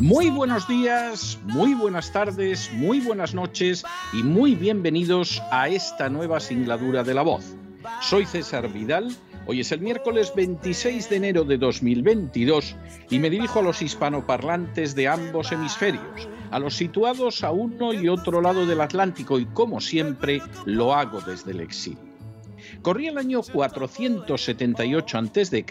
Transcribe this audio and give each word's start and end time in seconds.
Muy 0.00 0.30
buenos 0.30 0.66
días, 0.66 1.38
muy 1.44 1.74
buenas 1.74 2.10
tardes, 2.10 2.70
muy 2.72 3.00
buenas 3.00 3.34
noches 3.34 3.84
y 4.14 4.22
muy 4.22 4.54
bienvenidos 4.54 5.42
a 5.52 5.68
esta 5.68 6.08
nueva 6.08 6.40
singladura 6.40 7.04
de 7.04 7.12
la 7.12 7.20
voz. 7.20 7.54
Soy 8.00 8.24
César 8.24 8.72
Vidal, 8.72 9.14
hoy 9.44 9.60
es 9.60 9.72
el 9.72 9.80
miércoles 9.80 10.32
26 10.34 11.10
de 11.10 11.16
enero 11.16 11.44
de 11.44 11.58
2022 11.58 12.76
y 13.10 13.18
me 13.18 13.28
dirijo 13.28 13.58
a 13.58 13.62
los 13.62 13.82
hispanoparlantes 13.82 14.94
de 14.94 15.06
ambos 15.06 15.52
hemisferios, 15.52 16.30
a 16.50 16.58
los 16.58 16.76
situados 16.76 17.44
a 17.44 17.50
uno 17.50 17.92
y 17.92 18.08
otro 18.08 18.40
lado 18.40 18.64
del 18.64 18.80
Atlántico 18.80 19.38
y 19.38 19.44
como 19.44 19.82
siempre 19.82 20.40
lo 20.64 20.94
hago 20.94 21.20
desde 21.20 21.50
el 21.50 21.60
exilio. 21.60 22.09
Corría 22.82 23.10
el 23.10 23.18
año 23.18 23.42
478 23.42 25.18
a.C., 25.18 25.66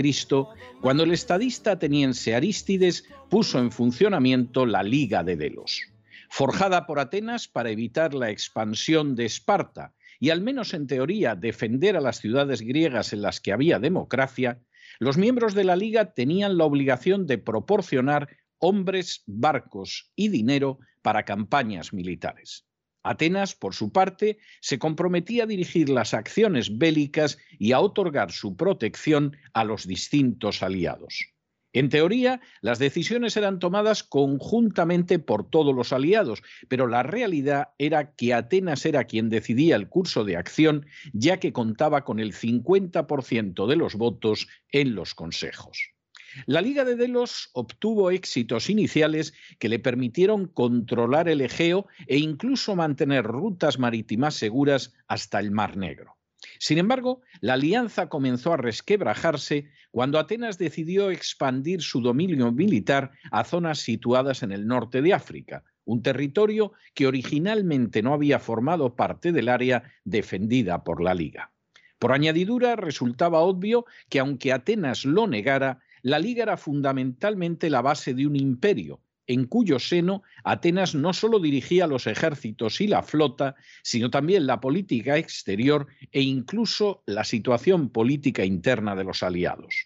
cuando 0.80 1.04
el 1.04 1.12
estadista 1.12 1.72
ateniense 1.72 2.36
Arístides 2.36 3.06
puso 3.30 3.58
en 3.58 3.72
funcionamiento 3.72 4.68
la 4.68 4.84
Liga 4.84 5.24
de 5.24 5.36
Delos. 5.36 5.82
Forjada 6.30 6.86
por 6.86 7.00
Atenas 7.00 7.48
para 7.48 7.72
evitar 7.72 8.14
la 8.14 8.30
expansión 8.30 9.16
de 9.16 9.26
Esparta 9.26 9.96
y 10.20 10.30
al 10.30 10.42
menos 10.42 10.76
en 10.76 10.86
teoría 10.86 11.36
defender 11.36 11.98
a 11.98 12.02
las 12.02 12.20
ciudades 12.20 12.62
griegas 12.62 13.12
en 13.12 13.24
las 13.24 13.42
que 13.42 13.54
había 13.54 13.80
democracia, 13.80 14.60
los 15.00 15.18
miembros 15.18 15.56
de 15.56 15.64
la 15.64 15.76
Liga 15.76 16.14
tenían 16.14 16.58
la 16.58 16.66
obligación 16.66 17.26
de 17.26 17.40
proporcionar 17.40 18.30
hombres, 18.60 19.24
barcos 19.26 20.12
y 20.16 20.28
dinero 20.28 20.78
para 21.02 21.26
campañas 21.26 21.92
militares. 21.92 22.69
Atenas, 23.10 23.56
por 23.56 23.74
su 23.74 23.92
parte, 23.92 24.38
se 24.62 24.78
comprometía 24.78 25.46
a 25.46 25.48
dirigir 25.48 25.90
las 25.90 26.14
acciones 26.14 26.78
bélicas 26.78 27.40
y 27.58 27.72
a 27.72 27.80
otorgar 27.80 28.32
su 28.32 28.56
protección 28.56 29.36
a 29.54 29.64
los 29.64 29.88
distintos 29.88 30.62
aliados. 30.62 31.34
En 31.74 31.90
teoría, 31.90 32.40
las 32.62 32.78
decisiones 32.78 33.36
eran 33.36 33.58
tomadas 33.58 34.04
conjuntamente 34.04 35.18
por 35.18 35.50
todos 35.50 35.74
los 35.74 35.92
aliados, 35.92 36.44
pero 36.68 36.86
la 36.86 37.02
realidad 37.02 37.70
era 37.80 38.14
que 38.14 38.36
Atenas 38.36 38.86
era 38.86 39.06
quien 39.06 39.30
decidía 39.30 39.76
el 39.76 39.90
curso 39.90 40.24
de 40.24 40.38
acción, 40.38 40.86
ya 41.12 41.40
que 41.40 41.52
contaba 41.52 42.04
con 42.04 42.20
el 42.20 42.34
50% 42.34 43.66
de 43.66 43.76
los 43.76 43.96
votos 43.96 44.48
en 44.72 44.94
los 44.94 45.16
consejos. 45.16 45.96
La 46.46 46.62
Liga 46.62 46.86
de 46.86 46.96
Delos 46.96 47.50
obtuvo 47.54 48.12
éxitos 48.12 48.70
iniciales 48.70 49.34
que 49.58 49.70
le 49.70 49.80
permitieron 49.80 50.48
controlar 50.48 51.30
el 51.30 51.42
Egeo 51.42 51.88
e 52.08 52.18
incluso 52.18 52.76
mantener 52.76 53.26
rutas 53.26 53.80
marítimas 53.80 54.36
seguras 54.36 54.94
hasta 55.08 55.40
el 55.40 55.52
Mar 55.52 55.78
Negro. 55.78 56.16
Sin 56.58 56.78
embargo, 56.78 57.22
la 57.42 57.54
alianza 57.54 58.10
comenzó 58.10 58.54
a 58.54 58.58
resquebrajarse 58.58 59.70
cuando 59.92 60.20
Atenas 60.20 60.58
decidió 60.58 61.12
expandir 61.12 61.82
su 61.82 62.02
dominio 62.02 62.52
militar 62.52 63.12
a 63.32 63.44
zonas 63.44 63.80
situadas 63.80 64.44
en 64.44 64.52
el 64.52 64.68
norte 64.68 65.02
de 65.02 65.14
África, 65.14 65.64
un 65.86 66.02
territorio 66.02 66.74
que 66.94 67.08
originalmente 67.08 68.02
no 68.02 68.14
había 68.14 68.40
formado 68.40 68.96
parte 68.96 69.32
del 69.32 69.50
área 69.50 69.84
defendida 70.04 70.84
por 70.84 71.02
la 71.02 71.14
Liga. 71.14 71.52
Por 71.98 72.14
añadidura, 72.14 72.76
resultaba 72.78 73.40
obvio 73.40 73.86
que 74.08 74.20
aunque 74.20 74.54
Atenas 74.54 75.04
lo 75.04 75.28
negara, 75.28 75.80
la 76.02 76.20
Liga 76.20 76.44
era 76.44 76.58
fundamentalmente 76.58 77.70
la 77.70 77.82
base 77.82 78.14
de 78.14 78.28
un 78.28 78.36
imperio, 78.36 79.02
en 79.30 79.46
cuyo 79.46 79.78
seno 79.80 80.24
Atenas 80.44 80.96
no 80.96 81.14
solo 81.14 81.40
dirigía 81.40 81.86
los 81.88 82.08
ejércitos 82.08 82.82
y 82.82 82.88
la 82.88 83.04
flota, 83.04 83.56
sino 83.84 84.10
también 84.10 84.48
la 84.48 84.60
política 84.60 85.18
exterior 85.18 85.88
e 86.12 86.22
incluso 86.22 87.04
la 87.06 87.24
situación 87.24 87.90
política 87.90 88.44
interna 88.44 88.96
de 88.96 89.04
los 89.04 89.22
aliados. 89.22 89.86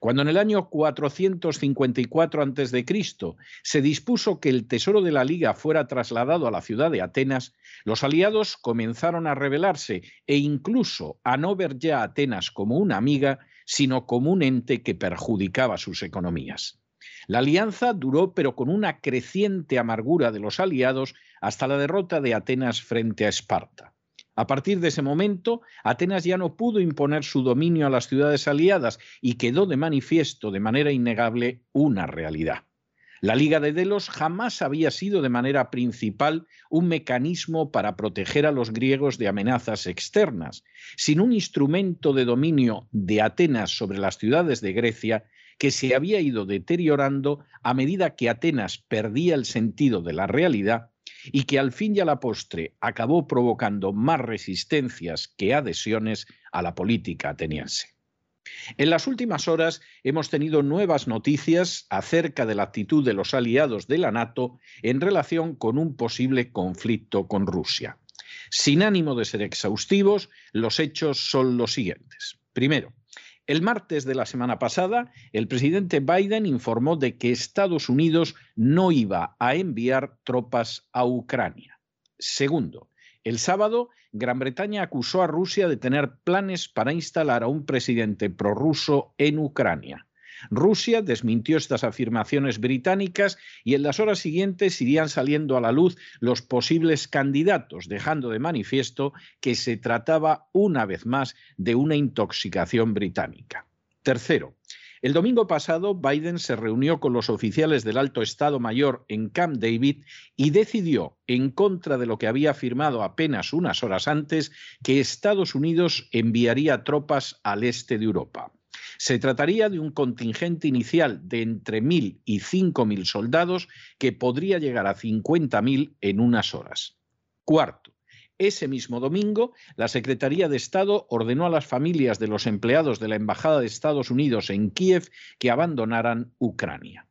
Cuando 0.00 0.22
en 0.22 0.28
el 0.28 0.38
año 0.38 0.68
454 0.70 2.42
a.C. 2.42 2.84
se 3.62 3.82
dispuso 3.82 4.40
que 4.40 4.48
el 4.48 4.66
tesoro 4.66 5.02
de 5.02 5.12
la 5.12 5.24
Liga 5.24 5.54
fuera 5.54 5.86
trasladado 5.86 6.48
a 6.48 6.50
la 6.50 6.62
ciudad 6.62 6.90
de 6.90 7.02
Atenas, 7.02 7.54
los 7.84 8.02
aliados 8.02 8.56
comenzaron 8.56 9.26
a 9.26 9.34
rebelarse 9.34 10.02
e 10.26 10.36
incluso 10.36 11.20
a 11.22 11.36
no 11.36 11.54
ver 11.54 11.78
ya 11.78 12.00
a 12.00 12.04
Atenas 12.04 12.50
como 12.50 12.78
una 12.78 12.96
amiga, 12.96 13.40
sino 13.70 14.04
como 14.04 14.32
un 14.32 14.42
ente 14.42 14.82
que 14.82 14.96
perjudicaba 14.96 15.78
sus 15.78 16.02
economías. 16.02 16.80
La 17.28 17.38
alianza 17.38 17.92
duró, 17.92 18.34
pero 18.34 18.56
con 18.56 18.68
una 18.68 19.00
creciente 19.00 19.78
amargura 19.78 20.32
de 20.32 20.40
los 20.40 20.58
aliados, 20.58 21.14
hasta 21.40 21.68
la 21.68 21.78
derrota 21.78 22.20
de 22.20 22.34
Atenas 22.34 22.82
frente 22.82 23.26
a 23.26 23.28
Esparta. 23.28 23.94
A 24.34 24.48
partir 24.48 24.80
de 24.80 24.88
ese 24.88 25.02
momento, 25.02 25.60
Atenas 25.84 26.24
ya 26.24 26.36
no 26.36 26.56
pudo 26.56 26.80
imponer 26.80 27.22
su 27.22 27.44
dominio 27.44 27.86
a 27.86 27.90
las 27.90 28.08
ciudades 28.08 28.48
aliadas 28.48 28.98
y 29.20 29.34
quedó 29.34 29.66
de 29.66 29.76
manifiesto 29.76 30.50
de 30.50 30.58
manera 30.58 30.90
innegable 30.90 31.62
una 31.72 32.08
realidad. 32.08 32.64
La 33.22 33.34
Liga 33.34 33.60
de 33.60 33.74
Delos 33.74 34.08
jamás 34.08 34.62
había 34.62 34.90
sido 34.90 35.20
de 35.20 35.28
manera 35.28 35.70
principal 35.70 36.46
un 36.70 36.88
mecanismo 36.88 37.70
para 37.70 37.94
proteger 37.94 38.46
a 38.46 38.52
los 38.52 38.72
griegos 38.72 39.18
de 39.18 39.28
amenazas 39.28 39.86
externas, 39.86 40.64
sino 40.96 41.24
un 41.24 41.32
instrumento 41.34 42.14
de 42.14 42.24
dominio 42.24 42.88
de 42.92 43.20
Atenas 43.20 43.76
sobre 43.76 43.98
las 43.98 44.16
ciudades 44.16 44.62
de 44.62 44.72
Grecia 44.72 45.24
que 45.58 45.70
se 45.70 45.94
había 45.94 46.20
ido 46.22 46.46
deteriorando 46.46 47.44
a 47.62 47.74
medida 47.74 48.16
que 48.16 48.30
Atenas 48.30 48.78
perdía 48.78 49.34
el 49.34 49.44
sentido 49.44 50.00
de 50.00 50.14
la 50.14 50.26
realidad 50.26 50.90
y 51.24 51.42
que 51.42 51.58
al 51.58 51.72
fin 51.72 51.94
y 51.94 52.00
a 52.00 52.06
la 52.06 52.20
postre 52.20 52.74
acabó 52.80 53.26
provocando 53.26 53.92
más 53.92 54.20
resistencias 54.20 55.28
que 55.28 55.52
adhesiones 55.52 56.26
a 56.52 56.62
la 56.62 56.74
política 56.74 57.28
ateniense. 57.28 57.99
En 58.76 58.90
las 58.90 59.06
últimas 59.06 59.48
horas 59.48 59.80
hemos 60.02 60.30
tenido 60.30 60.62
nuevas 60.62 61.08
noticias 61.08 61.86
acerca 61.90 62.46
de 62.46 62.54
la 62.54 62.64
actitud 62.64 63.04
de 63.04 63.14
los 63.14 63.34
aliados 63.34 63.86
de 63.86 63.98
la 63.98 64.12
NATO 64.12 64.58
en 64.82 65.00
relación 65.00 65.54
con 65.54 65.78
un 65.78 65.96
posible 65.96 66.52
conflicto 66.52 67.26
con 67.26 67.46
Rusia. 67.46 67.98
Sin 68.50 68.82
ánimo 68.82 69.14
de 69.14 69.24
ser 69.24 69.42
exhaustivos, 69.42 70.30
los 70.52 70.80
hechos 70.80 71.30
son 71.30 71.56
los 71.56 71.72
siguientes. 71.72 72.38
Primero, 72.52 72.92
el 73.46 73.62
martes 73.62 74.04
de 74.04 74.14
la 74.14 74.26
semana 74.26 74.58
pasada, 74.58 75.12
el 75.32 75.48
presidente 75.48 76.00
Biden 76.00 76.46
informó 76.46 76.96
de 76.96 77.18
que 77.18 77.32
Estados 77.32 77.88
Unidos 77.88 78.34
no 78.54 78.92
iba 78.92 79.36
a 79.38 79.54
enviar 79.54 80.18
tropas 80.24 80.88
a 80.92 81.04
Ucrania. 81.04 81.80
Segundo, 82.18 82.89
el 83.24 83.38
sábado, 83.38 83.90
Gran 84.12 84.38
Bretaña 84.38 84.82
acusó 84.82 85.22
a 85.22 85.26
Rusia 85.26 85.68
de 85.68 85.76
tener 85.76 86.16
planes 86.24 86.68
para 86.68 86.92
instalar 86.92 87.42
a 87.42 87.48
un 87.48 87.66
presidente 87.66 88.30
prorruso 88.30 89.14
en 89.18 89.38
Ucrania. 89.38 90.06
Rusia 90.48 91.02
desmintió 91.02 91.58
estas 91.58 91.84
afirmaciones 91.84 92.60
británicas 92.60 93.36
y 93.62 93.74
en 93.74 93.82
las 93.82 94.00
horas 94.00 94.20
siguientes 94.20 94.80
irían 94.80 95.10
saliendo 95.10 95.56
a 95.56 95.60
la 95.60 95.72
luz 95.72 95.98
los 96.20 96.40
posibles 96.40 97.08
candidatos, 97.08 97.88
dejando 97.88 98.30
de 98.30 98.38
manifiesto 98.38 99.12
que 99.40 99.54
se 99.54 99.76
trataba 99.76 100.48
una 100.52 100.86
vez 100.86 101.04
más 101.04 101.34
de 101.58 101.74
una 101.74 101.96
intoxicación 101.96 102.94
británica. 102.94 103.66
Tercero, 104.02 104.56
el 105.02 105.14
domingo 105.14 105.46
pasado, 105.46 105.94
Biden 105.94 106.38
se 106.38 106.56
reunió 106.56 107.00
con 107.00 107.14
los 107.14 107.30
oficiales 107.30 107.84
del 107.84 107.96
Alto 107.96 108.20
Estado 108.20 108.60
Mayor 108.60 109.04
en 109.08 109.30
Camp 109.30 109.56
David 109.56 110.04
y 110.36 110.50
decidió, 110.50 111.16
en 111.26 111.50
contra 111.50 111.96
de 111.96 112.04
lo 112.04 112.18
que 112.18 112.26
había 112.26 112.50
afirmado 112.50 113.02
apenas 113.02 113.54
unas 113.54 113.82
horas 113.82 114.08
antes, 114.08 114.52
que 114.84 115.00
Estados 115.00 115.54
Unidos 115.54 116.08
enviaría 116.12 116.84
tropas 116.84 117.40
al 117.44 117.64
este 117.64 117.96
de 117.96 118.04
Europa. 118.04 118.52
Se 118.98 119.18
trataría 119.18 119.70
de 119.70 119.78
un 119.78 119.92
contingente 119.92 120.68
inicial 120.68 121.26
de 121.26 121.40
entre 121.40 121.82
1.000 121.82 122.20
y 122.26 122.40
5.000 122.40 123.04
soldados 123.06 123.68
que 123.98 124.12
podría 124.12 124.58
llegar 124.58 124.86
a 124.86 124.94
50.000 124.94 125.96
en 126.02 126.20
unas 126.20 126.54
horas. 126.54 126.98
Cuarto, 127.46 127.89
Ese 128.40 128.68
mismo 128.68 129.00
domingo, 129.00 129.52
la 129.76 129.86
Secretaría 129.86 130.48
de 130.48 130.56
Estado 130.56 131.06
ordenó 131.10 131.44
a 131.44 131.50
las 131.50 131.66
familias 131.66 132.18
de 132.18 132.26
los 132.26 132.46
empleados 132.46 132.98
de 132.98 133.06
la 133.06 133.16
Embajada 133.16 133.60
de 133.60 133.66
Estados 133.66 134.10
Unidos 134.10 134.48
en 134.48 134.70
Kiev 134.70 135.10
que 135.38 135.50
abandonaran 135.50 136.32
Ucrania. 136.38 137.06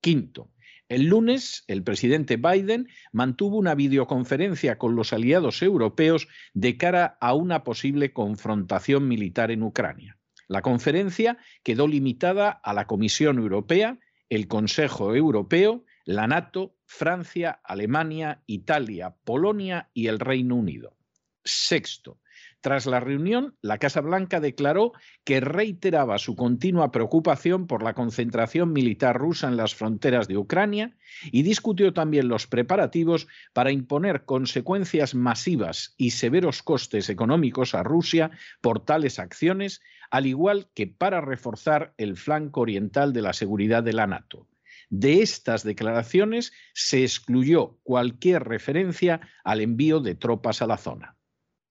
Quinto, 0.00 0.52
el 0.88 1.06
lunes, 1.06 1.64
el 1.66 1.82
presidente 1.82 2.36
Biden 2.36 2.86
mantuvo 3.10 3.56
una 3.56 3.74
videoconferencia 3.74 4.78
con 4.78 4.94
los 4.94 5.12
aliados 5.12 5.60
europeos 5.60 6.28
de 6.54 6.76
cara 6.76 7.18
a 7.20 7.34
una 7.34 7.64
posible 7.64 8.12
confrontación 8.12 9.08
militar 9.08 9.50
en 9.50 9.64
Ucrania. 9.64 10.18
La 10.46 10.62
conferencia 10.62 11.36
quedó 11.64 11.88
limitada 11.88 12.48
a 12.48 12.74
la 12.74 12.86
Comisión 12.86 13.38
Europea, 13.38 13.98
el 14.28 14.46
Consejo 14.46 15.16
Europeo, 15.16 15.84
la 16.04 16.26
NATO, 16.26 16.76
Francia, 16.84 17.60
Alemania, 17.64 18.42
Italia, 18.46 19.14
Polonia 19.24 19.90
y 19.94 20.06
el 20.08 20.18
Reino 20.18 20.56
Unido. 20.56 20.96
Sexto, 21.44 22.18
tras 22.60 22.84
la 22.84 23.00
reunión, 23.00 23.56
la 23.62 23.78
Casa 23.78 24.02
Blanca 24.02 24.38
declaró 24.38 24.92
que 25.24 25.40
reiteraba 25.40 26.18
su 26.18 26.36
continua 26.36 26.92
preocupación 26.92 27.66
por 27.66 27.82
la 27.82 27.94
concentración 27.94 28.74
militar 28.74 29.16
rusa 29.16 29.48
en 29.48 29.56
las 29.56 29.74
fronteras 29.74 30.28
de 30.28 30.36
Ucrania 30.36 30.94
y 31.32 31.42
discutió 31.42 31.94
también 31.94 32.28
los 32.28 32.46
preparativos 32.46 33.28
para 33.54 33.72
imponer 33.72 34.26
consecuencias 34.26 35.14
masivas 35.14 35.94
y 35.96 36.10
severos 36.10 36.62
costes 36.62 37.08
económicos 37.08 37.74
a 37.74 37.82
Rusia 37.82 38.30
por 38.60 38.84
tales 38.84 39.18
acciones, 39.18 39.80
al 40.10 40.26
igual 40.26 40.68
que 40.74 40.86
para 40.86 41.22
reforzar 41.22 41.94
el 41.96 42.18
flanco 42.18 42.60
oriental 42.60 43.14
de 43.14 43.22
la 43.22 43.32
seguridad 43.32 43.82
de 43.82 43.94
la 43.94 44.06
NATO. 44.06 44.49
De 44.90 45.22
estas 45.22 45.62
declaraciones 45.62 46.52
se 46.74 47.04
excluyó 47.04 47.78
cualquier 47.84 48.42
referencia 48.42 49.20
al 49.44 49.60
envío 49.60 50.00
de 50.00 50.16
tropas 50.16 50.62
a 50.62 50.66
la 50.66 50.76
zona. 50.76 51.16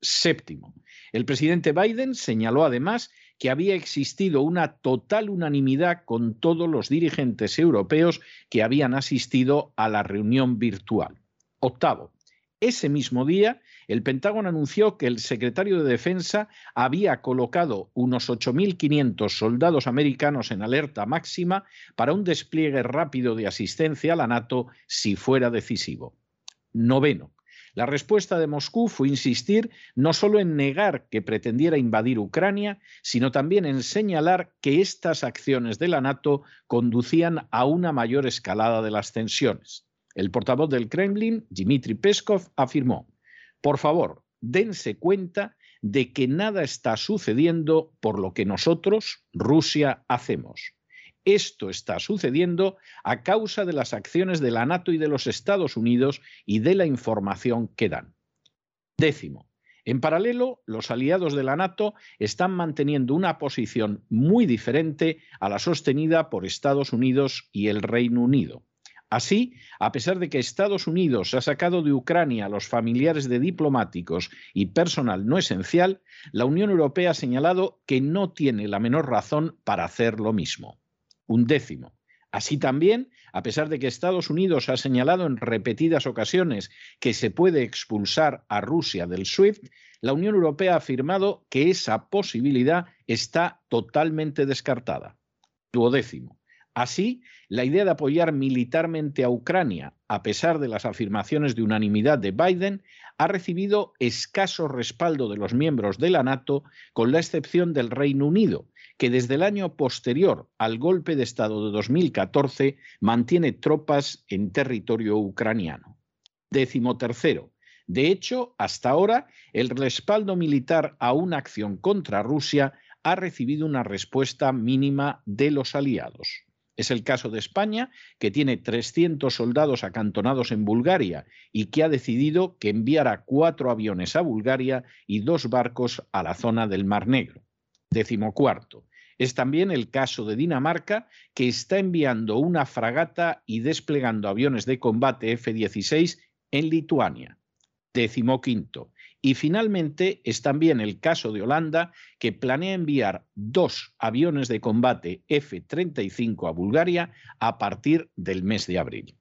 Séptimo, 0.01 0.73
el 1.11 1.25
presidente 1.25 1.73
Biden 1.73 2.15
señaló 2.15 2.63
además 2.63 3.11
que 3.37 3.49
había 3.49 3.75
existido 3.75 4.41
una 4.41 4.77
total 4.77 5.29
unanimidad 5.29 6.03
con 6.05 6.39
todos 6.39 6.69
los 6.69 6.87
dirigentes 6.87 7.59
europeos 7.59 8.21
que 8.49 8.63
habían 8.63 8.93
asistido 8.93 9.73
a 9.75 9.89
la 9.89 10.01
reunión 10.01 10.57
virtual. 10.57 11.19
Octavo, 11.59 12.13
ese 12.61 12.89
mismo 12.89 13.25
día, 13.25 13.61
el 13.87 14.03
Pentágono 14.03 14.49
anunció 14.49 14.97
que 14.97 15.07
el 15.07 15.19
secretario 15.19 15.81
de 15.81 15.89
Defensa 15.89 16.49
había 16.75 17.21
colocado 17.21 17.89
unos 17.93 18.29
8.500 18.29 19.29
soldados 19.29 19.87
americanos 19.87 20.51
en 20.51 20.61
alerta 20.61 21.05
máxima 21.05 21.63
para 21.95 22.13
un 22.13 22.23
despliegue 22.23 22.83
rápido 22.83 23.35
de 23.35 23.47
asistencia 23.47 24.13
a 24.13 24.15
la 24.17 24.27
NATO 24.27 24.67
si 24.87 25.15
fuera 25.15 25.49
decisivo. 25.49 26.15
Noveno, 26.73 27.33
la 27.73 27.85
respuesta 27.85 28.37
de 28.37 28.47
Moscú 28.47 28.89
fue 28.89 29.07
insistir 29.07 29.71
no 29.95 30.13
solo 30.13 30.39
en 30.39 30.55
negar 30.55 31.07
que 31.09 31.21
pretendiera 31.21 31.77
invadir 31.77 32.19
Ucrania, 32.19 32.79
sino 33.01 33.31
también 33.31 33.65
en 33.65 33.83
señalar 33.83 34.53
que 34.61 34.81
estas 34.81 35.23
acciones 35.23 35.79
de 35.79 35.87
la 35.87 36.01
NATO 36.01 36.43
conducían 36.67 37.47
a 37.51 37.65
una 37.65 37.91
mayor 37.91 38.27
escalada 38.27 38.81
de 38.81 38.91
las 38.91 39.13
tensiones. 39.13 39.88
El 40.15 40.31
portavoz 40.31 40.69
del 40.69 40.89
Kremlin, 40.89 41.45
Dmitry 41.49 41.95
Peskov, 41.95 42.49
afirmó, 42.55 43.07
por 43.61 43.77
favor, 43.77 44.23
dense 44.41 44.97
cuenta 44.97 45.57
de 45.81 46.11
que 46.11 46.27
nada 46.27 46.63
está 46.63 46.97
sucediendo 46.97 47.93
por 47.99 48.19
lo 48.19 48.33
que 48.33 48.45
nosotros, 48.45 49.25
Rusia, 49.33 50.03
hacemos. 50.07 50.73
Esto 51.25 51.69
está 51.69 51.99
sucediendo 51.99 52.77
a 53.03 53.23
causa 53.23 53.65
de 53.65 53.73
las 53.73 53.93
acciones 53.93 54.39
de 54.39 54.51
la 54.51 54.65
NATO 54.65 54.91
y 54.91 54.97
de 54.97 55.07
los 55.07 55.27
Estados 55.27 55.77
Unidos 55.77 56.21
y 56.45 56.59
de 56.59 56.75
la 56.75 56.85
información 56.85 57.67
que 57.67 57.89
dan. 57.89 58.15
Décimo. 58.97 59.47
En 59.85 60.01
paralelo, 60.01 60.61
los 60.65 60.91
aliados 60.91 61.33
de 61.33 61.43
la 61.43 61.55
NATO 61.55 61.93
están 62.19 62.51
manteniendo 62.51 63.13
una 63.15 63.37
posición 63.37 64.05
muy 64.09 64.45
diferente 64.45 65.21
a 65.39 65.49
la 65.49 65.59
sostenida 65.59 66.29
por 66.29 66.45
Estados 66.45 66.93
Unidos 66.93 67.49
y 67.51 67.67
el 67.67 67.81
Reino 67.81 68.21
Unido. 68.21 68.63
Así, 69.09 69.53
a 69.79 69.91
pesar 69.91 70.19
de 70.19 70.29
que 70.29 70.37
Estados 70.37 70.85
Unidos 70.85 71.33
ha 71.33 71.41
sacado 71.41 71.81
de 71.81 71.93
Ucrania 71.93 72.45
a 72.45 72.49
los 72.49 72.67
familiares 72.67 73.27
de 73.27 73.39
diplomáticos 73.39 74.29
y 74.53 74.67
personal 74.67 75.25
no 75.25 75.37
esencial, 75.37 76.01
la 76.31 76.45
Unión 76.45 76.69
Europea 76.69 77.11
ha 77.11 77.15
señalado 77.15 77.81
que 77.87 78.01
no 78.01 78.31
tiene 78.33 78.67
la 78.67 78.79
menor 78.79 79.09
razón 79.09 79.57
para 79.63 79.85
hacer 79.85 80.19
lo 80.19 80.33
mismo 80.33 80.79
un 81.29 81.45
décimo. 81.45 81.93
Así 82.31 82.57
también, 82.57 83.11
a 83.31 83.41
pesar 83.41 83.69
de 83.69 83.79
que 83.79 83.87
Estados 83.87 84.29
Unidos 84.29 84.67
ha 84.69 84.77
señalado 84.77 85.25
en 85.25 85.37
repetidas 85.37 86.05
ocasiones 86.05 86.69
que 86.99 87.13
se 87.13 87.31
puede 87.31 87.63
expulsar 87.63 88.45
a 88.49 88.61
Rusia 88.61 89.07
del 89.07 89.25
SWIFT, 89.25 89.69
la 90.01 90.13
Unión 90.13 90.35
Europea 90.35 90.73
ha 90.73 90.77
afirmado 90.77 91.45
que 91.49 91.69
esa 91.69 92.09
posibilidad 92.09 92.87
está 93.07 93.61
totalmente 93.69 94.45
descartada. 94.45 95.17
Duodécimo. 95.71 96.38
Así, 96.79 97.23
la 97.49 97.65
idea 97.65 97.83
de 97.83 97.91
apoyar 97.91 98.31
militarmente 98.31 99.25
a 99.25 99.29
Ucrania, 99.29 99.95
a 100.07 100.23
pesar 100.23 100.59
de 100.59 100.69
las 100.69 100.85
afirmaciones 100.85 101.53
de 101.53 101.61
unanimidad 101.61 102.19
de 102.19 102.31
Biden, 102.31 102.83
ha 103.17 103.27
recibido 103.27 103.91
escaso 103.99 104.69
respaldo 104.69 105.27
de 105.27 105.35
los 105.35 105.53
miembros 105.53 105.97
de 105.97 106.09
la 106.09 106.23
NATO, 106.23 106.63
con 106.93 107.11
la 107.11 107.19
excepción 107.19 107.73
del 107.73 107.89
Reino 107.89 108.27
Unido, 108.27 108.69
que 108.97 109.09
desde 109.09 109.35
el 109.35 109.43
año 109.43 109.75
posterior 109.75 110.47
al 110.57 110.77
golpe 110.77 111.17
de 111.17 111.23
Estado 111.23 111.65
de 111.65 111.73
2014 111.73 112.77
mantiene 113.01 113.51
tropas 113.51 114.23
en 114.29 114.53
territorio 114.53 115.17
ucraniano. 115.17 115.97
Décimo 116.49 116.97
tercero. 116.97 117.51
De 117.87 118.07
hecho, 118.07 118.55
hasta 118.57 118.91
ahora, 118.91 119.27
el 119.51 119.67
respaldo 119.67 120.37
militar 120.37 120.95
a 120.99 121.11
una 121.11 121.39
acción 121.39 121.75
contra 121.75 122.23
Rusia 122.23 122.71
ha 123.03 123.15
recibido 123.15 123.65
una 123.65 123.83
respuesta 123.83 124.53
mínima 124.53 125.21
de 125.25 125.51
los 125.51 125.75
aliados. 125.75 126.45
Es 126.79 126.91
el 126.91 127.03
caso 127.03 127.29
de 127.29 127.39
España, 127.39 127.91
que 128.19 128.31
tiene 128.31 128.55
300 128.55 129.35
soldados 129.35 129.83
acantonados 129.83 130.53
en 130.53 130.63
Bulgaria 130.63 131.25
y 131.51 131.65
que 131.65 131.83
ha 131.83 131.89
decidido 131.89 132.57
que 132.57 132.69
enviará 132.69 133.25
cuatro 133.25 133.69
aviones 133.69 134.15
a 134.15 134.21
Bulgaria 134.21 134.85
y 135.05 135.19
dos 135.19 135.49
barcos 135.49 136.07
a 136.13 136.23
la 136.23 136.35
zona 136.35 136.67
del 136.67 136.85
Mar 136.85 137.05
Negro. 137.05 137.43
Décimo 137.91 138.33
cuarto. 138.33 138.85
Es 139.17 139.33
también 139.33 139.71
el 139.71 139.89
caso 139.89 140.23
de 140.23 140.37
Dinamarca, 140.37 141.09
que 141.33 141.49
está 141.49 141.79
enviando 141.79 142.37
una 142.37 142.65
fragata 142.65 143.43
y 143.45 143.59
desplegando 143.59 144.29
aviones 144.29 144.65
de 144.65 144.79
combate 144.79 145.33
F-16 145.33 146.17
en 146.51 146.69
Lituania. 146.69 147.37
Décimo 147.93 148.39
quinto. 148.39 148.93
Y 149.21 149.33
finalmente 149.33 150.21
es 150.23 150.41
también 150.41 150.79
el 150.79 150.99
caso 150.99 151.31
de 151.31 151.41
Holanda, 151.41 151.91
que 152.19 152.31
planea 152.31 152.73
enviar 152.73 153.25
dos 153.35 153.93
aviones 153.99 154.47
de 154.47 154.61
combate 154.61 155.23
F-35 155.27 156.47
a 156.47 156.51
Bulgaria 156.51 157.11
a 157.39 157.57
partir 157.57 158.09
del 158.15 158.43
mes 158.43 158.65
de 158.65 158.79
abril. 158.79 159.15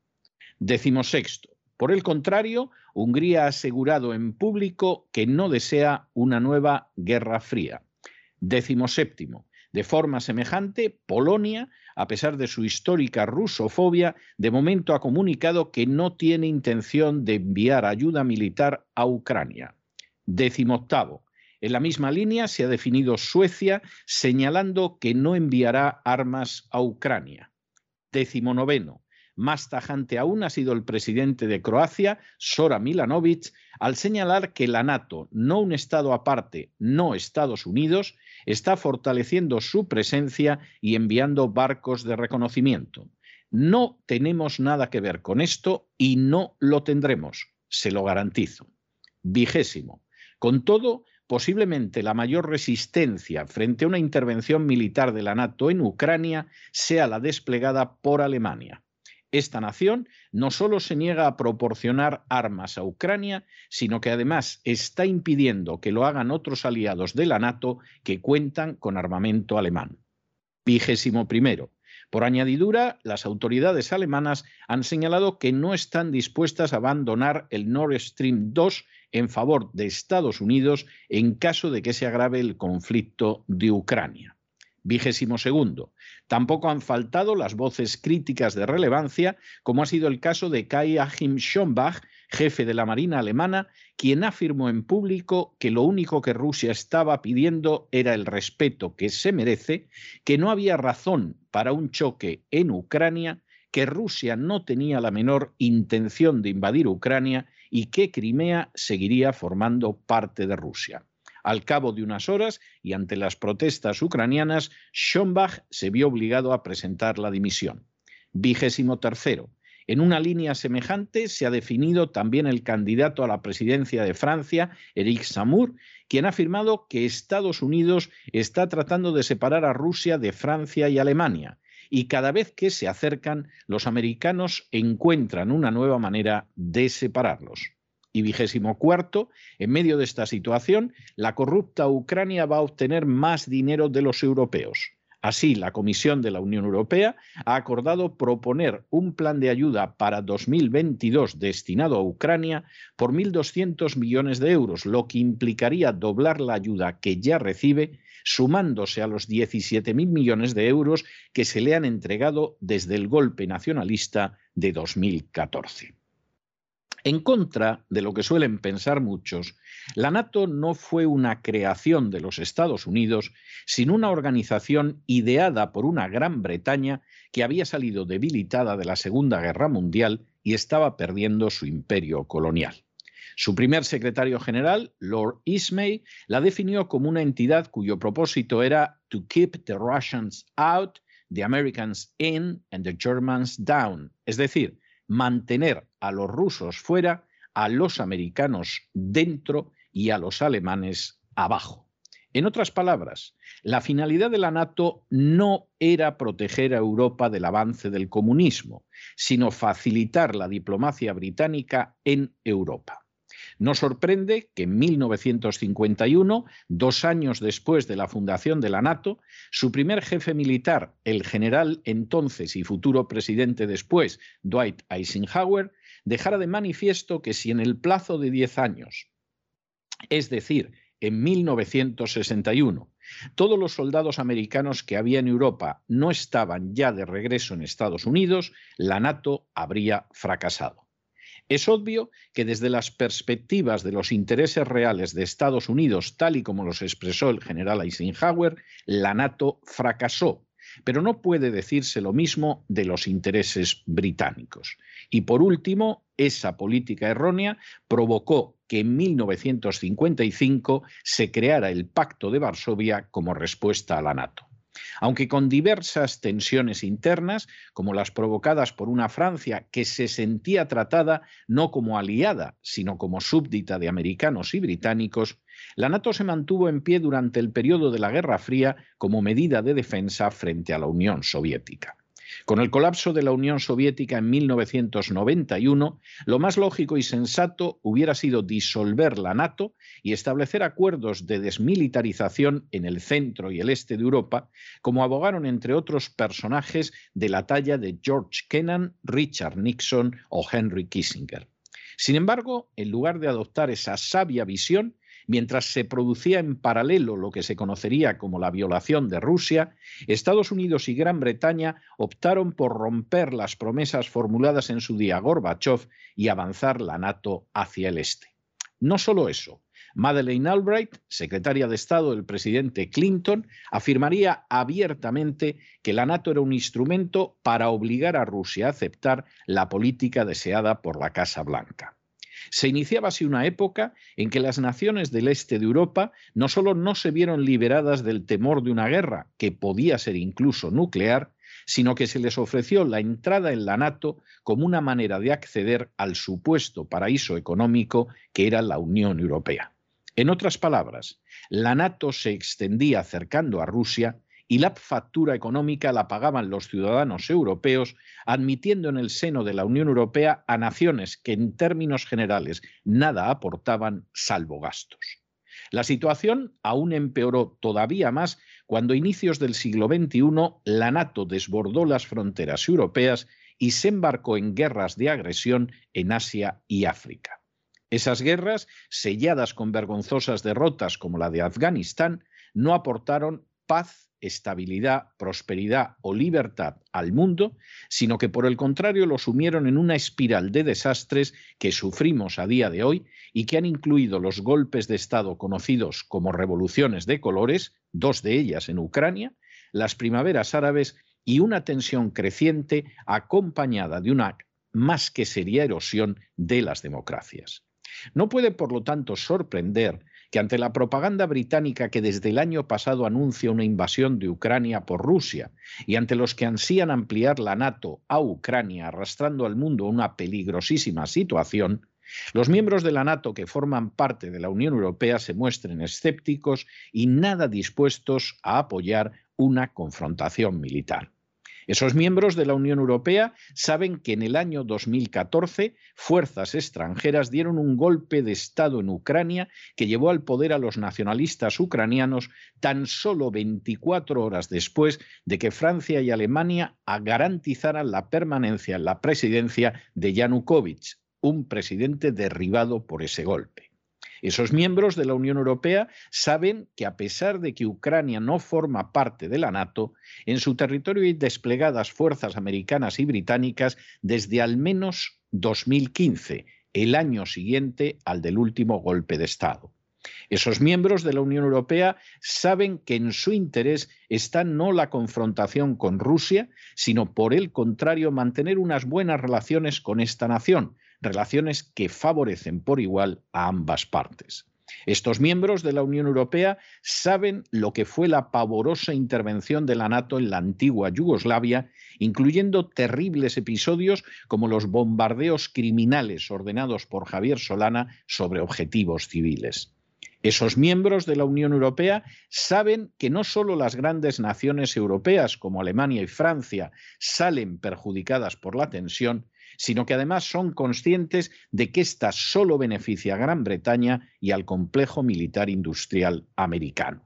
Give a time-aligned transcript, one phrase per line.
[0.61, 1.50] Décimo sexto.
[1.76, 7.82] Por el contrario, Hungría ha asegurado en público que no desea una nueva guerra fría.
[8.40, 9.46] Décimo séptimo.
[9.72, 15.87] De forma semejante, Polonia, a pesar de su histórica rusofobia, de momento ha comunicado que
[15.87, 19.75] no tiene intención de enviar ayuda militar a Ucrania.
[20.30, 21.25] Décimo octavo.
[21.62, 27.50] En la misma línea se ha definido Suecia, señalando que no enviará armas a Ucrania.
[28.12, 29.02] Décimo noveno.
[29.37, 34.82] Más tajante aún ha sido el presidente de Croacia, Sora Milanovic, al señalar que la
[34.82, 42.04] NATO, no un Estado aparte, no Estados Unidos, está fortaleciendo su presencia y enviando barcos
[42.04, 43.08] de reconocimiento.
[43.50, 48.66] No tenemos nada que ver con esto y no lo tendremos, se lo garantizo.
[49.23, 50.02] Vigésimo.
[50.38, 55.80] Con todo, posiblemente la mayor resistencia frente a una intervención militar de la NATO en
[55.80, 58.83] Ucrania sea la desplegada por Alemania.
[59.30, 65.04] Esta nación no solo se niega a proporcionar armas a Ucrania, sino que además está
[65.04, 69.99] impidiendo que lo hagan otros aliados de la NATO que cuentan con armamento alemán.
[70.64, 71.71] Vigésimo primero.
[72.10, 77.98] Por añadidura, las autoridades alemanas han señalado que no están dispuestas a abandonar el Nord
[77.98, 83.44] Stream 2 en favor de Estados Unidos en caso de que se agrave el conflicto
[83.46, 84.36] de Ucrania.
[84.82, 85.92] Vigésimo segundo.
[86.28, 90.96] Tampoco han faltado las voces críticas de relevancia, como ha sido el caso de Kai
[90.96, 96.32] Achim Schonbach, jefe de la Marina alemana, quien afirmó en público que lo único que
[96.32, 99.88] Rusia estaba pidiendo era el respeto que se merece,
[100.25, 105.54] que no había razón para un choque en Ucrania, que Rusia no tenía la menor
[105.58, 111.04] intención de invadir Ucrania y que Crimea seguiría formando parte de Rusia.
[111.44, 116.62] Al cabo de unas horas y ante las protestas ucranianas, Schonbach se vio obligado a
[116.62, 117.87] presentar la dimisión.
[118.32, 119.50] Vigésimo tercero.
[119.88, 124.71] En una línea semejante se ha definido también el candidato a la presidencia de Francia,
[124.95, 125.76] Eric Samur,
[126.09, 130.99] quien ha afirmado que Estados Unidos está tratando de separar a Rusia de Francia y
[130.99, 137.73] Alemania, y cada vez que se acercan, los americanos encuentran una nueva manera de separarlos.
[138.12, 143.49] Y vigésimo cuarto, en medio de esta situación, la corrupta Ucrania va a obtener más
[143.49, 144.97] dinero de los europeos.
[145.20, 150.22] Así, la Comisión de la Unión Europea ha acordado proponer un plan de ayuda para
[150.22, 157.00] 2022 destinado a Ucrania por 1.200 millones de euros, lo que implicaría doblar la ayuda
[157.00, 162.56] que ya recibe, sumándose a los 17.000 millones de euros que se le han entregado
[162.60, 165.97] desde el golpe nacionalista de 2014.
[167.04, 169.56] En contra de lo que suelen pensar muchos,
[169.94, 173.32] la NATO no fue una creación de los Estados Unidos,
[173.66, 179.40] sino una organización ideada por una Gran Bretaña que había salido debilitada de la Segunda
[179.40, 182.84] Guerra Mundial y estaba perdiendo su imperio colonial.
[183.36, 189.24] Su primer secretario general, Lord Ismay, la definió como una entidad cuyo propósito era to
[189.28, 190.98] keep the Russians out,
[191.32, 197.68] the Americans in and the Germans down, es decir, mantener a los rusos fuera, a
[197.68, 201.88] los americanos dentro y a los alemanes abajo.
[202.34, 207.90] En otras palabras, la finalidad de la NATO no era proteger a Europa del avance
[207.90, 208.84] del comunismo,
[209.16, 213.07] sino facilitar la diplomacia británica en Europa.
[213.58, 219.18] No sorprende que en 1951, dos años después de la fundación de la NATO,
[219.50, 225.72] su primer jefe militar, el general entonces y futuro presidente después, Dwight Eisenhower,
[226.04, 229.10] dejara de manifiesto que si en el plazo de diez años,
[230.08, 232.92] es decir, en 1961,
[233.34, 238.06] todos los soldados americanos que había en Europa no estaban ya de regreso en Estados
[238.06, 240.88] Unidos, la NATO habría fracasado.
[241.48, 246.42] Es obvio que desde las perspectivas de los intereses reales de Estados Unidos, tal y
[246.42, 250.44] como los expresó el general Eisenhower, la NATO fracasó,
[250.84, 254.76] pero no puede decirse lo mismo de los intereses británicos.
[255.10, 262.40] Y por último, esa política errónea provocó que en 1955 se creara el Pacto de
[262.40, 264.47] Varsovia como respuesta a la NATO
[265.00, 271.23] aunque con diversas tensiones internas, como las provocadas por una Francia que se sentía tratada
[271.47, 275.38] no como aliada, sino como súbdita de americanos y británicos,
[275.76, 279.62] la NATO se mantuvo en pie durante el periodo de la Guerra Fría como medida
[279.62, 281.97] de defensa frente a la Unión Soviética.
[282.44, 288.14] Con el colapso de la Unión Soviética en 1991, lo más lógico y sensato hubiera
[288.14, 293.97] sido disolver la NATO y establecer acuerdos de desmilitarización en el centro y el este
[293.97, 294.50] de Europa,
[294.82, 300.87] como abogaron entre otros personajes de la talla de George Kennan, Richard Nixon o Henry
[300.87, 301.49] Kissinger.
[301.97, 304.94] Sin embargo, en lugar de adoptar esa sabia visión,
[305.28, 310.50] Mientras se producía en paralelo lo que se conocería como la violación de Rusia, Estados
[310.50, 316.28] Unidos y Gran Bretaña optaron por romper las promesas formuladas en su día Gorbachev y
[316.28, 318.28] avanzar la NATO hacia el este.
[318.80, 319.61] No solo eso,
[319.94, 326.54] Madeleine Albright, secretaria de Estado del presidente Clinton, afirmaría abiertamente que la NATO era un
[326.54, 331.97] instrumento para obligar a Rusia a aceptar la política deseada por la Casa Blanca.
[332.50, 336.75] Se iniciaba así una época en que las naciones del este de Europa no solo
[336.75, 341.33] no se vieron liberadas del temor de una guerra, que podía ser incluso nuclear,
[341.66, 345.90] sino que se les ofreció la entrada en la NATO como una manera de acceder
[345.97, 349.73] al supuesto paraíso económico que era la Unión Europea.
[350.16, 356.08] En otras palabras, la NATO se extendía acercando a Rusia y la factura económica la
[356.08, 361.32] pagaban los ciudadanos europeos, admitiendo en el seno de la Unión Europea a naciones que
[361.32, 364.98] en términos generales nada aportaban salvo gastos.
[365.70, 370.22] La situación aún empeoró todavía más cuando a inicios del siglo XXI
[370.64, 373.28] la NATO desbordó las fronteras europeas
[373.58, 377.42] y se embarcó en guerras de agresión en Asia y África.
[377.90, 382.24] Esas guerras, selladas con vergonzosas derrotas como la de Afganistán,
[382.54, 387.56] no aportaron paz estabilidad, prosperidad o libertad al mundo,
[387.88, 392.46] sino que por el contrario lo sumieron en una espiral de desastres que sufrimos a
[392.46, 397.20] día de hoy y que han incluido los golpes de Estado conocidos como revoluciones de
[397.20, 399.32] colores, dos de ellas en Ucrania,
[399.72, 404.37] las primaveras árabes y una tensión creciente acompañada de una
[404.72, 407.64] más que seria erosión de las democracias.
[408.14, 412.68] No puede, por lo tanto, sorprender que ante la propaganda británica que desde el año
[412.68, 415.50] pasado anuncia una invasión de Ucrania por Rusia
[415.87, 421.06] y ante los que ansían ampliar la NATO a Ucrania arrastrando al mundo una peligrosísima
[421.06, 421.87] situación,
[422.32, 426.66] los miembros de la NATO que forman parte de la Unión Europea se muestren escépticos
[426.92, 431.12] y nada dispuestos a apoyar una confrontación militar.
[431.68, 437.58] Esos miembros de la Unión Europea saben que en el año 2014 fuerzas extranjeras dieron
[437.58, 442.87] un golpe de Estado en Ucrania que llevó al poder a los nacionalistas ucranianos tan
[442.87, 449.82] solo 24 horas después de que Francia y Alemania garantizaran la permanencia en la presidencia
[449.94, 453.67] de Yanukovych, un presidente derribado por ese golpe.
[454.22, 458.92] Esos miembros de la Unión Europea saben que a pesar de que Ucrania no forma
[458.92, 459.94] parte de la NATO,
[460.26, 467.26] en su territorio hay desplegadas fuerzas americanas y británicas desde al menos 2015, el año
[467.26, 469.72] siguiente al del último golpe de Estado.
[470.30, 475.76] Esos miembros de la Unión Europea saben que en su interés está no la confrontación
[475.76, 481.88] con Rusia, sino por el contrario mantener unas buenas relaciones con esta nación, relaciones que
[481.88, 484.46] favorecen por igual a ambas partes.
[484.86, 489.88] Estos miembros de la Unión Europea saben lo que fue la pavorosa intervención de la
[489.88, 497.38] NATO en la antigua Yugoslavia, incluyendo terribles episodios como los bombardeos criminales ordenados por Javier
[497.38, 499.74] Solana sobre objetivos civiles.
[500.22, 505.61] Esos miembros de la Unión Europea saben que no solo las grandes naciones europeas como
[505.61, 509.26] Alemania y Francia salen perjudicadas por la tensión,
[509.59, 514.47] sino que además son conscientes de que ésta solo beneficia a Gran Bretaña y al
[514.47, 517.05] complejo militar industrial americano.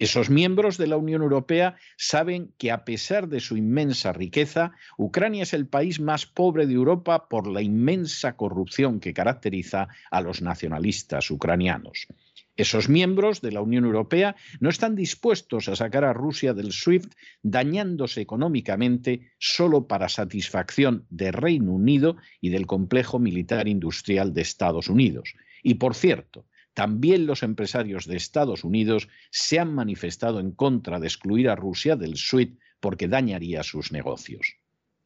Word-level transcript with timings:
Esos 0.00 0.30
miembros 0.30 0.78
de 0.78 0.86
la 0.86 0.96
Unión 0.96 1.20
Europea 1.20 1.76
saben 1.98 2.54
que 2.56 2.70
a 2.70 2.86
pesar 2.86 3.28
de 3.28 3.38
su 3.38 3.58
inmensa 3.58 4.14
riqueza, 4.14 4.72
Ucrania 4.96 5.42
es 5.42 5.52
el 5.52 5.66
país 5.66 6.00
más 6.00 6.24
pobre 6.24 6.66
de 6.66 6.72
Europa 6.72 7.28
por 7.28 7.46
la 7.46 7.60
inmensa 7.60 8.34
corrupción 8.34 8.98
que 8.98 9.12
caracteriza 9.12 9.88
a 10.10 10.22
los 10.22 10.40
nacionalistas 10.40 11.30
ucranianos. 11.30 12.06
Esos 12.60 12.90
miembros 12.90 13.40
de 13.40 13.52
la 13.52 13.62
Unión 13.62 13.86
Europea 13.86 14.36
no 14.60 14.68
están 14.68 14.94
dispuestos 14.94 15.66
a 15.70 15.76
sacar 15.76 16.04
a 16.04 16.12
Rusia 16.12 16.52
del 16.52 16.72
SWIFT 16.72 17.14
dañándose 17.42 18.20
económicamente 18.20 19.32
solo 19.38 19.86
para 19.86 20.10
satisfacción 20.10 21.06
de 21.08 21.32
Reino 21.32 21.72
Unido 21.72 22.18
y 22.38 22.50
del 22.50 22.66
complejo 22.66 23.18
militar 23.18 23.66
industrial 23.66 24.34
de 24.34 24.42
Estados 24.42 24.90
Unidos. 24.90 25.32
Y 25.62 25.76
por 25.76 25.94
cierto, 25.94 26.44
también 26.74 27.24
los 27.24 27.42
empresarios 27.42 28.04
de 28.04 28.18
Estados 28.18 28.62
Unidos 28.62 29.08
se 29.30 29.58
han 29.58 29.74
manifestado 29.74 30.38
en 30.38 30.52
contra 30.52 31.00
de 31.00 31.06
excluir 31.06 31.48
a 31.48 31.56
Rusia 31.56 31.96
del 31.96 32.18
SWIFT 32.18 32.60
porque 32.78 33.08
dañaría 33.08 33.62
sus 33.62 33.90
negocios 33.90 34.59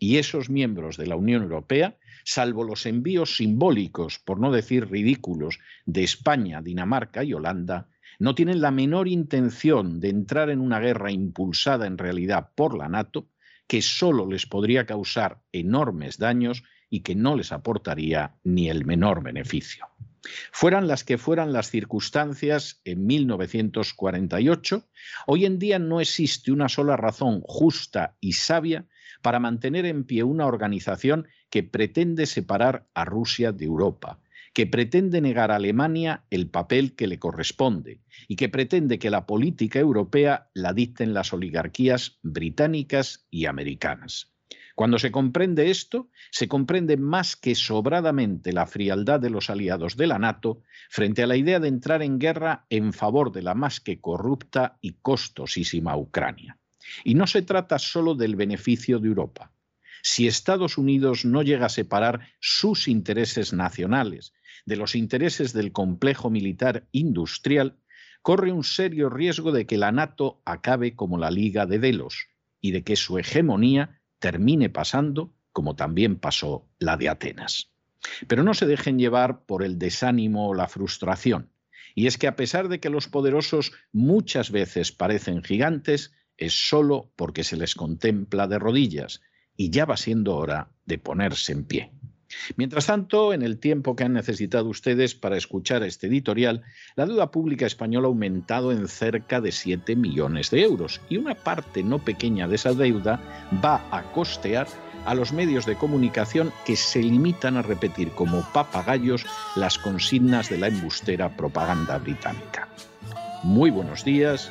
y 0.05 0.19
esos 0.19 0.51
miembros 0.51 0.99
de 0.99 1.07
la 1.07 1.17
Unión 1.17 1.43
Europea, 1.45 1.97
salvo 2.25 2.63
los 2.63 2.85
envíos 2.85 3.39
simbólicos, 3.39 4.19
por 4.19 4.39
no 4.39 4.53
decir 4.53 4.91
ridículos, 4.91 5.61
de 5.87 6.05
España, 6.05 6.61
Dinamarca 6.61 7.25
y 7.25 7.33
Holanda, 7.33 7.89
no 8.19 8.35
tienen 8.35 8.61
la 8.61 8.71
menor 8.71 9.09
intención 9.09 10.01
de 10.01 10.11
entrar 10.11 10.51
en 10.51 10.61
una 10.61 10.79
guerra 10.79 11.11
impulsada 11.11 11.87
en 11.87 11.97
realidad 11.97 12.51
por 12.55 12.77
la 12.77 12.91
NATO, 12.91 13.31
que 13.67 13.81
solo 13.81 14.27
les 14.27 14.45
podría 14.45 14.85
causar 14.85 15.41
enormes 15.53 16.19
daños 16.19 16.65
y 16.91 17.01
que 17.01 17.15
no 17.15 17.35
les 17.35 17.51
aportaría 17.51 18.35
ni 18.45 18.69
el 18.69 18.85
menor 18.85 19.23
beneficio. 19.23 19.87
Fueran 20.53 20.87
las 20.87 21.03
que 21.03 21.17
fueran 21.17 21.55
las 21.55 21.71
circunstancias 21.71 22.83
en 22.85 23.07
1948, 23.07 24.87
hoy 25.27 25.47
en 25.47 25.59
día 25.59 25.79
no 25.79 26.03
existe 26.03 26.53
una 26.53 26.69
sola 26.69 26.99
razón 26.99 27.41
justa 27.41 28.17
y 28.21 28.35
sabia 28.35 28.85
para 29.25 29.41
mantener 29.41 29.87
en 29.87 30.05
pie 30.05 30.23
una 30.23 30.45
organización 30.45 31.29
que 31.49 31.63
pretende 31.63 32.27
separar 32.27 32.87
a 32.93 33.07
Rusia 33.07 33.53
de 33.53 33.65
Europa, 33.65 34.21
que 34.53 34.67
pretende 34.67 35.23
negar 35.23 35.51
a 35.51 35.57
Alemania 35.57 36.25
el 36.29 36.51
papel 36.51 36.95
que 36.95 37.07
le 37.07 37.19
corresponde 37.19 38.03
y 38.29 38.37
que 38.37 38.51
pretende 38.51 38.99
que 38.99 39.09
la 39.09 39.25
política 39.25 39.79
europea 39.79 40.51
la 40.53 40.75
dicten 40.75 41.15
las 41.15 41.33
oligarquías 41.33 42.19
británicas 42.23 43.27
y 43.31 43.47
americanas. 43.47 44.35
Cuando 44.75 44.99
se 44.99 45.11
comprende 45.11 45.71
esto, 45.71 46.11
se 46.31 46.47
comprende 46.47 46.99
más 46.99 47.35
que 47.35 47.55
sobradamente 47.55 48.53
la 48.53 48.67
frialdad 48.67 49.21
de 49.21 49.31
los 49.31 49.49
aliados 49.49 49.97
de 49.97 50.07
la 50.07 50.19
NATO 50.19 50.61
frente 50.91 51.23
a 51.23 51.27
la 51.27 51.37
idea 51.37 51.61
de 51.61 51.69
entrar 51.69 52.03
en 52.03 52.19
guerra 52.19 52.67
en 52.69 52.93
favor 52.93 53.33
de 53.33 53.41
la 53.41 53.55
más 53.55 53.81
que 53.81 54.03
corrupta 54.03 54.77
y 54.83 54.99
costosísima 55.01 55.97
Ucrania. 55.97 56.59
Y 57.05 57.15
no 57.15 57.27
se 57.27 57.43
trata 57.43 57.79
solo 57.79 58.15
del 58.15 58.37
beneficio 58.37 58.99
de 58.99 59.09
Europa. 59.09 59.53
Si 60.03 60.27
Estados 60.27 60.77
Unidos 60.77 61.25
no 61.25 61.43
llega 61.43 61.67
a 61.67 61.71
separar 61.71 62.29
sus 62.41 62.89
intereses 62.89 63.53
nacionales 63.53 64.33
de 64.67 64.77
los 64.77 64.95
intereses 64.95 65.53
del 65.53 65.73
complejo 65.73 66.31
militar 66.31 66.87
industrial, 66.93 67.79
corre 68.23 68.53
un 68.53 68.65
serio 68.65 69.11
riesgo 69.11 69.53
de 69.53 69.67
que 69.67 69.79
la 69.79 69.93
NATO 69.93 70.43
acabe 70.45 70.95
como 70.95 71.19
la 71.19 71.31
Liga 71.31 71.67
de 71.67 71.79
Delos 71.79 72.29
y 72.61 72.71
de 72.71 72.83
que 72.83 72.97
su 72.97 73.19
hegemonía 73.19 74.01
termine 74.19 74.71
pasando 74.71 75.35
como 75.55 75.77
también 75.77 76.17
pasó 76.17 76.69
la 76.79 76.97
de 76.97 77.09
Atenas. 77.09 77.71
Pero 78.27 78.43
no 78.43 78.55
se 78.55 78.67
dejen 78.67 78.99
llevar 78.99 79.47
por 79.47 79.63
el 79.63 79.79
desánimo 79.79 80.49
o 80.49 80.55
la 80.55 80.69
frustración. 80.69 81.51
Y 81.95 82.09
es 82.09 82.19
que 82.19 82.27
a 82.27 82.35
pesar 82.35 82.69
de 82.69 82.81
que 82.81 82.91
los 82.91 83.09
poderosos 83.09 83.73
muchas 83.93 84.51
veces 84.51 84.91
parecen 84.91 85.43
gigantes, 85.43 86.13
es 86.37 86.69
solo 86.69 87.11
porque 87.17 87.45
se 87.45 87.57
les 87.57 87.75
contempla 87.75 88.47
de 88.47 88.59
rodillas 88.59 89.23
y 89.57 89.71
ya 89.71 89.85
va 89.85 89.97
siendo 89.97 90.37
hora 90.37 90.71
de 90.85 90.99
ponerse 90.99 91.53
en 91.53 91.65
pie. 91.65 91.93
Mientras 92.57 92.87
tanto, 92.87 93.33
en 93.33 93.43
el 93.43 93.59
tiempo 93.59 93.95
que 93.95 94.05
han 94.05 94.13
necesitado 94.13 94.69
ustedes 94.69 95.15
para 95.15 95.37
escuchar 95.37 95.83
este 95.83 96.09
editorial, 96.09 96.63
la 96.97 97.07
deuda 97.07 97.31
pública 97.31 97.67
española 97.67 98.07
ha 98.07 98.11
aumentado 98.11 98.73
en 98.73 98.89
cerca 98.89 99.41
de 99.41 99.53
7 99.53 99.97
millones 99.97 100.51
de 100.51 100.63
euros 100.63 101.01
y 101.09 101.17
una 101.17 101.35
parte 101.35 101.83
no 101.83 101.99
pequeña 101.99 102.49
de 102.49 102.57
esa 102.57 102.73
deuda 102.73 103.21
va 103.65 103.87
a 103.91 104.13
costear 104.13 104.67
a 105.05 105.15
los 105.15 105.33
medios 105.33 105.67
de 105.67 105.77
comunicación 105.77 106.53
que 106.65 106.77
se 106.77 107.03
limitan 107.03 107.57
a 107.57 107.63
repetir 107.63 108.11
como 108.13 108.43
papagayos 108.53 109.27
las 109.55 109.79
consignas 109.79 110.49
de 110.49 110.59
la 110.59 110.69
embustera 110.69 111.37
propaganda 111.37 111.99
británica. 111.99 112.69
muy 113.43 113.71
buenos 113.71 114.05
días, 114.05 114.51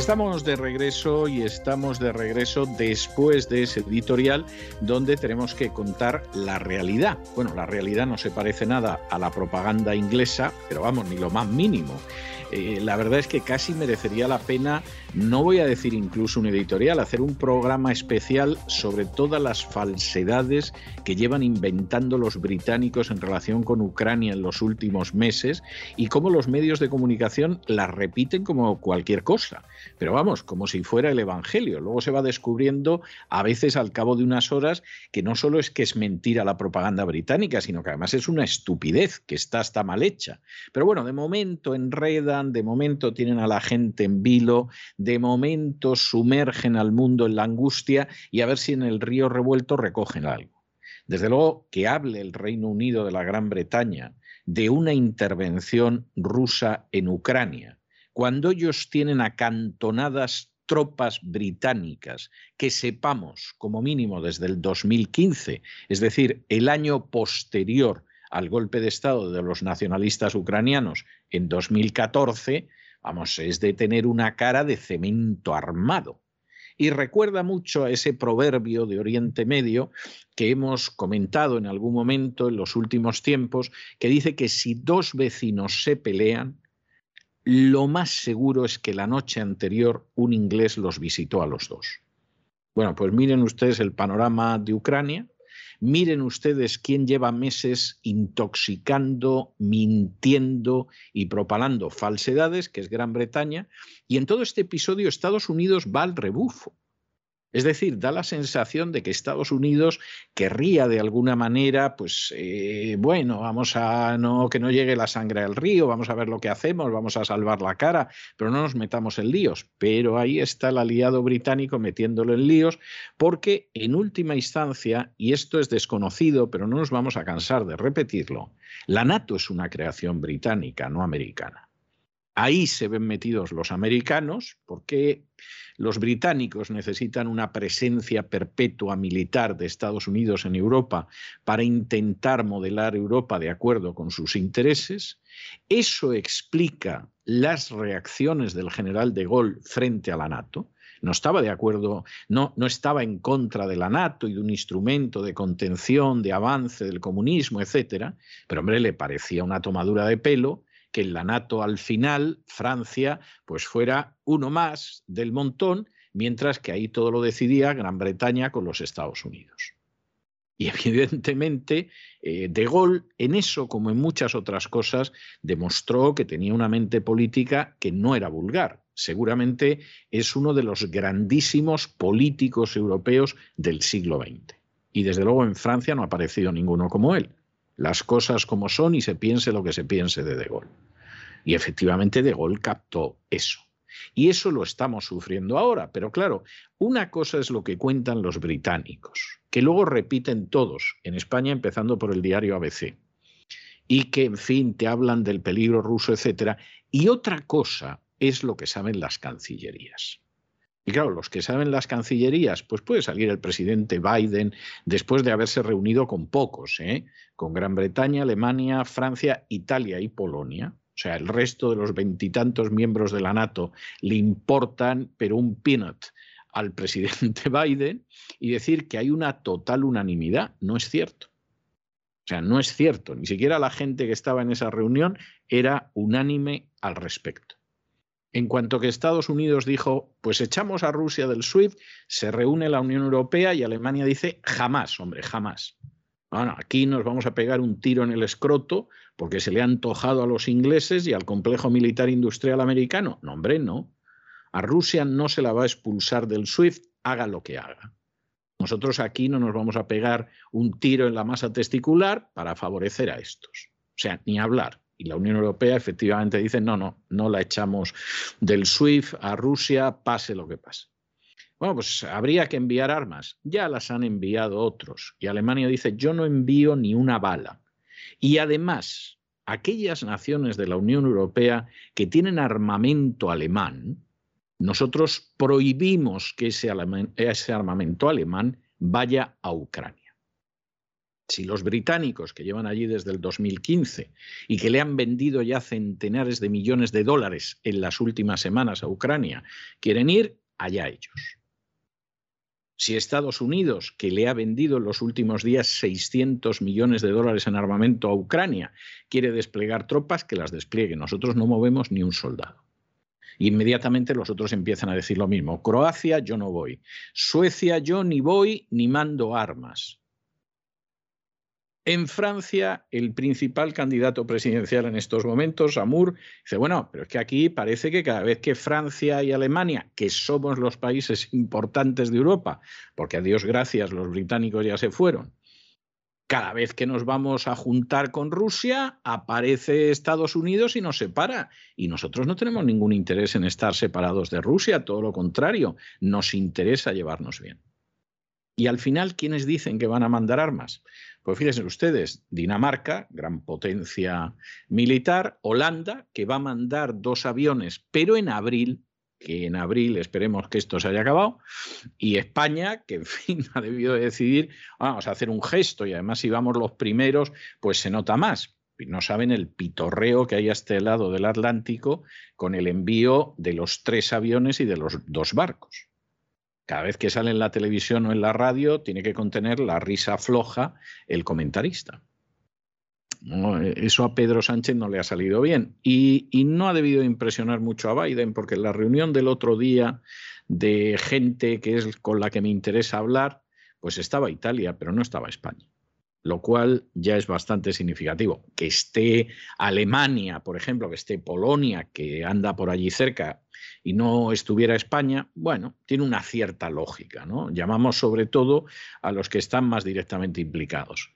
Estamos 0.00 0.44
de 0.44 0.56
regreso 0.56 1.28
y 1.28 1.42
estamos 1.42 1.98
de 1.98 2.10
regreso 2.10 2.64
después 2.64 3.50
de 3.50 3.64
ese 3.64 3.80
editorial 3.80 4.46
donde 4.80 5.18
tenemos 5.18 5.54
que 5.54 5.68
contar 5.68 6.22
la 6.32 6.58
realidad. 6.58 7.18
Bueno, 7.36 7.54
la 7.54 7.66
realidad 7.66 8.06
no 8.06 8.16
se 8.16 8.30
parece 8.30 8.64
nada 8.64 9.02
a 9.10 9.18
la 9.18 9.30
propaganda 9.30 9.94
inglesa, 9.94 10.54
pero 10.70 10.80
vamos, 10.80 11.06
ni 11.06 11.18
lo 11.18 11.28
más 11.28 11.46
mínimo. 11.46 11.92
Eh, 12.50 12.80
la 12.80 12.96
verdad 12.96 13.18
es 13.18 13.26
que 13.28 13.42
casi 13.42 13.74
merecería 13.74 14.26
la 14.26 14.38
pena, 14.38 14.82
no 15.14 15.42
voy 15.42 15.58
a 15.58 15.66
decir 15.66 15.94
incluso 15.94 16.40
un 16.40 16.46
editorial, 16.46 17.00
hacer 17.00 17.20
un 17.20 17.34
programa 17.34 17.92
especial 17.92 18.58
sobre 18.66 19.04
todas 19.04 19.42
las 19.42 19.64
falsedades 19.64 20.72
que 21.04 21.16
llevan 21.16 21.42
inventando 21.42 22.18
los 22.18 22.40
británicos 22.40 23.10
en 23.10 23.20
relación 23.20 23.62
con 23.62 23.80
Ucrania 23.80 24.32
en 24.32 24.42
los 24.42 24.62
últimos 24.62 25.14
meses 25.14 25.62
y 25.96 26.06
cómo 26.06 26.30
los 26.30 26.48
medios 26.48 26.78
de 26.78 26.88
comunicación 26.88 27.60
las 27.66 27.90
repiten 27.90 28.44
como 28.44 28.80
cualquier 28.80 29.24
cosa. 29.24 29.64
Pero 29.98 30.12
vamos, 30.12 30.42
como 30.42 30.66
si 30.66 30.82
fuera 30.82 31.10
el 31.10 31.18
Evangelio. 31.18 31.80
Luego 31.80 32.00
se 32.00 32.10
va 32.10 32.22
descubriendo, 32.22 33.02
a 33.28 33.42
veces 33.42 33.76
al 33.76 33.92
cabo 33.92 34.16
de 34.16 34.24
unas 34.24 34.52
horas, 34.52 34.82
que 35.10 35.22
no 35.22 35.34
solo 35.34 35.58
es 35.58 35.70
que 35.70 35.82
es 35.82 35.96
mentira 35.96 36.44
la 36.44 36.56
propaganda 36.56 37.04
británica, 37.04 37.60
sino 37.60 37.82
que 37.82 37.90
además 37.90 38.14
es 38.14 38.28
una 38.28 38.44
estupidez, 38.44 39.20
que 39.20 39.34
está 39.34 39.60
hasta 39.60 39.82
mal 39.82 40.02
hecha. 40.02 40.40
Pero 40.72 40.86
bueno, 40.86 41.04
de 41.04 41.12
momento 41.12 41.74
enreda 41.74 42.30
de 42.44 42.62
momento 42.62 43.12
tienen 43.12 43.38
a 43.38 43.46
la 43.46 43.60
gente 43.60 44.04
en 44.04 44.22
vilo, 44.22 44.68
de 45.00 45.18
momento 45.18 45.96
sumergen 45.96 46.76
al 46.76 46.92
mundo 46.92 47.24
en 47.24 47.34
la 47.34 47.44
angustia 47.44 48.06
y 48.30 48.42
a 48.42 48.46
ver 48.46 48.58
si 48.58 48.74
en 48.74 48.82
el 48.82 49.00
río 49.00 49.30
revuelto 49.30 49.78
recogen 49.78 50.26
algo. 50.26 50.62
Desde 51.06 51.30
luego 51.30 51.66
que 51.70 51.88
hable 51.88 52.20
el 52.20 52.34
Reino 52.34 52.68
Unido 52.68 53.06
de 53.06 53.10
la 53.10 53.24
Gran 53.24 53.48
Bretaña 53.48 54.12
de 54.44 54.68
una 54.68 54.92
intervención 54.92 56.06
rusa 56.16 56.86
en 56.92 57.08
Ucrania, 57.08 57.78
cuando 58.12 58.50
ellos 58.50 58.90
tienen 58.90 59.22
acantonadas 59.22 60.52
tropas 60.66 61.20
británicas 61.22 62.30
que 62.58 62.68
sepamos 62.68 63.54
como 63.56 63.80
mínimo 63.80 64.20
desde 64.20 64.46
el 64.46 64.60
2015, 64.60 65.62
es 65.88 66.00
decir, 66.00 66.44
el 66.50 66.68
año 66.68 67.06
posterior 67.06 68.04
al 68.30 68.50
golpe 68.50 68.80
de 68.80 68.88
Estado 68.88 69.32
de 69.32 69.40
los 69.40 69.62
nacionalistas 69.62 70.34
ucranianos 70.34 71.06
en 71.30 71.48
2014, 71.48 72.68
vamos, 73.02 73.38
es 73.38 73.60
de 73.60 73.72
tener 73.72 74.06
una 74.06 74.36
cara 74.36 74.64
de 74.64 74.76
cemento 74.76 75.54
armado. 75.54 76.20
Y 76.76 76.90
recuerda 76.90 77.42
mucho 77.42 77.84
a 77.84 77.90
ese 77.90 78.14
proverbio 78.14 78.86
de 78.86 78.98
Oriente 78.98 79.44
Medio 79.44 79.90
que 80.34 80.50
hemos 80.50 80.90
comentado 80.90 81.58
en 81.58 81.66
algún 81.66 81.92
momento 81.92 82.48
en 82.48 82.56
los 82.56 82.74
últimos 82.74 83.22
tiempos, 83.22 83.70
que 83.98 84.08
dice 84.08 84.34
que 84.34 84.48
si 84.48 84.74
dos 84.74 85.12
vecinos 85.12 85.82
se 85.82 85.96
pelean, 85.96 86.58
lo 87.44 87.86
más 87.86 88.10
seguro 88.10 88.64
es 88.64 88.78
que 88.78 88.94
la 88.94 89.06
noche 89.06 89.40
anterior 89.40 90.08
un 90.14 90.32
inglés 90.32 90.78
los 90.78 90.98
visitó 90.98 91.42
a 91.42 91.46
los 91.46 91.68
dos. 91.68 92.00
Bueno, 92.74 92.94
pues 92.94 93.12
miren 93.12 93.42
ustedes 93.42 93.80
el 93.80 93.92
panorama 93.92 94.58
de 94.58 94.72
Ucrania, 94.72 95.26
Miren 95.80 96.20
ustedes 96.20 96.78
quién 96.78 97.06
lleva 97.06 97.32
meses 97.32 98.00
intoxicando, 98.02 99.54
mintiendo 99.56 100.88
y 101.14 101.26
propalando 101.26 101.88
falsedades, 101.88 102.68
que 102.68 102.82
es 102.82 102.90
Gran 102.90 103.14
Bretaña, 103.14 103.66
y 104.06 104.18
en 104.18 104.26
todo 104.26 104.42
este 104.42 104.60
episodio 104.60 105.08
Estados 105.08 105.48
Unidos 105.48 105.86
va 105.86 106.02
al 106.02 106.16
rebufo. 106.16 106.76
Es 107.52 107.64
decir, 107.64 107.98
da 107.98 108.12
la 108.12 108.22
sensación 108.22 108.92
de 108.92 109.02
que 109.02 109.10
Estados 109.10 109.50
Unidos 109.50 109.98
querría 110.34 110.86
de 110.86 111.00
alguna 111.00 111.34
manera, 111.34 111.96
pues 111.96 112.32
eh, 112.36 112.96
bueno, 112.98 113.40
vamos 113.40 113.74
a 113.74 114.18
no 114.18 114.48
que 114.48 114.60
no 114.60 114.70
llegue 114.70 114.94
la 114.94 115.06
sangre 115.06 115.42
al 115.42 115.56
río, 115.56 115.86
vamos 115.86 116.10
a 116.10 116.14
ver 116.14 116.28
lo 116.28 116.38
que 116.38 116.48
hacemos, 116.48 116.92
vamos 116.92 117.16
a 117.16 117.24
salvar 117.24 117.60
la 117.60 117.74
cara, 117.74 118.08
pero 118.36 118.50
no 118.50 118.62
nos 118.62 118.74
metamos 118.74 119.18
en 119.18 119.30
líos. 119.30 119.68
Pero 119.78 120.18
ahí 120.18 120.38
está 120.38 120.68
el 120.68 120.78
aliado 120.78 121.22
británico 121.22 121.78
metiéndolo 121.78 122.34
en 122.34 122.46
líos, 122.46 122.78
porque 123.16 123.70
en 123.74 123.94
última 123.94 124.34
instancia, 124.34 125.12
y 125.16 125.32
esto 125.32 125.58
es 125.58 125.68
desconocido, 125.68 126.50
pero 126.50 126.66
no 126.66 126.76
nos 126.76 126.90
vamos 126.90 127.16
a 127.16 127.24
cansar 127.24 127.66
de 127.66 127.76
repetirlo, 127.76 128.52
la 128.86 129.04
NATO 129.04 129.36
es 129.36 129.50
una 129.50 129.68
creación 129.70 130.20
británica, 130.20 130.88
no 130.88 131.02
americana. 131.02 131.69
Ahí 132.42 132.66
se 132.66 132.88
ven 132.88 133.06
metidos 133.06 133.52
los 133.52 133.70
americanos, 133.70 134.56
porque 134.64 135.26
los 135.76 135.98
británicos 135.98 136.70
necesitan 136.70 137.26
una 137.26 137.52
presencia 137.52 138.30
perpetua 138.30 138.96
militar 138.96 139.58
de 139.58 139.66
Estados 139.66 140.08
Unidos 140.08 140.46
en 140.46 140.54
Europa 140.54 141.06
para 141.44 141.62
intentar 141.62 142.44
modelar 142.44 142.96
Europa 142.96 143.38
de 143.38 143.50
acuerdo 143.50 143.94
con 143.94 144.10
sus 144.10 144.36
intereses. 144.36 145.20
Eso 145.68 146.14
explica 146.14 147.10
las 147.26 147.70
reacciones 147.70 148.54
del 148.54 148.70
general 148.70 149.12
de 149.12 149.24
Gaulle 149.24 149.60
frente 149.62 150.10
a 150.10 150.16
la 150.16 150.30
NATO 150.30 150.70
no 151.02 151.12
estaba 151.12 151.40
de 151.40 151.48
acuerdo, 151.48 152.04
no, 152.28 152.52
no, 152.56 152.66
estaba 152.66 153.02
en 153.02 153.20
contra 153.20 153.66
de 153.66 153.76
la 153.76 153.88
NATO 153.88 154.28
y 154.28 154.34
de 154.34 154.40
un 154.40 154.50
instrumento 154.50 155.22
de 155.22 155.32
contención, 155.32 156.22
de 156.22 156.34
avance 156.34 156.84
del 156.84 157.00
comunismo, 157.00 157.62
etcétera, 157.62 158.16
pero 158.46 158.60
hombre, 158.60 158.80
le 158.80 158.92
parecía 158.92 159.42
una 159.42 159.62
tomadura 159.62 160.04
de 160.04 160.18
pelo 160.18 160.62
que 160.92 161.02
en 161.02 161.12
la 161.12 161.24
NATO 161.24 161.62
al 161.62 161.78
final 161.78 162.40
Francia 162.46 163.20
pues 163.44 163.66
fuera 163.66 164.16
uno 164.24 164.50
más 164.50 165.04
del 165.06 165.32
montón, 165.32 165.88
mientras 166.12 166.58
que 166.58 166.72
ahí 166.72 166.88
todo 166.88 167.10
lo 167.10 167.22
decidía 167.22 167.74
Gran 167.74 167.98
Bretaña 167.98 168.50
con 168.50 168.64
los 168.64 168.80
Estados 168.80 169.24
Unidos. 169.24 169.74
Y 170.58 170.68
evidentemente, 170.84 171.88
eh, 172.20 172.48
De 172.48 172.64
Gaulle, 172.64 173.04
en 173.18 173.34
eso, 173.34 173.68
como 173.68 173.90
en 173.90 173.96
muchas 173.96 174.34
otras 174.34 174.68
cosas, 174.68 175.12
demostró 175.42 176.14
que 176.14 176.24
tenía 176.24 176.52
una 176.52 176.68
mente 176.68 177.00
política 177.00 177.76
que 177.78 177.92
no 177.92 178.14
era 178.14 178.28
vulgar. 178.28 178.82
Seguramente 178.92 179.80
es 180.10 180.36
uno 180.36 180.52
de 180.52 180.62
los 180.62 180.90
grandísimos 180.90 181.88
políticos 181.88 182.76
europeos 182.76 183.36
del 183.56 183.80
siglo 183.80 184.20
XX. 184.20 184.54
Y 184.92 185.04
desde 185.04 185.24
luego 185.24 185.44
en 185.44 185.54
Francia 185.54 185.94
no 185.94 186.02
ha 186.02 186.06
aparecido 186.06 186.52
ninguno 186.52 186.88
como 186.88 187.14
él 187.16 187.30
las 187.80 188.02
cosas 188.02 188.44
como 188.44 188.68
son 188.68 188.94
y 188.94 189.00
se 189.00 189.14
piense 189.14 189.52
lo 189.52 189.64
que 189.64 189.72
se 189.72 189.84
piense 189.84 190.22
de 190.22 190.36
De 190.36 190.44
Gaulle. 190.44 190.68
Y 191.46 191.54
efectivamente 191.54 192.22
De 192.22 192.32
Gaulle 192.32 192.60
captó 192.60 193.16
eso. 193.30 193.60
Y 194.14 194.28
eso 194.28 194.50
lo 194.50 194.62
estamos 194.62 195.06
sufriendo 195.06 195.56
ahora. 195.56 195.90
Pero 195.90 196.12
claro, 196.12 196.44
una 196.76 197.10
cosa 197.10 197.38
es 197.38 197.48
lo 197.48 197.64
que 197.64 197.78
cuentan 197.78 198.20
los 198.20 198.38
británicos, 198.38 199.40
que 199.48 199.62
luego 199.62 199.86
repiten 199.86 200.48
todos, 200.48 200.98
en 201.04 201.14
España 201.14 201.52
empezando 201.52 201.98
por 201.98 202.12
el 202.12 202.20
diario 202.20 202.54
ABC, 202.54 202.98
y 203.88 204.10
que, 204.10 204.26
en 204.26 204.36
fin, 204.36 204.74
te 204.74 204.86
hablan 204.86 205.24
del 205.24 205.40
peligro 205.40 205.80
ruso, 205.80 206.12
etc. 206.12 206.58
Y 206.90 207.08
otra 207.08 207.46
cosa 207.46 208.02
es 208.18 208.44
lo 208.44 208.58
que 208.58 208.66
saben 208.66 209.00
las 209.00 209.18
cancillerías. 209.18 210.20
Y 210.90 210.92
claro, 210.92 211.10
los 211.10 211.30
que 211.30 211.40
saben 211.40 211.70
las 211.70 211.86
cancillerías, 211.86 212.64
pues 212.64 212.82
puede 212.82 213.00
salir 213.00 213.30
el 213.30 213.38
presidente 213.38 214.00
Biden 214.00 214.52
después 214.84 215.22
de 215.22 215.30
haberse 215.30 215.62
reunido 215.62 216.08
con 216.08 216.26
pocos, 216.26 216.80
¿eh? 216.80 217.06
con 217.36 217.54
Gran 217.54 217.76
Bretaña, 217.76 218.24
Alemania, 218.24 218.84
Francia, 218.84 219.46
Italia 219.48 220.00
y 220.00 220.08
Polonia. 220.08 220.74
O 220.74 220.96
sea, 220.96 221.14
el 221.14 221.28
resto 221.28 221.70
de 221.70 221.76
los 221.76 221.94
veintitantos 221.94 222.72
miembros 222.72 223.12
de 223.12 223.20
la 223.20 223.32
NATO 223.32 223.70
le 224.00 224.16
importan, 224.16 225.12
pero 225.16 225.36
un 225.36 225.54
peanut 225.62 226.06
al 226.52 226.72
presidente 226.72 227.48
Biden 227.48 228.04
y 228.40 228.50
decir 228.50 228.88
que 228.88 228.98
hay 228.98 229.10
una 229.10 229.44
total 229.44 229.84
unanimidad. 229.84 230.56
No 230.58 230.76
es 230.76 230.88
cierto. 230.90 231.28
O 231.28 232.26
sea, 232.26 232.40
no 232.40 232.58
es 232.58 232.74
cierto. 232.74 233.14
Ni 233.14 233.26
siquiera 233.26 233.60
la 233.60 233.70
gente 233.70 234.08
que 234.08 234.12
estaba 234.12 234.42
en 234.42 234.50
esa 234.50 234.70
reunión 234.70 235.18
era 235.48 235.92
unánime 235.94 236.66
al 236.80 236.96
respecto. 236.96 237.59
En 238.32 238.46
cuanto 238.46 238.78
que 238.78 238.88
Estados 238.88 239.28
Unidos 239.28 239.64
dijo, 239.64 240.14
pues 240.20 240.40
echamos 240.40 240.82
a 240.84 240.92
Rusia 240.92 241.26
del 241.26 241.42
SWIFT, 241.42 241.78
se 242.06 242.30
reúne 242.30 242.68
la 242.68 242.80
Unión 242.80 243.02
Europea 243.02 243.54
y 243.54 243.64
Alemania 243.64 244.04
dice, 244.04 244.40
jamás, 244.44 245.00
hombre, 245.00 245.22
jamás. 245.22 245.76
Bueno, 246.30 246.54
aquí 246.56 246.86
nos 246.86 247.02
vamos 247.02 247.26
a 247.26 247.34
pegar 247.34 247.60
un 247.60 247.80
tiro 247.80 248.04
en 248.04 248.12
el 248.12 248.22
escroto 248.22 248.88
porque 249.16 249.40
se 249.40 249.50
le 249.50 249.60
ha 249.60 249.64
antojado 249.64 250.22
a 250.22 250.28
los 250.28 250.46
ingleses 250.46 251.06
y 251.08 251.12
al 251.12 251.24
complejo 251.24 251.70
militar 251.70 252.08
industrial 252.08 252.60
americano. 252.60 253.18
No, 253.22 253.32
hombre, 253.32 253.58
no. 253.58 253.92
A 254.52 254.62
Rusia 254.62 255.04
no 255.04 255.28
se 255.28 255.42
la 255.42 255.52
va 255.52 255.64
a 255.64 255.66
expulsar 255.66 256.28
del 256.28 256.46
SWIFT, 256.46 256.84
haga 257.02 257.26
lo 257.26 257.42
que 257.42 257.58
haga. 257.58 257.94
Nosotros 258.60 259.00
aquí 259.00 259.28
no 259.28 259.40
nos 259.40 259.54
vamos 259.54 259.76
a 259.76 259.88
pegar 259.88 260.28
un 260.52 260.78
tiro 260.78 261.08
en 261.08 261.14
la 261.14 261.24
masa 261.24 261.52
testicular 261.52 262.30
para 262.32 262.54
favorecer 262.54 263.10
a 263.10 263.18
estos. 263.18 263.70
O 263.72 263.96
sea, 263.96 264.20
ni 264.24 264.38
hablar. 264.38 264.79
Y 265.00 265.04
la 265.04 265.16
Unión 265.16 265.36
Europea 265.36 265.76
efectivamente 265.76 266.36
dice, 266.36 266.60
no, 266.60 266.76
no, 266.76 267.02
no 267.08 267.30
la 267.30 267.40
echamos 267.40 267.94
del 268.38 268.66
SWIFT 268.66 269.14
a 269.22 269.34
Rusia, 269.34 269.96
pase 270.04 270.34
lo 270.34 270.46
que 270.46 270.58
pase. 270.58 270.88
Bueno, 271.58 271.76
pues 271.76 272.04
habría 272.04 272.50
que 272.50 272.58
enviar 272.58 272.90
armas. 272.90 273.38
Ya 273.42 273.66
las 273.70 273.90
han 273.90 274.04
enviado 274.04 274.58
otros. 274.58 275.16
Y 275.18 275.28
Alemania 275.28 275.68
dice, 275.68 275.96
yo 275.96 276.12
no 276.12 276.26
envío 276.26 276.76
ni 276.76 276.94
una 276.94 277.18
bala. 277.18 277.62
Y 278.18 278.36
además, 278.36 279.18
aquellas 279.46 280.04
naciones 280.04 280.58
de 280.58 280.66
la 280.66 280.76
Unión 280.76 281.06
Europea 281.06 281.66
que 281.94 282.06
tienen 282.06 282.38
armamento 282.38 283.30
alemán, 283.30 284.04
nosotros 284.58 285.32
prohibimos 285.38 286.34
que 286.36 286.48
ese, 286.48 286.70
armamento 286.70 288.10
alemán 288.10 288.58
vaya 288.78 289.38
a 289.40 289.50
Ucrania. 289.54 289.99
Si 291.30 291.44
los 291.44 291.62
británicos, 291.62 292.34
que 292.34 292.42
llevan 292.42 292.66
allí 292.66 292.86
desde 292.86 293.12
el 293.12 293.20
2015 293.20 294.10
y 294.48 294.56
que 294.58 294.68
le 294.68 294.80
han 294.80 294.96
vendido 294.96 295.42
ya 295.42 295.60
centenares 295.60 296.40
de 296.40 296.48
millones 296.48 296.90
de 296.90 297.04
dólares 297.04 297.60
en 297.62 297.80
las 297.80 298.00
últimas 298.00 298.40
semanas 298.40 298.82
a 298.82 298.88
Ucrania, 298.88 299.44
quieren 299.78 300.10
ir, 300.10 300.40
allá 300.58 300.88
ellos. 300.88 301.38
Si 302.76 302.96
Estados 302.96 303.40
Unidos, 303.40 303.94
que 303.96 304.10
le 304.10 304.26
ha 304.26 304.34
vendido 304.34 304.78
en 304.78 304.84
los 304.84 305.02
últimos 305.02 305.44
días 305.44 305.68
600 305.68 306.62
millones 306.62 307.00
de 307.00 307.10
dólares 307.10 307.46
en 307.46 307.54
armamento 307.54 308.08
a 308.08 308.14
Ucrania, 308.14 308.72
quiere 309.08 309.30
desplegar 309.30 309.86
tropas, 309.86 310.24
que 310.24 310.34
las 310.34 310.50
despliegue. 310.50 310.96
Nosotros 310.96 311.36
no 311.36 311.46
movemos 311.46 311.92
ni 311.92 312.02
un 312.02 312.12
soldado. 312.12 312.64
Inmediatamente 313.38 314.16
los 314.16 314.30
otros 314.30 314.52
empiezan 314.52 314.88
a 314.88 314.96
decir 314.96 315.16
lo 315.16 315.28
mismo. 315.28 315.62
Croacia, 315.62 316.18
yo 316.18 316.36
no 316.36 316.50
voy. 316.50 316.80
Suecia, 317.12 317.78
yo 317.78 318.02
ni 318.02 318.20
voy 318.20 318.66
ni 318.70 318.88
mando 318.88 319.36
armas. 319.36 319.99
En 321.86 322.08
Francia, 322.08 322.84
el 322.90 323.14
principal 323.14 323.72
candidato 323.72 324.26
presidencial 324.26 324.84
en 324.84 324.96
estos 324.96 325.24
momentos, 325.24 325.78
Amour, 325.78 326.14
dice, 326.44 326.58
bueno, 326.58 326.90
pero 326.92 327.04
es 327.04 327.08
que 327.08 327.18
aquí 327.18 327.48
parece 327.48 327.90
que 327.90 328.02
cada 328.02 328.22
vez 328.22 328.38
que 328.40 328.54
Francia 328.54 329.22
y 329.22 329.32
Alemania, 329.32 329.90
que 329.94 330.10
somos 330.10 330.58
los 330.58 330.76
países 330.76 331.28
importantes 331.32 332.10
de 332.10 332.18
Europa, 332.18 332.60
porque 332.94 333.16
a 333.16 333.22
Dios 333.22 333.44
gracias 333.44 333.92
los 333.92 334.10
británicos 334.10 334.64
ya 334.66 334.76
se 334.76 334.90
fueron, 334.90 335.32
cada 336.30 336.52
vez 336.52 336.74
que 336.74 336.86
nos 336.86 337.04
vamos 337.04 337.48
a 337.48 337.56
juntar 337.56 338.12
con 338.12 338.30
Rusia, 338.30 339.00
aparece 339.02 339.90
Estados 339.90 340.36
Unidos 340.36 340.76
y 340.76 340.80
nos 340.80 340.98
separa. 340.98 341.50
Y 341.74 341.88
nosotros 341.88 342.24
no 342.24 342.36
tenemos 342.36 342.64
ningún 342.64 342.92
interés 342.92 343.34
en 343.34 343.42
estar 343.42 343.74
separados 343.74 344.30
de 344.30 344.40
Rusia, 344.40 344.84
todo 344.84 345.02
lo 345.02 345.12
contrario, 345.12 345.74
nos 346.00 346.34
interesa 346.34 346.92
llevarnos 346.92 347.40
bien. 347.40 347.58
Y 348.60 348.66
al 348.66 348.78
final, 348.78 349.16
¿quiénes 349.16 349.46
dicen 349.46 349.78
que 349.78 349.86
van 349.86 350.02
a 350.02 350.10
mandar 350.10 350.38
armas? 350.38 350.84
Pues 351.22 351.38
fíjense 351.38 351.64
ustedes, 351.64 352.26
Dinamarca, 352.28 353.06
gran 353.08 353.42
potencia 353.42 354.34
militar, 354.68 355.38
Holanda, 355.40 356.06
que 356.12 356.26
va 356.26 356.34
a 356.34 356.40
mandar 356.40 357.00
dos 357.00 357.24
aviones, 357.24 357.86
pero 357.90 358.18
en 358.18 358.28
abril, 358.28 358.84
que 359.18 359.46
en 359.46 359.56
abril 359.56 359.96
esperemos 359.96 360.50
que 360.50 360.58
esto 360.58 360.78
se 360.78 360.88
haya 360.88 361.00
acabado, 361.00 361.38
y 361.96 362.18
España, 362.18 362.84
que 362.86 362.96
en 362.96 363.06
fin 363.06 363.46
ha 363.54 363.62
debido 363.62 363.94
decidir, 363.94 364.50
vamos 364.78 365.08
a 365.08 365.12
hacer 365.12 365.30
un 365.30 365.42
gesto 365.42 365.86
y 365.86 365.94
además 365.94 366.18
si 366.18 366.28
vamos 366.28 366.54
los 366.58 366.72
primeros, 366.72 367.32
pues 367.60 367.78
se 367.78 367.88
nota 367.88 368.18
más. 368.18 368.58
No 368.76 369.00
saben 369.00 369.30
el 369.30 369.48
pitorreo 369.48 370.26
que 370.26 370.34
hay 370.34 370.50
a 370.50 370.52
este 370.52 370.78
lado 370.82 371.10
del 371.10 371.24
Atlántico 371.24 372.02
con 372.36 372.54
el 372.54 372.66
envío 372.66 373.34
de 373.38 373.54
los 373.54 373.84
tres 373.84 374.12
aviones 374.12 374.60
y 374.60 374.66
de 374.66 374.76
los 374.76 374.98
dos 375.06 375.32
barcos 375.32 375.89
cada 376.70 376.82
vez 376.82 376.96
que 376.96 377.10
sale 377.10 377.32
en 377.32 377.40
la 377.40 377.50
televisión 377.50 378.06
o 378.06 378.12
en 378.12 378.20
la 378.20 378.32
radio, 378.32 378.82
tiene 378.82 379.02
que 379.02 379.12
contener 379.12 379.58
la 379.58 379.80
risa 379.80 380.16
floja 380.18 380.74
el 381.08 381.24
comentarista. 381.24 382.00
eso 383.74 384.04
a 384.04 384.14
Pedro 384.14 384.40
Sánchez 384.40 384.76
no 384.76 384.88
le 384.88 385.00
ha 385.00 385.02
salido 385.02 385.40
bien 385.40 385.74
y, 385.82 386.28
y, 386.30 386.44
no 386.44 386.68
ha 386.68 386.72
debido 386.72 387.02
impresionar 387.02 387.58
mucho 387.58 387.90
a 387.90 388.04
Biden 388.04 388.34
porque 388.34 388.54
en 388.54 388.62
la 388.62 388.72
reunión 388.72 389.12
del 389.12 389.26
otro 389.26 389.58
día 389.58 390.00
de 390.46 390.96
gente 390.96 391.58
que 391.58 391.76
es 391.76 391.96
con 391.96 392.20
la 392.20 392.30
que 392.30 392.40
me 392.40 392.50
interesa 392.50 392.98
hablar, 392.98 393.42
pues 393.80 393.98
estaba 393.98 394.30
Italia, 394.30 394.78
pero 394.78 394.92
no 394.92 395.02
estaba 395.02 395.28
España. 395.28 395.66
Lo 396.22 396.42
cual 396.42 396.84
ya 396.94 397.16
es 397.16 397.26
bastante 397.26 397.72
significativo. 397.72 398.44
Que 398.54 398.66
esté 398.66 399.28
Alemania, 399.58 400.40
por 400.40 400.56
ejemplo, 400.56 400.88
que 400.88 400.96
esté 400.96 401.18
Polonia, 401.18 401.88
que 401.92 402.24
anda 402.24 402.54
por 402.56 402.68
allí 402.68 402.90
cerca, 402.90 403.40
y 403.82 403.92
no 403.92 404.32
estuviera 404.32 404.74
España, 404.74 405.28
bueno, 405.34 405.76
tiene 405.86 406.04
una 406.04 406.22
cierta 406.22 406.70
lógica, 406.70 407.26
¿no? 407.26 407.50
Llamamos 407.50 407.96
sobre 407.96 408.26
todo 408.26 408.66
a 409.02 409.12
los 409.12 409.28
que 409.28 409.38
están 409.38 409.64
más 409.64 409.84
directamente 409.84 410.40
implicados, 410.40 411.14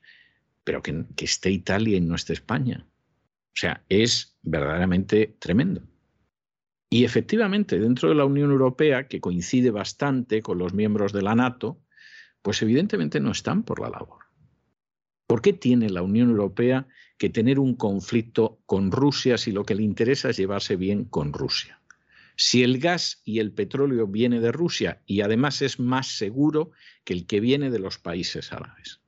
pero 0.62 0.83
que, 0.83 1.05
que 1.17 1.25
esté 1.25 1.51
Italia 1.51 1.97
y 1.97 2.01
no 2.01 2.14
esté 2.14 2.33
España. 2.33 2.87
O 2.87 3.57
sea, 3.57 3.85
es 3.88 4.37
verdaderamente 4.43 5.37
tremendo. 5.38 5.83
Y 6.90 7.05
efectivamente, 7.05 7.79
dentro 7.79 8.09
de 8.09 8.14
la 8.14 8.25
Unión 8.25 8.51
Europea, 8.51 9.09
que 9.09 9.21
coincide 9.21 9.71
bastante 9.71 10.43
con 10.43 10.59
los 10.59 10.75
miembros 10.75 11.12
de 11.12 11.23
la 11.23 11.35
NATO, 11.35 11.81
pues 12.43 12.62
evidentemente 12.62 13.21
no 13.21 13.33
están 13.33 13.62
por 13.62 13.81
la 13.81 13.90
labor. 13.90 14.23
¿Por 15.26 15.42
qué 15.42 15.52
tiene 15.52 15.90
la 15.90 16.02
Unión 16.02 16.30
Europea 16.30 16.87
que 17.18 17.30
tener 17.30 17.58
un 17.58 17.74
conflicto 17.74 18.60
con 18.66 18.90
Rusia 18.90 19.38
si 19.38 19.52
lo 19.52 19.64
que 19.64 19.74
le 19.74 19.82
interesa 19.82 20.30
es 20.30 20.37
llevarse 20.37 20.76
bien 20.76 21.04
con 21.04 21.32
Rusia? 21.32 21.80
Si 22.37 22.62
el 22.62 22.78
gas 22.78 23.22
y 23.24 23.38
el 23.38 23.52
petróleo 23.52 24.06
viene 24.06 24.40
de 24.40 24.52
Rusia 24.52 25.02
y 25.06 25.20
además 25.20 25.62
es 25.62 25.78
más 25.78 26.08
seguro 26.18 26.72
que 27.04 27.12
el 27.12 27.26
que 27.26 27.40
viene 27.40 27.70
de 27.70 27.78
los 27.78 27.98
países 27.98 28.52
árabes. 28.52 29.00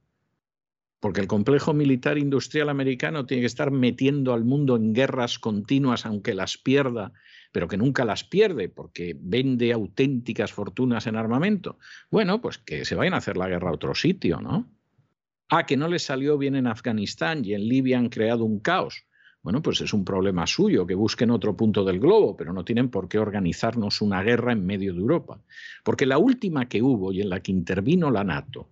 Porque 1.00 1.20
el 1.20 1.26
complejo 1.26 1.74
militar 1.74 2.18
industrial 2.18 2.68
americano 2.68 3.26
tiene 3.26 3.42
que 3.42 3.48
estar 3.48 3.70
metiendo 3.70 4.32
al 4.32 4.44
mundo 4.44 4.76
en 4.76 4.92
guerras 4.94 5.38
continuas, 5.38 6.06
aunque 6.06 6.34
las 6.34 6.56
pierda, 6.56 7.12
pero 7.52 7.68
que 7.68 7.76
nunca 7.76 8.04
las 8.04 8.24
pierde 8.24 8.68
porque 8.68 9.16
vende 9.18 9.72
auténticas 9.72 10.52
fortunas 10.52 11.06
en 11.06 11.16
armamento. 11.16 11.78
Bueno, 12.10 12.40
pues 12.40 12.58
que 12.58 12.84
se 12.84 12.94
vayan 12.94 13.14
a 13.14 13.18
hacer 13.18 13.36
la 13.36 13.48
guerra 13.48 13.70
a 13.70 13.74
otro 13.74 13.94
sitio, 13.94 14.40
¿no? 14.40 14.68
Ah, 15.48 15.64
que 15.64 15.76
no 15.76 15.86
les 15.86 16.02
salió 16.02 16.38
bien 16.38 16.56
en 16.56 16.66
Afganistán 16.66 17.44
y 17.44 17.54
en 17.54 17.68
Libia 17.68 17.98
han 17.98 18.08
creado 18.08 18.44
un 18.44 18.58
caos. 18.58 19.06
Bueno, 19.42 19.62
pues 19.62 19.80
es 19.80 19.92
un 19.92 20.04
problema 20.04 20.44
suyo, 20.44 20.86
que 20.86 20.96
busquen 20.96 21.30
otro 21.30 21.56
punto 21.56 21.84
del 21.84 22.00
globo, 22.00 22.36
pero 22.36 22.52
no 22.52 22.64
tienen 22.64 22.90
por 22.90 23.08
qué 23.08 23.20
organizarnos 23.20 24.00
una 24.00 24.20
guerra 24.24 24.52
en 24.52 24.66
medio 24.66 24.92
de 24.92 24.98
Europa. 24.98 25.40
Porque 25.84 26.04
la 26.04 26.18
última 26.18 26.68
que 26.68 26.82
hubo 26.82 27.12
y 27.12 27.20
en 27.20 27.28
la 27.28 27.38
que 27.38 27.52
intervino 27.52 28.10
la 28.10 28.24
NATO 28.24 28.68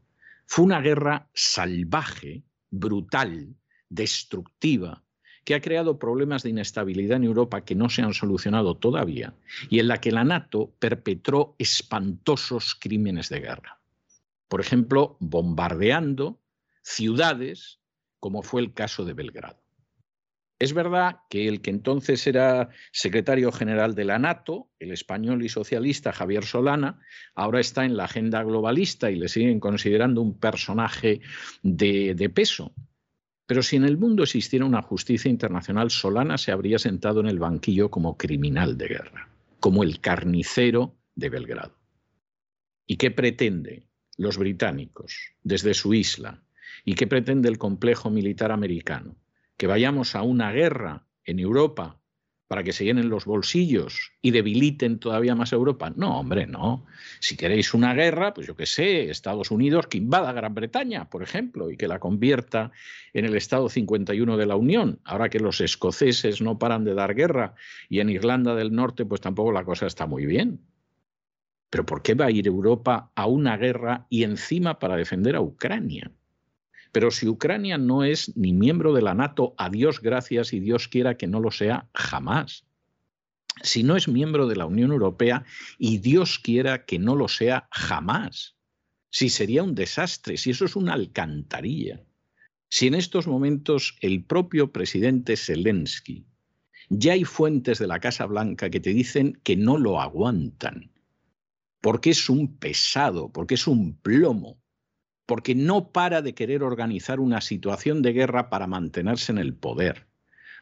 fue 0.47 0.65
una 0.65 0.81
guerra 0.81 1.29
salvaje, 1.33 2.43
brutal, 2.71 3.55
destructiva, 3.89 5.05
que 5.45 5.55
ha 5.55 5.61
creado 5.61 5.99
problemas 5.99 6.43
de 6.43 6.51
inestabilidad 6.51 7.19
en 7.19 7.25
Europa 7.25 7.65
que 7.65 7.77
no 7.77 7.89
se 7.89 8.03
han 8.03 8.15
solucionado 8.15 8.77
todavía 8.77 9.35
y 9.71 9.79
en 9.79 9.87
la 9.87 10.01
que 10.01 10.11
la 10.11 10.25
NATO 10.25 10.75
perpetró 10.81 11.55
espantosos 11.59 12.75
crímenes 12.75 13.29
de 13.29 13.41
guerra. 13.41 13.79
Por 14.49 14.61
ejemplo, 14.61 15.17
bombardeando 15.21 16.41
ciudades, 16.85 17.81
como 18.21 18.43
fue 18.43 18.61
el 18.61 18.75
caso 18.75 19.05
de 19.05 19.15
Belgrado. 19.15 19.65
Es 20.59 20.73
verdad 20.73 21.17
que 21.29 21.49
el 21.49 21.61
que 21.61 21.71
entonces 21.71 22.27
era 22.27 22.71
secretario 22.93 23.51
general 23.51 23.95
de 23.95 24.05
la 24.05 24.19
NATO, 24.19 24.71
el 24.79 24.93
español 24.93 25.43
y 25.43 25.49
socialista 25.49 26.13
Javier 26.13 26.45
Solana, 26.45 27.01
ahora 27.35 27.59
está 27.59 27.85
en 27.85 27.97
la 27.97 28.05
agenda 28.05 28.43
globalista 28.45 29.11
y 29.11 29.17
le 29.17 29.29
siguen 29.29 29.59
considerando 29.59 30.23
un 30.23 30.39
personaje 30.39 31.21
de, 31.63 32.31
peso. 32.33 32.73
Pero 33.47 33.63
si 33.63 33.77
en 33.77 33.85
el 33.85 33.99
mundo 33.99 34.23
existiera 34.23 34.65
una 34.65 34.81
justicia 34.81 35.31
internacional, 35.31 35.91
Solana 35.91 36.39
se 36.39 36.53
habría 36.53 36.79
sentado 36.79 37.21
en 37.21 37.27
el 37.27 37.41
banquillo 37.41 37.91
como 37.91 38.17
criminal 38.17 38.79
de 38.79 38.89
guerra, 38.89 39.29
como 39.59 39.83
el 39.83 40.01
carnicero 40.01 40.97
de 41.17 41.31
Belgrado. 41.31 41.77
¿Y 42.87 42.97
qué 42.97 43.11
pretende 43.11 43.89
los 44.17 44.39
británicos 44.39 45.33
desde 45.43 45.75
su 45.75 45.95
isla? 45.95 46.44
¿Y 46.85 46.95
qué 46.95 47.07
pretende 47.07 47.49
el 47.49 47.59
complejo 47.59 48.11
militar 48.11 48.53
americano? 48.53 49.17
que 49.57 49.67
vayamos 49.67 50.15
a 50.15 50.23
una 50.23 50.53
guerra 50.53 51.07
en 51.25 51.39
Europa 51.39 52.01
para 52.49 52.63
que 52.63 52.73
se 52.73 52.85
llenen 52.85 53.09
los 53.09 53.25
bolsillos 53.25 54.13
y 54.21 54.31
debiliten 54.31 54.99
todavía 54.99 55.35
más 55.35 55.53
Europa. 55.53 55.93
No, 55.97 56.21
hombre, 56.21 56.47
no. 56.47 56.85
Si 57.19 57.37
queréis 57.37 57.73
una 57.73 57.95
guerra, 57.95 58.35
pues 58.35 58.47
yo 58.47 58.55
qué 58.55 58.67
sé, 58.67 59.11
Estados 59.11 59.51
Unidos 59.51 59.87
que 59.87 59.99
invada 59.99 60.33
Gran 60.33 60.55
Bretaña, 60.55 61.09
por 61.09 61.23
ejemplo, 61.23 61.71
y 61.71 61.77
que 61.77 61.89
la 61.89 61.99
convierta 61.99 62.71
en 63.15 63.25
el 63.25 63.35
Estado 63.35 63.69
51 63.69 64.37
de 64.37 64.47
la 64.47 64.57
Unión. 64.57 65.01
Ahora 65.05 65.31
que 65.31 65.41
los 65.41 65.61
escoceses 65.61 66.43
no 66.43 66.59
paran 66.59 66.85
de 66.85 66.95
dar 66.95 67.15
guerra 67.15 67.55
y 67.89 68.01
en 68.01 68.11
Irlanda 68.11 68.55
del 68.55 68.73
Norte 68.73 69.07
pues 69.07 69.21
tampoco 69.21 69.51
la 69.51 69.65
cosa 69.65 69.87
está 69.87 70.07
muy 70.07 70.27
bien. 70.27 70.61
Pero 71.71 71.87
¿por 71.87 72.03
qué 72.03 72.15
va 72.15 72.27
a 72.27 72.31
ir 72.31 72.47
Europa 72.47 73.11
a 73.17 73.27
una 73.27 73.57
guerra 73.57 74.07
y 74.11 74.23
encima 74.23 74.79
para 74.79 74.97
defender 74.97 75.35
a 75.35 75.41
Ucrania? 75.41 76.13
Pero 76.95 77.11
si 77.11 77.27
Ucrania 77.27 77.77
no 77.77 78.05
es 78.05 78.37
ni 78.37 78.53
miembro 78.53 78.93
de 78.93 79.03
la 79.03 79.15
NATO, 79.15 79.53
a 79.59 79.69
Dios 79.69 80.01
gracias 80.01 80.53
y 80.53 80.61
Dios 80.61 80.87
quiera 80.87 81.17
que 81.17 81.27
no 81.27 81.41
lo 81.41 81.51
sea 81.51 81.89
jamás. 81.93 82.67
Si 83.65 83.83
no 83.83 83.97
es 83.97 84.07
miembro 84.07 84.47
de 84.47 84.55
la 84.55 84.67
Unión 84.67 84.93
Europea 84.93 85.45
y 85.77 85.99
Dios 85.99 86.39
quiera 86.39 86.85
que 86.85 87.01
no 87.01 87.17
lo 87.17 87.27
sea 87.27 87.67
jamás. 87.73 88.55
Si 89.11 89.29
sería 89.29 89.65
un 89.65 89.75
desastre, 89.75 90.37
si 90.37 90.51
eso 90.51 90.67
es 90.67 90.77
una 90.77 90.93
alcantarilla. 90.93 92.01
Si 92.69 92.87
en 92.87 92.95
estos 92.95 93.27
momentos 93.27 93.97
el 94.01 94.23
propio 94.23 94.71
presidente 94.71 95.37
Zelensky, 95.37 96.25
ya 96.91 97.15
hay 97.15 97.25
fuentes 97.25 97.81
de 97.81 97.89
la 97.89 97.99
Casa 97.99 98.25
Blanca 98.27 98.71
que 98.71 98.79
te 98.79 98.91
dicen 98.91 99.41
que 99.43 99.57
no 99.57 99.79
lo 99.79 100.01
aguantan, 100.01 100.93
porque 101.81 102.11
es 102.11 102.31
un 102.31 102.57
pesado, 102.57 103.33
porque 103.33 103.55
es 103.55 103.67
un 103.67 103.97
plomo, 103.97 104.63
porque 105.27 105.55
no 105.55 105.91
para 105.91 106.23
de 106.23 106.35
querer 106.35 106.63
organizar 106.63 107.21
una 107.21 107.41
situación 107.41 108.03
de 108.03 108.13
guerra 108.13 108.51
para 108.51 108.67
mantenerse 108.67 109.33
en 109.33 109.39
el 109.39 109.55
poder, 109.55 110.07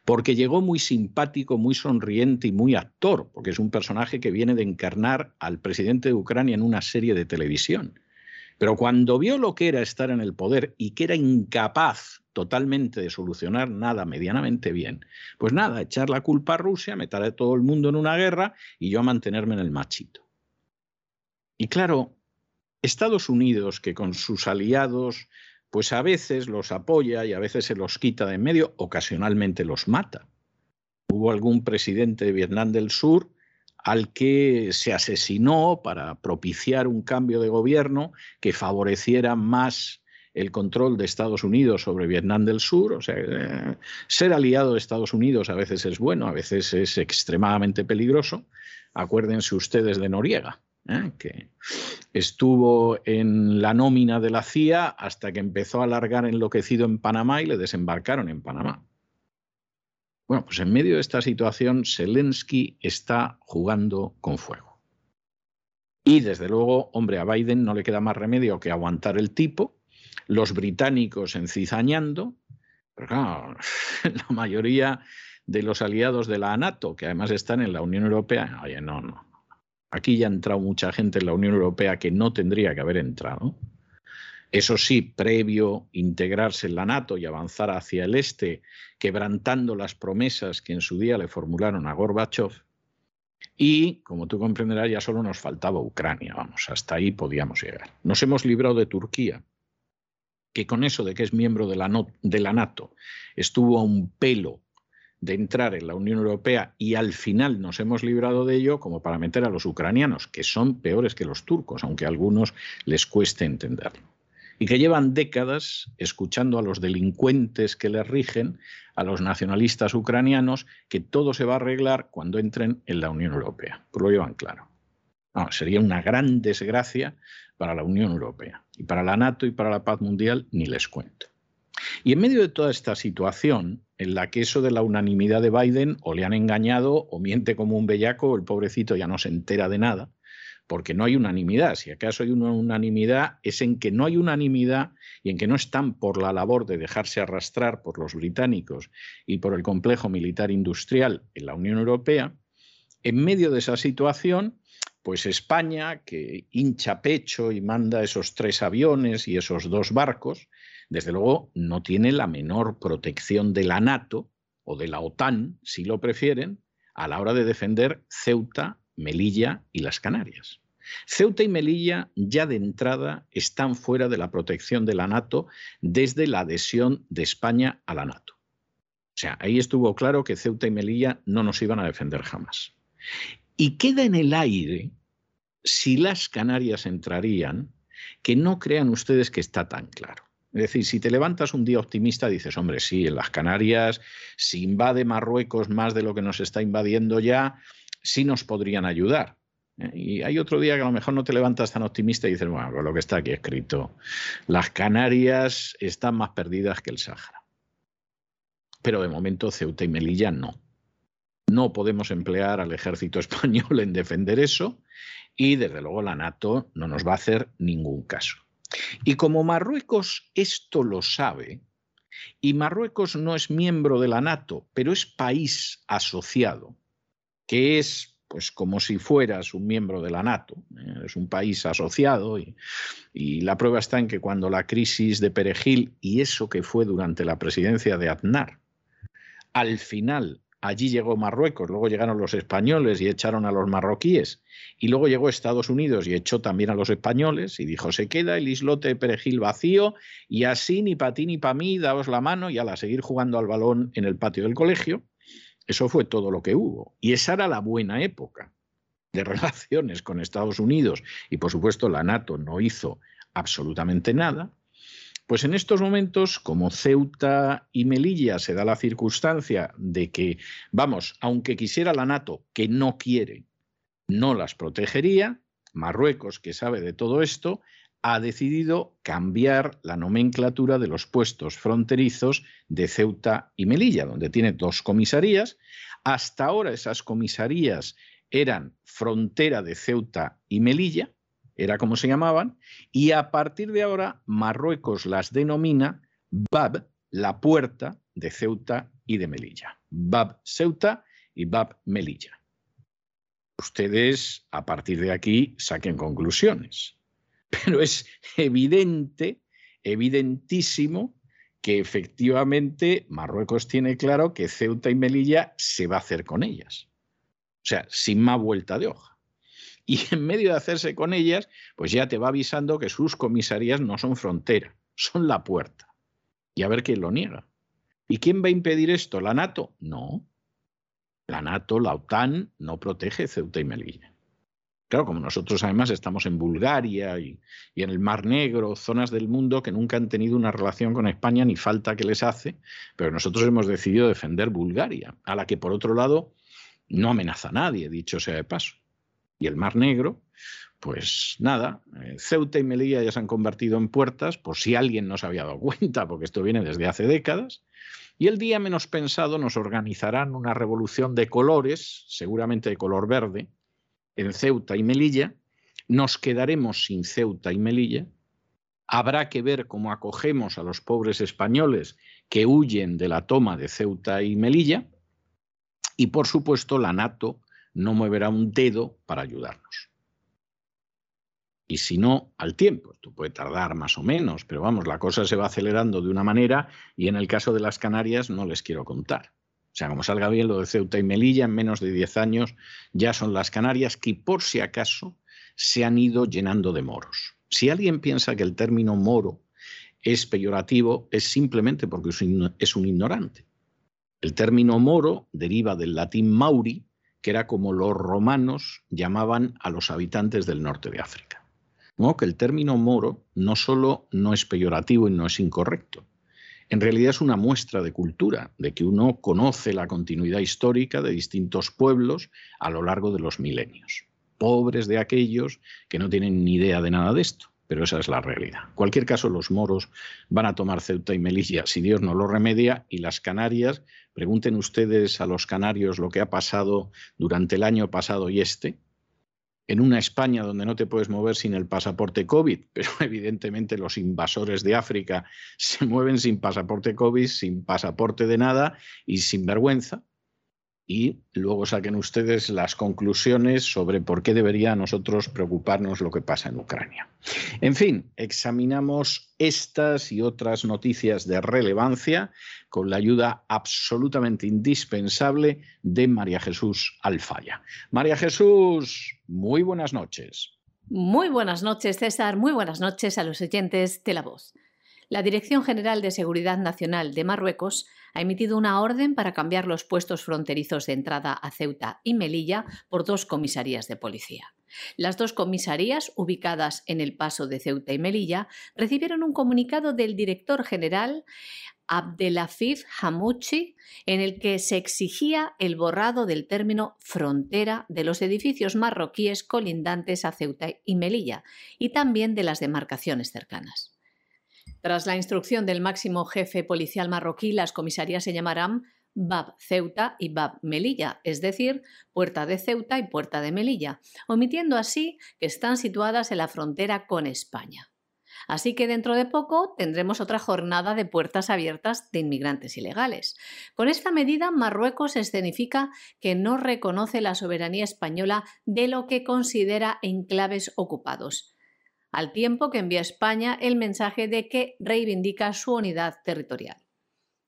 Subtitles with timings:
[0.04, 4.54] porque llegó muy simpático, muy sonriente y muy actor, porque es un personaje que viene
[4.54, 7.98] de encarnar al presidente de Ucrania en una serie de televisión.
[8.58, 13.00] Pero cuando vio lo que era estar en el poder y que era incapaz totalmente
[13.00, 15.04] de solucionar nada medianamente bien,
[15.38, 18.54] pues nada, echar la culpa a Rusia, meter a todo el mundo en una guerra
[18.78, 20.28] y yo a mantenerme en el machito.
[21.58, 22.16] Y claro,
[22.82, 25.28] Estados Unidos, que con sus aliados,
[25.70, 29.64] pues a veces los apoya y a veces se los quita de en medio, ocasionalmente
[29.64, 30.26] los mata.
[31.08, 33.30] Hubo algún presidente de Vietnam del Sur
[33.78, 40.02] al que se asesinó para propiciar un cambio de gobierno que favoreciera más
[40.34, 42.94] el control de Estados Unidos sobre Vietnam del Sur.
[42.94, 46.98] O sea, eh, ser aliado de Estados Unidos a veces es bueno, a veces es
[46.98, 48.44] extremadamente peligroso.
[48.94, 50.60] Acuérdense ustedes de Noriega.
[50.88, 51.12] ¿Eh?
[51.18, 51.50] que
[52.12, 57.42] estuvo en la nómina de la CIA hasta que empezó a largar enloquecido en Panamá
[57.42, 58.84] y le desembarcaron en Panamá.
[60.28, 64.80] Bueno, pues en medio de esta situación, Zelensky está jugando con fuego.
[66.04, 69.76] Y desde luego, hombre, a Biden no le queda más remedio que aguantar el tipo,
[70.26, 72.34] los británicos encizañando,
[72.94, 73.56] pero claro,
[74.04, 75.00] la mayoría
[75.46, 79.00] de los aliados de la NATO, que además están en la Unión Europea, oye, no,
[79.00, 79.31] no,
[79.92, 82.96] Aquí ya ha entrado mucha gente en la Unión Europea que no tendría que haber
[82.96, 83.54] entrado.
[84.50, 88.62] Eso sí, previo integrarse en la NATO y avanzar hacia el este,
[88.98, 92.52] quebrantando las promesas que en su día le formularon a Gorbachev.
[93.58, 97.90] Y, como tú comprenderás, ya solo nos faltaba Ucrania, vamos, hasta ahí podíamos llegar.
[98.02, 99.42] Nos hemos librado de Turquía,
[100.54, 102.94] que con eso de que es miembro de la, de la NATO
[103.36, 104.62] estuvo a un pelo
[105.22, 109.02] de entrar en la Unión Europea y al final nos hemos librado de ello como
[109.02, 112.54] para meter a los ucranianos, que son peores que los turcos, aunque a algunos
[112.84, 114.02] les cueste entenderlo.
[114.58, 118.58] Y que llevan décadas escuchando a los delincuentes que les rigen,
[118.96, 123.32] a los nacionalistas ucranianos, que todo se va a arreglar cuando entren en la Unión
[123.32, 123.86] Europea.
[123.92, 124.68] Pues lo llevan claro.
[125.50, 127.14] sería una gran desgracia
[127.56, 128.64] para la Unión Europea.
[128.76, 131.31] Y para la NATO y para la paz mundial ni les cuento.
[132.04, 135.50] Y en medio de toda esta situación, en la que eso de la unanimidad de
[135.50, 139.28] Biden o le han engañado o miente como un bellaco el pobrecito ya no se
[139.28, 140.10] entera de nada,
[140.66, 141.74] porque no hay unanimidad.
[141.76, 145.54] Si acaso hay una unanimidad es en que no hay unanimidad y en que no
[145.54, 148.90] están por la labor de dejarse arrastrar por los británicos
[149.26, 152.34] y por el complejo militar industrial en la Unión Europea.
[153.02, 154.58] En medio de esa situación,
[155.02, 160.48] pues España, que hincha pecho y manda esos tres aviones y esos dos barcos,
[160.92, 164.30] desde luego no tiene la menor protección de la NATO
[164.62, 166.62] o de la OTAN, si lo prefieren,
[166.94, 170.60] a la hora de defender Ceuta, Melilla y las Canarias.
[171.06, 175.46] Ceuta y Melilla ya de entrada están fuera de la protección de la NATO
[175.80, 178.34] desde la adhesión de España a la NATO.
[178.34, 182.74] O sea, ahí estuvo claro que Ceuta y Melilla no nos iban a defender jamás.
[183.56, 184.90] Y queda en el aire
[185.64, 187.72] si las Canarias entrarían,
[188.20, 190.24] que no crean ustedes que está tan claro.
[190.52, 194.02] Es decir, si te levantas un día optimista, dices, hombre, sí, en las Canarias,
[194.36, 197.56] si invade Marruecos más de lo que nos está invadiendo ya,
[198.02, 199.38] sí nos podrían ayudar.
[199.78, 199.90] ¿eh?
[199.94, 202.48] Y hay otro día que a lo mejor no te levantas tan optimista y dices,
[202.48, 203.96] bueno, con lo que está aquí escrito,
[204.46, 207.42] las Canarias están más perdidas que el Sáhara.
[208.82, 210.60] Pero de momento Ceuta y Melilla no.
[211.50, 214.82] No podemos emplear al ejército español en defender eso
[215.34, 218.36] y desde luego la NATO no nos va a hacer ningún caso.
[219.04, 221.60] Y como Marruecos esto lo sabe,
[222.40, 226.76] y Marruecos no es miembro de la NATO, pero es país asociado,
[227.46, 231.04] que es pues como si fueras un miembro de la NATO, ¿eh?
[231.04, 232.56] es un país asociado y,
[233.12, 236.86] y, la prueba está en que cuando la crisis de Perejil y eso que fue
[236.86, 238.58] durante la presidencia de Aznar,
[239.52, 244.44] al final Allí llegó Marruecos, luego llegaron los españoles y echaron a los marroquíes,
[244.78, 248.38] y luego llegó Estados Unidos y echó también a los españoles y dijo, se queda
[248.38, 249.96] el islote de Perejil vacío
[250.28, 253.00] y así ni para ti ni para mí, daos la mano y a la seguir
[253.00, 255.02] jugando al balón en el patio del colegio.
[255.66, 256.94] Eso fue todo lo que hubo.
[257.00, 258.52] Y esa era la buena época
[259.12, 263.00] de relaciones con Estados Unidos y por supuesto la NATO no hizo
[263.34, 264.52] absolutamente nada.
[265.26, 270.38] Pues en estos momentos, como Ceuta y Melilla se da la circunstancia de que,
[270.72, 273.46] vamos, aunque quisiera la NATO, que no quiere,
[274.08, 275.40] no las protegería,
[275.72, 277.60] Marruecos, que sabe de todo esto,
[278.02, 284.52] ha decidido cambiar la nomenclatura de los puestos fronterizos de Ceuta y Melilla, donde tiene
[284.52, 285.56] dos comisarías.
[286.02, 287.96] Hasta ahora esas comisarías
[288.30, 291.12] eran frontera de Ceuta y Melilla,
[291.56, 292.58] era como se llamaban,
[292.90, 299.26] y a partir de ahora Marruecos las denomina Bab, la puerta de Ceuta y de
[299.26, 299.80] Melilla.
[299.90, 302.38] Bab Ceuta y Bab Melilla.
[303.58, 306.96] Ustedes a partir de aquí saquen conclusiones
[307.64, 309.42] pero es evidente,
[309.82, 311.14] evidentísimo,
[311.60, 316.88] que efectivamente Marruecos tiene claro que Ceuta y Melilla se va a hacer con ellas.
[317.58, 319.11] O sea, sin más vuelta de hoja.
[319.84, 323.80] Y en medio de hacerse con ellas, pues ya te va avisando que sus comisarías
[323.80, 325.88] no son frontera, son la puerta.
[326.54, 327.46] Y a ver quién lo niega.
[328.08, 329.20] ¿Y quién va a impedir esto?
[329.20, 329.74] ¿La NATO?
[329.80, 330.26] No.
[331.26, 334.12] La NATO, la OTAN, no protege Ceuta y Melilla.
[334.92, 337.40] Claro, como nosotros además estamos en Bulgaria y,
[337.74, 341.46] en el Mar Negro, zonas del mundo que nunca han tenido una relación con España
[341.46, 342.58] ni falta que les hace,
[342.94, 346.34] pero nosotros hemos decidido defender Bulgaria, a la que por otro lado
[346.90, 348.81] no amenaza a nadie, dicho sea de paso.
[349.42, 350.22] Y el Mar Negro,
[350.78, 355.08] pues nada, eh, Ceuta y Melilla ya se han convertido en puertas, por si alguien
[355.08, 357.64] no se había dado cuenta, porque esto viene desde hace décadas.
[358.18, 363.48] Y el día menos pensado nos organizarán una revolución de colores, seguramente de color verde,
[364.14, 365.34] en Ceuta y Melilla,
[365.88, 368.06] nos quedaremos sin Ceuta y Melilla,
[368.86, 371.96] habrá que ver cómo acogemos a los pobres españoles
[372.28, 374.86] que huyen de la toma de Ceuta y Melilla,
[375.96, 377.40] y por supuesto la NATO
[377.74, 379.90] no moverá un dedo para ayudarnos.
[381.68, 382.92] Y si no, al tiempo.
[382.92, 386.24] Esto puede tardar más o menos, pero vamos, la cosa se va acelerando de una
[386.24, 389.32] manera y en el caso de las Canarias no les quiero contar.
[389.72, 392.54] O sea, como salga bien lo de Ceuta y Melilla, en menos de 10 años
[392.92, 395.16] ya son las Canarias que por si acaso
[395.56, 397.36] se han ido llenando de moros.
[397.48, 399.40] Si alguien piensa que el término moro
[400.02, 403.46] es peyorativo, es simplemente porque es un ignorante.
[404.20, 406.84] El término moro deriva del latín mauri,
[407.22, 411.46] que era como los romanos llamaban a los habitantes del norte de África.
[412.18, 416.04] que el término moro no solo no es peyorativo y no es incorrecto,
[416.72, 421.10] en realidad es una muestra de cultura, de que uno conoce la continuidad histórica de
[421.10, 424.06] distintos pueblos a lo largo de los milenios.
[424.38, 425.60] Pobres de aquellos
[425.90, 428.60] que no tienen ni idea de nada de esto, pero esa es la realidad.
[428.68, 429.88] En cualquier caso, los moros
[430.28, 433.82] van a tomar Ceuta y Melilla si Dios no lo remedia y las Canarias,
[434.12, 438.78] pregunten ustedes a los canarios lo que ha pasado durante el año pasado y este,
[439.68, 443.98] en una España donde no te puedes mover sin el pasaporte COVID, pero evidentemente los
[443.98, 445.24] invasores de África
[445.56, 450.02] se mueven sin pasaporte COVID, sin pasaporte de nada y sin vergüenza.
[450.86, 456.48] Y luego saquen ustedes las conclusiones sobre por qué debería nosotros preocuparnos lo que pasa
[456.48, 457.08] en Ucrania.
[457.60, 462.32] En fin, examinamos estas y otras noticias de relevancia
[462.68, 467.62] con la ayuda absolutamente indispensable de María Jesús Alfaya.
[467.90, 470.58] María Jesús, muy buenas noches.
[470.88, 472.36] Muy buenas noches, César.
[472.36, 474.52] Muy buenas noches a los oyentes de La Voz.
[475.12, 479.84] La Dirección General de Seguridad Nacional de Marruecos ha emitido una orden para cambiar los
[479.84, 484.54] puestos fronterizos de entrada a Ceuta y Melilla por dos comisarías de policía.
[484.96, 490.16] Las dos comisarías, ubicadas en el paso de Ceuta y Melilla, recibieron un comunicado del
[490.16, 491.26] director general
[491.86, 498.76] Abdelafif Hamouchi, en el que se exigía el borrado del término frontera de los edificios
[498.76, 501.44] marroquíes colindantes a Ceuta y Melilla
[501.78, 503.91] y también de las demarcaciones cercanas.
[504.82, 508.82] Tras la instrucción del máximo jefe policial marroquí, las comisarías se llamarán
[509.14, 514.76] Bab Ceuta y Bab Melilla, es decir, Puerta de Ceuta y Puerta de Melilla, omitiendo
[514.76, 517.92] así que están situadas en la frontera con España.
[518.48, 523.36] Así que dentro de poco tendremos otra jornada de puertas abiertas de inmigrantes ilegales.
[523.74, 529.98] Con esta medida, Marruecos escenifica que no reconoce la soberanía española de lo que considera
[530.02, 531.51] enclaves ocupados,
[532.12, 536.76] al tiempo que envía a España el mensaje de que reivindica su unidad territorial.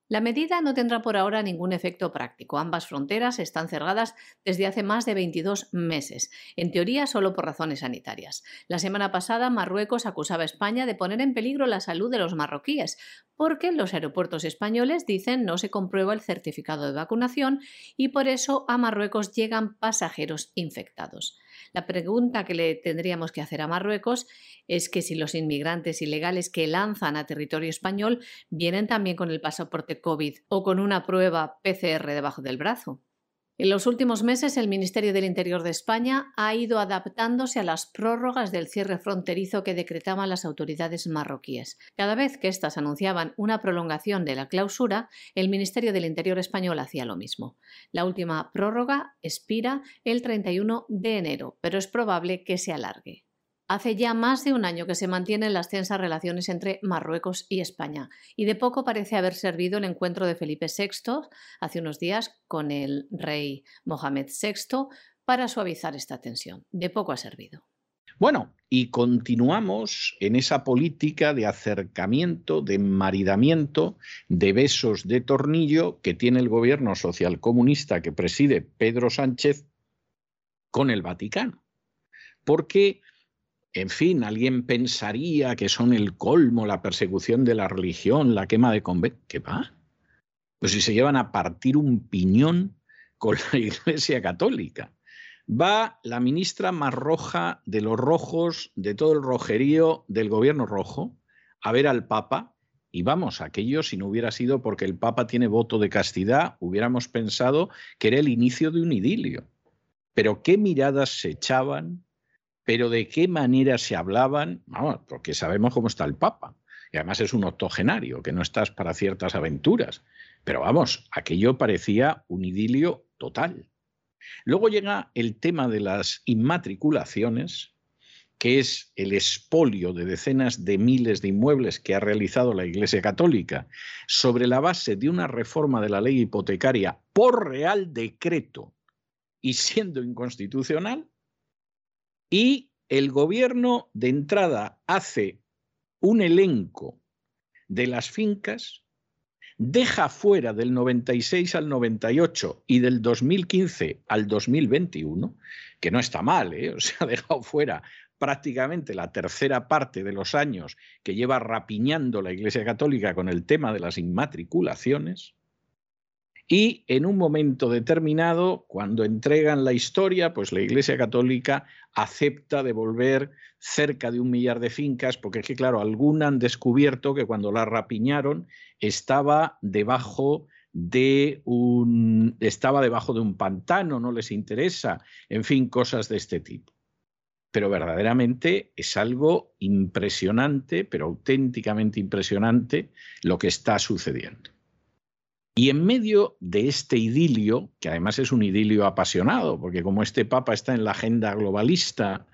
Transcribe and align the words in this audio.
La 0.07 0.21
medida 0.21 0.61
no 0.61 0.75
tendrá 0.75 1.01
por 1.01 1.17
ahora 1.17 1.41
ningún 1.41 1.73
efecto 1.73 2.11
práctico. 2.11 2.59
Ambas 2.59 2.85
fronteras 2.85 3.39
están 3.39 3.69
cerradas 3.69 4.13
desde 4.43 4.67
hace 4.67 4.83
más 4.83 5.05
de 5.05 5.15
22 5.15 5.69
meses, 5.73 6.29
en 6.55 6.69
teoría 6.69 7.07
solo 7.07 7.33
por 7.33 7.45
razones 7.45 7.79
sanitarias. 7.79 8.43
La 8.67 8.77
semana 8.77 9.11
pasada 9.11 9.49
Marruecos 9.49 10.05
acusaba 10.05 10.43
a 10.43 10.45
España 10.45 10.85
de 10.85 10.93
poner 10.93 11.21
en 11.21 11.33
peligro 11.33 11.65
la 11.65 11.79
salud 11.79 12.11
de 12.11 12.19
los 12.19 12.35
marroquíes, 12.35 12.99
porque 13.35 13.71
los 13.71 13.95
aeropuertos 13.95 14.43
españoles 14.43 15.07
dicen 15.07 15.43
no 15.43 15.57
se 15.57 15.71
comprueba 15.71 16.13
el 16.13 16.21
certificado 16.21 16.85
de 16.85 16.93
vacunación 16.93 17.61
y 17.97 18.09
por 18.09 18.27
eso 18.27 18.65
a 18.67 18.77
Marruecos 18.77 19.31
llegan 19.31 19.75
pasajeros 19.79 20.51
infectados. 20.53 21.39
La 21.75 21.85
pregunta 21.85 22.45
que 22.45 22.53
le 22.53 22.73
tendríamos 22.75 23.33
que 23.33 23.41
hacer 23.41 23.59
a 23.61 23.67
Marruecos 23.67 24.27
es 24.69 24.87
que 24.87 25.01
si 25.01 25.13
los 25.13 25.35
inmigrantes 25.35 26.01
ilegales 26.01 26.49
que 26.49 26.67
lanzan 26.67 27.17
a 27.17 27.25
territorio 27.25 27.69
español 27.69 28.23
vienen 28.49 28.87
también 28.87 29.17
con 29.17 29.29
el 29.29 29.41
pasaporte 29.41 29.99
COVID 29.99 30.37
o 30.47 30.63
con 30.63 30.79
una 30.79 31.05
prueba 31.05 31.59
PCR 31.63 32.07
debajo 32.07 32.41
del 32.41 32.55
brazo. 32.55 33.01
En 33.57 33.69
los 33.69 33.87
últimos 33.87 34.21
meses, 34.21 34.57
el 34.57 34.67
Ministerio 34.67 35.13
del 35.13 35.23
Interior 35.23 35.63
de 35.63 35.69
España 35.69 36.33
ha 36.35 36.53
ido 36.53 36.77
adaptándose 36.77 37.57
a 37.57 37.63
las 37.63 37.85
prórrogas 37.85 38.51
del 38.51 38.67
cierre 38.67 38.97
fronterizo 38.97 39.63
que 39.63 39.73
decretaban 39.73 40.27
las 40.27 40.43
autoridades 40.43 41.07
marroquíes. 41.07 41.77
Cada 41.95 42.15
vez 42.15 42.37
que 42.37 42.49
éstas 42.49 42.77
anunciaban 42.77 43.33
una 43.37 43.61
prolongación 43.61 44.25
de 44.25 44.35
la 44.35 44.49
clausura, 44.49 45.09
el 45.35 45.47
Ministerio 45.47 45.93
del 45.93 46.03
Interior 46.03 46.37
español 46.37 46.79
hacía 46.79 47.05
lo 47.05 47.15
mismo. 47.15 47.55
La 47.93 48.03
última 48.03 48.51
prórroga 48.51 49.15
expira 49.21 49.83
el 50.03 50.21
31 50.21 50.85
de 50.89 51.17
enero, 51.17 51.57
pero 51.61 51.77
es 51.77 51.87
probable 51.87 52.43
que 52.43 52.57
se 52.57 52.73
alargue. 52.73 53.24
Hace 53.67 53.95
ya 53.95 54.13
más 54.13 54.43
de 54.43 54.53
un 54.53 54.63
año 54.63 54.85
que 54.85 54.93
se 54.93 55.07
mantienen 55.07 55.53
las 55.53 55.69
tensas 55.69 55.99
relaciones 55.99 56.49
entre 56.49 56.79
Marruecos 56.83 57.47
y 57.49 57.61
España, 57.61 58.09
y 58.35 58.45
de 58.45 58.53
poco 58.53 58.83
parece 58.83 59.15
haber 59.15 59.33
servido 59.33 59.79
el 59.79 59.85
encuentro 59.85 60.27
de 60.27 60.35
Felipe 60.35 60.67
VI 60.67 61.27
hace 61.59 61.79
unos 61.79 61.97
días 61.97 62.39
con 62.47 62.69
el 62.69 63.07
rey 63.09 63.63
Mohamed 63.83 64.27
VI 64.27 64.89
para 65.25 65.47
suavizar 65.47 65.95
esta 65.95 66.21
tensión. 66.21 66.63
De 66.71 66.91
poco 66.91 67.11
ha 67.11 67.17
servido. 67.17 67.65
Bueno, 68.19 68.53
y 68.69 68.91
continuamos 68.91 70.15
en 70.19 70.35
esa 70.35 70.63
política 70.63 71.33
de 71.33 71.47
acercamiento, 71.47 72.61
de 72.61 72.77
maridamiento, 72.77 73.97
de 74.29 74.53
besos 74.53 75.07
de 75.07 75.21
tornillo 75.21 75.99
que 76.01 76.13
tiene 76.13 76.39
el 76.39 76.49
gobierno 76.49 76.93
socialcomunista 76.93 78.01
que 78.01 78.11
preside 78.11 78.61
Pedro 78.61 79.09
Sánchez 79.09 79.65
con 80.69 80.91
el 80.91 81.01
Vaticano. 81.01 81.65
Porque 82.45 83.01
en 83.75 83.89
fin, 83.89 84.23
alguien 84.23 84.65
pensaría 84.65 85.57
que 85.57 85.67
son 85.67 85.91
el 85.91 86.15
colmo, 86.15 86.65
la 86.65 86.81
persecución 86.81 87.43
de 87.43 87.55
la 87.55 87.67
religión, 87.67 88.33
la 88.33 88.47
quema 88.47 88.71
de 88.71 88.81
conventos. 88.81 89.21
¿Qué 89.27 89.39
va? 89.39 89.73
Pues 90.59 90.71
si 90.71 90.79
se 90.79 90.93
llevan 90.93 91.17
a 91.17 91.33
partir 91.33 91.75
un 91.75 92.07
piñón 92.07 92.77
con 93.17 93.35
la 93.35 93.59
Iglesia 93.59 94.21
Católica. 94.21 94.93
Va 95.49 95.99
la 96.03 96.21
ministra 96.21 96.71
más 96.71 96.93
roja 96.93 97.61
de 97.65 97.81
los 97.81 97.97
rojos, 97.97 98.71
de 98.75 98.95
todo 98.95 99.11
el 99.11 99.21
rojerío 99.21 100.05
del 100.07 100.29
gobierno 100.29 100.65
rojo, 100.65 101.17
a 101.61 101.73
ver 101.73 101.85
al 101.85 102.07
Papa. 102.07 102.55
Y 102.91 103.03
vamos, 103.03 103.41
aquello 103.41 103.83
si 103.83 103.97
no 103.97 104.07
hubiera 104.07 104.31
sido 104.31 104.61
porque 104.61 104.85
el 104.85 104.97
Papa 104.97 105.27
tiene 105.27 105.47
voto 105.47 105.79
de 105.79 105.89
castidad, 105.89 106.55
hubiéramos 106.61 107.09
pensado 107.09 107.69
que 107.99 108.07
era 108.07 108.19
el 108.19 108.29
inicio 108.29 108.71
de 108.71 108.81
un 108.81 108.93
idilio. 108.93 109.49
Pero 110.13 110.41
qué 110.43 110.57
miradas 110.57 111.09
se 111.19 111.31
echaban, 111.31 112.04
pero 112.65 112.89
de 112.89 113.07
qué 113.07 113.27
manera 113.27 113.77
se 113.77 113.95
hablaban, 113.95 114.63
vamos, 114.65 114.99
porque 115.07 115.33
sabemos 115.33 115.73
cómo 115.73 115.87
está 115.87 116.03
el 116.03 116.15
Papa. 116.15 116.55
Y 116.91 116.97
además 116.97 117.19
es 117.21 117.33
un 117.33 117.43
octogenario, 117.43 118.21
que 118.23 118.31
no 118.31 118.41
estás 118.41 118.71
para 118.71 118.93
ciertas 118.93 119.35
aventuras. 119.35 120.03
Pero 120.43 120.61
vamos, 120.61 121.07
aquello 121.11 121.57
parecía 121.57 122.25
un 122.27 122.43
idilio 122.43 123.05
total. 123.17 123.69
Luego 124.43 124.69
llega 124.69 125.11
el 125.13 125.39
tema 125.39 125.67
de 125.67 125.79
las 125.79 126.23
inmatriculaciones, 126.25 127.75
que 128.39 128.59
es 128.59 128.91
el 128.95 129.13
expolio 129.13 129.93
de 129.93 130.05
decenas 130.05 130.65
de 130.65 130.77
miles 130.77 131.21
de 131.21 131.29
inmuebles 131.29 131.79
que 131.79 131.95
ha 131.95 131.99
realizado 131.99 132.53
la 132.53 132.65
Iglesia 132.65 133.01
Católica 133.01 133.67
sobre 134.07 134.47
la 134.47 134.59
base 134.59 134.95
de 134.95 135.09
una 135.09 135.27
reforma 135.27 135.81
de 135.81 135.89
la 135.89 136.01
ley 136.01 136.21
hipotecaria 136.21 136.99
por 137.13 137.47
real 137.49 137.93
decreto 137.93 138.73
y 139.41 139.53
siendo 139.53 140.03
inconstitucional, 140.03 141.07
y 142.29 142.71
el 142.89 143.11
gobierno 143.11 143.89
de 143.93 144.09
entrada 144.09 144.79
hace 144.87 145.39
un 145.99 146.21
elenco 146.21 146.99
de 147.67 147.87
las 147.87 148.11
fincas, 148.11 148.83
deja 149.57 150.09
fuera 150.09 150.53
del 150.53 150.73
96 150.73 151.55
al 151.55 151.69
98 151.69 152.63
y 152.67 152.79
del 152.79 153.01
2015 153.01 154.03
al 154.07 154.27
2021, 154.27 155.37
que 155.79 155.91
no 155.91 155.99
está 155.99 156.21
mal, 156.21 156.53
¿eh? 156.53 156.73
o 156.75 156.79
sea, 156.79 156.97
ha 157.01 157.05
dejado 157.05 157.41
fuera 157.41 157.83
prácticamente 158.17 158.95
la 158.95 159.11
tercera 159.11 159.67
parte 159.67 160.03
de 160.03 160.13
los 160.13 160.35
años 160.35 160.77
que 161.03 161.15
lleva 161.15 161.39
rapiñando 161.39 162.21
la 162.21 162.31
Iglesia 162.31 162.63
Católica 162.63 163.13
con 163.13 163.29
el 163.29 163.45
tema 163.45 163.73
de 163.73 163.79
las 163.79 163.97
inmatriculaciones, 163.97 165.34
y 166.47 166.83
en 166.87 167.05
un 167.05 167.17
momento 167.17 167.69
determinado, 167.69 168.65
cuando 168.67 169.03
entregan 169.03 169.63
la 169.63 169.73
historia, 169.73 170.33
pues 170.33 170.51
la 170.51 170.61
Iglesia 170.61 170.97
Católica 170.97 171.65
acepta 171.93 172.61
devolver 172.61 173.31
cerca 173.57 174.11
de 174.11 174.19
un 174.19 174.29
millar 174.29 174.59
de 174.59 174.69
fincas, 174.69 175.17
porque 175.17 175.39
es 175.39 175.47
que, 175.47 175.55
claro, 175.55 175.81
alguna 175.81 176.27
han 176.27 176.37
descubierto 176.37 177.15
que 177.15 177.25
cuando 177.25 177.51
la 177.51 177.65
rapiñaron 177.65 178.47
estaba 178.79 179.57
debajo 179.61 180.47
de 180.71 181.41
un 181.45 182.35
estaba 182.41 182.81
debajo 182.81 183.13
de 183.13 183.21
un 183.21 183.37
pantano, 183.37 183.99
no 183.99 184.11
les 184.11 184.29
interesa, 184.29 185.01
en 185.29 185.43
fin, 185.43 185.67
cosas 185.67 186.09
de 186.09 186.17
este 186.17 186.41
tipo. 186.41 186.73
Pero 187.51 187.69
verdaderamente 187.69 188.73
es 188.75 188.97
algo 188.97 189.55
impresionante, 189.59 190.83
pero 190.83 191.05
auténticamente 191.05 191.99
impresionante 191.99 192.91
lo 193.23 193.39
que 193.39 193.47
está 193.47 193.79
sucediendo. 193.79 194.54
Y 195.57 195.69
en 195.69 195.85
medio 195.85 196.35
de 196.41 196.67
este 196.67 196.97
idilio, 196.97 197.71
que 197.79 197.87
además 197.87 198.19
es 198.19 198.33
un 198.33 198.43
idilio 198.43 198.85
apasionado, 198.85 199.57
porque 199.57 199.83
como 199.83 200.03
este 200.03 200.25
Papa 200.25 200.53
está 200.53 200.73
en 200.73 200.83
la 200.83 200.91
agenda 200.91 201.33
globalista 201.33 202.27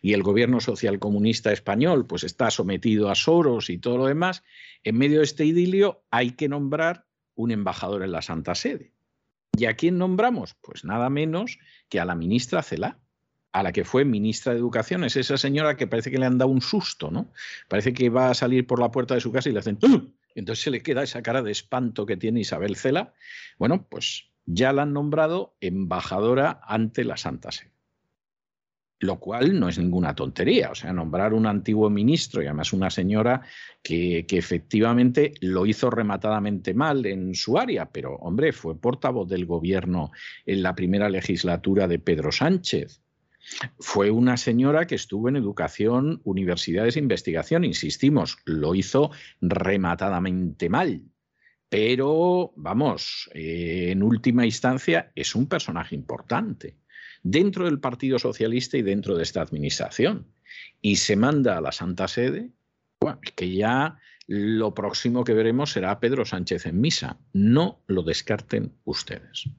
y 0.00 0.12
el 0.12 0.22
gobierno 0.22 0.60
social 0.60 1.00
comunista 1.00 1.50
español 1.50 2.06
pues 2.06 2.22
está 2.22 2.52
sometido 2.52 3.10
a 3.10 3.16
Soros 3.16 3.68
y 3.68 3.78
todo 3.78 3.98
lo 3.98 4.06
demás, 4.06 4.44
en 4.84 4.96
medio 4.96 5.18
de 5.18 5.24
este 5.24 5.44
idilio 5.44 6.04
hay 6.12 6.30
que 6.30 6.48
nombrar 6.48 7.06
un 7.34 7.50
embajador 7.50 8.04
en 8.04 8.12
la 8.12 8.22
Santa 8.22 8.54
Sede. 8.54 8.92
¿Y 9.56 9.64
a 9.64 9.74
quién 9.74 9.98
nombramos? 9.98 10.54
Pues 10.60 10.84
nada 10.84 11.10
menos 11.10 11.58
que 11.88 11.98
a 11.98 12.04
la 12.04 12.14
ministra 12.14 12.62
Celá, 12.62 13.00
a 13.50 13.64
la 13.64 13.72
que 13.72 13.84
fue 13.84 14.04
ministra 14.04 14.52
de 14.52 14.60
Educación. 14.60 15.02
Es 15.02 15.16
esa 15.16 15.36
señora 15.36 15.76
que 15.76 15.88
parece 15.88 16.12
que 16.12 16.18
le 16.18 16.26
han 16.26 16.38
dado 16.38 16.52
un 16.52 16.62
susto, 16.62 17.10
¿no? 17.10 17.32
Parece 17.66 17.92
que 17.92 18.08
va 18.08 18.30
a 18.30 18.34
salir 18.34 18.68
por 18.68 18.78
la 18.78 18.92
puerta 18.92 19.14
de 19.14 19.20
su 19.20 19.32
casa 19.32 19.48
y 19.48 19.52
le 19.52 19.58
hacen 19.58 19.78
entonces 20.34 20.62
se 20.64 20.70
le 20.70 20.82
queda 20.82 21.02
esa 21.02 21.22
cara 21.22 21.42
de 21.42 21.50
espanto 21.50 22.06
que 22.06 22.16
tiene 22.16 22.40
Isabel 22.40 22.76
Cela. 22.76 23.14
Bueno, 23.58 23.86
pues 23.88 24.30
ya 24.46 24.72
la 24.72 24.82
han 24.82 24.92
nombrado 24.92 25.56
embajadora 25.60 26.60
ante 26.64 27.04
la 27.04 27.16
Santa 27.16 27.50
Sede. 27.50 27.72
Lo 29.00 29.20
cual 29.20 29.60
no 29.60 29.68
es 29.68 29.78
ninguna 29.78 30.14
tontería, 30.16 30.72
o 30.72 30.74
sea, 30.74 30.92
nombrar 30.92 31.32
un 31.32 31.46
antiguo 31.46 31.88
ministro 31.88 32.42
y 32.42 32.46
además 32.46 32.72
una 32.72 32.90
señora 32.90 33.42
que, 33.80 34.26
que 34.26 34.38
efectivamente 34.38 35.34
lo 35.40 35.66
hizo 35.66 35.88
rematadamente 35.88 36.74
mal 36.74 37.06
en 37.06 37.34
su 37.36 37.58
área, 37.58 37.90
pero 37.90 38.16
hombre, 38.16 38.52
fue 38.52 38.80
portavoz 38.80 39.28
del 39.28 39.46
gobierno 39.46 40.10
en 40.46 40.64
la 40.64 40.74
primera 40.74 41.08
legislatura 41.08 41.86
de 41.86 42.00
Pedro 42.00 42.32
Sánchez 42.32 43.00
fue 43.78 44.10
una 44.10 44.36
señora 44.36 44.86
que 44.86 44.94
estuvo 44.94 45.28
en 45.28 45.36
educación, 45.36 46.20
universidades 46.24 46.96
e 46.96 47.00
investigación, 47.00 47.64
insistimos, 47.64 48.38
lo 48.44 48.74
hizo 48.74 49.10
rematadamente 49.40 50.68
mal. 50.68 51.02
Pero, 51.68 52.52
vamos, 52.56 53.30
eh, 53.34 53.88
en 53.90 54.02
última 54.02 54.44
instancia 54.44 55.12
es 55.14 55.34
un 55.34 55.46
personaje 55.46 55.94
importante 55.94 56.78
dentro 57.22 57.66
del 57.66 57.80
Partido 57.80 58.18
Socialista 58.18 58.78
y 58.78 58.82
dentro 58.82 59.16
de 59.16 59.22
esta 59.22 59.42
administración. 59.42 60.26
Y 60.80 60.96
se 60.96 61.16
manda 61.16 61.58
a 61.58 61.60
la 61.60 61.72
Santa 61.72 62.08
Sede, 62.08 62.50
que 63.36 63.54
ya 63.54 63.98
lo 64.26 64.74
próximo 64.74 65.24
que 65.24 65.34
veremos 65.34 65.72
será 65.72 66.00
Pedro 66.00 66.24
Sánchez 66.24 66.66
en 66.66 66.80
misa. 66.80 67.18
No 67.32 67.82
lo 67.86 68.02
descarten 68.02 68.72
ustedes 68.84 69.50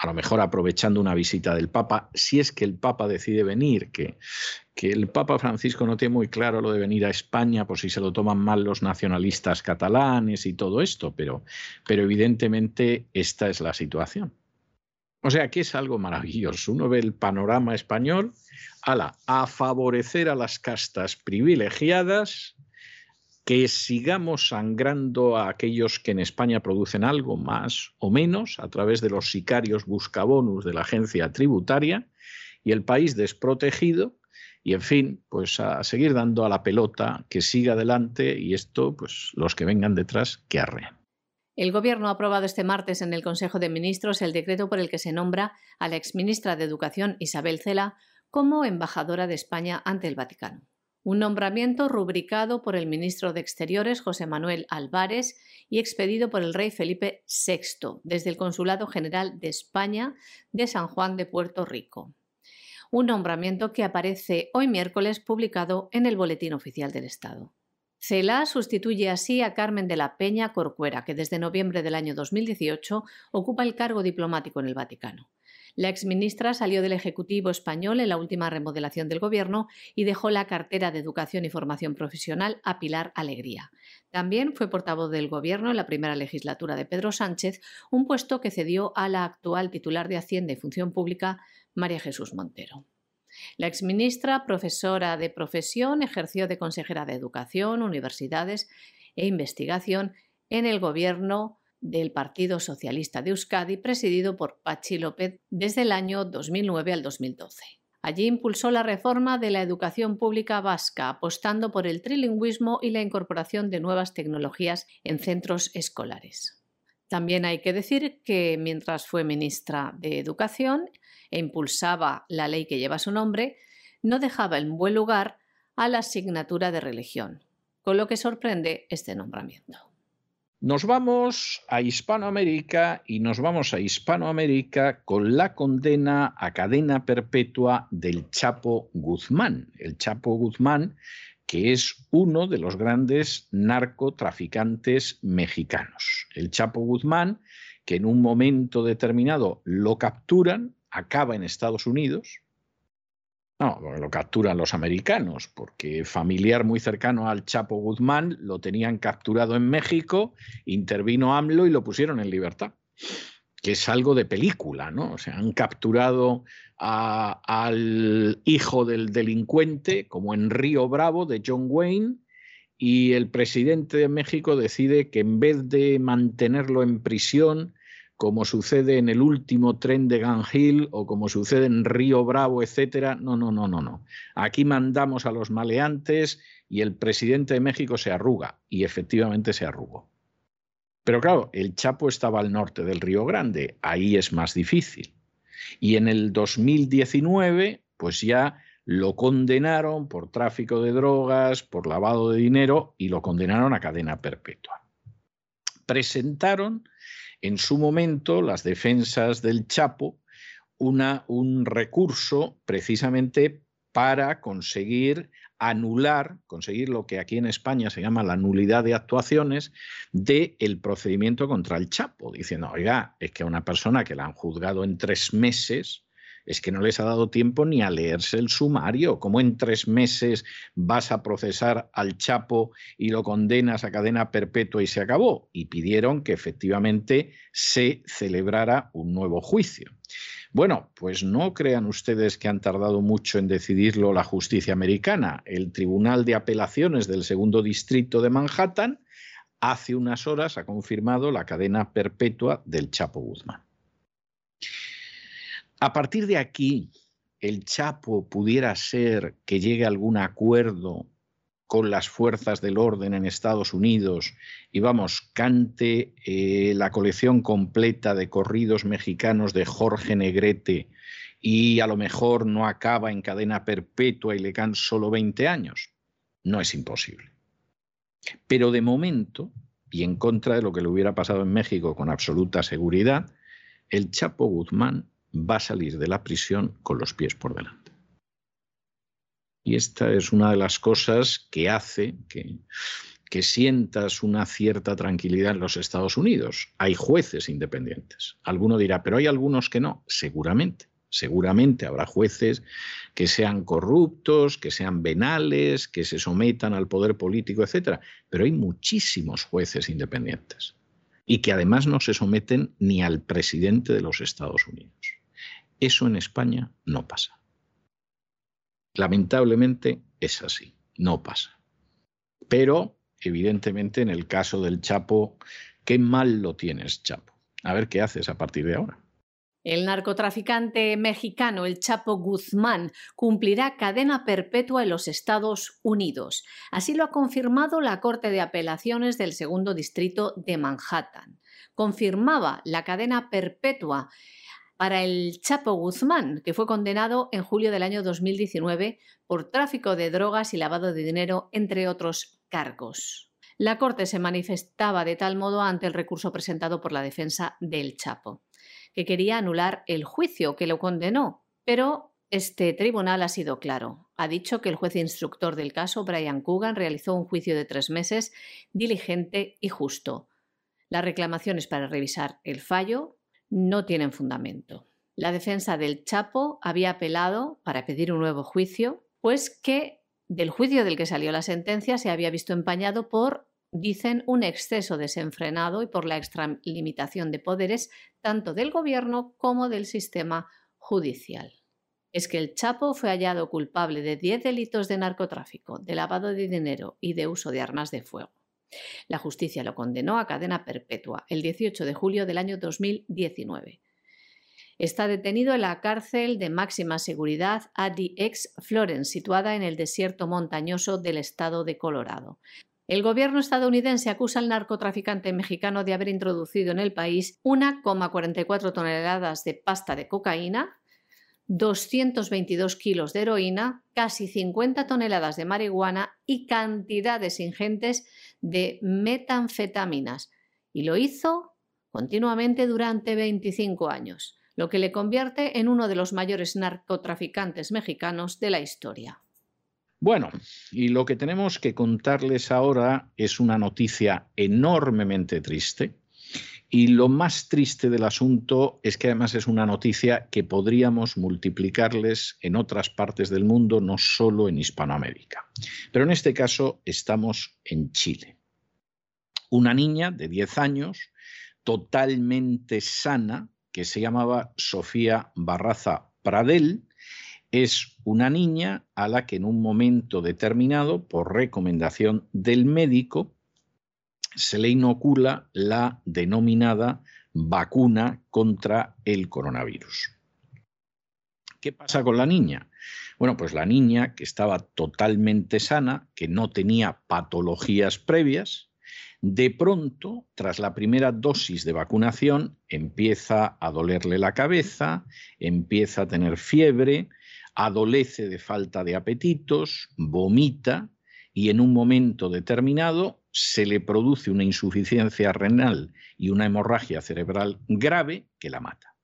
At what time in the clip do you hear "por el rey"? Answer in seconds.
56.28-56.70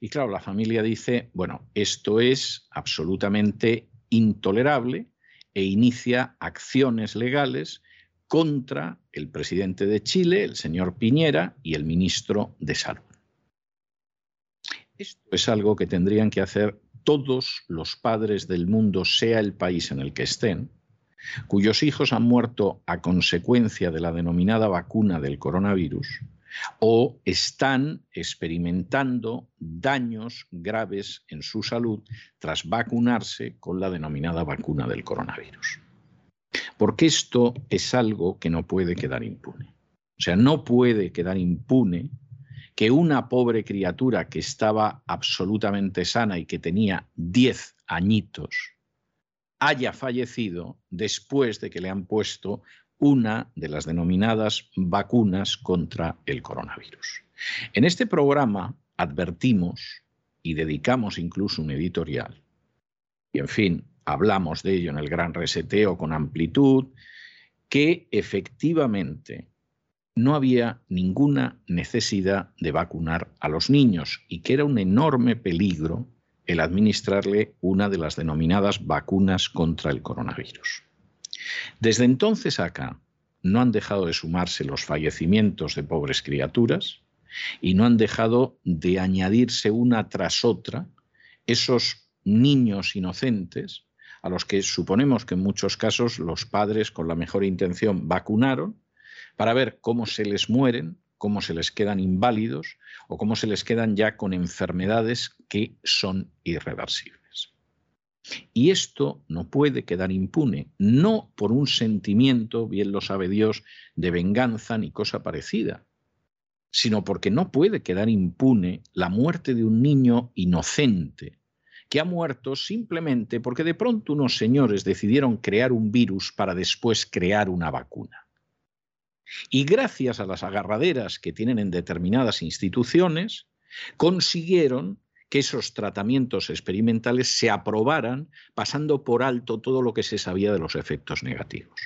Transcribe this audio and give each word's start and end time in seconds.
Y 0.00 0.08
claro, 0.08 0.30
la 0.30 0.40
familia 0.40 0.82
dice, 0.82 1.30
bueno, 1.32 1.68
esto 1.74 2.20
es 2.20 2.68
absolutamente 2.70 3.88
intolerable 4.10 5.06
e 5.54 5.64
inicia 5.64 6.36
acciones 6.40 7.16
legales 7.16 7.82
contra 8.26 9.00
el 9.12 9.28
presidente 9.28 9.86
de 9.86 10.02
Chile, 10.02 10.44
el 10.44 10.56
señor 10.56 10.98
Piñera, 10.98 11.56
y 11.62 11.74
el 11.74 11.84
ministro 11.84 12.54
de 12.60 12.74
Salud. 12.74 13.02
Esto 14.98 15.28
es 15.30 15.48
algo 15.48 15.74
que 15.76 15.86
tendrían 15.86 16.28
que 16.28 16.42
hacer 16.42 16.78
todos 17.04 17.62
los 17.68 17.96
padres 17.96 18.46
del 18.46 18.66
mundo, 18.66 19.04
sea 19.06 19.40
el 19.40 19.54
país 19.54 19.90
en 19.90 20.00
el 20.00 20.12
que 20.12 20.24
estén, 20.24 20.70
cuyos 21.46 21.82
hijos 21.82 22.12
han 22.12 22.22
muerto 22.22 22.82
a 22.86 23.00
consecuencia 23.00 23.90
de 23.90 24.00
la 24.00 24.12
denominada 24.12 24.68
vacuna 24.68 25.20
del 25.20 25.38
coronavirus 25.38 26.20
o 26.80 27.20
están 27.24 28.02
experimentando 28.12 29.48
daños 29.58 30.46
graves 30.50 31.24
en 31.28 31.42
su 31.42 31.62
salud 31.62 32.02
tras 32.38 32.68
vacunarse 32.68 33.56
con 33.58 33.80
la 33.80 33.90
denominada 33.90 34.44
vacuna 34.44 34.86
del 34.86 35.04
coronavirus. 35.04 35.80
Porque 36.76 37.06
esto 37.06 37.54
es 37.70 37.94
algo 37.94 38.38
que 38.38 38.50
no 38.50 38.66
puede 38.66 38.96
quedar 38.96 39.22
impune. 39.22 39.74
O 40.18 40.20
sea, 40.20 40.36
no 40.36 40.64
puede 40.64 41.12
quedar 41.12 41.38
impune 41.38 42.10
que 42.74 42.90
una 42.90 43.28
pobre 43.28 43.64
criatura 43.64 44.28
que 44.28 44.38
estaba 44.38 45.02
absolutamente 45.06 46.04
sana 46.04 46.38
y 46.38 46.46
que 46.46 46.58
tenía 46.58 47.08
10 47.16 47.76
añitos, 47.88 48.77
haya 49.58 49.92
fallecido 49.92 50.78
después 50.90 51.60
de 51.60 51.70
que 51.70 51.80
le 51.80 51.90
han 51.90 52.06
puesto 52.06 52.62
una 52.98 53.50
de 53.54 53.68
las 53.68 53.86
denominadas 53.86 54.70
vacunas 54.76 55.56
contra 55.56 56.16
el 56.26 56.42
coronavirus. 56.42 57.22
En 57.72 57.84
este 57.84 58.06
programa 58.06 58.74
advertimos 58.96 60.02
y 60.42 60.54
dedicamos 60.54 61.18
incluso 61.18 61.62
un 61.62 61.70
editorial, 61.70 62.42
y 63.32 63.38
en 63.40 63.48
fin, 63.48 63.84
hablamos 64.04 64.62
de 64.62 64.74
ello 64.74 64.90
en 64.90 64.98
el 64.98 65.08
gran 65.08 65.34
reseteo 65.34 65.96
con 65.96 66.12
amplitud, 66.12 66.86
que 67.68 68.08
efectivamente 68.10 69.48
no 70.14 70.34
había 70.34 70.80
ninguna 70.88 71.60
necesidad 71.68 72.50
de 72.58 72.72
vacunar 72.72 73.32
a 73.38 73.48
los 73.48 73.70
niños 73.70 74.24
y 74.28 74.40
que 74.40 74.54
era 74.54 74.64
un 74.64 74.78
enorme 74.78 75.36
peligro 75.36 76.08
el 76.48 76.60
administrarle 76.60 77.54
una 77.60 77.88
de 77.88 77.98
las 77.98 78.16
denominadas 78.16 78.84
vacunas 78.84 79.48
contra 79.48 79.92
el 79.92 80.02
coronavirus. 80.02 80.82
Desde 81.78 82.04
entonces 82.04 82.58
acá 82.58 82.98
no 83.42 83.60
han 83.60 83.70
dejado 83.70 84.06
de 84.06 84.14
sumarse 84.14 84.64
los 84.64 84.84
fallecimientos 84.84 85.74
de 85.74 85.84
pobres 85.84 86.22
criaturas 86.22 87.02
y 87.60 87.74
no 87.74 87.84
han 87.84 87.98
dejado 87.98 88.58
de 88.64 88.98
añadirse 88.98 89.70
una 89.70 90.08
tras 90.08 90.44
otra 90.44 90.88
esos 91.46 92.08
niños 92.24 92.96
inocentes 92.96 93.84
a 94.22 94.28
los 94.30 94.44
que 94.44 94.62
suponemos 94.62 95.24
que 95.24 95.34
en 95.34 95.42
muchos 95.42 95.76
casos 95.76 96.18
los 96.18 96.46
padres 96.46 96.90
con 96.90 97.08
la 97.08 97.14
mejor 97.14 97.44
intención 97.44 98.08
vacunaron 98.08 98.80
para 99.36 99.52
ver 99.52 99.78
cómo 99.80 100.06
se 100.06 100.24
les 100.24 100.50
mueren 100.50 100.98
cómo 101.18 101.40
se 101.40 101.54
les 101.54 101.70
quedan 101.70 102.00
inválidos 102.00 102.78
o 103.08 103.18
cómo 103.18 103.36
se 103.36 103.46
les 103.46 103.64
quedan 103.64 103.96
ya 103.96 104.16
con 104.16 104.32
enfermedades 104.32 105.36
que 105.48 105.76
son 105.84 106.30
irreversibles. 106.44 107.18
Y 108.52 108.70
esto 108.70 109.22
no 109.28 109.48
puede 109.48 109.84
quedar 109.84 110.12
impune, 110.12 110.70
no 110.78 111.32
por 111.34 111.52
un 111.52 111.66
sentimiento, 111.66 112.68
bien 112.68 112.92
lo 112.92 113.00
sabe 113.00 113.28
Dios, 113.28 113.64
de 113.96 114.10
venganza 114.10 114.78
ni 114.78 114.90
cosa 114.90 115.22
parecida, 115.22 115.84
sino 116.70 117.04
porque 117.04 117.30
no 117.30 117.50
puede 117.50 117.82
quedar 117.82 118.08
impune 118.08 118.82
la 118.92 119.08
muerte 119.08 119.54
de 119.54 119.64
un 119.64 119.82
niño 119.82 120.30
inocente 120.34 121.38
que 121.88 122.00
ha 122.00 122.04
muerto 122.04 122.54
simplemente 122.54 123.40
porque 123.40 123.64
de 123.64 123.74
pronto 123.74 124.12
unos 124.12 124.36
señores 124.36 124.84
decidieron 124.84 125.38
crear 125.38 125.72
un 125.72 125.90
virus 125.90 126.32
para 126.32 126.54
después 126.54 127.06
crear 127.06 127.48
una 127.48 127.70
vacuna. 127.70 128.27
Y 129.50 129.64
gracias 129.64 130.20
a 130.20 130.26
las 130.26 130.42
agarraderas 130.42 131.18
que 131.18 131.32
tienen 131.32 131.58
en 131.58 131.70
determinadas 131.70 132.42
instituciones, 132.42 133.46
consiguieron 133.96 134.98
que 135.28 135.40
esos 135.40 135.74
tratamientos 135.74 136.50
experimentales 136.50 137.36
se 137.36 137.50
aprobaran 137.50 138.30
pasando 138.54 139.04
por 139.04 139.22
alto 139.22 139.60
todo 139.60 139.82
lo 139.82 139.92
que 139.92 140.02
se 140.02 140.18
sabía 140.18 140.52
de 140.52 140.58
los 140.58 140.74
efectos 140.74 141.22
negativos. 141.22 141.78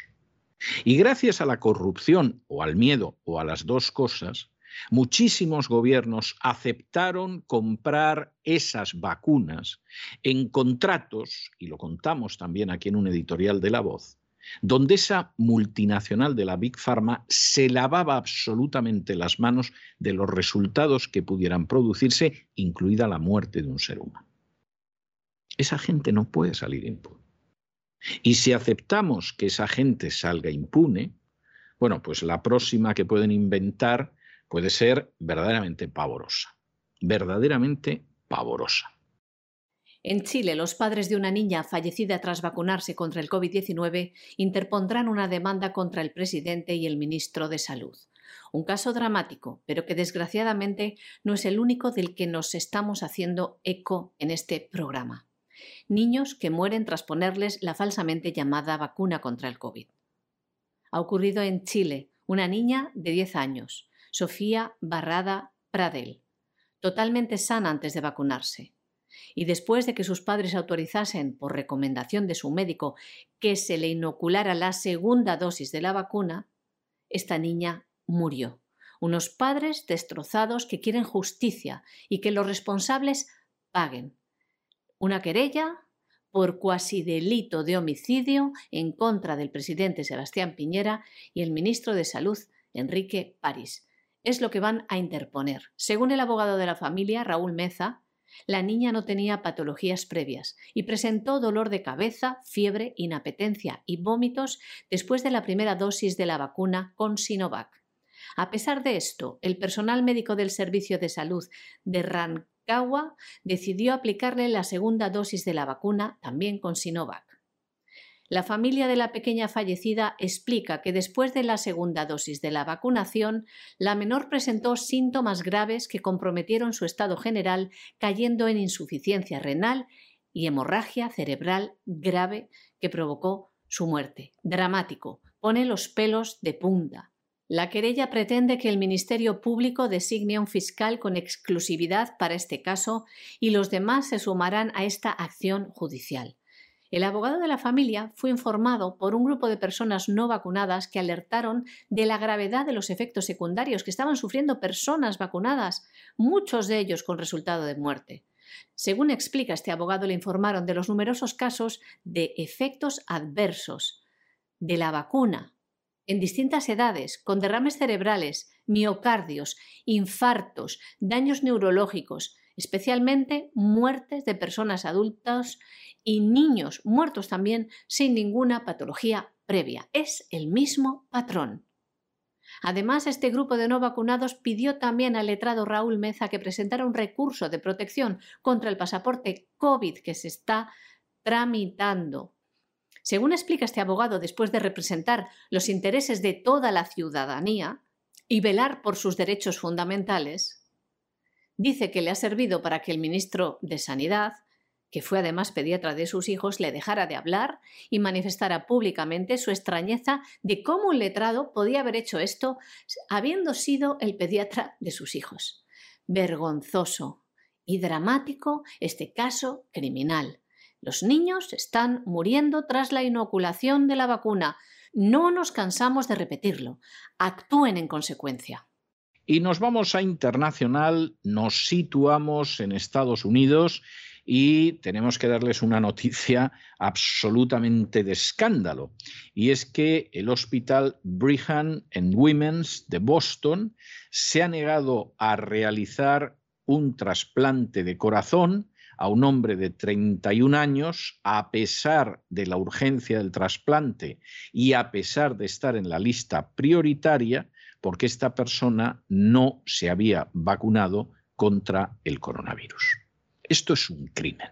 Y 0.85 0.97
gracias 0.97 1.41
a 1.41 1.47
la 1.47 1.59
corrupción 1.59 2.45
o 2.47 2.63
al 2.63 2.77
miedo 2.77 3.19
o 3.25 3.41
a 3.41 3.45
las 3.45 3.67
dos 3.67 3.91
cosas, 3.91 4.51
muchísimos 4.91 5.69
gobiernos 5.69 6.37
aceptaron 6.41 7.41
comprar 7.43 8.33
esas 8.45 8.95
vacunas 8.95 9.83
en 10.23 10.49
contratos, 10.49 11.51
y 11.59 11.67
lo 11.67 11.79
contamos 11.79 12.39
también 12.39 12.71
aquí 12.71 12.89
en 12.91 12.97
un 12.97 13.09
editorial 13.09 13.61
de 13.61 13.71
La 13.71 13.81
Voz, 13.81 14.19
donde 14.61 14.95
esa 14.95 15.33
multinacional 15.37 16.37
de 16.37 16.45
la 16.45 16.57
Big 16.57 16.79
Pharma 16.79 17.25
se 17.29 17.69
lavaba 17.71 18.17
absolutamente 18.17 19.15
las 19.15 19.41
manos 19.41 19.73
de 19.99 20.13
los 20.13 20.29
resultados 20.29 21.09
que 21.09 21.23
pudieran 21.23 21.67
producirse, 21.67 22.49
incluida 22.55 23.09
la 23.09 23.19
muerte 23.19 23.63
de 23.63 23.69
un 23.69 23.79
ser 23.79 23.99
humano. 23.99 24.27
Esa 25.57 25.79
gente 25.79 26.13
no 26.13 26.31
puede 26.31 26.55
salir 26.55 26.85
impune. 26.85 27.23
Y 28.23 28.35
si 28.35 28.53
aceptamos 28.53 29.33
que 29.33 29.47
esa 29.47 29.69
gente 29.69 30.11
salga 30.11 30.51
impune, 30.51 31.13
bueno, 31.79 32.03
pues 32.03 32.23
la 32.23 32.43
próxima 32.43 32.95
que 32.95 33.05
pueden 33.05 33.31
inventar 33.31 34.13
puede 34.49 34.71
ser 34.71 35.13
verdaderamente 35.19 35.89
pavorosa, 35.89 36.57
verdaderamente 37.01 38.05
pavorosa. 38.29 38.93
En 40.05 40.23
Chile, 40.23 40.57
los 40.57 40.75
padres 40.75 41.09
de 41.09 41.15
una 41.15 41.31
niña 41.31 41.63
fallecida 41.63 42.21
tras 42.21 42.43
vacunarse 42.43 42.97
contra 42.97 43.21
el 43.21 43.29
COVID-19 43.29 44.13
interpondrán 44.37 45.09
una 45.09 45.29
demanda 45.29 45.73
contra 45.73 46.03
el 46.03 46.11
presidente 46.11 46.75
y 46.75 46.87
el 46.87 46.97
ministro 46.97 47.49
de 47.49 47.59
Salud. 47.59 47.97
Un 48.51 48.65
caso 48.65 48.93
dramático, 48.93 49.63
pero 49.65 49.87
que 49.87 49.95
desgraciadamente 49.95 50.97
no 51.23 51.35
es 51.35 51.45
el 51.45 51.61
único 51.61 51.93
del 51.93 52.17
que 52.17 52.27
nos 52.27 52.57
estamos 52.57 53.05
haciendo 53.05 53.61
eco 53.63 54.13
en 54.19 54.33
este 54.33 54.69
programa. 54.73 55.29
Niños 55.87 56.35
que 56.35 56.51
mueren 56.51 56.85
tras 56.85 57.05
ponerles 57.05 57.63
la 57.63 57.75
falsamente 57.75 58.33
llamada 58.33 58.77
vacuna 58.77 59.21
contra 59.21 59.49
el 59.49 59.61
COVID. 59.61 59.87
Ha 60.91 61.01
ocurrido 61.01 61.43
en 61.43 61.63
Chile 61.63 62.11
una 62.27 62.49
niña 62.49 62.91
de 62.95 63.13
10 63.13 63.37
años, 63.37 63.89
Sofía 64.11 64.75
Barrada 64.81 65.53
Pradel, 65.71 66.23
totalmente 66.81 67.39
sana 67.39 67.71
antes 67.71 67.95
de 67.95 68.01
vacunarse 68.01 68.75
y 69.35 69.45
después 69.45 69.87
de 69.87 69.95
que 69.95 70.05
sus 70.05 70.21
padres 70.21 70.55
autorizasen, 70.55 71.37
por 71.37 71.55
recomendación 71.55 72.27
de 72.27 72.35
su 72.35 72.51
médico, 72.51 72.97
que 73.39 73.57
se 73.57 73.79
le 73.79 73.89
inoculara 73.89 74.55
la 74.55 74.73
segunda 74.73 75.37
dosis 75.37 75.73
de 75.73 75.81
la 75.81 75.93
vacuna, 75.93 76.49
esta 77.09 77.39
niña 77.39 77.87
murió. 78.07 78.61
Unos 79.01 79.29
padres 79.29 79.87
destrozados 79.87 80.67
que 80.67 80.81
quieren 80.81 81.05
justicia 81.05 81.83
y 82.09 82.21
que 82.21 82.31
los 82.31 82.47
responsables 82.47 83.29
paguen. 83.71 84.17
Una 84.99 85.23
querella 85.23 85.81
por 86.31 86.59
cuasi 86.59 87.03
delito 87.03 87.63
de 87.63 87.77
homicidio 87.77 88.53
en 88.71 88.93
contra 88.93 89.37
del 89.37 89.51
presidente 89.51 90.03
Sebastián 90.03 90.57
Piñera 90.57 91.05
y 91.35 91.43
el 91.43 91.51
ministro 91.53 91.95
de 91.95 92.05
Salud, 92.05 92.39
Enrique 92.73 93.37
París. 93.41 93.87
Es 94.25 94.41
lo 94.41 94.51
que 94.51 94.61
van 94.61 94.87
a 94.89 94.99
interponer. 94.99 95.71
Según 95.77 96.11
el 96.11 96.21
abogado 96.21 96.57
de 96.57 96.67
la 96.67 96.77
familia, 96.77 97.25
Raúl 97.25 97.53
Meza, 97.53 98.02
la 98.47 98.63
niña 98.63 98.93
no 98.93 99.05
tenía 99.05 99.43
patologías 99.43 100.07
previas 100.07 100.57
y 100.75 100.85
presentó 100.85 101.41
dolor 101.41 101.71
de 101.71 101.83
cabeza, 101.83 102.41
fiebre, 102.45 102.95
inapetencia 102.97 103.83
y 103.87 104.03
vómitos 104.03 104.59
después 104.91 105.23
de 105.23 105.31
la 105.31 105.43
primera 105.43 105.75
dosis 105.75 106.17
de 106.17 106.27
la 106.27 106.39
vacuna 106.39 106.93
con 106.97 107.19
Sinovac. 107.19 107.83
A 108.37 108.51
pesar 108.51 108.83
de 108.83 108.97
esto, 108.97 109.39
el 109.43 109.59
personal 109.59 110.03
médico 110.03 110.37
del 110.37 110.51
Servicio 110.51 110.99
de 110.99 111.09
Salud 111.09 111.45
de 111.85 112.03
Rancagua 112.03 113.17
decidió 113.45 113.93
aplicarle 113.93 114.49
la 114.49 114.65
segunda 114.65 115.11
dosis 115.11 115.45
de 115.45 115.55
la 115.55 115.65
vacuna 115.65 116.19
también 116.23 116.59
con 116.59 116.77
Sinovac. 116.77 117.32
La 118.33 118.43
familia 118.43 118.89
de 118.89 118.97
la 118.97 119.13
pequeña 119.13 119.47
fallecida 119.47 120.17
explica 120.19 120.81
que 120.81 120.95
después 120.95 121.35
de 121.35 121.43
la 121.43 121.59
segunda 121.59 122.07
dosis 122.07 122.41
de 122.41 122.51
la 122.51 122.65
vacunación, 122.65 123.45
la 123.77 123.95
menor 123.95 124.31
presentó 124.31 124.77
síntomas 124.77 125.43
graves 125.43 125.87
que 125.87 126.01
comprometieron 126.01 126.73
su 126.73 126.87
estado 126.87 127.19
general, 127.19 127.69
cayendo 127.99 128.49
en 128.49 128.57
insuficiencia 128.57 129.39
renal 129.39 129.87
y 130.33 130.47
hemorragia 130.47 131.11
cerebral 131.11 131.75
grave 131.85 132.49
que 132.81 132.89
provocó 132.89 133.53
su 133.69 133.87
muerte. 133.87 134.33
Dramático. 134.43 135.21
Pone 135.39 135.67
los 135.67 135.91
pelos 135.91 136.39
de 136.41 136.55
punta. 136.55 137.13
La 137.49 137.69
querella 137.69 138.09
pretende 138.09 138.57
que 138.57 138.71
el 138.71 138.79
Ministerio 138.79 139.43
Público 139.43 139.89
designe 139.89 140.39
un 140.39 140.47
fiscal 140.47 140.99
con 141.01 141.19
exclusividad 141.19 142.17
para 142.19 142.33
este 142.33 142.63
caso 142.63 143.05
y 143.41 143.51
los 143.51 143.69
demás 143.69 144.09
se 144.09 144.19
sumarán 144.19 144.73
a 144.75 144.87
esta 144.87 145.11
acción 145.11 145.69
judicial. 145.75 146.39
El 146.93 147.05
abogado 147.05 147.39
de 147.39 147.49
la 147.49 147.57
familia 147.57 148.13
fue 148.17 148.29
informado 148.29 148.99
por 148.99 149.15
un 149.15 149.25
grupo 149.25 149.49
de 149.49 149.57
personas 149.57 150.11
no 150.11 150.29
vacunadas 150.29 150.89
que 150.89 150.99
alertaron 150.99 151.65
de 151.89 152.05
la 152.05 152.19
gravedad 152.19 152.67
de 152.67 152.75
los 152.75 152.91
efectos 152.91 153.25
secundarios 153.25 153.83
que 153.83 153.91
estaban 153.91 154.15
sufriendo 154.15 154.61
personas 154.61 155.17
vacunadas, 155.17 155.89
muchos 156.19 156.69
de 156.69 156.79
ellos 156.79 157.03
con 157.03 157.17
resultado 157.17 157.65
de 157.65 157.77
muerte. 157.77 158.27
Según 158.75 159.11
explica 159.11 159.55
este 159.55 159.71
abogado, 159.71 160.07
le 160.07 160.13
informaron 160.13 160.67
de 160.67 160.75
los 160.75 160.91
numerosos 160.91 161.33
casos 161.33 161.81
de 162.05 162.35
efectos 162.37 163.01
adversos 163.07 164.05
de 164.61 164.77
la 164.77 164.91
vacuna 164.91 165.55
en 166.07 166.21
distintas 166.21 166.69
edades, 166.69 167.17
con 167.17 167.41
derrames 167.41 167.79
cerebrales, 167.79 168.53
miocardios, 168.67 169.57
infartos, 169.87 170.79
daños 171.01 171.43
neurológicos, 171.43 172.37
especialmente 172.57 173.51
muertes 173.55 174.25
de 174.25 174.35
personas 174.35 174.85
adultas 174.85 175.59
y 176.05 176.21
niños 176.21 176.81
muertos 176.85 177.29
también 177.29 177.71
sin 177.87 178.15
ninguna 178.15 178.65
patología 178.65 179.33
previa. 179.47 179.89
Es 179.93 180.27
el 180.31 180.49
mismo 180.49 181.07
patrón. 181.11 181.67
Además, 182.63 183.07
este 183.07 183.31
grupo 183.31 183.57
de 183.57 183.69
no 183.69 183.81
vacunados 183.81 184.35
pidió 184.35 184.79
también 184.79 185.17
al 185.17 185.27
letrado 185.27 185.65
Raúl 185.65 185.99
Meza 185.99 186.29
que 186.29 186.39
presentara 186.39 186.87
un 186.87 186.95
recurso 186.95 187.49
de 187.49 187.59
protección 187.59 188.21
contra 188.43 188.69
el 188.69 188.77
pasaporte 188.77 189.49
COVID 189.57 189.99
que 189.99 190.15
se 190.15 190.29
está 190.29 190.71
tramitando. 191.23 192.35
Según 193.03 193.33
explica 193.33 193.65
este 193.65 193.81
abogado, 193.81 194.21
después 194.21 194.53
de 194.53 194.61
representar 194.61 195.29
los 195.51 195.69
intereses 195.69 196.23
de 196.23 196.35
toda 196.35 196.71
la 196.71 196.85
ciudadanía 196.85 197.83
y 198.29 198.41
velar 198.41 198.83
por 198.83 198.97
sus 198.97 199.17
derechos 199.17 199.59
fundamentales, 199.59 200.62
dice 201.63 201.91
que 201.91 202.03
le 202.03 202.11
ha 202.11 202.15
servido 202.15 202.63
para 202.63 202.81
que 202.81 202.93
el 202.93 202.99
ministro 202.99 203.59
de 203.63 203.79
Sanidad 203.79 204.35
que 204.93 205.01
fue 205.01 205.21
además 205.21 205.51
pediatra 205.51 205.95
de 205.95 206.07
sus 206.07 206.29
hijos, 206.29 206.61
le 206.61 206.71
dejara 206.71 207.07
de 207.07 207.17
hablar 207.17 207.61
y 207.89 207.99
manifestara 207.99 208.67
públicamente 208.67 209.39
su 209.39 209.51
extrañeza 209.51 210.23
de 210.43 210.63
cómo 210.63 210.91
un 210.91 210.99
letrado 210.99 211.53
podía 211.55 211.81
haber 211.81 211.97
hecho 211.97 212.19
esto 212.19 212.59
habiendo 213.09 213.55
sido 213.55 213.97
el 214.01 214.17
pediatra 214.17 214.77
de 214.81 214.91
sus 214.91 215.15
hijos. 215.15 215.65
Vergonzoso 216.07 217.25
y 217.65 217.81
dramático 217.81 218.65
este 218.81 219.15
caso 219.15 219.65
criminal. 219.73 220.41
Los 220.83 221.03
niños 221.03 221.55
están 221.55 222.03
muriendo 222.05 222.67
tras 222.67 222.93
la 222.93 223.03
inoculación 223.03 223.89
de 223.89 223.97
la 223.97 224.07
vacuna. 224.07 224.59
No 224.93 225.31
nos 225.31 225.53
cansamos 225.53 226.07
de 226.07 226.17
repetirlo. 226.17 226.81
Actúen 227.17 227.79
en 227.79 227.89
consecuencia. 227.89 228.69
Y 229.25 229.41
nos 229.41 229.61
vamos 229.61 229.95
a 229.95 230.03
internacional, 230.03 231.17
nos 231.23 231.67
situamos 231.67 232.61
en 232.61 232.73
Estados 232.73 233.25
Unidos 233.25 233.83
y 234.25 234.75
tenemos 234.75 235.19
que 235.19 235.29
darles 235.29 235.63
una 235.63 235.81
noticia 235.81 236.53
absolutamente 236.79 238.05
de 238.05 238.13
escándalo. 238.13 238.93
Y 239.35 239.51
es 239.51 239.65
que 239.67 240.11
el 240.13 240.29
hospital 240.29 240.97
Brigham 241.03 241.83
and 241.95 242.15
Women's 242.15 242.87
de 242.89 242.99
Boston 242.99 243.77
se 244.11 244.43
ha 244.43 244.49
negado 244.49 245.15
a 245.19 245.37
realizar 245.37 246.37
un 246.67 246.97
trasplante 246.97 247.85
de 247.85 247.97
corazón 247.97 248.71
a 248.99 249.09
un 249.09 249.25
hombre 249.25 249.57
de 249.57 249.71
31 249.71 250.57
años, 250.57 251.21
a 251.25 251.51
pesar 251.51 252.23
de 252.29 252.47
la 252.47 252.57
urgencia 252.57 253.19
del 253.19 253.33
trasplante 253.33 254.21
y 254.53 254.75
a 254.75 254.93
pesar 254.93 255.37
de 255.37 255.47
estar 255.47 255.77
en 255.77 255.89
la 255.89 255.99
lista 255.99 256.53
prioritaria, 256.55 257.49
porque 257.83 258.07
esta 258.07 258.35
persona 258.35 259.05
no 259.09 259.63
se 259.67 259.91
había 259.91 260.31
vacunado 260.33 261.11
contra 261.37 261.99
el 262.05 262.21
coronavirus. 262.21 263.01
Esto 263.43 263.75
es 263.75 263.91
un 263.91 264.07
crimen. 264.07 264.51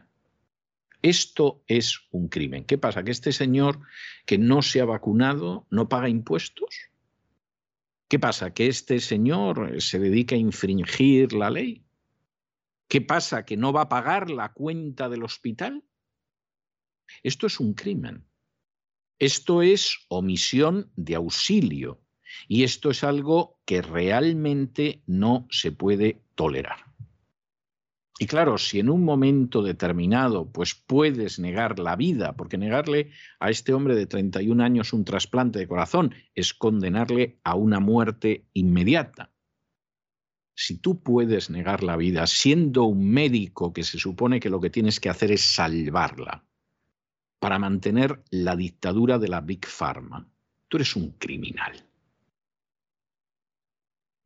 Esto 1.00 1.62
es 1.68 2.08
un 2.10 2.28
crimen. 2.28 2.64
¿Qué 2.64 2.76
pasa? 2.76 3.04
¿Que 3.04 3.12
este 3.12 3.32
señor 3.32 3.80
que 4.26 4.36
no 4.36 4.60
se 4.60 4.80
ha 4.80 4.84
vacunado 4.84 5.66
no 5.70 5.88
paga 5.88 6.08
impuestos? 6.08 6.90
¿Qué 8.08 8.18
pasa? 8.18 8.52
¿Que 8.52 8.66
este 8.66 8.98
señor 8.98 9.80
se 9.80 10.00
dedica 10.00 10.34
a 10.34 10.38
infringir 10.38 11.32
la 11.32 11.50
ley? 11.50 11.86
¿Qué 12.88 13.00
pasa? 13.00 13.44
¿Que 13.44 13.56
no 13.56 13.72
va 13.72 13.82
a 13.82 13.88
pagar 13.88 14.28
la 14.28 14.52
cuenta 14.52 15.08
del 15.08 15.22
hospital? 15.22 15.84
Esto 17.22 17.46
es 17.46 17.60
un 17.60 17.74
crimen. 17.74 18.26
Esto 19.20 19.62
es 19.62 20.04
omisión 20.08 20.90
de 20.96 21.14
auxilio. 21.14 21.99
Y 22.48 22.64
esto 22.64 22.90
es 22.90 23.04
algo 23.04 23.58
que 23.64 23.82
realmente 23.82 25.02
no 25.06 25.46
se 25.50 25.72
puede 25.72 26.22
tolerar. 26.34 26.90
Y 28.22 28.26
claro, 28.26 28.58
si 28.58 28.80
en 28.80 28.90
un 28.90 29.02
momento 29.02 29.62
determinado 29.62 30.52
pues 30.52 30.74
puedes 30.74 31.38
negar 31.38 31.78
la 31.78 31.96
vida, 31.96 32.36
porque 32.36 32.58
negarle 32.58 33.12
a 33.38 33.48
este 33.48 33.72
hombre 33.72 33.94
de 33.94 34.04
31 34.04 34.62
años 34.62 34.92
un 34.92 35.06
trasplante 35.06 35.58
de 35.58 35.66
corazón 35.66 36.14
es 36.34 36.52
condenarle 36.52 37.38
a 37.44 37.54
una 37.54 37.80
muerte 37.80 38.44
inmediata. 38.52 39.30
Si 40.54 40.76
tú 40.76 41.02
puedes 41.02 41.48
negar 41.48 41.82
la 41.82 41.96
vida 41.96 42.26
siendo 42.26 42.84
un 42.84 43.08
médico 43.08 43.72
que 43.72 43.84
se 43.84 43.98
supone 43.98 44.38
que 44.38 44.50
lo 44.50 44.60
que 44.60 44.68
tienes 44.68 45.00
que 45.00 45.08
hacer 45.08 45.32
es 45.32 45.40
salvarla 45.40 46.44
para 47.38 47.58
mantener 47.58 48.22
la 48.28 48.54
dictadura 48.54 49.18
de 49.18 49.28
la 49.28 49.40
Big 49.40 49.64
Pharma, 49.64 50.28
tú 50.68 50.76
eres 50.76 50.94
un 50.94 51.12
criminal. 51.12 51.89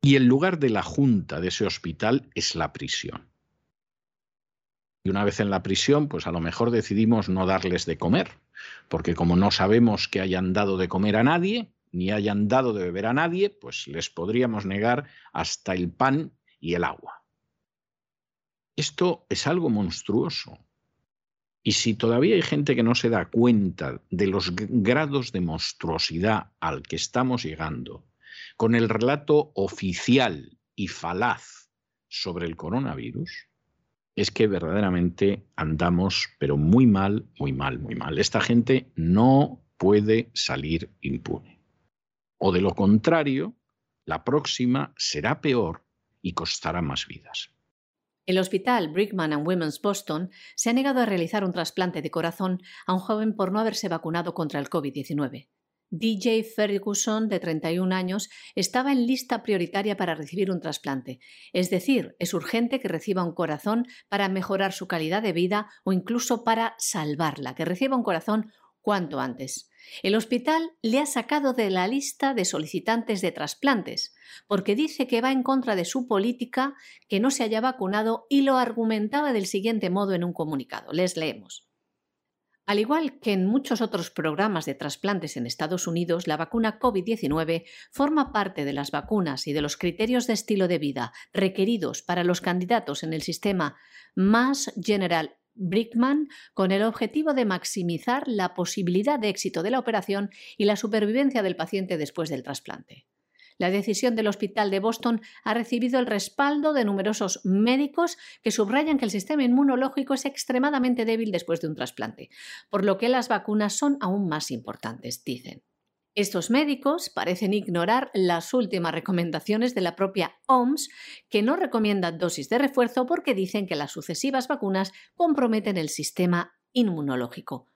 Y 0.05 0.17
el 0.17 0.27
lugar 0.27 0.59
de 0.59 0.69
la 0.69 0.83
junta 0.83 1.41
de 1.41 1.47
ese 1.47 1.65
hospital 1.65 2.29
es 2.35 2.53
la 2.53 2.73
prisión. 2.73 3.27
Y 5.03 5.09
una 5.09 5.23
vez 5.23 5.39
en 5.39 5.49
la 5.49 5.63
prisión, 5.63 6.09
pues 6.09 6.27
a 6.27 6.31
lo 6.31 6.39
mejor 6.39 6.69
decidimos 6.69 7.27
no 7.27 7.47
darles 7.47 7.87
de 7.87 7.97
comer, 7.97 8.29
porque 8.87 9.15
como 9.15 9.35
no 9.35 9.49
sabemos 9.49 10.07
que 10.07 10.21
hayan 10.21 10.53
dado 10.53 10.77
de 10.77 10.87
comer 10.87 11.15
a 11.15 11.23
nadie, 11.23 11.73
ni 11.91 12.11
hayan 12.11 12.47
dado 12.47 12.71
de 12.73 12.83
beber 12.83 13.07
a 13.07 13.13
nadie, 13.13 13.49
pues 13.49 13.87
les 13.87 14.11
podríamos 14.11 14.67
negar 14.67 15.07
hasta 15.33 15.73
el 15.73 15.89
pan 15.89 16.33
y 16.59 16.75
el 16.75 16.83
agua. 16.83 17.23
Esto 18.75 19.25
es 19.27 19.47
algo 19.47 19.71
monstruoso. 19.71 20.59
Y 21.63 21.71
si 21.71 21.95
todavía 21.95 22.35
hay 22.35 22.43
gente 22.43 22.75
que 22.75 22.83
no 22.83 22.93
se 22.93 23.09
da 23.09 23.31
cuenta 23.31 24.03
de 24.11 24.27
los 24.27 24.53
grados 24.55 25.31
de 25.31 25.41
monstruosidad 25.41 26.51
al 26.59 26.83
que 26.83 26.95
estamos 26.95 27.41
llegando, 27.41 28.05
con 28.55 28.75
el 28.75 28.89
relato 28.89 29.51
oficial 29.55 30.57
y 30.75 30.87
falaz 30.87 31.69
sobre 32.07 32.45
el 32.45 32.55
coronavirus, 32.55 33.49
es 34.15 34.31
que 34.31 34.47
verdaderamente 34.47 35.45
andamos, 35.55 36.29
pero 36.39 36.55
muy 36.55 36.87
mal, 36.87 37.27
muy 37.37 37.51
mal, 37.51 37.79
muy 37.79 37.95
mal. 37.95 38.17
Esta 38.17 38.39
gente 38.39 38.91
no 38.95 39.61
puede 39.77 40.31
salir 40.33 40.89
impune. 41.01 41.61
O 42.37 42.51
de 42.51 42.61
lo 42.61 42.73
contrario, 42.75 43.55
la 44.05 44.23
próxima 44.23 44.93
será 44.97 45.41
peor 45.41 45.83
y 46.21 46.33
costará 46.33 46.81
más 46.81 47.07
vidas. 47.07 47.51
El 48.25 48.39
hospital 48.39 48.87
Brigham 48.89 49.19
and 49.19 49.47
Women's 49.47 49.81
Boston 49.81 50.31
se 50.55 50.69
ha 50.69 50.73
negado 50.73 51.01
a 51.01 51.05
realizar 51.05 51.43
un 51.43 51.51
trasplante 51.51 52.01
de 52.01 52.09
corazón 52.09 52.61
a 52.87 52.93
un 52.93 52.99
joven 52.99 53.35
por 53.35 53.51
no 53.51 53.59
haberse 53.59 53.89
vacunado 53.89 54.33
contra 54.33 54.59
el 54.59 54.69
COVID-19. 54.69 55.49
DJ 55.89 56.43
Ferguson, 56.43 57.29
de 57.29 57.39
31 57.39 57.95
años, 57.95 58.29
estaba 58.55 58.91
en 58.91 59.05
lista 59.05 59.43
prioritaria 59.43 59.97
para 59.97 60.15
recibir 60.15 60.51
un 60.51 60.59
trasplante. 60.59 61.19
Es 61.53 61.69
decir, 61.69 62.15
es 62.19 62.33
urgente 62.33 62.79
que 62.79 62.87
reciba 62.87 63.23
un 63.23 63.33
corazón 63.33 63.85
para 64.09 64.29
mejorar 64.29 64.73
su 64.73 64.87
calidad 64.87 65.21
de 65.21 65.33
vida 65.33 65.69
o 65.83 65.93
incluso 65.93 66.43
para 66.43 66.75
salvarla, 66.77 67.55
que 67.55 67.65
reciba 67.65 67.95
un 67.95 68.03
corazón 68.03 68.51
cuanto 68.81 69.19
antes. 69.19 69.69
El 70.03 70.15
hospital 70.15 70.71
le 70.81 70.99
ha 70.99 71.05
sacado 71.05 71.53
de 71.53 71.69
la 71.69 71.87
lista 71.87 72.33
de 72.33 72.45
solicitantes 72.45 73.21
de 73.21 73.31
trasplantes, 73.31 74.13
porque 74.47 74.75
dice 74.75 75.07
que 75.07 75.21
va 75.21 75.31
en 75.31 75.43
contra 75.43 75.75
de 75.75 75.85
su 75.85 76.07
política 76.07 76.75
que 77.07 77.19
no 77.19 77.31
se 77.31 77.43
haya 77.43 77.61
vacunado 77.61 78.25
y 78.29 78.41
lo 78.41 78.57
argumentaba 78.57 79.33
del 79.33 79.45
siguiente 79.47 79.89
modo 79.89 80.13
en 80.13 80.23
un 80.23 80.33
comunicado. 80.33 80.91
Les 80.91 81.17
leemos. 81.17 81.64
Al 82.65 82.79
igual 82.79 83.19
que 83.19 83.31
en 83.31 83.45
muchos 83.45 83.81
otros 83.81 84.09
programas 84.09 84.65
de 84.65 84.73
trasplantes 84.73 85.37
en 85.37 85.45
Estados 85.45 85.85
Unidos, 85.85 86.25
la 86.25 86.35
vacuna 86.35 86.79
COVID-19 86.79 87.65
forma 87.91 88.31
parte 88.33 88.65
de 88.65 88.73
las 88.73 88.89
vacunas 88.89 89.45
y 89.45 89.53
de 89.53 89.61
los 89.61 89.77
criterios 89.77 90.25
de 90.25 90.33
estilo 90.33 90.67
de 90.67 90.79
vida 90.79 91.13
requeridos 91.31 92.01
para 92.01 92.23
los 92.23 92.41
candidatos 92.41 93.03
en 93.03 93.13
el 93.13 93.21
sistema 93.21 93.77
Mass 94.15 94.73
General 94.83 95.37
Brickman 95.53 96.27
con 96.53 96.71
el 96.71 96.83
objetivo 96.83 97.33
de 97.33 97.45
maximizar 97.45 98.27
la 98.27 98.55
posibilidad 98.55 99.19
de 99.19 99.29
éxito 99.29 99.61
de 99.61 99.71
la 99.71 99.79
operación 99.79 100.31
y 100.57 100.65
la 100.65 100.75
supervivencia 100.75 101.43
del 101.43 101.55
paciente 101.55 101.97
después 101.97 102.29
del 102.29 102.43
trasplante. 102.43 103.05
La 103.57 103.69
decisión 103.69 104.15
del 104.15 104.27
Hospital 104.27 104.69
de 104.69 104.79
Boston 104.79 105.21
ha 105.43 105.53
recibido 105.53 105.99
el 105.99 106.05
respaldo 106.05 106.73
de 106.73 106.85
numerosos 106.85 107.41
médicos 107.43 108.17
que 108.41 108.51
subrayan 108.51 108.97
que 108.97 109.05
el 109.05 109.11
sistema 109.11 109.43
inmunológico 109.43 110.13
es 110.13 110.25
extremadamente 110.25 111.05
débil 111.05 111.31
después 111.31 111.61
de 111.61 111.67
un 111.67 111.75
trasplante, 111.75 112.29
por 112.69 112.83
lo 112.83 112.97
que 112.97 113.09
las 113.09 113.29
vacunas 113.29 113.73
son 113.73 113.97
aún 114.01 114.27
más 114.27 114.51
importantes, 114.51 115.23
dicen. 115.23 115.63
Estos 116.15 116.49
médicos 116.49 117.09
parecen 117.09 117.53
ignorar 117.53 118.09
las 118.13 118.53
últimas 118.53 118.93
recomendaciones 118.93 119.75
de 119.75 119.81
la 119.81 119.97
propia 119.97 120.37
OMS, 120.47 120.89
que 121.29 121.41
no 121.41 121.57
recomiendan 121.57 122.17
dosis 122.17 122.47
de 122.47 122.57
refuerzo 122.57 123.05
porque 123.05 123.33
dicen 123.33 123.67
que 123.67 123.75
las 123.75 123.91
sucesivas 123.91 124.47
vacunas 124.47 124.93
comprometen 125.15 125.77
el 125.77 125.89
sistema 125.89 126.53
inmunológico. 126.71 127.67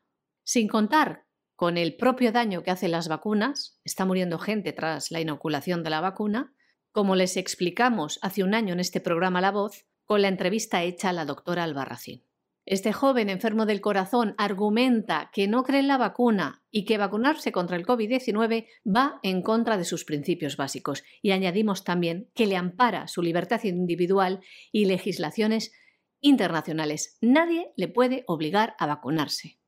Sin 0.45 0.69
contar 0.69 1.25
con 1.59 1.77
el 1.77 1.97
propio 1.97 2.31
daño 2.31 2.63
que 2.63 2.71
hacen 2.71 2.91
las 2.91 3.09
vacunas, 3.09 3.81
está 3.83 4.05
muriendo 4.05 4.39
gente 4.39 4.71
tras 4.71 5.11
la 5.11 5.19
inoculación 5.19 5.83
de 5.83 5.89
la 5.89 5.99
vacuna, 5.99 6.53
como 6.93 7.17
les 7.17 7.35
explicamos 7.35 8.17
hace 8.21 8.45
un 8.45 8.53
año 8.53 8.71
en 8.71 8.79
este 8.79 9.01
programa 9.01 9.41
La 9.41 9.51
Voz, 9.51 9.85
con 10.05 10.21
la 10.21 10.29
entrevista 10.29 10.83
hecha 10.83 11.09
a 11.09 11.13
la 11.13 11.25
doctora 11.25 11.65
Albarracín. 11.65 12.23
Este 12.65 12.93
joven 12.93 13.29
enfermo 13.29 13.65
del 13.65 13.81
corazón 13.81 14.35
argumenta 14.37 15.31
que 15.33 15.49
no 15.49 15.63
cree 15.63 15.81
en 15.81 15.89
la 15.89 15.97
vacuna 15.97 16.63
y 16.71 16.85
que 16.85 16.97
vacunarse 16.97 17.51
contra 17.51 17.75
el 17.75 17.85
COVID-19 17.85 18.67
va 18.87 19.19
en 19.21 19.41
contra 19.41 19.75
de 19.75 19.83
sus 19.83 20.05
principios 20.05 20.55
básicos. 20.55 21.03
Y 21.21 21.31
añadimos 21.31 21.83
también 21.83 22.31
que 22.35 22.47
le 22.47 22.55
ampara 22.55 23.09
su 23.09 23.21
libertad 23.21 23.61
individual 23.65 24.39
y 24.71 24.85
legislaciones 24.85 25.73
internacionales. 26.21 27.17
Nadie 27.19 27.73
le 27.75 27.89
puede 27.89 28.23
obligar 28.27 28.77
a 28.79 28.85
vacunarse. 28.85 29.58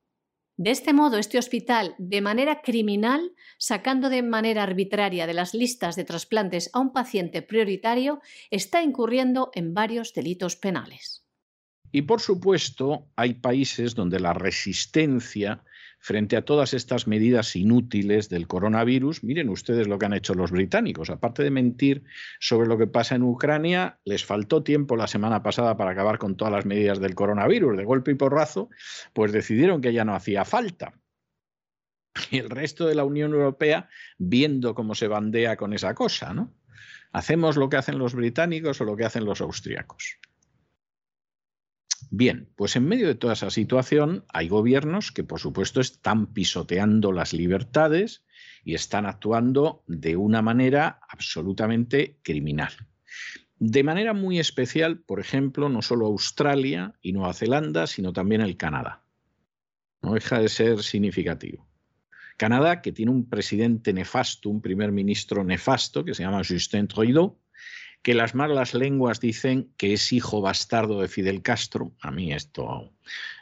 De 0.64 0.70
este 0.70 0.93
modo, 0.93 1.18
este 1.18 1.39
hospital, 1.39 1.95
de 1.97 2.22
manera 2.22 2.62
criminal, 2.62 3.32
sacando 3.57 4.09
de 4.12 4.22
manera 4.22 4.62
arbitraria 4.62 5.26
de 5.26 5.34
las 5.34 5.55
listas 5.55 5.95
de 5.95 6.03
trasplantes 6.03 6.70
a 6.74 6.80
un 6.80 6.93
paciente 6.93 7.41
prioritario, 7.41 8.22
está 8.51 8.84
incurriendo 8.84 9.49
en 9.55 9.74
varios 9.74 10.14
delitos 10.14 10.55
penales. 10.55 11.26
Y 11.91 12.03
por 12.03 12.22
supuesto, 12.22 13.07
hay 13.16 13.34
países 13.34 13.95
donde 13.95 14.20
la 14.20 14.34
resistencia 14.34 15.64
frente 16.02 16.36
a 16.36 16.41
todas 16.41 16.74
estas 16.74 17.08
medidas 17.08 17.56
inútiles 17.56 18.28
del 18.28 18.47
coronavirus, 18.47 19.24
miren 19.24 19.49
ustedes 19.49 19.88
lo 19.88 19.99
que 19.99 20.08
han 20.08 20.14
hecho 20.14 20.34
los 20.34 20.49
británicos. 20.49 21.12
Aparte 21.12 21.43
de 21.43 21.52
mentir 21.52 22.04
sobre 22.39 22.68
lo 22.68 22.78
que 22.78 22.88
pasa 22.88 23.16
en 23.16 23.22
Ucrania, 23.22 23.99
les 24.04 24.26
faltó 24.26 24.64
tiempo 24.64 24.95
la 24.95 25.08
semana 25.08 25.43
pasada 25.43 25.78
para 25.78 25.91
acabar 25.91 26.18
con 26.18 26.36
todas 26.36 26.52
las 26.52 26.66
medidas 26.66 26.99
del 26.99 27.14
coronavirus. 27.14 27.78
De 27.78 27.86
golpe 27.86 28.12
y 28.12 28.16
porrazo, 28.16 28.70
pues 29.14 29.32
decidieron 29.32 29.80
que 29.80 29.93
ya 29.93 30.04
no 30.04 30.16
hacía 30.16 30.43
falta. 30.43 30.93
Y 32.32 32.39
el 32.39 32.49
resto 32.49 32.88
de 32.88 32.95
la 32.95 33.04
Unión 33.04 33.34
Europea 33.34 33.88
viendo 34.18 34.74
cómo 34.74 34.95
se 34.95 35.08
bandea 35.08 35.56
con 35.56 35.72
esa 35.72 35.93
cosa, 35.93 36.34
¿no? 36.34 36.52
¿Hacemos 37.14 37.58
lo 37.58 37.70
que 37.70 37.78
hacen 37.78 37.99
los 37.99 38.16
británicos 38.16 38.82
o 38.82 38.86
lo 38.86 38.97
que 38.97 39.06
hacen 39.06 39.26
los 39.26 39.39
austriacos? 39.39 40.18
Bien, 42.14 42.49
pues 42.57 42.76
en 42.76 42.89
medio 42.89 43.07
de 43.07 43.16
toda 43.16 43.34
esa 43.34 43.49
situación 43.49 44.26
hay 44.34 44.49
gobiernos 44.49 45.14
que 45.14 45.24
por 45.24 45.39
supuesto 45.39 45.80
están 45.80 46.28
pisoteando 46.34 47.14
las 47.14 47.32
libertades 47.32 48.26
y 48.66 48.74
están 48.74 49.05
actuando 49.05 49.86
de 49.88 50.18
una 50.18 50.41
manera 50.41 50.99
absolutamente 51.07 52.20
criminal. 52.22 52.74
De 53.59 53.84
manera 53.84 54.14
muy 54.14 54.39
especial, 54.39 54.99
por 54.99 55.22
ejemplo, 55.22 55.70
no 55.70 55.82
solo 55.82 56.05
Australia 56.07 56.93
y 57.01 57.14
Nueva 57.14 57.34
Zelanda, 57.34 57.88
sino 57.88 58.12
también 58.12 58.41
el 58.41 58.57
Canadá. 58.57 59.03
No 60.01 60.14
deja 60.14 60.39
de 60.39 60.49
ser 60.49 60.84
significativo. 60.84 61.66
Canadá, 62.36 62.82
que 62.82 62.91
tiene 62.91 63.12
un 63.12 63.30
presidente 63.30 63.93
nefasto, 63.93 64.49
un 64.49 64.62
primer 64.62 64.91
ministro 64.91 65.45
nefasto, 65.45 66.03
que 66.03 66.14
se 66.14 66.24
llama 66.24 66.41
Justin 66.45 66.88
Trudeau, 66.88 67.38
que 68.02 68.16
las 68.16 68.34
malas 68.34 68.74
lenguas 68.74 69.20
dicen 69.20 69.72
que 69.78 69.93
es 69.93 70.12
hijo 70.12 70.41
bastardo 70.41 71.02
de 71.02 71.08
Fidel 71.08 71.41
Castro. 71.41 71.91
A 72.02 72.10
mí 72.10 72.34
esto, 72.34 72.91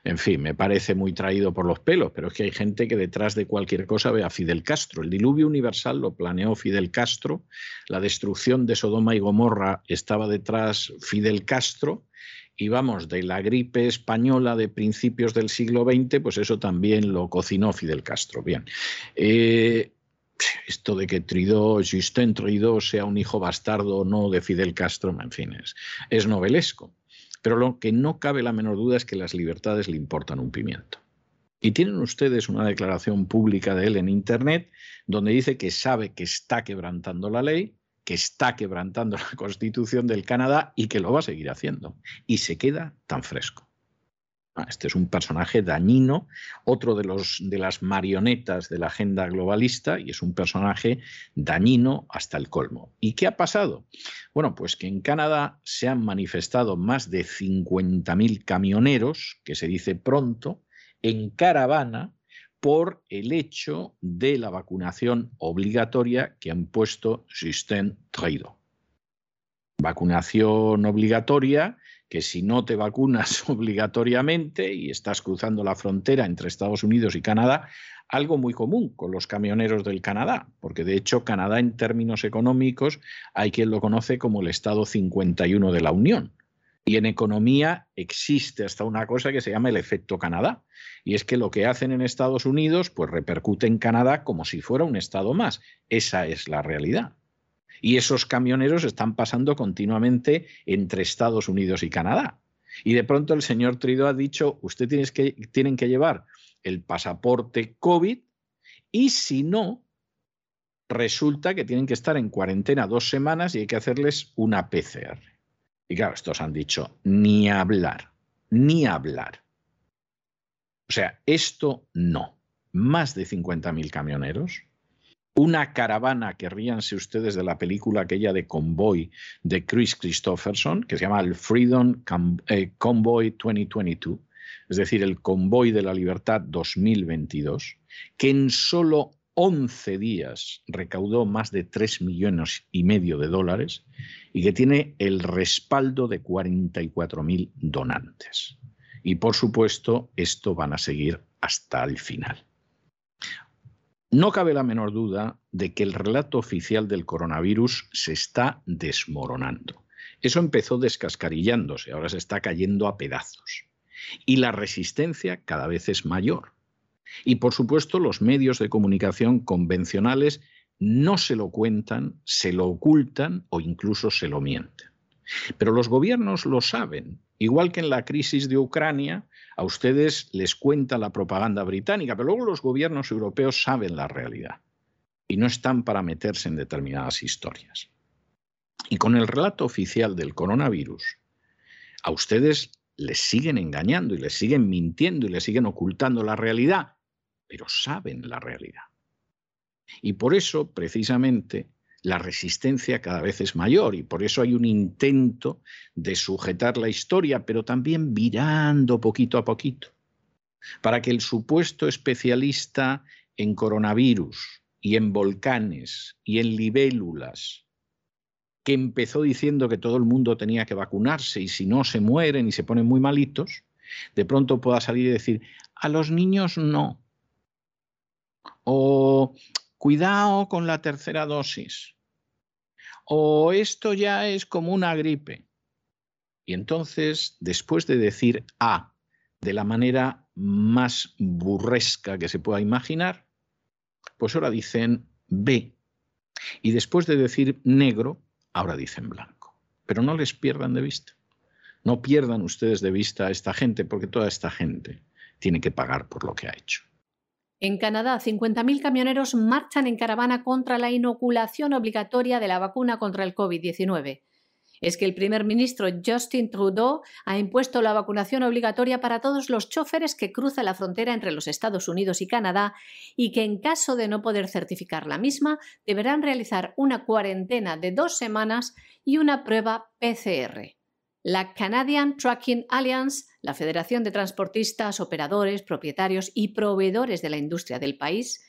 en 0.03 0.17
fin, 0.17 0.41
me 0.41 0.53
parece 0.53 0.95
muy 0.95 1.13
traído 1.13 1.53
por 1.53 1.65
los 1.65 1.79
pelos, 1.79 2.11
pero 2.13 2.27
es 2.27 2.33
que 2.33 2.43
hay 2.43 2.51
gente 2.51 2.87
que 2.87 2.97
detrás 2.97 3.35
de 3.35 3.45
cualquier 3.45 3.85
cosa 3.85 4.11
ve 4.11 4.23
a 4.23 4.29
Fidel 4.29 4.63
Castro. 4.63 5.01
El 5.01 5.09
diluvio 5.09 5.47
universal 5.47 5.99
lo 5.99 6.13
planeó 6.13 6.55
Fidel 6.55 6.91
Castro, 6.91 7.43
la 7.87 8.01
destrucción 8.01 8.65
de 8.65 8.75
Sodoma 8.75 9.15
y 9.15 9.19
Gomorra 9.19 9.81
estaba 9.87 10.27
detrás 10.27 10.91
Fidel 11.01 11.45
Castro. 11.45 12.05
Y 12.61 12.67
vamos, 12.67 13.07
de 13.07 13.23
la 13.23 13.41
gripe 13.41 13.87
española 13.87 14.57
de 14.57 14.67
principios 14.67 15.33
del 15.33 15.47
siglo 15.47 15.85
XX, 15.85 16.19
pues 16.21 16.37
eso 16.37 16.59
también 16.59 17.13
lo 17.13 17.29
cocinó 17.29 17.71
Fidel 17.71 18.03
Castro. 18.03 18.43
Bien. 18.43 18.65
Eh, 19.15 19.93
esto 20.67 20.95
de 20.95 21.07
que 21.07 21.21
Trudeau, 21.21 21.81
Justin 21.83 22.33
Trudeau 22.33 22.81
sea 22.81 23.05
un 23.05 23.17
hijo 23.17 23.39
bastardo 23.39 23.97
o 23.97 24.05
no 24.05 24.29
de 24.29 24.41
Fidel 24.41 24.73
Castro, 24.73 25.15
en 25.21 25.31
fin, 25.31 25.55
es, 26.09 26.27
novelesco. 26.27 26.93
Pero 27.41 27.55
lo 27.55 27.79
que 27.79 27.91
no 27.91 28.19
cabe 28.19 28.43
la 28.43 28.53
menor 28.53 28.75
duda 28.75 28.97
es 28.97 29.05
que 29.05 29.15
las 29.15 29.33
libertades 29.33 29.87
le 29.87 29.95
importan 29.95 30.39
un 30.39 30.51
pimiento. 30.51 30.99
Y 31.61 31.71
tienen 31.71 31.97
ustedes 31.97 32.49
una 32.49 32.65
declaración 32.65 33.25
pública 33.25 33.75
de 33.75 33.87
él 33.87 33.97
en 33.97 34.09
Internet 34.09 34.71
donde 35.07 35.31
dice 35.31 35.57
que 35.57 35.71
sabe 35.71 36.13
que 36.13 36.23
está 36.23 36.63
quebrantando 36.63 37.29
la 37.29 37.41
ley, 37.41 37.75
que 38.03 38.13
está 38.13 38.55
quebrantando 38.55 39.17
la 39.17 39.29
Constitución 39.35 40.07
del 40.07 40.25
Canadá 40.25 40.73
y 40.75 40.87
que 40.87 40.99
lo 40.99 41.11
va 41.11 41.19
a 41.19 41.23
seguir 41.23 41.49
haciendo. 41.49 41.97
Y 42.25 42.37
se 42.37 42.57
queda 42.57 42.95
tan 43.07 43.23
fresco. 43.23 43.68
Ah, 44.59 44.65
este 44.67 44.87
es 44.87 44.95
un 44.95 45.07
personaje 45.07 45.61
dañino, 45.61 46.27
otro 46.65 46.93
de, 46.95 47.05
los, 47.05 47.37
de 47.41 47.57
las 47.57 47.81
marionetas 47.81 48.67
de 48.67 48.77
la 48.77 48.87
agenda 48.87 49.25
globalista 49.27 50.01
y 50.01 50.09
es 50.09 50.21
un 50.21 50.33
personaje 50.33 50.99
dañino 51.33 52.05
hasta 52.09 52.37
el 52.37 52.49
colmo. 52.49 52.91
¿Y 52.99 53.13
qué 53.13 53.27
ha 53.27 53.37
pasado? 53.37 53.85
Bueno, 54.33 54.55
pues 54.55 54.75
que 54.75 54.87
en 54.87 54.99
Canadá 54.99 55.61
se 55.63 55.87
han 55.87 56.03
manifestado 56.03 56.75
más 56.75 57.09
de 57.09 57.23
50.000 57.23 58.43
camioneros, 58.43 59.39
que 59.45 59.55
se 59.55 59.67
dice 59.67 59.95
pronto, 59.95 60.61
en 61.01 61.29
caravana 61.29 62.13
por 62.59 63.01
el 63.07 63.31
hecho 63.31 63.95
de 64.01 64.37
la 64.37 64.49
vacunación 64.49 65.31
obligatoria 65.37 66.35
que 66.41 66.51
han 66.51 66.65
puesto 66.65 67.25
Justin 67.29 67.97
Trudeau. 68.11 68.57
Vacunación 69.81 70.85
obligatoria 70.85 71.77
que 72.09 72.21
si 72.21 72.41
no 72.41 72.65
te 72.65 72.75
vacunas 72.75 73.43
obligatoriamente 73.49 74.73
y 74.73 74.89
estás 74.89 75.21
cruzando 75.21 75.63
la 75.63 75.75
frontera 75.75 76.25
entre 76.25 76.47
Estados 76.47 76.83
Unidos 76.83 77.15
y 77.15 77.21
Canadá, 77.21 77.69
algo 78.09 78.37
muy 78.37 78.53
común 78.53 78.89
con 78.95 79.11
los 79.11 79.27
camioneros 79.27 79.83
del 79.83 80.01
Canadá, 80.01 80.49
porque 80.59 80.83
de 80.83 80.95
hecho 80.95 81.23
Canadá 81.23 81.59
en 81.59 81.77
términos 81.77 82.23
económicos 82.23 82.99
hay 83.35 83.51
quien 83.51 83.69
lo 83.69 83.79
conoce 83.79 84.17
como 84.17 84.41
el 84.41 84.47
Estado 84.47 84.85
51 84.85 85.71
de 85.71 85.81
la 85.81 85.91
Unión. 85.91 86.33
Y 86.85 86.97
en 86.97 87.05
economía 87.05 87.87
existe 87.95 88.65
hasta 88.65 88.83
una 88.83 89.05
cosa 89.05 89.31
que 89.31 89.41
se 89.41 89.51
llama 89.51 89.69
el 89.69 89.77
efecto 89.77 90.17
Canadá. 90.17 90.63
Y 91.03 91.13
es 91.13 91.23
que 91.23 91.37
lo 91.37 91.51
que 91.51 91.67
hacen 91.67 91.91
en 91.91 92.01
Estados 92.01 92.47
Unidos, 92.47 92.89
pues 92.89 93.11
repercute 93.11 93.67
en 93.67 93.77
Canadá 93.77 94.23
como 94.23 94.43
si 94.43 94.61
fuera 94.61 94.85
un 94.85 94.95
Estado 94.95 95.35
más. 95.35 95.61
Esa 95.89 96.25
es 96.25 96.47
la 96.47 96.63
realidad. 96.63 97.13
Y 97.81 97.97
esos 97.97 98.25
camioneros 98.25 98.83
están 98.83 99.15
pasando 99.15 99.55
continuamente 99.55 100.47
entre 100.65 101.01
Estados 101.01 101.47
Unidos 101.47 101.83
y 101.83 101.89
Canadá. 101.89 102.39
Y 102.83 102.93
de 102.93 103.03
pronto 103.03 103.33
el 103.33 103.41
señor 103.41 103.77
Trido 103.77 104.07
ha 104.07 104.13
dicho, 104.13 104.59
ustedes 104.61 105.11
que, 105.11 105.31
tienen 105.51 105.75
que 105.75 105.87
llevar 105.87 106.25
el 106.63 106.81
pasaporte 106.81 107.75
COVID 107.79 108.19
y 108.91 109.09
si 109.09 109.43
no, 109.43 109.83
resulta 110.87 111.53
que 111.53 111.65
tienen 111.65 111.85
que 111.85 111.93
estar 111.93 112.17
en 112.17 112.29
cuarentena 112.29 112.87
dos 112.87 113.09
semanas 113.09 113.55
y 113.55 113.59
hay 113.59 113.67
que 113.67 113.75
hacerles 113.75 114.33
una 114.35 114.69
PCR. 114.69 115.19
Y 115.87 115.95
claro, 115.95 116.13
estos 116.13 116.41
han 116.41 116.53
dicho, 116.53 116.97
ni 117.03 117.49
hablar, 117.49 118.11
ni 118.49 118.85
hablar. 118.85 119.43
O 120.87 120.93
sea, 120.93 121.21
esto 121.25 121.87
no. 121.93 122.35
Más 122.71 123.15
de 123.15 123.25
50.000 123.25 123.89
camioneros 123.89 124.63
una 125.39 125.71
caravana, 125.71 126.33
que 126.33 126.49
ríanse 126.49 126.97
ustedes 126.97 127.33
de 127.33 127.45
la 127.45 127.57
película 127.57 128.01
aquella 128.01 128.33
de 128.33 128.45
Convoy 128.45 129.09
de 129.41 129.65
Chris 129.65 129.95
Christopherson, 129.95 130.83
que 130.83 130.97
se 130.97 131.05
llama 131.05 131.21
el 131.21 131.33
Freedom 131.33 132.03
eh, 132.47 132.73
Convoy 132.77 133.37
2022, 133.41 134.19
es 134.67 134.77
decir, 134.77 135.01
el 135.01 135.21
Convoy 135.21 135.71
de 135.71 135.81
la 135.81 135.93
Libertad 135.93 136.41
2022, 136.41 137.77
que 138.17 138.29
en 138.29 138.49
solo 138.49 139.11
11 139.35 139.97
días 139.97 140.61
recaudó 140.67 141.25
más 141.25 141.51
de 141.51 141.63
3 141.63 142.01
millones 142.01 142.65
y 142.73 142.83
medio 142.83 143.17
de 143.17 143.27
dólares 143.27 143.85
y 144.33 144.43
que 144.43 144.51
tiene 144.51 144.95
el 144.99 145.21
respaldo 145.21 146.09
de 146.09 146.21
44 146.21 147.23
mil 147.23 147.53
donantes. 147.55 148.57
Y 149.03 149.15
por 149.15 149.35
supuesto, 149.35 150.11
esto 150.17 150.53
van 150.53 150.73
a 150.73 150.77
seguir 150.77 151.21
hasta 151.39 151.85
el 151.85 151.97
final. 151.97 152.48
No 154.11 154.31
cabe 154.31 154.55
la 154.55 154.63
menor 154.63 154.91
duda 154.91 155.39
de 155.51 155.75
que 155.75 155.83
el 155.83 155.93
relato 155.93 156.39
oficial 156.39 156.87
del 156.87 157.05
coronavirus 157.05 157.89
se 157.93 158.11
está 158.11 158.63
desmoronando. 158.65 159.83
Eso 160.21 160.39
empezó 160.39 160.79
descascarillándose, 160.79 161.91
ahora 161.91 162.09
se 162.09 162.17
está 162.17 162.41
cayendo 162.41 162.87
a 162.87 162.97
pedazos. 162.97 163.65
Y 164.25 164.37
la 164.37 164.51
resistencia 164.51 165.43
cada 165.45 165.67
vez 165.67 165.89
es 165.89 166.05
mayor. 166.05 166.53
Y 167.23 167.35
por 167.35 167.53
supuesto 167.53 167.99
los 167.99 168.21
medios 168.21 168.57
de 168.57 168.69
comunicación 168.69 169.41
convencionales 169.41 170.41
no 170.79 171.19
se 171.19 171.35
lo 171.35 171.51
cuentan, 171.51 172.19
se 172.23 172.51
lo 172.51 172.65
ocultan 172.65 173.45
o 173.49 173.59
incluso 173.59 174.09
se 174.09 174.27
lo 174.27 174.41
mienten. 174.41 174.89
Pero 175.59 175.71
los 175.71 175.87
gobiernos 175.87 176.47
lo 176.47 176.61
saben, 176.61 177.19
igual 177.39 177.71
que 177.71 177.79
en 177.79 177.89
la 177.89 178.05
crisis 178.05 178.47
de 178.47 178.57
Ucrania, 178.57 179.25
a 179.57 179.63
ustedes 179.63 180.29
les 180.33 180.55
cuenta 180.55 180.97
la 180.97 181.11
propaganda 181.11 181.63
británica, 181.63 182.15
pero 182.15 182.27
luego 182.27 182.45
los 182.45 182.61
gobiernos 182.61 183.11
europeos 183.11 183.63
saben 183.63 183.95
la 183.95 184.07
realidad 184.07 184.61
y 185.27 185.37
no 185.37 185.47
están 185.47 185.83
para 185.83 186.01
meterse 186.01 186.49
en 186.49 186.57
determinadas 186.57 187.23
historias. 187.23 187.89
Y 188.89 188.97
con 188.97 189.15
el 189.15 189.27
relato 189.27 189.65
oficial 189.65 190.15
del 190.15 190.35
coronavirus, 190.35 191.17
a 192.03 192.11
ustedes 192.11 192.71
les 192.97 193.19
siguen 193.19 193.57
engañando 193.57 194.15
y 194.15 194.17
les 194.17 194.33
siguen 194.33 194.69
mintiendo 194.69 195.25
y 195.25 195.29
les 195.29 195.43
siguen 195.43 195.65
ocultando 195.65 196.23
la 196.23 196.35
realidad, 196.35 196.97
pero 197.47 197.65
saben 197.67 198.27
la 198.27 198.39
realidad. 198.39 198.83
Y 200.01 200.13
por 200.13 200.35
eso, 200.35 200.71
precisamente, 200.71 201.69
la 202.03 202.17
resistencia 202.17 203.01
cada 203.01 203.21
vez 203.21 203.41
es 203.41 203.55
mayor 203.55 203.95
y 203.95 204.03
por 204.03 204.23
eso 204.23 204.41
hay 204.41 204.53
un 204.53 204.65
intento 204.65 205.61
de 205.95 206.15
sujetar 206.15 206.77
la 206.77 206.89
historia, 206.89 207.45
pero 207.45 207.63
también 207.63 208.13
virando 208.13 209.01
poquito 209.01 209.37
a 209.37 209.45
poquito, 209.45 209.89
para 210.81 211.01
que 211.01 211.11
el 211.11 211.21
supuesto 211.21 211.87
especialista 211.87 213.03
en 213.37 213.55
coronavirus 213.55 214.61
y 214.81 214.95
en 214.95 215.11
volcanes 215.11 216.17
y 216.23 216.39
en 216.39 216.55
libélulas, 216.55 217.65
que 218.63 218.73
empezó 218.73 219.21
diciendo 219.21 219.67
que 219.67 219.77
todo 219.77 219.97
el 219.97 220.03
mundo 220.03 220.37
tenía 220.37 220.65
que 220.65 220.73
vacunarse 220.73 221.41
y 221.41 221.47
si 221.47 221.65
no 221.65 221.83
se 221.83 221.99
mueren 221.99 222.47
y 222.47 222.51
se 222.51 222.63
ponen 222.63 222.85
muy 222.85 222.99
malitos, 222.99 223.63
de 224.15 224.25
pronto 224.25 224.61
pueda 224.61 224.79
salir 224.81 225.07
y 225.07 225.11
decir, 225.11 225.41
a 225.75 225.89
los 225.89 226.11
niños 226.11 226.57
no. 226.57 227.01
O 228.63 229.33
cuidado 229.79 230.47
con 230.49 230.67
la 230.67 230.81
tercera 230.81 231.25
dosis. 231.25 231.95
O 233.05 233.51
esto 233.53 233.93
ya 233.93 234.27
es 234.27 234.45
como 234.45 234.73
una 234.73 234.93
gripe. 234.93 235.47
Y 236.45 236.53
entonces, 236.53 237.37
después 237.39 237.87
de 237.87 237.97
decir 237.97 238.45
A 238.59 238.93
de 239.41 239.53
la 239.53 239.63
manera 239.63 240.27
más 240.35 241.15
burresca 241.17 242.17
que 242.19 242.29
se 242.29 242.39
pueda 242.39 242.61
imaginar, 242.61 243.25
pues 244.17 244.35
ahora 244.35 244.51
dicen 244.51 245.09
B. 245.27 245.75
Y 246.61 246.71
después 246.71 247.05
de 247.07 247.15
decir 247.15 247.59
negro, 247.63 248.21
ahora 248.53 248.75
dicen 248.75 249.09
blanco. 249.09 249.55
Pero 249.85 250.03
no 250.03 250.15
les 250.15 250.33
pierdan 250.33 250.73
de 250.73 250.81
vista. 250.81 251.13
No 251.83 252.01
pierdan 252.01 252.41
ustedes 252.41 252.81
de 252.81 252.91
vista 252.91 253.27
a 253.27 253.31
esta 253.31 253.53
gente, 253.53 253.85
porque 253.85 254.07
toda 254.07 254.27
esta 254.27 254.51
gente 254.51 255.01
tiene 255.39 255.61
que 255.61 255.71
pagar 255.71 256.09
por 256.09 256.25
lo 256.25 256.35
que 256.35 256.47
ha 256.47 256.53
hecho. 256.57 256.88
En 257.61 257.77
Canadá, 257.77 258.19
50.000 258.19 258.81
camioneros 258.81 259.35
marchan 259.35 259.85
en 259.85 259.97
caravana 259.97 260.43
contra 260.43 260.77
la 260.77 260.91
inoculación 260.91 261.73
obligatoria 261.73 262.39
de 262.39 262.47
la 262.47 262.57
vacuna 262.57 262.99
contra 262.99 263.25
el 263.25 263.35
COVID-19. 263.35 264.21
Es 264.81 264.95
que 264.95 265.03
el 265.03 265.13
primer 265.13 265.43
ministro 265.43 265.89
Justin 266.05 266.49
Trudeau 266.49 267.01
ha 267.25 267.37
impuesto 267.37 267.81
la 267.81 267.91
vacunación 267.91 268.43
obligatoria 268.43 269.01
para 269.01 269.19
todos 269.19 269.49
los 269.49 269.67
choferes 269.67 270.15
que 270.15 270.31
cruzan 270.31 270.65
la 270.65 270.73
frontera 270.73 271.13
entre 271.13 271.33
los 271.33 271.49
Estados 271.49 271.89
Unidos 271.89 272.21
y 272.21 272.27
Canadá 272.27 272.73
y 273.17 273.33
que 273.33 273.43
en 273.43 273.59
caso 273.59 273.97
de 273.97 274.07
no 274.07 274.21
poder 274.21 274.47
certificar 274.47 275.05
la 275.05 275.17
misma 275.17 275.59
deberán 275.85 276.21
realizar 276.21 276.73
una 276.77 277.03
cuarentena 277.03 277.75
de 277.75 277.91
dos 277.91 278.17
semanas 278.17 278.73
y 279.03 279.17
una 279.17 279.43
prueba 279.43 279.89
PCR. 279.99 280.78
La 281.23 281.53
Canadian 281.53 282.15
Trucking 282.15 282.65
Alliance, 282.69 283.25
la 283.41 283.53
Federación 283.53 284.05
de 284.05 284.11
Transportistas, 284.11 285.01
Operadores, 285.01 285.63
Propietarios 285.63 286.31
y 286.33 286.53
Proveedores 286.53 287.21
de 287.21 287.29
la 287.29 287.35
Industria 287.35 287.77
del 287.77 287.97
país, 287.97 288.41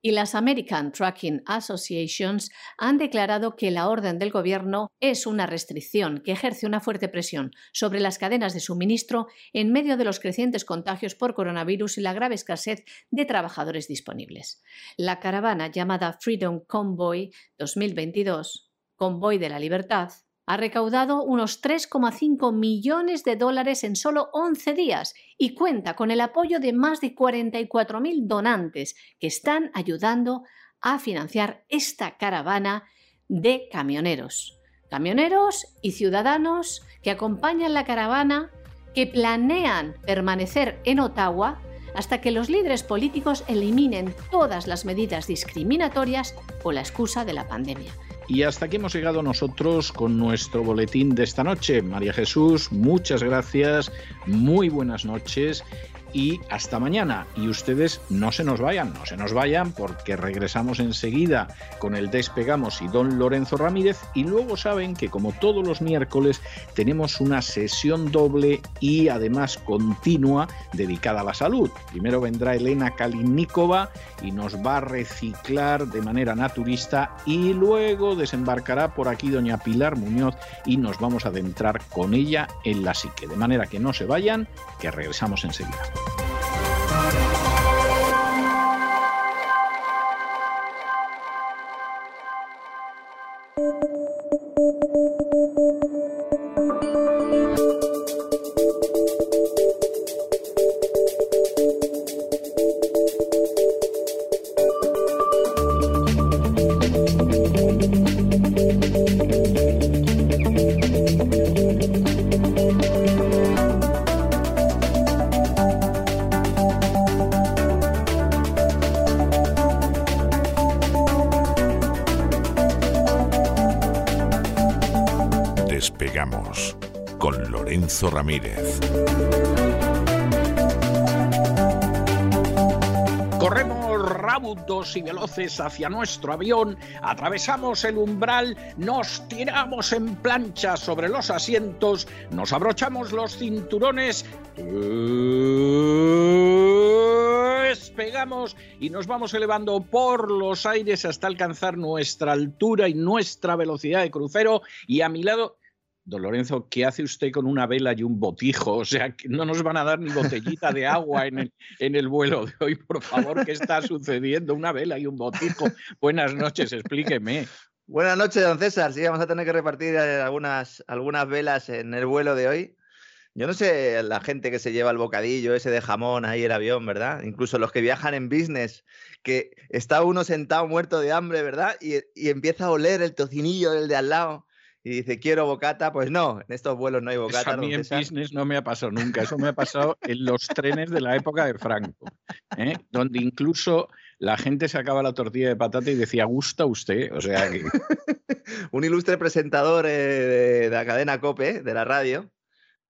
y 0.00 0.12
las 0.12 0.34
American 0.34 0.92
Trucking 0.92 1.42
Associations 1.44 2.50
han 2.78 2.96
declarado 2.96 3.54
que 3.56 3.70
la 3.70 3.88
orden 3.88 4.18
del 4.18 4.30
Gobierno 4.30 4.92
es 5.00 5.26
una 5.26 5.46
restricción 5.46 6.22
que 6.24 6.32
ejerce 6.32 6.66
una 6.66 6.80
fuerte 6.80 7.08
presión 7.08 7.50
sobre 7.72 8.00
las 8.00 8.16
cadenas 8.16 8.54
de 8.54 8.60
suministro 8.60 9.26
en 9.52 9.72
medio 9.72 9.98
de 9.98 10.04
los 10.04 10.18
crecientes 10.18 10.64
contagios 10.64 11.14
por 11.14 11.34
coronavirus 11.34 11.98
y 11.98 12.00
la 12.00 12.14
grave 12.14 12.36
escasez 12.36 12.84
de 13.10 13.24
trabajadores 13.26 13.88
disponibles. 13.88 14.62
La 14.96 15.20
caravana 15.20 15.70
llamada 15.70 16.16
Freedom 16.18 16.60
Convoy 16.66 17.30
2022, 17.58 18.70
Convoy 18.94 19.38
de 19.38 19.48
la 19.48 19.58
Libertad, 19.58 20.10
ha 20.46 20.56
recaudado 20.56 21.24
unos 21.24 21.60
3,5 21.60 22.52
millones 22.52 23.24
de 23.24 23.34
dólares 23.34 23.82
en 23.82 23.96
solo 23.96 24.30
11 24.32 24.74
días 24.74 25.14
y 25.36 25.54
cuenta 25.54 25.94
con 25.94 26.12
el 26.12 26.20
apoyo 26.20 26.60
de 26.60 26.72
más 26.72 27.00
de 27.00 27.14
44.000 27.14 28.26
donantes 28.26 28.94
que 29.18 29.26
están 29.26 29.72
ayudando 29.74 30.44
a 30.80 31.00
financiar 31.00 31.64
esta 31.68 32.16
caravana 32.16 32.84
de 33.28 33.68
camioneros. 33.72 34.60
Camioneros 34.88 35.66
y 35.82 35.92
ciudadanos 35.92 36.82
que 37.02 37.10
acompañan 37.10 37.74
la 37.74 37.84
caravana, 37.84 38.52
que 38.94 39.08
planean 39.08 39.96
permanecer 40.06 40.80
en 40.84 41.00
Ottawa 41.00 41.60
hasta 41.96 42.20
que 42.20 42.30
los 42.30 42.48
líderes 42.48 42.84
políticos 42.84 43.42
eliminen 43.48 44.14
todas 44.30 44.68
las 44.68 44.84
medidas 44.84 45.26
discriminatorias 45.26 46.36
o 46.62 46.70
la 46.70 46.80
excusa 46.80 47.24
de 47.24 47.32
la 47.32 47.48
pandemia. 47.48 47.92
Y 48.28 48.42
hasta 48.42 48.66
aquí 48.66 48.76
hemos 48.76 48.94
llegado 48.94 49.22
nosotros 49.22 49.92
con 49.92 50.18
nuestro 50.18 50.62
boletín 50.64 51.14
de 51.14 51.24
esta 51.24 51.44
noche. 51.44 51.82
María 51.82 52.12
Jesús, 52.12 52.72
muchas 52.72 53.22
gracias, 53.22 53.92
muy 54.26 54.68
buenas 54.68 55.04
noches 55.04 55.64
y 56.12 56.40
hasta 56.50 56.78
mañana. 56.78 57.26
Y 57.36 57.48
ustedes 57.48 58.00
no 58.10 58.32
se 58.32 58.44
nos 58.44 58.60
vayan, 58.60 58.92
no 58.94 59.06
se 59.06 59.16
nos 59.16 59.32
vayan 59.32 59.72
porque 59.72 60.16
regresamos 60.16 60.80
enseguida 60.80 61.48
con 61.78 61.94
el 61.94 62.10
Despegamos 62.10 62.82
y 62.82 62.88
don 62.88 63.18
Lorenzo 63.18 63.56
Ramírez 63.56 63.98
y 64.14 64.24
luego 64.24 64.56
saben 64.56 64.94
que 64.94 65.08
como 65.08 65.32
todos 65.32 65.66
los 65.66 65.80
miércoles 65.80 66.40
tenemos 66.74 67.20
una 67.20 67.42
sesión 67.42 68.10
doble 68.10 68.60
y 68.80 69.08
además 69.08 69.58
continua 69.58 70.48
dedicada 70.72 71.20
a 71.20 71.24
la 71.24 71.34
salud. 71.34 71.70
Primero 71.90 72.20
vendrá 72.20 72.54
Elena 72.54 72.92
Kalinikova 72.92 73.90
y 74.22 74.32
nos 74.32 74.56
va 74.56 74.78
a 74.78 74.80
reciclar 74.80 75.86
de 75.86 76.02
manera 76.02 76.34
naturista 76.34 77.16
y 77.26 77.52
luego 77.52 78.16
desembarcará 78.16 78.94
por 78.94 79.08
aquí 79.08 79.30
doña 79.30 79.58
Pilar 79.58 79.96
Muñoz 79.96 80.36
y 80.64 80.76
nos 80.76 80.98
vamos 80.98 81.26
a 81.26 81.28
adentrar 81.28 81.80
con 81.88 82.14
ella 82.14 82.48
en 82.64 82.84
la 82.84 82.94
psique. 82.94 83.26
De 83.26 83.36
manera 83.36 83.66
que 83.66 83.80
no 83.80 83.92
se 83.92 84.06
vayan, 84.06 84.48
que 84.80 84.90
regresamos 84.90 85.44
enseguida. 85.44 86.05
Con 127.18 127.50
Lorenzo 127.50 128.10
Ramírez. 128.10 128.80
Corremos 133.38 134.10
raudos 134.10 134.94
y 134.96 135.02
veloces 135.02 135.58
hacia 135.58 135.88
nuestro 135.88 136.34
avión, 136.34 136.76
atravesamos 137.00 137.82
el 137.84 137.96
umbral, 137.96 138.56
nos 138.76 139.26
tiramos 139.28 139.92
en 139.94 140.16
plancha 140.16 140.76
sobre 140.76 141.08
los 141.08 141.30
asientos, 141.30 142.06
nos 142.30 142.52
abrochamos 142.52 143.12
los 143.12 143.38
cinturones, 143.38 144.26
despegamos 147.68 148.54
y 148.80 148.90
nos 148.90 149.06
vamos 149.06 149.32
elevando 149.32 149.80
por 149.80 150.30
los 150.30 150.66
aires 150.66 151.06
hasta 151.06 151.26
alcanzar 151.26 151.78
nuestra 151.78 152.32
altura 152.32 152.86
y 152.88 152.94
nuestra 152.94 153.56
velocidad 153.56 154.02
de 154.02 154.10
crucero 154.10 154.60
y 154.86 155.00
a 155.00 155.08
mi 155.08 155.22
lado 155.22 155.56
Don 156.06 156.22
Lorenzo, 156.22 156.68
¿qué 156.70 156.84
hace 156.84 157.02
usted 157.02 157.32
con 157.32 157.46
una 157.46 157.66
vela 157.66 157.92
y 157.92 158.04
un 158.04 158.20
botijo? 158.20 158.76
O 158.76 158.84
sea, 158.84 159.12
no 159.28 159.44
nos 159.44 159.64
van 159.64 159.76
a 159.76 159.82
dar 159.82 159.98
ni 159.98 160.12
botellita 160.12 160.70
de 160.70 160.86
agua 160.86 161.26
en 161.26 161.50
el, 161.80 162.08
vuelo 162.08 162.46
de 162.46 162.52
hoy. 162.60 162.76
Por 162.76 163.02
favor, 163.02 163.44
¿qué 163.44 163.50
está 163.50 163.82
sucediendo? 163.82 164.54
Una 164.54 164.70
vela 164.70 165.00
y 165.00 165.06
un 165.06 165.16
botijo. 165.16 165.66
Buenas 166.00 166.32
noches, 166.32 166.72
explíqueme. 166.72 167.48
Buenas 167.88 168.16
noches, 168.16 168.40
don 168.44 168.56
César. 168.60 168.92
Sí, 168.92 169.02
vamos 169.02 169.18
a 169.18 169.26
tener 169.26 169.44
que 169.44 169.52
repartir 169.52 169.96
eh, 169.96 170.20
algunas, 170.20 170.84
algunas 170.86 171.26
velas 171.26 171.68
en 171.70 171.92
el 171.92 172.06
vuelo 172.06 172.36
de 172.36 172.46
hoy. 172.46 172.76
Yo 173.34 173.48
no 173.48 173.52
sé 173.52 174.00
la 174.04 174.20
gente 174.20 174.52
que 174.52 174.60
se 174.60 174.70
lleva 174.70 174.92
el 174.92 174.98
bocadillo 174.98 175.56
ese 175.56 175.70
de 175.70 175.80
jamón 175.80 176.24
ahí 176.24 176.44
el 176.44 176.52
avión, 176.52 176.86
¿verdad? 176.86 177.24
Incluso 177.24 177.58
los 177.58 177.72
que 177.72 177.80
viajan 177.80 178.14
en 178.14 178.28
business, 178.28 178.84
que 179.24 179.50
está 179.70 180.04
uno 180.04 180.22
sentado 180.22 180.68
muerto 180.68 181.00
de 181.00 181.10
hambre, 181.10 181.42
¿verdad? 181.42 181.76
Y, 181.80 181.96
y 182.14 182.28
empieza 182.28 182.66
a 182.66 182.70
oler 182.70 183.02
el 183.02 183.16
tocinillo 183.16 183.72
del 183.72 183.88
de 183.88 183.96
al 183.96 184.08
lado 184.08 184.46
y 184.86 184.90
dice, 184.90 185.18
quiero 185.18 185.46
bocata, 185.46 185.92
pues 185.92 186.12
no, 186.12 186.38
en 186.38 186.54
estos 186.54 186.76
vuelos 186.76 187.02
no 187.02 187.10
hay 187.10 187.16
bocata. 187.16 187.54
a 187.54 187.56
mí 187.56 187.74
en 187.74 187.80
business 187.80 188.32
no 188.32 188.44
me 188.44 188.56
ha 188.56 188.62
pasado 188.62 188.92
nunca, 188.92 189.22
eso 189.22 189.36
me 189.36 189.48
ha 189.48 189.52
pasado 189.52 189.98
en 190.02 190.24
los 190.24 190.46
trenes 190.46 190.92
de 190.92 191.00
la 191.00 191.16
época 191.16 191.44
de 191.44 191.58
Franco, 191.58 192.06
¿eh? 192.56 192.76
donde 192.92 193.18
incluso 193.18 193.88
la 194.20 194.36
gente 194.36 194.68
sacaba 194.68 195.02
la 195.02 195.12
tortilla 195.12 195.48
de 195.48 195.56
patata 195.56 195.90
y 195.90 195.96
decía, 195.96 196.24
¿gusta 196.26 196.66
usted? 196.66 197.12
O 197.12 197.20
sea 197.20 197.50
Un 198.70 198.84
ilustre 198.84 199.18
presentador 199.18 199.86
eh, 199.86 199.90
de, 199.90 200.70
la 200.70 200.86
cadena 200.86 201.20
COPE, 201.20 201.62
de 201.62 201.74
la 201.74 201.84
radio, 201.84 202.30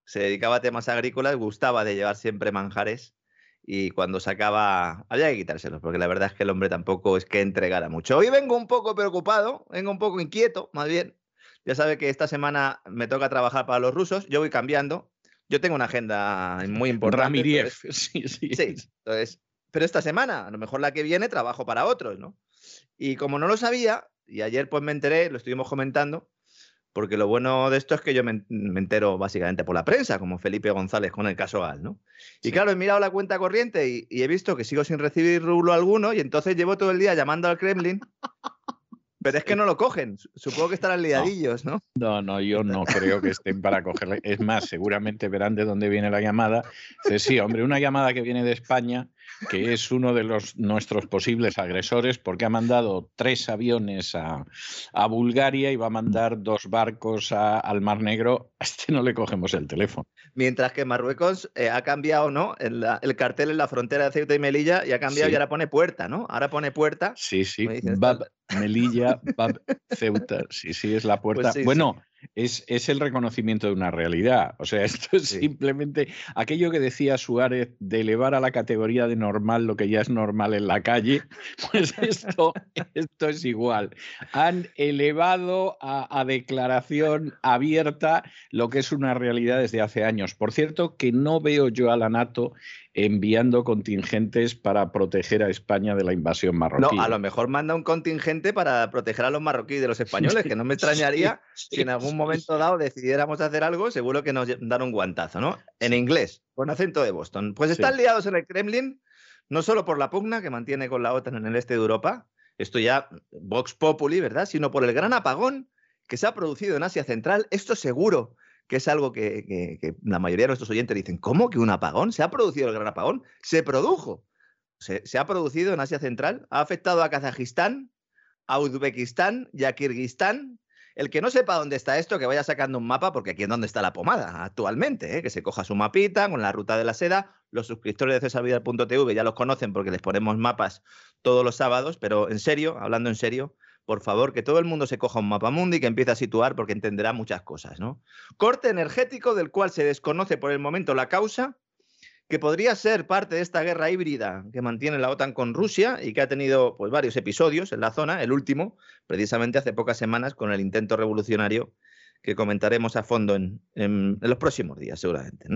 se 0.04 0.20
dedicaba 0.20 0.56
a 0.56 0.60
temas 0.60 0.90
agrícolas, 0.90 1.36
gustaba 1.36 1.82
de 1.84 1.94
llevar 1.94 2.16
siempre 2.16 2.52
manjares 2.52 3.14
y 3.62 3.88
cuando 3.88 4.20
sacaba 4.20 5.06
había 5.08 5.30
que 5.30 5.38
quitárselos, 5.38 5.80
porque 5.80 5.96
la 5.96 6.08
verdad 6.08 6.28
es 6.30 6.34
que 6.34 6.42
el 6.42 6.50
hombre 6.50 6.68
tampoco 6.68 7.16
es 7.16 7.24
que 7.24 7.40
entregara 7.40 7.88
mucho. 7.88 8.18
Hoy 8.18 8.28
vengo 8.28 8.54
un 8.54 8.66
poco 8.66 8.94
preocupado, 8.94 9.64
vengo 9.70 9.90
un 9.90 9.98
poco 9.98 10.20
inquieto, 10.20 10.68
más 10.74 10.88
bien, 10.88 11.16
ya 11.66 11.74
sabe 11.74 11.98
que 11.98 12.08
esta 12.08 12.28
semana 12.28 12.80
me 12.88 13.08
toca 13.08 13.28
trabajar 13.28 13.66
para 13.66 13.80
los 13.80 13.92
rusos, 13.92 14.26
yo 14.28 14.38
voy 14.38 14.50
cambiando. 14.50 15.10
Yo 15.48 15.60
tengo 15.60 15.74
una 15.74 15.84
agenda 15.86 16.64
muy 16.68 16.90
importante. 16.90 17.24
Ramirez, 17.24 17.80
sí, 17.90 18.22
sí. 18.28 18.50
Sí, 18.54 18.74
entonces, 19.04 19.40
pero 19.72 19.84
esta 19.84 20.00
semana, 20.00 20.46
a 20.46 20.50
lo 20.50 20.58
mejor 20.58 20.80
la 20.80 20.92
que 20.92 21.02
viene, 21.02 21.28
trabajo 21.28 21.66
para 21.66 21.86
otros, 21.86 22.18
¿no? 22.18 22.36
Y 22.96 23.16
como 23.16 23.38
no 23.40 23.48
lo 23.48 23.56
sabía, 23.56 24.06
y 24.26 24.42
ayer 24.42 24.68
pues 24.68 24.82
me 24.82 24.92
enteré, 24.92 25.28
lo 25.28 25.38
estuvimos 25.38 25.68
comentando, 25.68 26.30
porque 26.92 27.16
lo 27.16 27.26
bueno 27.26 27.68
de 27.68 27.78
esto 27.78 27.96
es 27.96 28.00
que 28.00 28.14
yo 28.14 28.22
me, 28.22 28.44
entero 28.48 29.18
básicamente 29.18 29.64
por 29.64 29.74
la 29.74 29.84
prensa, 29.84 30.20
como 30.20 30.38
Felipe 30.38 30.70
González 30.70 31.10
con 31.10 31.26
el 31.26 31.36
caso 31.36 31.60
Gal, 31.62 31.82
¿no? 31.82 32.00
Y 32.42 32.52
claro, 32.52 32.70
he 32.70 32.76
mirado 32.76 33.00
la 33.00 33.10
cuenta 33.10 33.38
corriente 33.38 33.88
y, 33.88 34.06
y, 34.08 34.22
he 34.22 34.28
visto 34.28 34.56
que 34.56 34.64
sigo 34.64 34.84
sin 34.84 34.98
recibir 34.98 35.42
rublo 35.42 35.72
alguno 35.72 36.12
y 36.12 36.20
entonces 36.20 36.56
llevo 36.56 36.78
todo 36.78 36.92
el 36.92 36.98
día 36.98 37.14
llamando 37.14 37.48
al 37.48 37.58
Kremlin 37.58 38.00
pero 39.26 39.38
es 39.38 39.44
que 39.44 39.56
no 39.56 39.64
lo 39.64 39.76
cogen. 39.76 40.18
Supongo 40.36 40.68
que 40.68 40.76
estarán 40.76 41.02
liadillos, 41.02 41.64
¿no? 41.64 41.80
No, 41.96 42.22
no, 42.22 42.40
yo 42.40 42.62
no 42.62 42.84
creo 42.84 43.20
que 43.20 43.30
estén 43.30 43.60
para 43.60 43.82
cogerle. 43.82 44.20
Es 44.22 44.38
más, 44.38 44.66
seguramente 44.68 45.28
verán 45.28 45.56
de 45.56 45.64
dónde 45.64 45.88
viene 45.88 46.12
la 46.12 46.20
llamada. 46.20 46.62
sí, 47.18 47.40
hombre, 47.40 47.64
una 47.64 47.80
llamada 47.80 48.14
que 48.14 48.22
viene 48.22 48.44
de 48.44 48.52
España, 48.52 49.08
que 49.50 49.72
es 49.72 49.90
uno 49.90 50.14
de 50.14 50.24
los, 50.24 50.56
nuestros 50.56 51.06
posibles 51.06 51.58
agresores, 51.58 52.18
porque 52.18 52.44
ha 52.44 52.50
mandado 52.50 53.10
tres 53.16 53.48
aviones 53.48 54.14
a, 54.14 54.44
Bulgaria 55.08 55.70
y 55.70 55.76
va 55.76 55.86
a 55.86 55.90
mandar 55.90 56.42
dos 56.42 56.66
barcos 56.68 57.32
al 57.32 57.80
Mar 57.80 58.02
Negro. 58.02 58.52
A 58.58 58.64
este 58.64 58.92
no 58.92 59.02
le 59.02 59.14
cogemos 59.14 59.54
el 59.54 59.66
teléfono. 59.66 60.06
Mientras 60.34 60.72
que 60.72 60.84
Marruecos 60.84 61.50
eh, 61.54 61.70
ha 61.70 61.82
cambiado, 61.82 62.30
¿no? 62.30 62.54
El, 62.58 62.84
cartel 63.16 63.50
en 63.50 63.56
la 63.56 63.68
frontera 63.68 64.06
de 64.06 64.12
Ceuta 64.12 64.34
y 64.34 64.38
Melilla 64.38 64.84
y 64.84 64.92
ha 64.92 65.00
cambiado 65.00 65.30
y 65.30 65.34
ahora 65.34 65.48
pone 65.48 65.66
puerta, 65.66 66.08
¿no? 66.08 66.26
Ahora 66.28 66.50
pone 66.50 66.70
puerta. 66.72 67.14
Sí, 67.16 67.44
sí. 67.44 67.68
Melilla, 68.58 69.20
Bab, 69.36 69.60
Ceuta. 69.90 70.44
Sí, 70.50 70.74
sí, 70.74 70.94
es 70.94 71.04
la 71.04 71.20
puerta. 71.20 71.52
Pues 71.52 71.64
bueno, 71.64 72.02
Es, 72.34 72.64
es, 72.66 72.88
el 72.88 73.00
reconocimiento 73.00 73.66
de 73.66 73.72
una 73.72 73.90
realidad. 73.90 74.54
O 74.58 74.64
sea, 74.64 74.84
esto 74.84 75.16
es 75.16 75.28
simplemente 75.28 76.08
aquello 76.34 76.70
que 76.70 76.80
decía 76.80 77.18
Suárez 77.18 77.70
de 77.78 78.00
elevar 78.00 78.34
a 78.34 78.40
la 78.40 78.50
categoría 78.50 79.06
de 79.06 79.16
normal 79.16 79.64
lo 79.64 79.76
que 79.76 79.88
ya 79.88 80.00
es 80.00 80.10
normal 80.10 80.54
en 80.54 80.66
la 80.66 80.82
calle. 80.82 81.22
Pues 81.72 81.94
esto, 81.98 82.52
esto 82.94 83.28
es 83.28 83.44
igual. 83.44 83.94
Han 84.32 84.68
elevado 84.76 85.76
a, 85.80 86.20
a 86.20 86.24
declaración 86.24 87.34
abierta 87.42 88.22
lo 88.50 88.68
que 88.70 88.78
es 88.78 88.92
una 88.92 89.14
realidad 89.14 89.60
desde 89.60 89.80
hace 89.80 90.04
años. 90.04 90.34
Por 90.34 90.52
cierto, 90.52 90.96
que 90.96 91.12
no 91.12 91.40
veo 91.40 91.68
yo 91.68 91.90
a 91.90 91.96
la 91.96 92.08
NATO 92.08 92.52
enviando 92.96 93.62
contingentes 93.62 94.54
para 94.54 94.90
proteger 94.90 95.42
a 95.42 95.50
España 95.50 95.94
de 95.94 96.02
la 96.02 96.14
invasión 96.14 96.56
marroquí. 96.56 96.96
No, 96.96 97.02
a 97.02 97.08
lo 97.10 97.18
mejor 97.18 97.46
manda 97.46 97.74
un 97.74 97.82
contingente 97.82 98.54
para 98.54 98.90
proteger 98.90 99.26
a 99.26 99.30
los 99.30 99.42
marroquíes 99.42 99.82
de 99.82 99.88
los 99.88 100.00
españoles, 100.00 100.44
que 100.44 100.56
no 100.56 100.64
me 100.64 100.74
extrañaría 100.74 101.42
si 101.54 101.82
en 101.82 101.90
algún 101.90 102.16
momento 102.16 102.56
dado 102.56 102.78
decidiéramos 102.78 103.42
hacer 103.42 103.64
algo, 103.64 103.90
seguro 103.90 104.22
que 104.22 104.32
nos 104.32 104.48
dan 104.60 104.80
un 104.80 104.92
guantazo, 104.92 105.42
¿no? 105.42 105.58
En 105.78 105.92
inglés, 105.92 106.42
con 106.54 106.70
acento 106.70 107.02
de 107.02 107.10
Boston. 107.10 107.52
Pues 107.52 107.70
están 107.70 107.98
liados 107.98 108.24
en 108.24 108.34
el 108.34 108.46
Kremlin, 108.46 109.02
no 109.50 109.60
solo 109.60 109.84
por 109.84 109.98
la 109.98 110.08
pugna 110.08 110.40
que 110.40 110.48
mantiene 110.48 110.88
con 110.88 111.02
la 111.02 111.12
OTAN 111.12 111.36
en 111.36 111.46
el 111.46 111.56
este 111.56 111.74
de 111.74 111.80
Europa, 111.80 112.26
esto 112.56 112.78
ya 112.78 113.10
Vox 113.30 113.74
Populi, 113.74 114.20
¿verdad? 114.20 114.46
Sino 114.46 114.70
por 114.70 114.82
el 114.84 114.94
gran 114.94 115.12
apagón 115.12 115.68
que 116.08 116.16
se 116.16 116.26
ha 116.26 116.34
producido 116.34 116.76
en 116.78 116.82
Asia 116.82 117.04
Central. 117.04 117.46
Esto 117.50 117.76
seguro 117.76 118.36
que 118.66 118.76
es 118.76 118.88
algo 118.88 119.12
que, 119.12 119.96
la 120.02 120.18
mayoría 120.18 120.44
de 120.44 120.48
nuestros 120.48 120.70
oyentes 120.70 120.94
dicen, 120.94 121.18
¿cómo 121.18 121.50
que 121.50 121.58
un 121.58 121.70
apagón? 121.70 122.12
¿Se 122.12 122.22
ha 122.22 122.30
producido 122.30 122.68
el 122.68 122.74
gran 122.74 122.86
apagón? 122.86 123.22
Se 123.42 123.62
produjo. 123.62 124.24
Se, 124.78 125.02
ha 125.18 125.26
producido 125.26 125.72
en 125.72 125.80
Asia 125.80 125.98
Central, 125.98 126.46
ha 126.50 126.60
afectado 126.60 127.02
a 127.02 127.08
Kazajistán, 127.08 127.90
a 128.46 128.58
Uzbekistán 128.58 129.48
y 129.52 129.64
a 129.64 129.72
Kirguistán, 129.72 130.60
El 130.94 131.10
que 131.10 131.20
no 131.20 131.30
sepa 131.30 131.56
dónde 131.56 131.76
está 131.76 131.98
esto, 131.98 132.18
que 132.18 132.26
vaya 132.26 132.42
sacando 132.42 132.78
un 132.78 132.86
mapa, 132.86 133.12
porque 133.12 133.32
aquí 133.32 133.42
es 133.42 133.48
donde 133.48 133.66
está 133.66 133.82
la 133.82 133.92
pomada 133.92 134.44
actualmente, 134.44 135.18
¿eh? 135.18 135.22
que 135.22 135.30
se 135.30 135.42
coja 135.42 135.64
su 135.64 135.74
mapita 135.74 136.30
con 136.30 136.42
la 136.42 136.52
ruta 136.52 136.78
de 136.78 136.84
la 136.84 136.94
seda. 136.94 137.34
Los 137.50 137.66
suscriptores 137.66 138.14
de 138.14 138.20
cesarvidal.tv 138.20 139.14
ya 139.14 139.24
los 139.24 139.34
conocen 139.34 139.72
porque 139.72 139.90
les 139.90 140.00
ponemos 140.00 140.36
mapas 140.38 140.82
todos 141.22 141.44
los 141.44 141.56
sábados, 141.56 141.96
pero 141.98 142.30
en 142.30 142.38
serio, 142.38 142.78
hablando 142.78 143.10
en 143.10 143.16
serio, 143.16 143.54
por 143.86 144.02
favor, 144.02 144.32
que 144.32 144.42
todo 144.42 144.58
el 144.58 144.64
mundo 144.64 144.86
se 144.86 144.98
coja 144.98 145.20
un 145.20 145.28
mapa 145.28 145.50
mundi 145.50 145.78
y 145.78 145.80
que 145.80 145.86
empiece 145.86 146.10
a 146.10 146.16
situar 146.16 146.56
porque 146.56 146.72
entenderá 146.72 147.12
muchas 147.12 147.42
cosas, 147.42 147.80
¿no? 147.80 148.02
Corte 148.36 148.68
energético 148.68 149.34
del 149.34 149.50
cual 149.50 149.70
se 149.70 149.84
desconoce 149.84 150.36
por 150.36 150.50
el 150.50 150.58
momento 150.58 150.94
la 150.94 151.08
causa 151.08 151.56
que 152.28 152.40
podría 152.40 152.74
ser 152.74 153.06
parte 153.06 153.36
de 153.36 153.40
esta 153.40 153.62
guerra 153.62 153.90
híbrida 153.90 154.44
que 154.52 154.60
mantiene 154.60 154.98
la 154.98 155.10
OTAN 155.10 155.32
con 155.32 155.54
Rusia 155.54 156.00
y 156.02 156.12
que 156.12 156.20
ha 156.20 156.28
tenido 156.28 156.76
pues, 156.76 156.90
varios 156.90 157.16
episodios 157.16 157.72
en 157.72 157.80
la 157.80 157.92
zona, 157.92 158.20
el 158.22 158.32
último, 158.32 158.76
precisamente 159.06 159.58
hace 159.58 159.72
pocas 159.72 159.96
semanas, 159.96 160.34
con 160.34 160.52
el 160.52 160.60
intento 160.60 160.96
revolucionario 160.96 161.72
que 162.22 162.34
comentaremos 162.34 162.96
a 162.96 163.04
fondo 163.04 163.36
en, 163.36 164.18
los 164.20 164.38
próximos 164.38 164.78
días, 164.78 164.98
seguramente. 164.98 165.46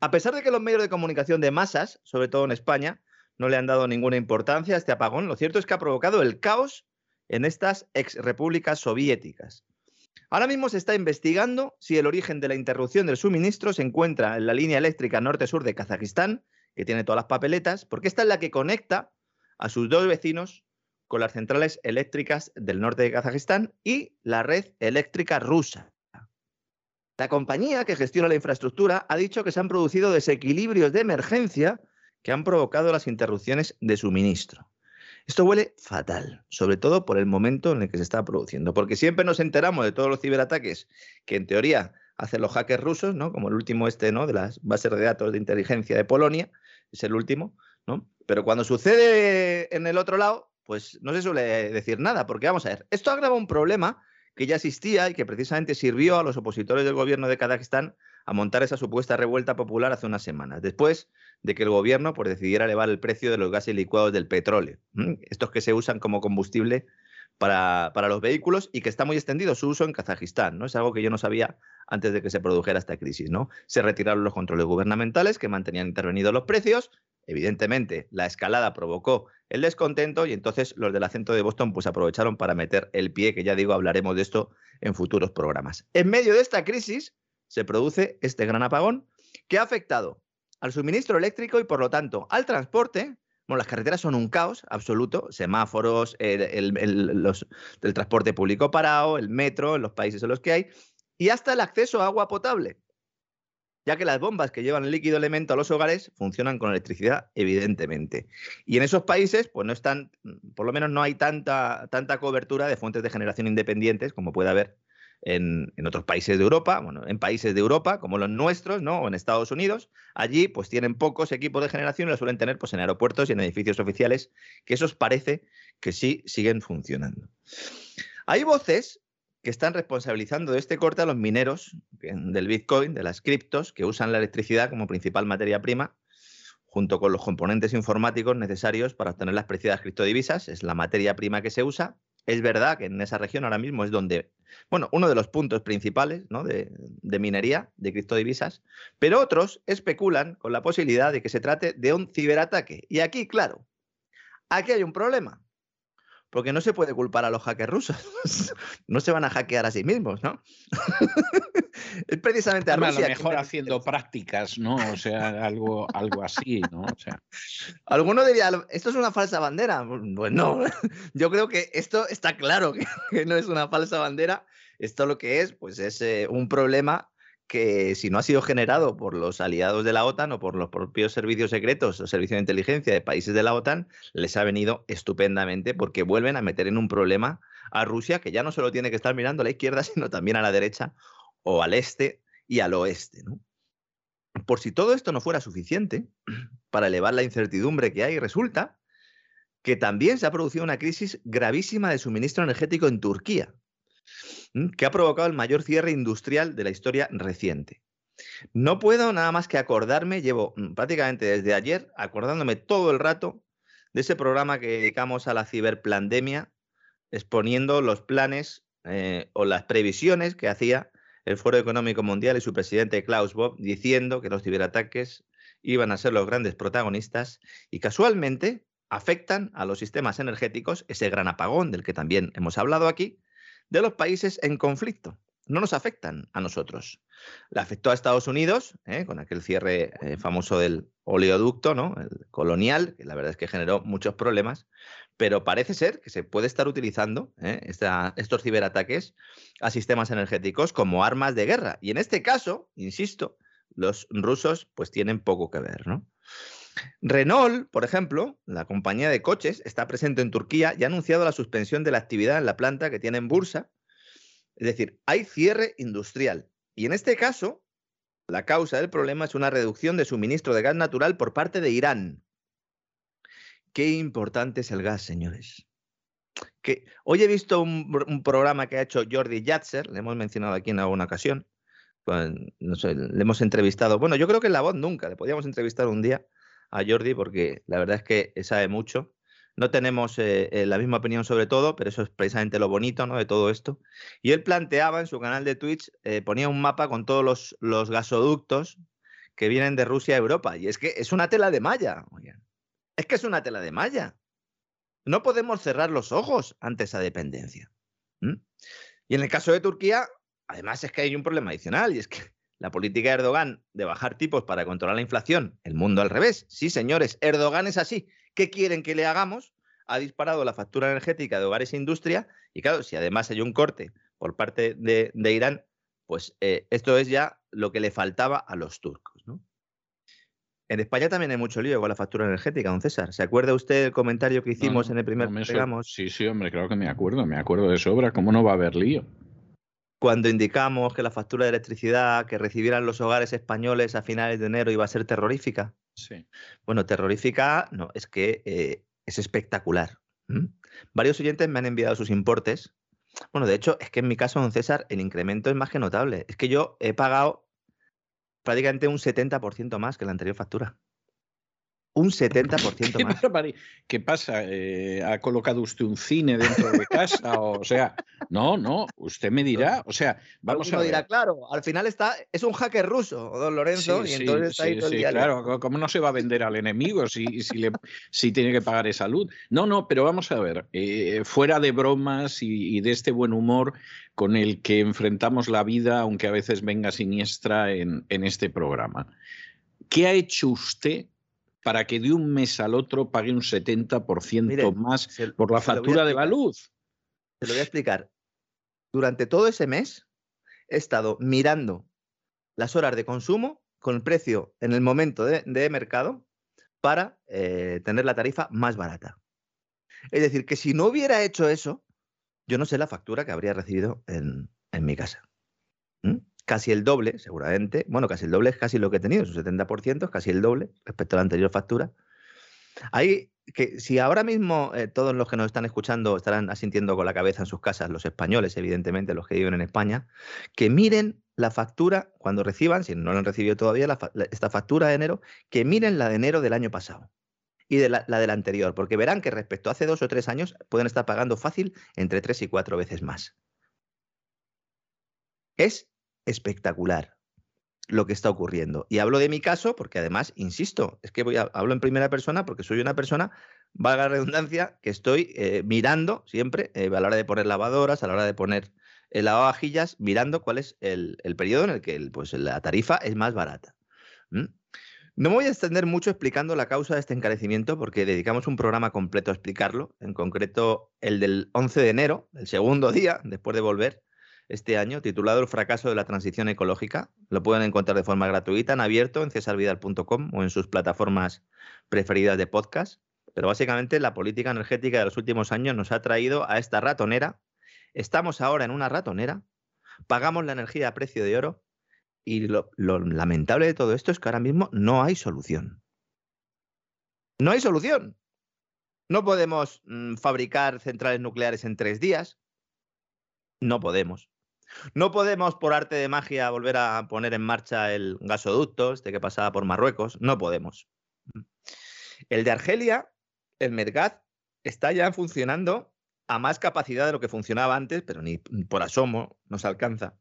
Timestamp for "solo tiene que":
188.52-188.96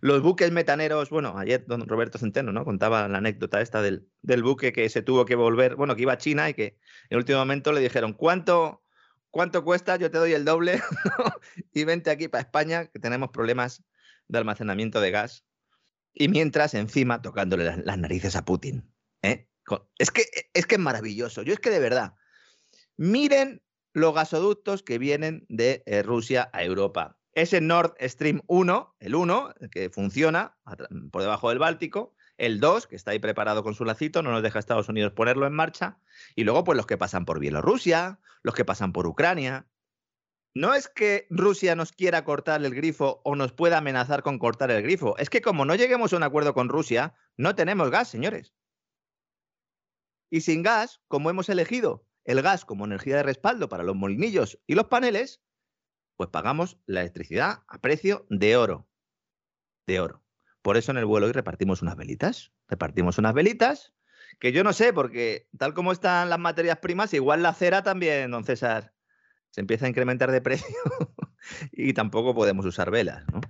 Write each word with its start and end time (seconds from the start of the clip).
Los 0.00 0.22
buques 0.22 0.50
metaneros, 0.52 1.10
bueno, 1.10 1.36
ayer 1.36 1.64
don 1.66 1.86
Roberto 1.86 2.18
Centeno 2.18 2.52
¿no? 2.52 2.64
contaba 2.64 3.08
la 3.08 3.18
anécdota 3.18 3.60
esta 3.60 3.82
del, 3.82 4.08
del, 4.22 4.42
buque 4.42 4.72
que 4.72 4.88
se 4.88 5.02
tuvo 5.02 5.24
que 5.26 5.34
volver, 5.34 5.76
bueno, 5.76 5.94
que 5.96 6.02
iba 6.02 6.14
a 6.14 6.18
China 6.18 6.48
y 6.48 6.54
que 6.54 6.64
en 6.64 6.78
el 7.10 7.18
último 7.18 7.38
momento 7.38 7.72
le 7.72 7.80
dijeron, 7.80 8.14
¿cuánto, 8.14 8.82
¿cuánto 9.30 9.64
cuesta? 9.64 9.96
Yo 9.96 10.10
te 10.10 10.18
doy 10.18 10.32
el 10.32 10.44
doble 10.44 10.80
y 11.72 11.84
vente 11.84 12.10
aquí 12.10 12.28
para 12.28 12.42
España, 12.42 12.86
que 12.86 12.98
tenemos 12.98 13.30
problemas 13.30 13.82
de 14.28 14.38
almacenamiento 14.38 15.00
de 15.00 15.10
gas. 15.10 15.44
Y 16.12 16.28
mientras, 16.28 16.74
encima, 16.74 17.22
tocándole 17.22 17.76
las, 17.76 17.98
narices 17.98 18.36
a 18.36 18.44
Putin. 18.44 18.92
¿eh? 19.22 19.48
Es, 19.98 20.10
que, 20.10 20.24
es 20.54 20.66
que 20.66 20.74
es 20.74 20.80
maravilloso. 20.80 21.42
Yo 21.42 21.52
es 21.52 21.60
que 21.60 21.70
de 21.70 21.78
verdad, 21.78 22.14
miren 22.96 23.62
los 23.92 24.14
gasoductos 24.14 24.82
que 24.82 24.98
vienen 24.98 25.46
de 25.48 25.82
eh, 25.86 26.02
Rusia 26.02 26.50
a 26.52 26.62
Europa. 26.64 27.18
Ese 27.32 27.60
Nord 27.60 27.94
Stream 28.00 28.42
1, 28.48 28.96
el 28.98 29.14
1, 29.14 29.54
que 29.70 29.88
funciona 29.90 30.56
por 31.12 31.22
debajo 31.22 31.48
del 31.48 31.60
Báltico, 31.60 32.14
el 32.40 32.58
2, 32.58 32.86
que 32.86 32.96
está 32.96 33.10
ahí 33.10 33.18
preparado 33.18 33.62
con 33.62 33.74
su 33.74 33.84
lacito, 33.84 34.22
no 34.22 34.32
nos 34.32 34.42
deja 34.42 34.58
Estados 34.58 34.88
Unidos 34.88 35.12
ponerlo 35.12 35.46
en 35.46 35.52
marcha, 35.52 35.98
y 36.34 36.44
luego 36.44 36.64
pues 36.64 36.76
los 36.76 36.86
que 36.86 36.96
pasan 36.96 37.26
por 37.26 37.38
Bielorrusia, 37.38 38.18
los 38.42 38.54
que 38.54 38.64
pasan 38.64 38.92
por 38.92 39.06
Ucrania. 39.06 39.66
No 40.54 40.74
es 40.74 40.88
que 40.88 41.26
Rusia 41.28 41.76
nos 41.76 41.92
quiera 41.92 42.24
cortar 42.24 42.64
el 42.64 42.74
grifo 42.74 43.20
o 43.24 43.36
nos 43.36 43.52
pueda 43.52 43.78
amenazar 43.78 44.22
con 44.22 44.38
cortar 44.38 44.70
el 44.70 44.82
grifo. 44.82 45.16
Es 45.18 45.28
que 45.28 45.42
como 45.42 45.66
no 45.66 45.74
lleguemos 45.74 46.12
a 46.12 46.16
un 46.16 46.22
acuerdo 46.22 46.54
con 46.54 46.70
Rusia, 46.70 47.14
no 47.36 47.54
tenemos 47.54 47.90
gas, 47.90 48.08
señores. 48.08 48.54
Y 50.30 50.40
sin 50.40 50.62
gas, 50.62 51.02
como 51.08 51.28
hemos 51.28 51.48
elegido 51.50 52.06
el 52.24 52.40
gas 52.40 52.64
como 52.64 52.86
energía 52.86 53.16
de 53.16 53.22
respaldo 53.22 53.68
para 53.68 53.84
los 53.84 53.96
molinillos 53.96 54.58
y 54.66 54.74
los 54.74 54.86
paneles, 54.86 55.42
pues 56.16 56.30
pagamos 56.30 56.78
la 56.86 57.02
electricidad 57.02 57.64
a 57.68 57.80
precio 57.80 58.26
de 58.30 58.56
oro. 58.56 58.88
De 59.86 60.00
oro. 60.00 60.24
Por 60.62 60.76
eso 60.76 60.92
en 60.92 60.98
el 60.98 61.06
vuelo 61.06 61.26
hoy 61.26 61.32
repartimos 61.32 61.82
unas 61.82 61.96
velitas. 61.96 62.52
Repartimos 62.68 63.18
unas 63.18 63.34
velitas 63.34 63.92
que 64.38 64.52
yo 64.52 64.64
no 64.64 64.72
sé, 64.72 64.92
porque 64.92 65.48
tal 65.58 65.74
como 65.74 65.92
están 65.92 66.30
las 66.30 66.38
materias 66.38 66.78
primas, 66.78 67.12
igual 67.14 67.42
la 67.42 67.54
cera 67.54 67.82
también, 67.82 68.30
don 68.30 68.44
César, 68.44 68.94
se 69.50 69.60
empieza 69.60 69.86
a 69.86 69.88
incrementar 69.88 70.30
de 70.30 70.40
precio 70.42 70.76
y 71.72 71.92
tampoco 71.92 72.34
podemos 72.34 72.64
usar 72.66 72.90
velas, 72.90 73.24
¿no? 73.32 73.40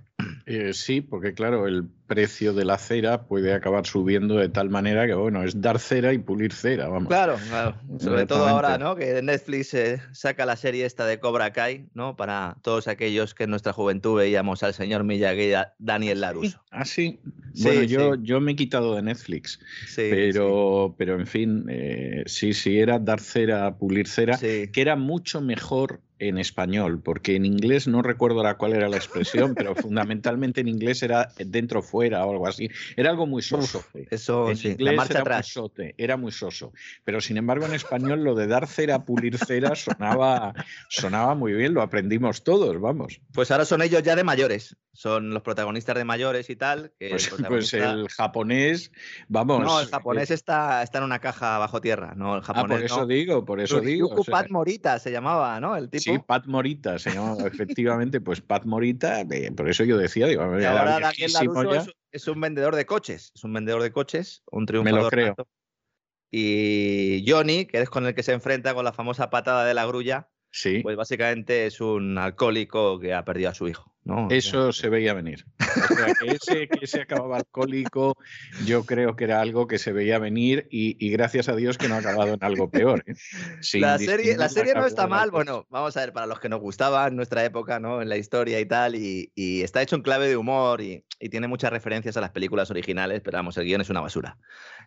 Eh, 0.51 0.73
sí, 0.73 0.99
porque 0.99 1.33
claro, 1.33 1.65
el 1.65 1.85
precio 2.07 2.53
de 2.53 2.65
la 2.65 2.77
cera 2.77 3.23
puede 3.23 3.53
acabar 3.53 3.85
subiendo 3.85 4.35
de 4.35 4.49
tal 4.49 4.69
manera 4.69 5.07
que, 5.07 5.13
bueno, 5.13 5.43
es 5.43 5.61
dar 5.61 5.79
cera 5.79 6.11
y 6.11 6.17
pulir 6.17 6.51
cera, 6.51 6.89
vamos. 6.89 7.07
Claro, 7.07 7.37
claro. 7.47 7.75
Sobre 7.99 8.25
todo 8.25 8.45
ahora, 8.47 8.77
¿no? 8.77 8.97
Que 8.97 9.21
Netflix 9.21 9.73
eh, 9.73 10.01
saca 10.11 10.45
la 10.45 10.57
serie 10.57 10.85
esta 10.85 11.05
de 11.05 11.21
Cobra 11.21 11.53
Kai, 11.53 11.87
¿no? 11.93 12.17
Para 12.17 12.57
todos 12.63 12.89
aquellos 12.89 13.33
que 13.33 13.45
en 13.45 13.51
nuestra 13.51 13.71
juventud 13.71 14.17
veíamos 14.17 14.61
al 14.63 14.73
señor 14.73 15.05
Miyagi 15.05 15.53
Daniel 15.79 16.19
Laruso. 16.19 16.61
Ah, 16.69 16.83
sí. 16.83 17.21
Bueno, 17.61 17.83
yo, 17.83 18.15
yo 18.15 18.41
me 18.41 18.51
he 18.51 18.55
quitado 18.57 18.95
de 18.95 19.03
Netflix, 19.03 19.59
pero, 19.95 20.95
pero 20.97 21.17
en 21.17 21.27
fin, 21.27 21.65
eh, 21.69 22.23
sí, 22.25 22.53
sí, 22.53 22.77
era 22.77 22.99
dar 22.99 23.21
cera, 23.21 23.77
pulir 23.77 24.07
cera, 24.07 24.37
que 24.37 24.69
era 24.75 24.97
mucho 24.97 25.39
mejor 25.39 26.01
en 26.21 26.37
español, 26.37 27.01
porque 27.01 27.35
en 27.35 27.45
inglés 27.45 27.87
no 27.87 28.03
recuerdo 28.03 28.37
ahora 28.37 28.55
cuál 28.55 28.73
era 28.73 28.87
la 28.87 28.97
expresión, 28.97 29.55
pero 29.55 29.73
fundamentalmente 29.73 30.61
en 30.61 30.67
inglés 30.67 31.01
era 31.01 31.29
dentro 31.37 31.81
fuera 31.81 32.23
o 32.25 32.31
algo 32.31 32.47
así. 32.47 32.69
Era 32.95 33.09
algo 33.09 33.25
muy 33.25 33.41
soso. 33.41 33.83
eso 34.11 34.49
en 34.49 34.57
sí, 34.57 34.69
inglés 34.69 34.95
marcha 34.95 35.13
era, 35.13 35.21
atrás. 35.21 35.47
Muy 35.47 35.51
sote, 35.51 35.95
era 35.97 36.17
muy 36.17 36.31
soso. 36.31 36.73
Pero 37.03 37.21
sin 37.21 37.37
embargo 37.37 37.65
en 37.65 37.73
español 37.73 38.23
lo 38.23 38.35
de 38.35 38.45
dar 38.45 38.67
cera, 38.67 39.03
pulir 39.03 39.37
cera 39.39 39.75
sonaba, 39.75 40.53
sonaba 40.89 41.33
muy 41.33 41.53
bien, 41.53 41.73
lo 41.73 41.81
aprendimos 41.81 42.43
todos, 42.43 42.79
vamos. 42.79 43.19
Pues 43.33 43.49
ahora 43.49 43.65
son 43.65 43.81
ellos 43.81 44.03
ya 44.03 44.15
de 44.15 44.23
mayores, 44.23 44.77
son 44.93 45.33
los 45.33 45.41
protagonistas 45.41 45.95
de 45.95 46.05
mayores 46.05 46.49
y 46.51 46.55
tal. 46.55 46.91
Que 46.99 47.09
pues, 47.09 47.31
el, 47.31 47.45
pues 47.45 47.73
el 47.73 48.07
japonés, 48.09 48.91
vamos. 49.27 49.63
No, 49.63 49.79
el 49.79 49.87
japonés 49.87 50.29
eh... 50.29 50.35
está, 50.35 50.83
está 50.83 50.99
en 50.99 51.05
una 51.05 51.19
caja 51.19 51.57
bajo 51.57 51.81
tierra, 51.81 52.13
no 52.15 52.35
el 52.35 52.43
japonés. 52.43 52.65
Ah, 52.65 52.77
por 52.77 52.85
eso 52.85 52.99
no. 52.99 53.07
digo, 53.07 53.45
por 53.45 53.59
eso 53.59 53.79
digo. 53.81 54.09
Yuku 54.09 54.21
o 54.21 54.23
sea, 54.23 54.31
Pat 54.33 54.51
Morita 54.51 54.99
se 54.99 55.11
llamaba, 55.11 55.59
¿no? 55.59 55.75
El 55.75 55.89
tipo. 55.89 56.03
Sí, 56.03 56.10
Pat 56.19 56.45
Morita 56.45 56.99
se 56.99 57.11
llamaba 57.11 57.47
efectivamente, 57.47 58.21
pues 58.21 58.41
Pat 58.41 58.65
Morita, 58.65 59.21
eh, 59.21 59.51
por 59.51 59.69
eso 59.69 59.83
yo 59.83 59.97
decía, 59.97 60.27
digo, 60.27 60.43
y 60.59 60.63
ahora 60.63 60.99
Daniel 60.99 61.31
Laruso 61.33 61.73
es, 61.73 61.91
es, 62.11 62.27
un 62.27 62.41
vendedor 62.41 62.75
de 62.75 62.85
coches, 62.85 63.31
es 63.35 63.43
un 63.43 63.53
vendedor 63.53 63.81
de 63.81 63.91
coches, 63.91 64.43
un 64.51 64.65
triunfador. 64.65 64.99
Me 64.99 65.03
lo 65.03 65.09
creo. 65.35 65.47
Y 66.31 67.25
Johnny, 67.27 67.65
que 67.65 67.81
es 67.81 67.89
con 67.89 68.05
el 68.05 68.15
que 68.15 68.23
se 68.23 68.31
enfrenta 68.31 68.73
con 68.73 68.85
la 68.85 68.93
famosa 68.93 69.29
patada 69.29 69.65
de 69.65 69.73
la 69.73 69.85
grulla, 69.85 70.29
sí. 70.49 70.79
pues 70.81 70.95
básicamente 70.95 71.65
es 71.65 71.81
un 71.81 72.17
alcohólico 72.17 72.99
que 72.99 73.13
ha 73.13 73.25
perdido 73.25 73.49
a 73.49 73.53
su 73.53 73.67
hijo. 73.67 73.90
¿No? 74.03 74.27
Eso 74.29 74.69
o 74.69 74.71
sea, 74.71 74.83
se 74.83 74.89
veía 74.89 75.13
venir. 75.13 75.45
O 75.59 75.95
sea, 75.95 76.13
que 76.19 76.31
ese 76.31 76.67
que 76.67 76.87
se 76.87 77.01
acababa 77.01 77.37
alcohólico, 77.37 78.17
yo 78.65 78.85
creo 78.85 79.15
que 79.15 79.25
era 79.25 79.41
algo 79.41 79.67
que 79.67 79.77
se 79.77 79.91
veía 79.91 80.19
venir 80.19 80.67
y, 80.71 80.97
y 81.05 81.11
gracias 81.11 81.49
a 81.49 81.55
Dios 81.55 81.77
que 81.77 81.87
no 81.87 81.95
ha 81.95 81.99
acabado 81.99 82.33
en 82.33 82.43
algo 82.43 82.69
peor. 82.69 83.03
¿eh? 83.07 83.13
la 83.79 83.97
serie, 83.97 84.37
la 84.37 84.49
serie 84.49 84.73
no 84.73 84.85
está 84.85 85.07
mal, 85.07 85.31
bueno, 85.31 85.67
vamos 85.69 85.95
a 85.97 86.01
ver, 86.01 86.13
para 86.13 86.25
los 86.25 86.39
que 86.39 86.49
nos 86.49 86.59
gustaba 86.59 87.07
en 87.07 87.15
nuestra 87.15 87.45
época, 87.45 87.79
¿no? 87.79 88.01
En 88.01 88.09
la 88.09 88.17
historia 88.17 88.59
y 88.59 88.65
tal, 88.65 88.95
y, 88.95 89.31
y 89.35 89.61
está 89.61 89.81
hecho 89.81 89.95
en 89.95 90.01
clave 90.01 90.27
de 90.27 90.37
humor 90.37 90.81
y, 90.81 91.05
y, 91.19 91.29
tiene 91.29 91.47
muchas 91.47 91.71
referencias 91.71 92.17
a 92.17 92.21
las 92.21 92.31
películas 92.31 92.71
originales, 92.71 93.21
pero 93.23 93.37
vamos, 93.37 93.57
el 93.57 93.65
guion 93.65 93.81
es 93.81 93.89
una 93.89 94.01
basura. 94.01 94.37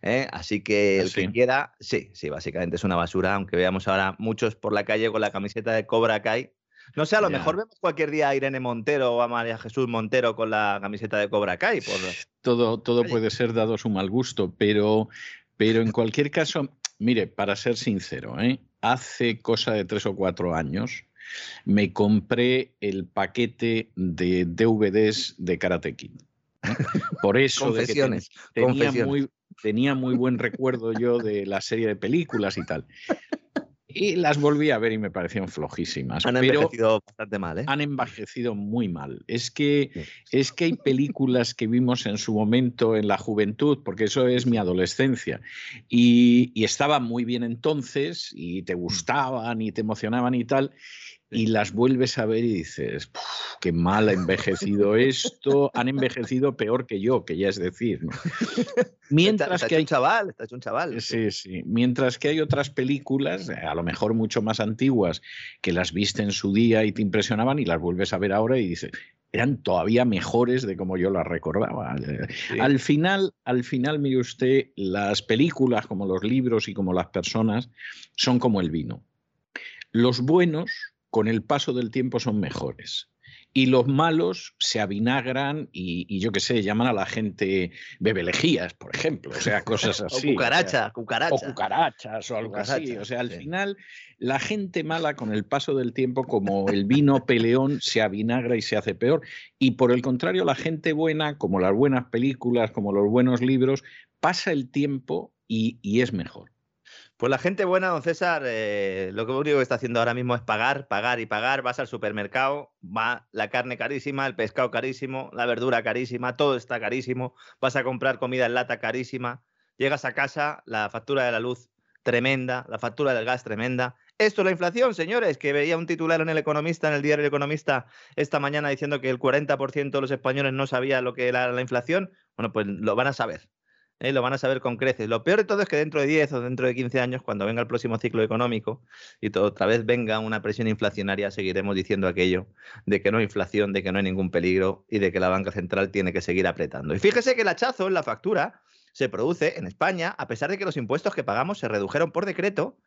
¿eh? 0.02 0.26
Así 0.32 0.62
que 0.62 1.00
el 1.00 1.10
¿Sí? 1.10 1.22
que 1.22 1.32
quiera, 1.32 1.74
sí, 1.80 2.10
sí, 2.14 2.30
básicamente 2.30 2.76
es 2.76 2.84
una 2.84 2.96
basura, 2.96 3.34
aunque 3.34 3.56
veamos 3.56 3.88
ahora 3.88 4.16
muchos 4.18 4.56
por 4.56 4.72
la 4.72 4.84
calle 4.84 5.10
con 5.10 5.20
la 5.20 5.30
camiseta 5.30 5.72
de 5.72 5.86
Cobra 5.86 6.22
Kai, 6.22 6.52
no 6.96 7.06
sé, 7.06 7.16
a 7.16 7.20
lo 7.20 7.30
Ya. 7.30 7.38
mejor 7.38 7.56
vemos 7.56 7.74
cualquier 7.80 8.10
día 8.10 8.28
a 8.28 8.34
Irene 8.36 8.60
Montero 8.60 9.14
o 9.16 9.22
a 9.22 9.28
María 9.28 9.58
Jesús 9.58 9.88
Montero 9.88 10.36
con 10.36 10.50
la 10.50 10.78
camiseta 10.80 11.18
de 11.18 11.28
Cobra 11.28 11.56
Kai. 11.56 11.80
Por... 11.80 11.94
Todo, 12.42 12.78
todo 12.80 13.00
Oye. 13.02 13.10
puede 13.10 13.30
ser 13.30 13.52
dado 13.52 13.78
su 13.78 13.88
mal 13.88 14.10
gusto, 14.10 14.54
pero, 14.56 15.08
pero 15.56 15.80
en 15.82 15.92
cualquier 15.92 16.30
caso, 16.30 16.68
mire, 16.98 17.26
para 17.26 17.56
ser 17.56 17.76
sincero, 17.76 18.38
¿eh? 18.40 18.60
hace 18.80 19.40
cosa 19.40 19.72
de 19.72 19.84
tres 19.86 20.04
o 20.06 20.14
cuatro 20.14 20.54
años 20.54 21.04
me 21.64 21.92
compré 21.94 22.74
el 22.82 23.06
paquete 23.06 23.90
de 23.96 24.44
DVDs 24.44 25.34
de 25.38 25.58
Karate 25.58 25.96
Kid. 25.96 26.10
Por 27.22 27.38
eso 27.38 27.72
de 27.72 27.86
que 27.86 27.98
Confesiones, 28.00 28.28
ten- 28.52 28.66
tenía, 28.66 28.84
confesiones. 28.86 29.06
muy, 29.06 29.28
tenía 29.62 29.94
muy 29.94 30.14
buen 30.16 30.38
recuerdo 30.38 30.92
yo 30.92 31.18
de 31.18 31.46
la 31.46 31.62
serie 31.62 31.86
de 31.86 31.96
películas 31.96 32.58
y 32.58 32.66
tal. 32.66 32.84
Y 33.86 34.16
las 34.16 34.40
volví 34.40 34.70
a 34.70 34.78
ver 34.78 34.92
y 34.92 34.98
me 34.98 35.10
parecieron 35.10 35.48
flojísimas. 35.48 36.24
Han 36.24 36.38
envejecido 36.38 37.02
bastante 37.06 37.38
mal, 37.38 37.58
¿eh? 37.58 37.64
han 37.66 37.80
envejecido 37.82 38.54
muy 38.54 38.88
mal. 38.88 39.22
Es 39.26 39.50
que, 39.50 39.90
Sí. 39.92 40.02
es 40.38 40.52
que 40.52 40.64
hay 40.64 40.72
películas 40.72 41.54
que 41.54 41.66
vimos 41.66 42.06
en 42.06 42.16
su 42.16 42.32
momento 42.34 42.96
en 42.96 43.08
la 43.08 43.18
juventud, 43.18 43.80
porque 43.84 44.04
eso 44.04 44.26
es 44.26 44.46
mi 44.46 44.56
adolescencia, 44.56 45.40
y, 45.88 46.50
y 46.54 46.64
estaban 46.64 47.04
muy 47.04 47.24
bien 47.24 47.42
entonces, 47.42 48.30
y 48.34 48.62
te 48.62 48.74
gustaban 48.74 49.60
y 49.60 49.70
te 49.70 49.82
emocionaban 49.82 50.34
y 50.34 50.44
tal, 50.44 50.72
y 51.34 51.46
las 51.46 51.72
vuelves 51.72 52.16
a 52.18 52.26
ver 52.26 52.44
y 52.44 52.54
dices, 52.54 53.06
"Puf, 53.06 53.22
qué 53.60 53.72
mal 53.72 54.08
ha 54.08 54.12
envejecido 54.12 54.96
esto, 54.96 55.70
han 55.74 55.88
envejecido 55.88 56.56
peor 56.56 56.86
que 56.86 57.00
yo, 57.00 57.24
que 57.24 57.36
ya 57.36 57.48
es 57.48 57.56
decir. 57.56 58.04
¿no? 58.04 58.10
Mientras 59.10 59.46
está, 59.46 59.54
está 59.54 59.68
que 59.68 59.74
hecho 59.74 59.76
hay 59.76 59.82
un 59.82 59.86
chaval, 59.86 60.30
está 60.30 60.44
hecho 60.44 60.54
un 60.54 60.60
chaval. 60.60 61.00
Sí, 61.00 61.30
sí. 61.30 61.62
Mientras 61.66 62.18
que 62.18 62.28
hay 62.28 62.40
otras 62.40 62.70
películas, 62.70 63.48
eh, 63.48 63.54
a 63.54 63.74
lo 63.74 63.82
mejor 63.82 64.14
mucho 64.14 64.40
más 64.42 64.60
antiguas, 64.60 65.22
que 65.60 65.72
las 65.72 65.92
viste 65.92 66.22
en 66.22 66.32
su 66.32 66.52
día 66.52 66.84
y 66.84 66.92
te 66.92 67.02
impresionaban 67.02 67.58
y 67.58 67.64
las 67.64 67.80
vuelves 67.80 68.12
a 68.12 68.18
ver 68.18 68.32
ahora 68.32 68.58
y 68.58 68.68
dices, 68.68 68.90
eran 69.32 69.62
todavía 69.62 70.04
mejores 70.04 70.64
de 70.66 70.76
como 70.76 70.96
yo 70.96 71.10
las 71.10 71.26
recordaba. 71.26 71.96
Eh, 71.96 72.26
Sí. 72.48 72.60
Al 72.60 72.78
final, 72.78 73.34
al 73.44 73.64
final, 73.64 73.98
mire 73.98 74.18
usted, 74.18 74.68
las 74.76 75.22
películas, 75.22 75.86
como 75.86 76.06
los 76.06 76.22
libros 76.22 76.68
y 76.68 76.74
como 76.74 76.92
las 76.92 77.08
personas, 77.08 77.68
son 78.16 78.38
como 78.38 78.60
el 78.60 78.70
vino. 78.70 79.02
Los 79.90 80.20
buenos, 80.20 80.70
con 81.14 81.28
el 81.28 81.44
paso 81.44 81.72
del 81.72 81.92
tiempo, 81.92 82.18
son 82.18 82.40
mejores. 82.40 83.08
Y 83.52 83.66
los 83.66 83.86
malos 83.86 84.56
se 84.58 84.80
avinagran 84.80 85.68
y, 85.70 86.06
y 86.08 86.18
yo 86.18 86.32
qué 86.32 86.40
sé, 86.40 86.60
llaman 86.60 86.88
a 86.88 86.92
la 86.92 87.06
gente 87.06 87.70
bebelejías, 88.00 88.74
por 88.74 88.96
ejemplo. 88.96 89.30
O 89.30 89.40
sea, 89.40 89.62
cosas 89.62 90.00
o 90.00 90.06
así. 90.06 90.16
o 90.16 90.20
sea, 90.20 90.32
cucaracha, 90.32 90.90
cucaracha. 90.90 91.34
o 91.36 91.38
cucarachas 91.38 92.30
o 92.32 92.36
algo 92.36 92.56
así. 92.56 92.80
Cucarachas, 92.80 93.02
O 93.02 93.04
sea, 93.04 93.20
al 93.20 93.30
sí. 93.30 93.36
final, 93.36 93.76
la 94.18 94.40
gente 94.40 94.82
mala 94.82 95.14
con 95.14 95.32
el 95.32 95.44
paso 95.44 95.76
del 95.76 95.92
tiempo, 95.92 96.24
como 96.24 96.68
el 96.68 96.84
vino 96.84 97.24
peleón, 97.26 97.78
se 97.80 98.02
avinagra 98.02 98.56
y 98.56 98.62
se 98.62 98.76
hace 98.76 98.96
peor. 98.96 99.20
Y 99.56 99.72
por 99.76 99.92
el 99.92 100.02
contrario, 100.02 100.44
la 100.44 100.56
gente 100.56 100.92
buena, 100.92 101.38
como 101.38 101.60
las 101.60 101.74
buenas 101.74 102.06
películas, 102.06 102.72
como 102.72 102.92
los 102.92 103.08
buenos 103.08 103.40
libros, 103.40 103.84
pasa 104.18 104.50
el 104.50 104.68
tiempo 104.68 105.32
y, 105.46 105.78
y 105.80 106.00
es 106.00 106.12
mejor. 106.12 106.53
Pues 107.24 107.30
la 107.30 107.38
gente 107.38 107.64
buena, 107.64 107.88
don 107.88 108.02
César, 108.02 108.42
eh, 108.44 109.08
lo 109.14 109.24
que 109.24 109.32
único 109.32 109.56
que 109.56 109.62
está 109.62 109.76
haciendo 109.76 109.98
ahora 109.98 110.12
mismo 110.12 110.34
es 110.34 110.42
pagar, 110.42 110.88
pagar 110.88 111.20
y 111.20 111.24
pagar. 111.24 111.62
Vas 111.62 111.78
al 111.78 111.86
supermercado, 111.86 112.74
va 112.84 113.28
la 113.32 113.48
carne 113.48 113.78
carísima, 113.78 114.26
el 114.26 114.36
pescado 114.36 114.70
carísimo, 114.70 115.30
la 115.32 115.46
verdura 115.46 115.82
carísima, 115.82 116.36
todo 116.36 116.54
está 116.54 116.78
carísimo. 116.80 117.34
Vas 117.62 117.76
a 117.76 117.82
comprar 117.82 118.18
comida 118.18 118.44
en 118.44 118.52
lata 118.52 118.78
carísima. 118.78 119.42
Llegas 119.78 120.04
a 120.04 120.12
casa, 120.12 120.62
la 120.66 120.90
factura 120.90 121.24
de 121.24 121.32
la 121.32 121.40
luz 121.40 121.70
tremenda, 122.02 122.66
la 122.68 122.78
factura 122.78 123.14
del 123.14 123.24
gas 123.24 123.42
tremenda. 123.42 123.96
Esto 124.18 124.42
es 124.42 124.44
la 124.44 124.50
inflación, 124.50 124.94
señores, 124.94 125.38
que 125.38 125.54
veía 125.54 125.78
un 125.78 125.86
titular 125.86 126.20
en 126.20 126.28
El 126.28 126.36
Economista, 126.36 126.88
en 126.88 126.94
el 126.94 127.00
diario 127.00 127.22
El 127.22 127.28
Economista, 127.28 127.86
esta 128.16 128.38
mañana 128.38 128.68
diciendo 128.68 129.00
que 129.00 129.08
el 129.08 129.18
40% 129.18 129.90
de 129.92 130.00
los 130.02 130.10
españoles 130.10 130.52
no 130.52 130.66
sabía 130.66 131.00
lo 131.00 131.14
que 131.14 131.28
era 131.28 131.50
la 131.50 131.62
inflación. 131.62 132.12
Bueno, 132.36 132.52
pues 132.52 132.66
lo 132.66 132.94
van 132.96 133.06
a 133.06 133.14
saber. 133.14 133.48
¿Eh? 134.00 134.12
lo 134.12 134.22
van 134.22 134.32
a 134.32 134.38
saber 134.38 134.60
con 134.60 134.76
creces. 134.76 135.08
Lo 135.08 135.24
peor 135.24 135.38
de 135.38 135.44
todo 135.44 135.62
es 135.62 135.68
que 135.68 135.76
dentro 135.76 136.00
de 136.00 136.06
10 136.06 136.32
o 136.32 136.40
dentro 136.40 136.66
de 136.66 136.74
15 136.74 137.00
años, 137.00 137.22
cuando 137.22 137.46
venga 137.46 137.60
el 137.60 137.66
próximo 137.66 137.98
ciclo 137.98 138.22
económico 138.22 138.82
y 139.20 139.36
otra 139.36 139.66
vez 139.66 139.84
venga 139.86 140.18
una 140.18 140.42
presión 140.42 140.68
inflacionaria, 140.68 141.30
seguiremos 141.30 141.74
diciendo 141.74 142.08
aquello 142.08 142.46
de 142.86 143.02
que 143.02 143.10
no 143.10 143.18
hay 143.18 143.24
inflación, 143.24 143.72
de 143.72 143.82
que 143.82 143.92
no 143.92 143.98
hay 143.98 144.04
ningún 144.04 144.30
peligro 144.30 144.84
y 144.88 144.98
de 144.98 145.12
que 145.12 145.20
la 145.20 145.28
banca 145.28 145.50
central 145.52 145.90
tiene 145.90 146.12
que 146.12 146.20
seguir 146.20 146.46
apretando. 146.46 146.94
Y 146.94 146.98
fíjese 146.98 147.34
que 147.34 147.42
el 147.42 147.48
hachazo 147.48 147.86
en 147.86 147.94
la 147.94 148.02
factura 148.02 148.62
se 148.92 149.08
produce 149.08 149.58
en 149.58 149.66
España 149.66 150.14
a 150.16 150.28
pesar 150.28 150.50
de 150.50 150.58
que 150.58 150.64
los 150.64 150.76
impuestos 150.76 151.14
que 151.14 151.24
pagamos 151.24 151.58
se 151.58 151.68
redujeron 151.68 152.12
por 152.12 152.26
decreto 152.26 152.78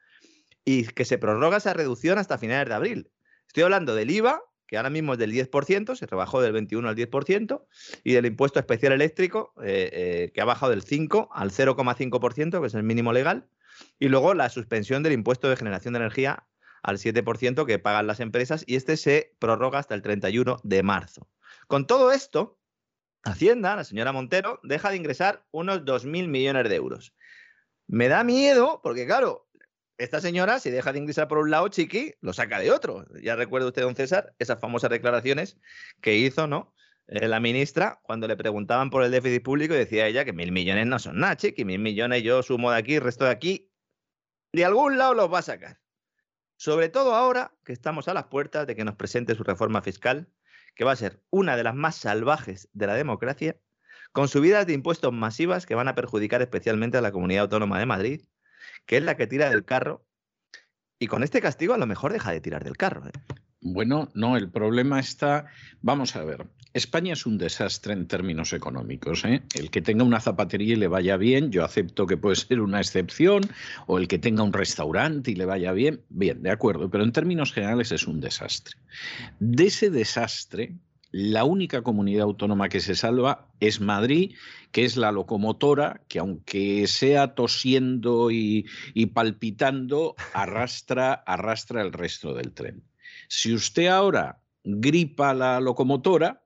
y 0.63 0.85
que 0.85 1.05
se 1.05 1.17
prorroga 1.17 1.57
esa 1.57 1.73
reducción 1.73 2.17
hasta 2.17 2.37
finales 2.37 2.67
de 2.67 2.75
abril. 2.75 3.11
Estoy 3.47 3.63
hablando 3.63 3.95
del 3.95 4.11
IVA, 4.11 4.41
que 4.67 4.77
ahora 4.77 4.89
mismo 4.89 5.13
es 5.13 5.19
del 5.19 5.31
10%, 5.31 5.95
se 5.95 6.05
rebajó 6.05 6.41
del 6.41 6.51
21 6.51 6.87
al 6.87 6.95
10%, 6.95 7.65
y 8.03 8.13
del 8.13 8.25
impuesto 8.25 8.59
especial 8.59 8.93
eléctrico, 8.93 9.53
eh, 9.63 9.89
eh, 9.93 10.31
que 10.33 10.41
ha 10.41 10.45
bajado 10.45 10.71
del 10.71 10.83
5 10.83 11.29
al 11.31 11.51
0,5%, 11.51 12.61
que 12.61 12.67
es 12.67 12.73
el 12.73 12.83
mínimo 12.83 13.13
legal, 13.13 13.49
y 13.99 14.09
luego 14.09 14.33
la 14.33 14.49
suspensión 14.49 15.03
del 15.03 15.13
impuesto 15.13 15.49
de 15.49 15.55
generación 15.55 15.93
de 15.93 15.99
energía 15.99 16.47
al 16.83 16.97
7% 16.97 17.65
que 17.65 17.79
pagan 17.79 18.07
las 18.07 18.19
empresas 18.19 18.63
y 18.67 18.75
este 18.75 18.97
se 18.97 19.35
prorroga 19.39 19.79
hasta 19.79 19.95
el 19.95 20.01
31 20.01 20.59
de 20.63 20.83
marzo. 20.83 21.27
Con 21.67 21.87
todo 21.87 22.11
esto, 22.11 22.59
Hacienda, 23.23 23.75
la 23.75 23.83
señora 23.83 24.13
Montero, 24.13 24.59
deja 24.63 24.89
de 24.89 24.95
ingresar 24.95 25.45
unos 25.51 25.81
2.000 25.81 26.27
millones 26.27 26.69
de 26.69 26.75
euros. 26.75 27.13
Me 27.87 28.07
da 28.07 28.23
miedo 28.23 28.79
porque, 28.83 29.05
claro, 29.05 29.46
esta 29.97 30.21
señora, 30.21 30.59
si 30.59 30.69
deja 30.69 30.93
de 30.93 30.99
ingresar 30.99 31.27
por 31.27 31.39
un 31.39 31.49
lado, 31.49 31.67
Chiqui, 31.69 32.13
lo 32.21 32.33
saca 32.33 32.59
de 32.59 32.71
otro. 32.71 33.05
Ya 33.21 33.35
recuerda 33.35 33.67
usted, 33.67 33.81
don 33.81 33.95
César, 33.95 34.35
esas 34.39 34.59
famosas 34.59 34.89
declaraciones 34.89 35.57
que 36.01 36.15
hizo, 36.15 36.47
¿no? 36.47 36.73
Eh, 37.07 37.27
la 37.27 37.39
ministra, 37.39 37.99
cuando 38.03 38.27
le 38.27 38.35
preguntaban 38.35 38.89
por 38.89 39.03
el 39.03 39.11
déficit 39.11 39.43
público, 39.43 39.73
decía 39.73 40.07
ella 40.07 40.25
que 40.25 40.33
mil 40.33 40.51
millones 40.51 40.85
no 40.87 40.99
son 40.99 41.19
nada, 41.19 41.35
chiqui, 41.35 41.65
mil 41.65 41.79
millones 41.79 42.23
yo 42.23 42.43
sumo 42.43 42.71
de 42.71 42.77
aquí, 42.77 42.99
resto 42.99 43.25
de 43.25 43.31
aquí, 43.31 43.71
de 44.51 44.65
algún 44.65 44.97
lado 44.97 45.13
los 45.13 45.33
va 45.33 45.39
a 45.39 45.43
sacar. 45.43 45.79
Sobre 46.57 46.89
todo 46.89 47.15
ahora 47.15 47.55
que 47.63 47.73
estamos 47.73 48.07
a 48.07 48.13
las 48.13 48.25
puertas 48.25 48.67
de 48.67 48.75
que 48.75 48.83
nos 48.83 48.95
presente 48.95 49.35
su 49.35 49.43
reforma 49.43 49.81
fiscal, 49.81 50.29
que 50.75 50.83
va 50.83 50.91
a 50.91 50.95
ser 50.95 51.21
una 51.29 51.55
de 51.55 51.63
las 51.63 51.75
más 51.75 51.95
salvajes 51.95 52.69
de 52.73 52.87
la 52.87 52.95
democracia, 52.95 53.57
con 54.11 54.27
subidas 54.27 54.65
de 54.67 54.73
impuestos 54.73 55.13
masivas 55.13 55.65
que 55.65 55.75
van 55.75 55.87
a 55.87 55.95
perjudicar 55.95 56.41
especialmente 56.41 56.97
a 56.97 57.01
la 57.01 57.11
comunidad 57.11 57.43
autónoma 57.43 57.79
de 57.79 57.85
Madrid, 57.85 58.21
que 58.85 58.97
es 58.97 59.03
la 59.03 59.17
que 59.17 59.27
tira 59.27 59.49
del 59.49 59.65
carro, 59.65 60.05
y 60.99 61.07
con 61.07 61.23
este 61.23 61.41
castigo 61.41 61.73
a 61.73 61.77
lo 61.77 61.87
mejor 61.87 62.13
deja 62.13 62.31
de 62.31 62.41
tirar 62.41 62.63
del 62.63 62.77
carro. 62.77 63.07
¿eh? 63.07 63.11
Bueno, 63.61 64.09
no, 64.13 64.37
el 64.37 64.49
problema 64.49 64.99
está, 64.99 65.47
vamos 65.81 66.15
a 66.15 66.23
ver, 66.23 66.47
España 66.73 67.13
es 67.13 67.25
un 67.25 67.37
desastre 67.37 67.93
en 67.93 68.07
términos 68.07 68.53
económicos. 68.53 69.25
¿eh? 69.25 69.41
El 69.55 69.71
que 69.71 69.81
tenga 69.81 70.03
una 70.03 70.19
zapatería 70.19 70.73
y 70.73 70.77
le 70.77 70.87
vaya 70.87 71.17
bien, 71.17 71.51
yo 71.51 71.65
acepto 71.65 72.05
que 72.05 72.17
puede 72.17 72.35
ser 72.35 72.61
una 72.61 72.79
excepción, 72.79 73.41
o 73.87 73.97
el 73.97 74.07
que 74.07 74.19
tenga 74.19 74.43
un 74.43 74.53
restaurante 74.53 75.31
y 75.31 75.35
le 75.35 75.45
vaya 75.45 75.71
bien, 75.71 76.01
bien, 76.09 76.43
de 76.43 76.51
acuerdo, 76.51 76.89
pero 76.89 77.03
en 77.03 77.11
términos 77.11 77.51
generales 77.53 77.91
es 77.91 78.07
un 78.07 78.19
desastre. 78.19 78.77
De 79.39 79.65
ese 79.65 79.89
desastre, 79.89 80.75
la 81.11 81.43
única 81.43 81.81
comunidad 81.81 82.23
autónoma 82.23 82.69
que 82.69 82.79
se 82.79 82.95
salva 82.95 83.47
es 83.59 83.79
Madrid, 83.79 84.35
que 84.71 84.85
es 84.85 84.97
la 84.97 85.11
locomotora 85.11 86.01
que 86.07 86.19
aunque 86.19 86.87
sea 86.87 87.35
tosiendo 87.35 88.29
y, 88.31 88.65
palpitando, 89.13 90.15
arrastra, 90.33 91.13
arrastra 91.13 91.81
el 91.81 91.93
resto 91.93 92.33
del 92.33 92.53
tren. 92.53 92.83
Si 93.29 93.53
usted 93.53 93.87
ahora 93.87 94.41
gripa 94.63 95.33
la 95.33 95.59
locomotora, 95.59 96.43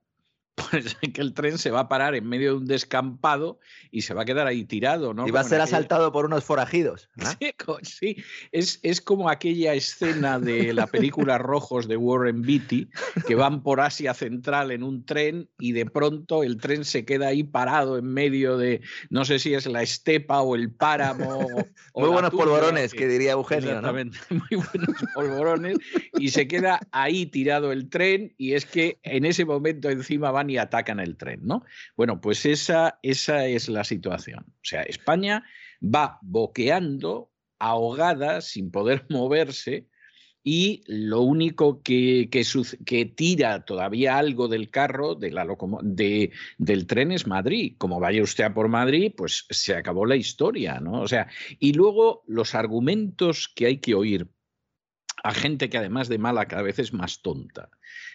pues 0.56 0.96
que 1.14 1.22
el 1.22 1.34
tren 1.34 1.58
se 1.58 1.72
va 1.72 1.82
a 1.82 1.90
parar 1.90 2.16
en 2.16 2.28
medio 2.28 2.52
de 2.52 2.58
un 2.58 2.66
descampado 2.66 3.60
y 3.90 4.02
se 4.02 4.14
va 4.14 4.24
a 4.24 4.26
quedar 4.26 4.48
ahí 4.48 4.64
tirado, 4.66 5.14
¿no? 5.14 5.28
Y 5.28 5.32
va 5.32 5.42
a 5.42 5.46
ser 5.46 5.62
asaltado 5.62 6.12
por 6.12 6.26
unos 6.26 6.44
forajidos. 6.44 7.10
Sí, 7.84 8.18
Es, 8.52 8.80
es, 8.84 9.02
como 9.02 9.30
aquella 9.30 9.74
escena 9.74 10.40
de 10.40 10.74
la 10.74 10.88
película 10.88 11.38
Rojos 11.38 11.88
de 11.88 11.98
Warren 11.98 12.42
Beatty, 12.42 12.90
que 13.28 13.36
van 13.36 13.64
por 13.64 13.82
Asia 13.82 14.14
Central 14.14 14.72
en 14.72 14.84
un 14.84 15.06
tren 15.06 15.50
y 15.60 15.72
de 15.72 15.86
pronto 15.86 16.44
el 16.44 16.58
tren 16.58 16.86
se 16.86 17.06
queda 17.06 17.28
ahí 17.28 17.44
parado 17.44 17.98
en 17.98 18.06
medio 18.06 18.58
de, 18.58 18.82
no 19.10 19.26
sé 19.26 19.40
si 19.40 19.54
es 19.54 19.66
la 19.66 19.82
estepa 19.82 20.42
o 20.42 20.56
el 20.56 20.72
páramo. 20.72 21.48
muy 21.96 22.10
buenos 22.10 22.32
polvorones, 22.32 22.94
que 22.94 23.08
diría 23.08 23.32
Eugenio. 23.32 23.70
Exactamente, 23.70 24.20
muy 24.30 24.64
buenos 24.72 24.96
polvorones. 25.14 25.78
Y 26.18 26.30
se 26.30 26.48
queda 26.48 26.80
ahí 26.92 27.26
tirado 27.26 27.72
el 27.72 27.90
tren 27.90 28.34
y 28.38 28.54
es 28.54 28.66
que 28.66 29.00
en 29.04 29.26
ese 29.26 29.46
momento 29.46 29.90
encima 29.90 30.32
y 30.50 30.58
atacan 30.58 31.00
el 31.00 31.18
tren, 31.18 31.42
¿no? 31.44 31.64
Bueno, 31.96 32.22
pues 32.22 32.46
esa, 32.46 33.00
esa 33.04 33.46
es 33.48 33.70
la 33.70 33.84
situación. 33.84 34.46
O 34.48 34.64
sea, 34.64 34.84
España 34.84 35.44
va 35.82 36.20
boqueando, 36.22 37.32
ahogada, 37.60 38.42
sin 38.42 38.72
poder 38.72 39.06
moverse, 39.10 39.88
y 40.44 40.84
lo 40.88 41.22
único 41.22 41.84
que, 41.84 42.30
que, 42.32 43.06
tira 43.06 43.64
todavía 43.64 44.18
algo 44.18 44.48
del 44.48 44.72
carro, 44.72 45.14
de 45.14 45.30
la 45.30 45.46
de, 45.84 46.32
del 46.58 46.88
tren, 46.88 47.12
es 47.12 47.28
Madrid. 47.28 47.76
Como 47.78 48.00
vaya 48.00 48.24
usted 48.24 48.46
a 48.46 48.54
por 48.54 48.68
Madrid, 48.68 49.14
pues 49.16 49.46
se 49.50 49.76
acabó 49.76 50.06
la 50.06 50.16
historia, 50.16 50.80
¿no? 50.80 51.02
O 51.02 51.08
sea, 51.08 51.28
y 51.60 51.74
luego 51.74 52.24
los 52.26 52.56
argumentos 52.56 53.52
que 53.56 53.68
hay 53.68 53.78
que 53.78 53.94
oír 53.94 54.28
a 55.24 55.34
gente 55.34 55.70
que 55.70 55.78
además 55.78 56.08
de 56.08 56.18
mala 56.18 56.48
cada 56.48 56.62
vez 56.64 56.80
es 56.80 56.94
más 56.94 57.22
tonta 57.22 57.70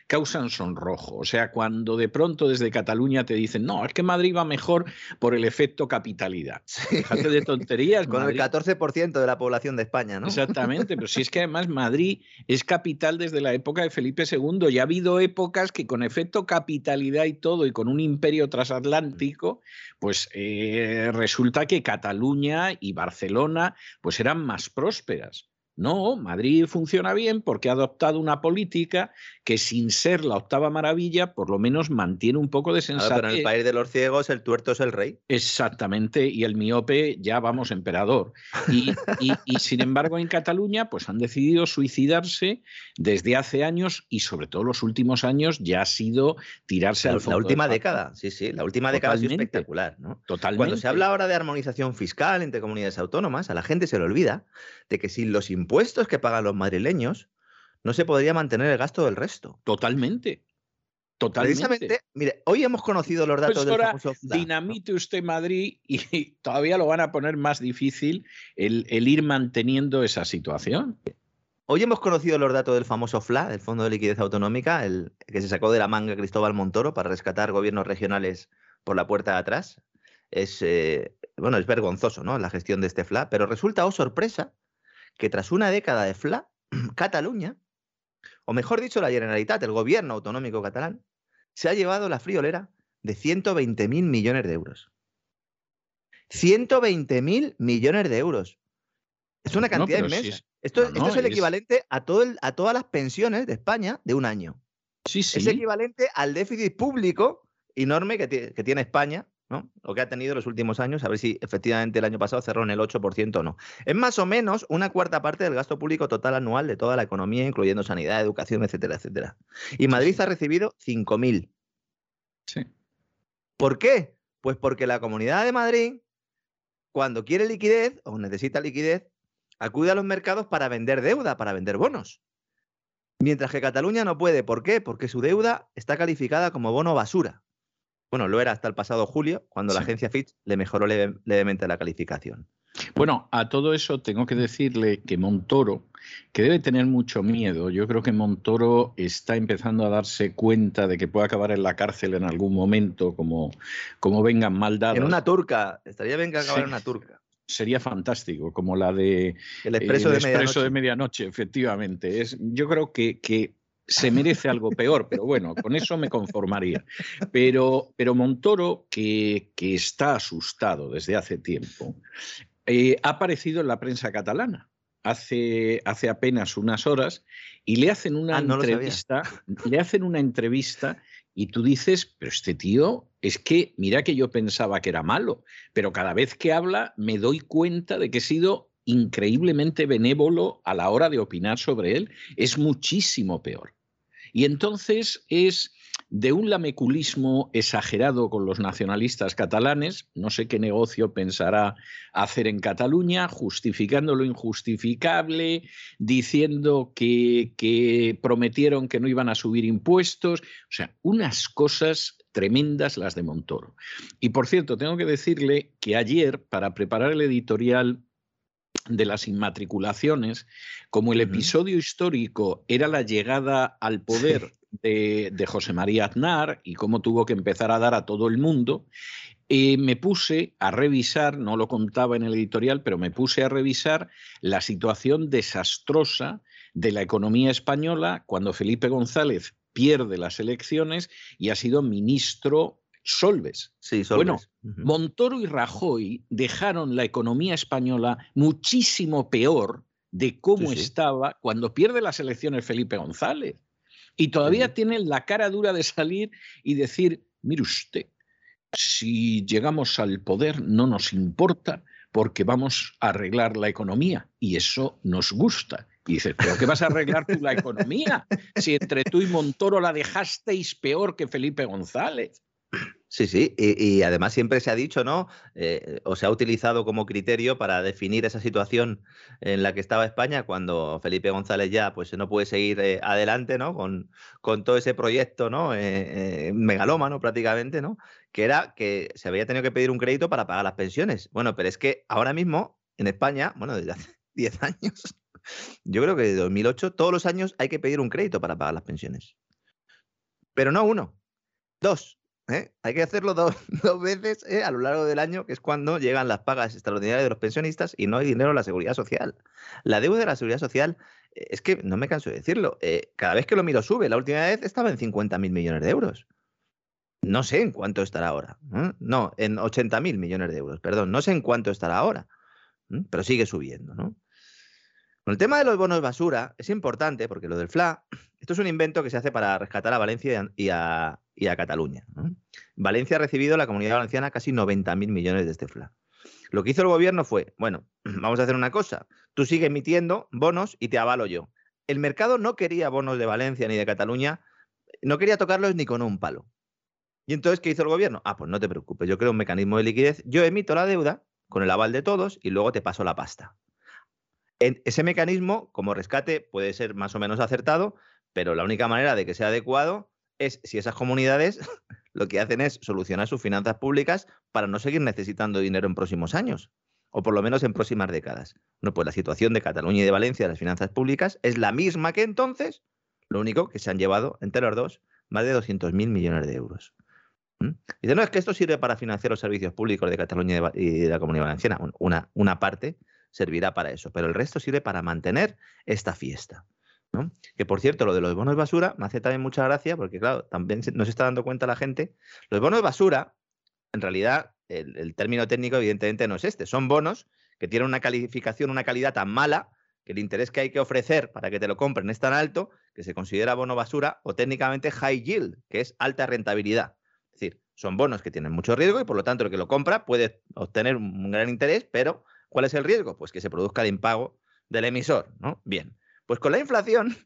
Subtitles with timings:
[0.06, 1.16] causan sonrojo.
[1.16, 4.84] O sea, cuando de pronto desde Cataluña te dicen, no, es que Madrid va mejor
[5.18, 6.62] por el efecto capitalidad.
[6.66, 8.06] Fíjate de tonterías.
[8.06, 10.28] Con el 14% de la población de España, ¿no?
[10.28, 14.68] Exactamente, pero si es que además Madrid es capital desde la época de Felipe II
[14.70, 19.60] y ha habido épocas que con efecto capitalidad y todo y con un imperio transatlántico,
[19.98, 25.48] pues eh, resulta que Cataluña y Barcelona pues eran más prósperas.
[25.76, 29.12] No, Madrid funciona bien porque ha adoptado una política
[29.44, 33.14] que sin ser la octava maravilla, por lo menos mantiene un poco de sensatez.
[33.16, 35.20] pero en el país de los ciegos el tuerto es el rey.
[35.28, 38.32] Exactamente, y el miope ya vamos emperador.
[38.68, 42.62] Y, y, sin embargo en Cataluña pues han decidido suicidarse
[42.96, 47.38] desde hace años y sobre todo los últimos años ya ha sido tirarse al fondo.
[47.38, 49.96] La última década, sí, sí, la última década ha sido espectacular.
[49.98, 50.22] ¿no?
[50.26, 50.56] Totalmente.
[50.56, 54.04] Cuando se habla ahora de armonización fiscal entre comunidades autónomas, a la gente se le
[54.06, 54.46] olvida
[54.88, 55.65] de que sin los impuestos
[56.08, 57.28] que pagan los madrileños,
[57.84, 59.60] no se podría mantener el gasto del resto.
[59.64, 60.44] Totalmente.
[61.18, 61.66] Totalmente.
[61.66, 65.98] Precisamente, mire, hoy hemos conocido los datos pues del famoso Dinamite usted Madrid y
[66.42, 70.98] todavía lo van a poner más difícil el, ir manteniendo esa situación.
[71.64, 75.40] Hoy hemos conocido los datos del famoso FLA, el Fondo de Liquidez Autonómica, el que
[75.40, 78.50] se sacó de la manga Cristóbal Montoro para rescatar gobiernos regionales
[78.84, 79.80] por la puerta de atrás.
[80.30, 82.38] Es, eh, bueno, es vergonzoso, ¿no?
[82.38, 84.52] La gestión de este FLA, pero resulta, oh sorpresa,
[85.16, 86.48] que tras una década de FLA,
[86.94, 87.56] Cataluña,
[88.44, 91.04] o mejor dicho, la Generalitat, el gobierno autonómico catalán,
[91.54, 92.70] se ha llevado la friolera
[93.02, 94.90] de 120.000 millones de euros.
[96.30, 98.58] 120.000 millones de euros.
[99.44, 100.40] Es una cantidad inmensa.
[100.60, 104.60] esto, es el equivalente a, todo a todas las pensiones de España de un año.
[105.04, 105.38] Sí, sí.
[105.38, 109.70] Es equivalente al déficit público enorme que, que tiene España ¿no?
[109.82, 112.42] Lo que ha tenido en los últimos años, a ver si efectivamente el año pasado
[112.42, 113.56] cerró en el 8% o no.
[113.84, 117.02] Es más o menos una cuarta parte del gasto público total anual de toda la
[117.02, 119.36] economía, incluyendo sanidad, educación, etcétera, etcétera.
[119.78, 121.48] Y Madrid ha recibido 5.000.
[122.46, 122.66] Sí.
[123.56, 124.16] ¿Por qué?
[124.40, 126.00] Pues porque la Comunidad de Madrid,
[126.92, 129.08] cuando quiere liquidez o necesita liquidez,
[129.58, 132.20] acude a los mercados para vender deuda, para vender bonos.
[133.18, 134.42] Mientras que Cataluña no puede.
[134.42, 134.80] ¿Por qué?
[134.80, 137.42] Porque su deuda está calificada como bono basura.
[138.10, 141.78] Bueno, lo era hasta el pasado julio, cuando la agencia Fitch le mejoró levemente la
[141.78, 142.46] calificación.
[142.94, 145.86] Bueno, a todo eso tengo que decirle que Montoro,
[146.32, 150.98] que debe tener mucho miedo, yo creo que Montoro está empezando a darse cuenta de
[150.98, 153.50] que puede acabar en la cárcel en algún momento, como,
[154.00, 154.98] como vengan mal dados.
[154.98, 157.20] En una turca, estaría bien que acabara en una turca.
[157.46, 160.62] sería fantástico, como la de El expreso, de, expreso medianoche.
[160.62, 162.20] de medianoche, efectivamente.
[162.20, 163.54] Es, yo creo que, que
[163.86, 166.84] se merece algo peor, pero bueno, con eso me conformaría.
[167.30, 171.96] Pero, pero Montoro, que, que está asustado desde hace tiempo,
[172.66, 174.68] eh, ha aparecido en la prensa catalana
[175.06, 177.24] hace, hace apenas unas horas
[177.64, 179.22] y le hacen una Ah, no entrevista,
[179.64, 181.02] le hacen una entrevista
[181.34, 185.44] y tú dices, pero este tío es que mira que yo pensaba que era malo,
[185.72, 190.74] pero cada vez que habla me doy cuenta de que he sido increíblemente benévolo a
[190.74, 192.10] la hora de opinar sobre él.
[192.36, 193.75] Es muchísimo peor.
[194.32, 195.72] Y entonces es
[196.08, 201.74] de un lameculismo exagerado con los nacionalistas catalanes, no sé qué negocio pensará
[202.12, 209.64] hacer en Cataluña, justificando lo injustificable, diciendo que, que prometieron que no iban a subir
[209.64, 213.74] impuestos, o sea, unas cosas tremendas las de Montoro.
[214.20, 218.05] Y por cierto, tengo que decirle que ayer, para preparar el editorial
[218.88, 220.46] de las inmatriculaciones,
[220.90, 226.74] como el episodio histórico era la llegada al poder de, de José María Aznar y
[226.74, 228.86] cómo tuvo que empezar a dar a todo el mundo,
[229.48, 233.48] eh, me puse a revisar, no lo contaba en el editorial, pero me puse a
[233.48, 234.08] revisar
[234.40, 236.42] la situación desastrosa
[236.74, 243.72] de la economía española cuando Felipe González pierde las elecciones y ha sido ministro Solves.
[243.78, 244.38] Sí, Bueno.
[244.62, 250.82] Montoro y Rajoy dejaron la economía española muchísimo peor de cómo Sí, sí.
[250.82, 253.56] estaba cuando pierde las elecciones Felipe González.
[254.16, 256.30] Y todavía tienen la cara dura de salir
[256.64, 258.06] y decir, mire usted,
[258.72, 264.98] si llegamos al poder no nos importa porque vamos a arreglar la economía y eso
[265.04, 265.86] nos gusta.
[266.06, 268.26] Y dices, ¿pero qué vas a arreglar tú la economía?
[268.56, 272.42] Si entre tú y Montoro la dejasteis peor que Felipe González.
[273.08, 275.28] Sí, sí, y, además siempre se ha dicho, ¿no?
[275.54, 279.04] Eh, o se ha utilizado como criterio para definir esa situación
[279.40, 283.58] en la que estaba España cuando Felipe González ya pues no puede seguir eh, adelante,
[283.58, 283.74] ¿no?
[283.74, 284.10] Con,
[284.40, 285.72] con todo ese proyecto, ¿no?
[285.72, 287.96] Eh, eh, megalómano prácticamente, ¿no?
[288.32, 291.28] Que era que se había tenido que pedir un crédito para pagar las pensiones.
[291.32, 295.14] Bueno, pero es que ahora mismo en España, bueno, desde hace 10 años,
[295.84, 298.74] yo creo que desde 2008, todos los años hay que pedir un crédito para pagar
[298.74, 299.36] las pensiones.
[300.54, 301.16] Pero no uno,
[301.80, 302.15] dos.
[302.48, 302.72] ¿Eh?
[302.82, 304.64] Hay que hacerlo dos, dos veces ¿eh?
[304.64, 307.94] a lo largo del año, que es cuando llegan las pagas extraordinarias de los pensionistas
[307.96, 309.36] y no hay dinero en la seguridad social.
[309.84, 310.96] La deuda de la seguridad social,
[311.34, 312.78] eh, es que no me canso de decirlo,
[313.16, 314.08] cada vez que lo miro sube.
[314.08, 316.26] La última vez estaba en 50.000 millones de euros.
[317.22, 318.58] No sé en cuánto estará ahora.
[319.00, 321.10] No, en 80.000 millones de euros, perdón.
[321.10, 322.28] No sé en cuánto estará ahora,
[323.10, 324.14] pero sigue subiendo, ¿no?
[325.24, 328.04] Con el tema de los bonos basura es importante porque lo del FLA,
[328.38, 331.56] esto es un invento que se hace para rescatar a Valencia y a, y a
[331.56, 332.06] Cataluña.
[332.74, 335.92] Valencia ha recibido la comunidad valenciana casi 90.000 millones de este FLA.
[336.50, 340.28] Lo que hizo el gobierno fue, bueno, vamos a hacer una cosa, tú sigue emitiendo
[340.32, 341.50] bonos y te avalo yo.
[341.86, 344.40] El mercado no quería bonos de Valencia ni de Cataluña,
[345.02, 346.46] no quería tocarlos ni con un palo.
[347.26, 348.22] Y entonces, ¿qué hizo el gobierno?
[348.24, 351.22] Ah, pues no te preocupes, yo creo un mecanismo de liquidez, yo emito la deuda
[351.48, 353.56] con el aval de todos y luego te paso la pasta.
[354.58, 357.94] En ese mecanismo, como rescate, puede ser más o menos acertado,
[358.32, 361.60] pero la única manera de que sea adecuado es si esas comunidades
[362.12, 366.34] lo que hacen es solucionar sus finanzas públicas para no seguir necesitando dinero en próximos
[366.34, 366.70] años,
[367.10, 368.54] o por lo menos en próximas décadas.
[368.80, 372.12] Bueno, pues la situación de Cataluña y de Valencia, las finanzas públicas, es la misma
[372.12, 372.82] que entonces,
[373.28, 376.94] lo único que se han llevado entre los dos más de 200.000 millones de euros.
[377.60, 377.70] ¿Mm?
[378.02, 381.00] Dice, no, es que esto sirve para financiar los servicios públicos de Cataluña y de,
[381.02, 381.78] de la Comunidad Valenciana.
[381.98, 382.98] Una, una parte
[383.30, 386.64] servirá para eso, pero el resto sirve para mantener esta fiesta.
[387.56, 390.44] Que por cierto, lo de los bonos basura me hace también mucha gracia porque, claro,
[390.44, 392.14] también no se está dando cuenta la gente.
[392.50, 393.34] Los bonos basura,
[393.92, 396.66] en realidad, el, el término técnico evidentemente no es este.
[396.66, 397.26] Son bonos
[397.58, 399.70] que tienen una calificación, una calidad tan mala
[400.04, 402.70] que el interés que hay que ofrecer para que te lo compren es tan alto
[402.94, 406.94] que se considera bono basura o técnicamente high yield, que es alta rentabilidad.
[407.32, 409.66] Es decir, son bonos que tienen mucho riesgo y por lo tanto el que lo
[409.66, 413.18] compra puede obtener un gran interés, pero ¿cuál es el riesgo?
[413.18, 414.38] Pues que se produzca el impago
[414.68, 415.60] del emisor, ¿no?
[415.64, 417.16] Bien, pues con la inflación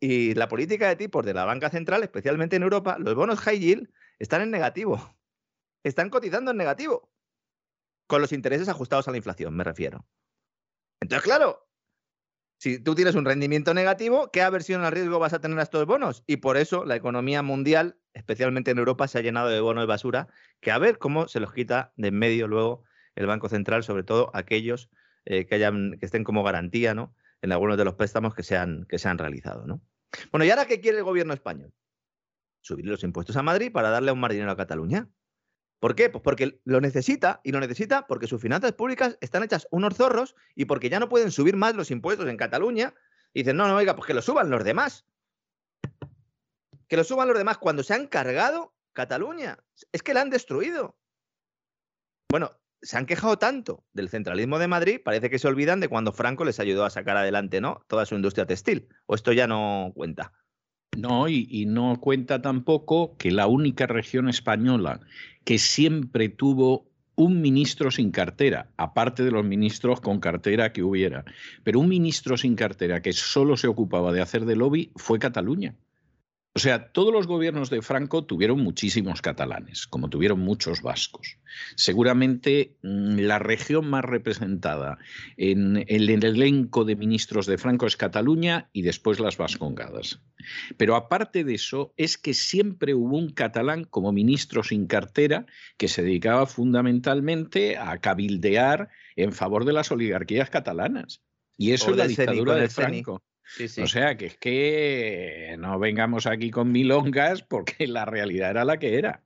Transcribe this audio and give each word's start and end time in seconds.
y 0.00 0.34
la 0.34 0.48
política 0.48 0.88
de 0.88 0.96
tipos 0.96 1.24
de 1.24 1.32
la 1.32 1.44
banca 1.44 1.70
central, 1.70 2.02
especialmente 2.02 2.56
en 2.56 2.64
Europa, 2.64 2.96
los 2.98 3.14
bonos 3.14 3.40
high 3.40 3.58
yield 3.58 3.88
están 4.18 4.42
en 4.42 4.50
negativo. 4.50 5.16
Están 5.84 6.10
cotizando 6.10 6.50
en 6.50 6.56
negativo. 6.56 7.12
Con 8.08 8.20
los 8.20 8.32
intereses 8.32 8.68
ajustados 8.68 9.08
a 9.08 9.10
la 9.12 9.16
inflación, 9.16 9.54
me 9.54 9.64
refiero. 9.64 10.04
Entonces, 11.00 11.24
claro, 11.24 11.68
si 12.58 12.78
tú 12.78 12.94
tienes 12.94 13.14
un 13.14 13.24
rendimiento 13.24 13.74
negativo, 13.74 14.30
¿qué 14.30 14.42
aversión 14.42 14.84
al 14.84 14.92
riesgo 14.92 15.18
vas 15.18 15.32
a 15.32 15.40
tener 15.40 15.58
a 15.58 15.62
estos 15.62 15.86
bonos? 15.86 16.22
Y 16.26 16.38
por 16.38 16.56
eso 16.56 16.84
la 16.84 16.96
economía 16.96 17.42
mundial, 17.42 17.98
especialmente 18.12 18.70
en 18.70 18.78
Europa, 18.78 19.08
se 19.08 19.18
ha 19.18 19.22
llenado 19.22 19.48
de 19.48 19.60
bonos 19.60 19.82
de 19.82 19.86
basura, 19.86 20.28
que 20.60 20.70
a 20.70 20.78
ver 20.78 20.98
cómo 20.98 21.26
se 21.28 21.40
los 21.40 21.52
quita 21.52 21.92
de 21.96 22.08
en 22.08 22.18
medio 22.18 22.46
luego 22.48 22.84
el 23.14 23.26
Banco 23.26 23.48
Central, 23.48 23.82
sobre 23.82 24.04
todo 24.04 24.30
aquellos 24.34 24.90
eh, 25.24 25.46
que, 25.46 25.54
hayan, 25.54 25.96
que 25.98 26.06
estén 26.06 26.24
como 26.24 26.42
garantía 26.42 26.94
¿no? 26.94 27.14
En 27.42 27.52
algunos 27.52 27.76
de 27.76 27.84
los 27.84 27.94
préstamos 27.94 28.34
que 28.34 28.42
se 28.42 28.56
han, 28.56 28.86
que 28.86 28.98
se 28.98 29.08
han 29.08 29.18
realizado. 29.18 29.66
¿no? 29.66 29.82
Bueno, 30.30 30.44
¿y 30.44 30.50
ahora 30.50 30.66
qué 30.66 30.80
quiere 30.80 30.98
el 30.98 31.04
gobierno 31.04 31.34
español? 31.34 31.74
Subir 32.60 32.86
los 32.86 33.02
impuestos 33.02 33.36
a 33.36 33.42
Madrid 33.42 33.72
para 33.72 33.90
darle 33.90 34.12
un 34.12 34.20
más 34.20 34.30
dinero 34.30 34.52
a 34.52 34.56
Cataluña. 34.56 35.10
¿Por 35.80 35.96
qué? 35.96 36.08
Pues 36.08 36.22
porque 36.22 36.60
lo 36.64 36.80
necesita 36.80 37.40
y 37.42 37.50
lo 37.50 37.58
necesita 37.58 38.06
porque 38.06 38.28
sus 38.28 38.40
finanzas 38.40 38.72
públicas 38.72 39.18
están 39.20 39.42
hechas 39.42 39.66
unos 39.72 39.96
zorros 39.96 40.36
y 40.54 40.66
porque 40.66 40.88
ya 40.88 41.00
no 41.00 41.08
pueden 41.08 41.32
subir 41.32 41.56
más 41.56 41.74
los 41.74 41.90
impuestos 41.90 42.28
en 42.28 42.36
Cataluña. 42.36 42.94
Y 43.34 43.40
dicen, 43.40 43.56
no, 43.56 43.66
no, 43.66 43.74
oiga, 43.74 43.96
pues 43.96 44.06
que 44.06 44.14
lo 44.14 44.22
suban 44.22 44.48
los 44.48 44.62
demás. 44.62 45.04
Que 46.86 46.96
lo 46.96 47.02
suban 47.02 47.26
los 47.26 47.36
demás 47.36 47.58
cuando 47.58 47.82
se 47.82 47.94
han 47.94 48.06
cargado 48.06 48.76
Cataluña. 48.92 49.58
Es 49.90 50.04
que 50.04 50.14
la 50.14 50.20
han 50.20 50.30
destruido. 50.30 50.96
Bueno, 52.30 52.52
se 52.82 52.98
han 52.98 53.06
quejado 53.06 53.38
tanto 53.38 53.84
del 53.92 54.08
centralismo 54.08 54.58
de 54.58 54.68
Madrid, 54.68 55.00
parece 55.04 55.30
que 55.30 55.38
se 55.38 55.48
olvidan 55.48 55.80
de 55.80 55.88
cuando 55.88 56.12
Franco 56.12 56.44
les 56.44 56.60
ayudó 56.60 56.84
a 56.84 56.90
sacar 56.90 57.16
adelante, 57.16 57.60
¿no? 57.60 57.84
Toda 57.86 58.06
su 58.06 58.16
industria 58.16 58.46
textil. 58.46 58.88
O 59.06 59.14
esto 59.14 59.32
ya 59.32 59.46
no 59.46 59.92
cuenta. 59.94 60.32
No, 60.96 61.26
y, 61.28 61.64
no 61.66 61.98
cuenta 62.00 62.42
tampoco 62.42 63.16
que 63.16 63.30
la 63.30 63.46
única 63.46 63.86
región 63.86 64.28
española 64.28 65.00
que 65.44 65.58
siempre 65.58 66.28
tuvo 66.28 66.86
un 67.14 67.40
ministro 67.40 67.90
sin 67.90 68.10
cartera, 68.10 68.70
aparte 68.76 69.24
de 69.24 69.30
los 69.30 69.44
ministros 69.44 70.00
con 70.00 70.20
cartera 70.20 70.72
que 70.72 70.82
hubiera, 70.82 71.24
pero 71.64 71.80
un 71.80 71.88
ministro 71.88 72.36
sin 72.36 72.56
cartera 72.56 73.00
que 73.00 73.12
solo 73.12 73.56
se 73.56 73.68
ocupaba 73.68 74.12
de 74.12 74.20
hacer 74.20 74.44
de 74.44 74.56
lobby 74.56 74.92
fue 74.96 75.18
Cataluña. 75.18 75.76
O 76.54 76.58
sea, 76.58 76.92
todos 76.92 77.14
los 77.14 77.26
gobiernos 77.26 77.70
de 77.70 77.80
Franco 77.80 78.26
tuvieron 78.26 78.60
muchísimos 78.60 79.22
catalanes, 79.22 79.86
como 79.86 80.10
tuvieron 80.10 80.40
muchos 80.40 80.82
vascos. 80.82 81.38
Seguramente 81.76 82.76
mm, 82.82 83.20
la 83.20 83.38
región 83.38 83.88
más 83.88 84.04
representada 84.04 84.98
en 85.38 85.86
el 85.88 86.10
elenco 86.10 86.84
de 86.84 86.94
ministros 86.94 87.46
de 87.46 87.56
Franco 87.56 87.86
es 87.86 87.96
Cataluña 87.96 88.68
y 88.74 88.82
después 88.82 89.18
las 89.18 89.38
Vascongadas. 89.38 90.20
Pero 90.76 90.94
aparte 90.94 91.42
de 91.42 91.54
eso, 91.54 91.94
es 91.96 92.18
que 92.18 92.34
siempre 92.34 92.94
hubo 92.94 93.16
un 93.16 93.30
catalán 93.30 93.84
como 93.84 94.12
ministro 94.12 94.62
sin 94.62 94.86
cartera 94.86 95.46
que 95.78 95.88
se 95.88 96.02
dedicaba 96.02 96.44
fundamentalmente 96.44 97.78
a 97.78 97.96
cabildear 97.98 98.90
en 99.16 99.32
favor 99.32 99.64
de 99.64 99.72
las 99.72 99.90
oligarquías 99.90 100.50
catalanas. 100.50 101.22
Y 101.56 101.72
eso 101.72 101.92
es 101.92 101.96
la 101.96 102.06
dictadura 102.06 102.56
de 102.56 102.68
Franco. 102.68 103.22
O 103.82 103.86
sea, 103.86 104.16
que 104.16 104.26
es 104.26 104.36
que 104.36 105.56
no 105.58 105.78
vengamos 105.78 106.26
aquí 106.26 106.50
con 106.50 106.72
milongas 106.72 107.42
porque 107.42 107.86
la 107.86 108.04
realidad 108.04 108.50
era 108.50 108.64
la 108.64 108.78
que 108.78 108.98
era. 108.98 109.22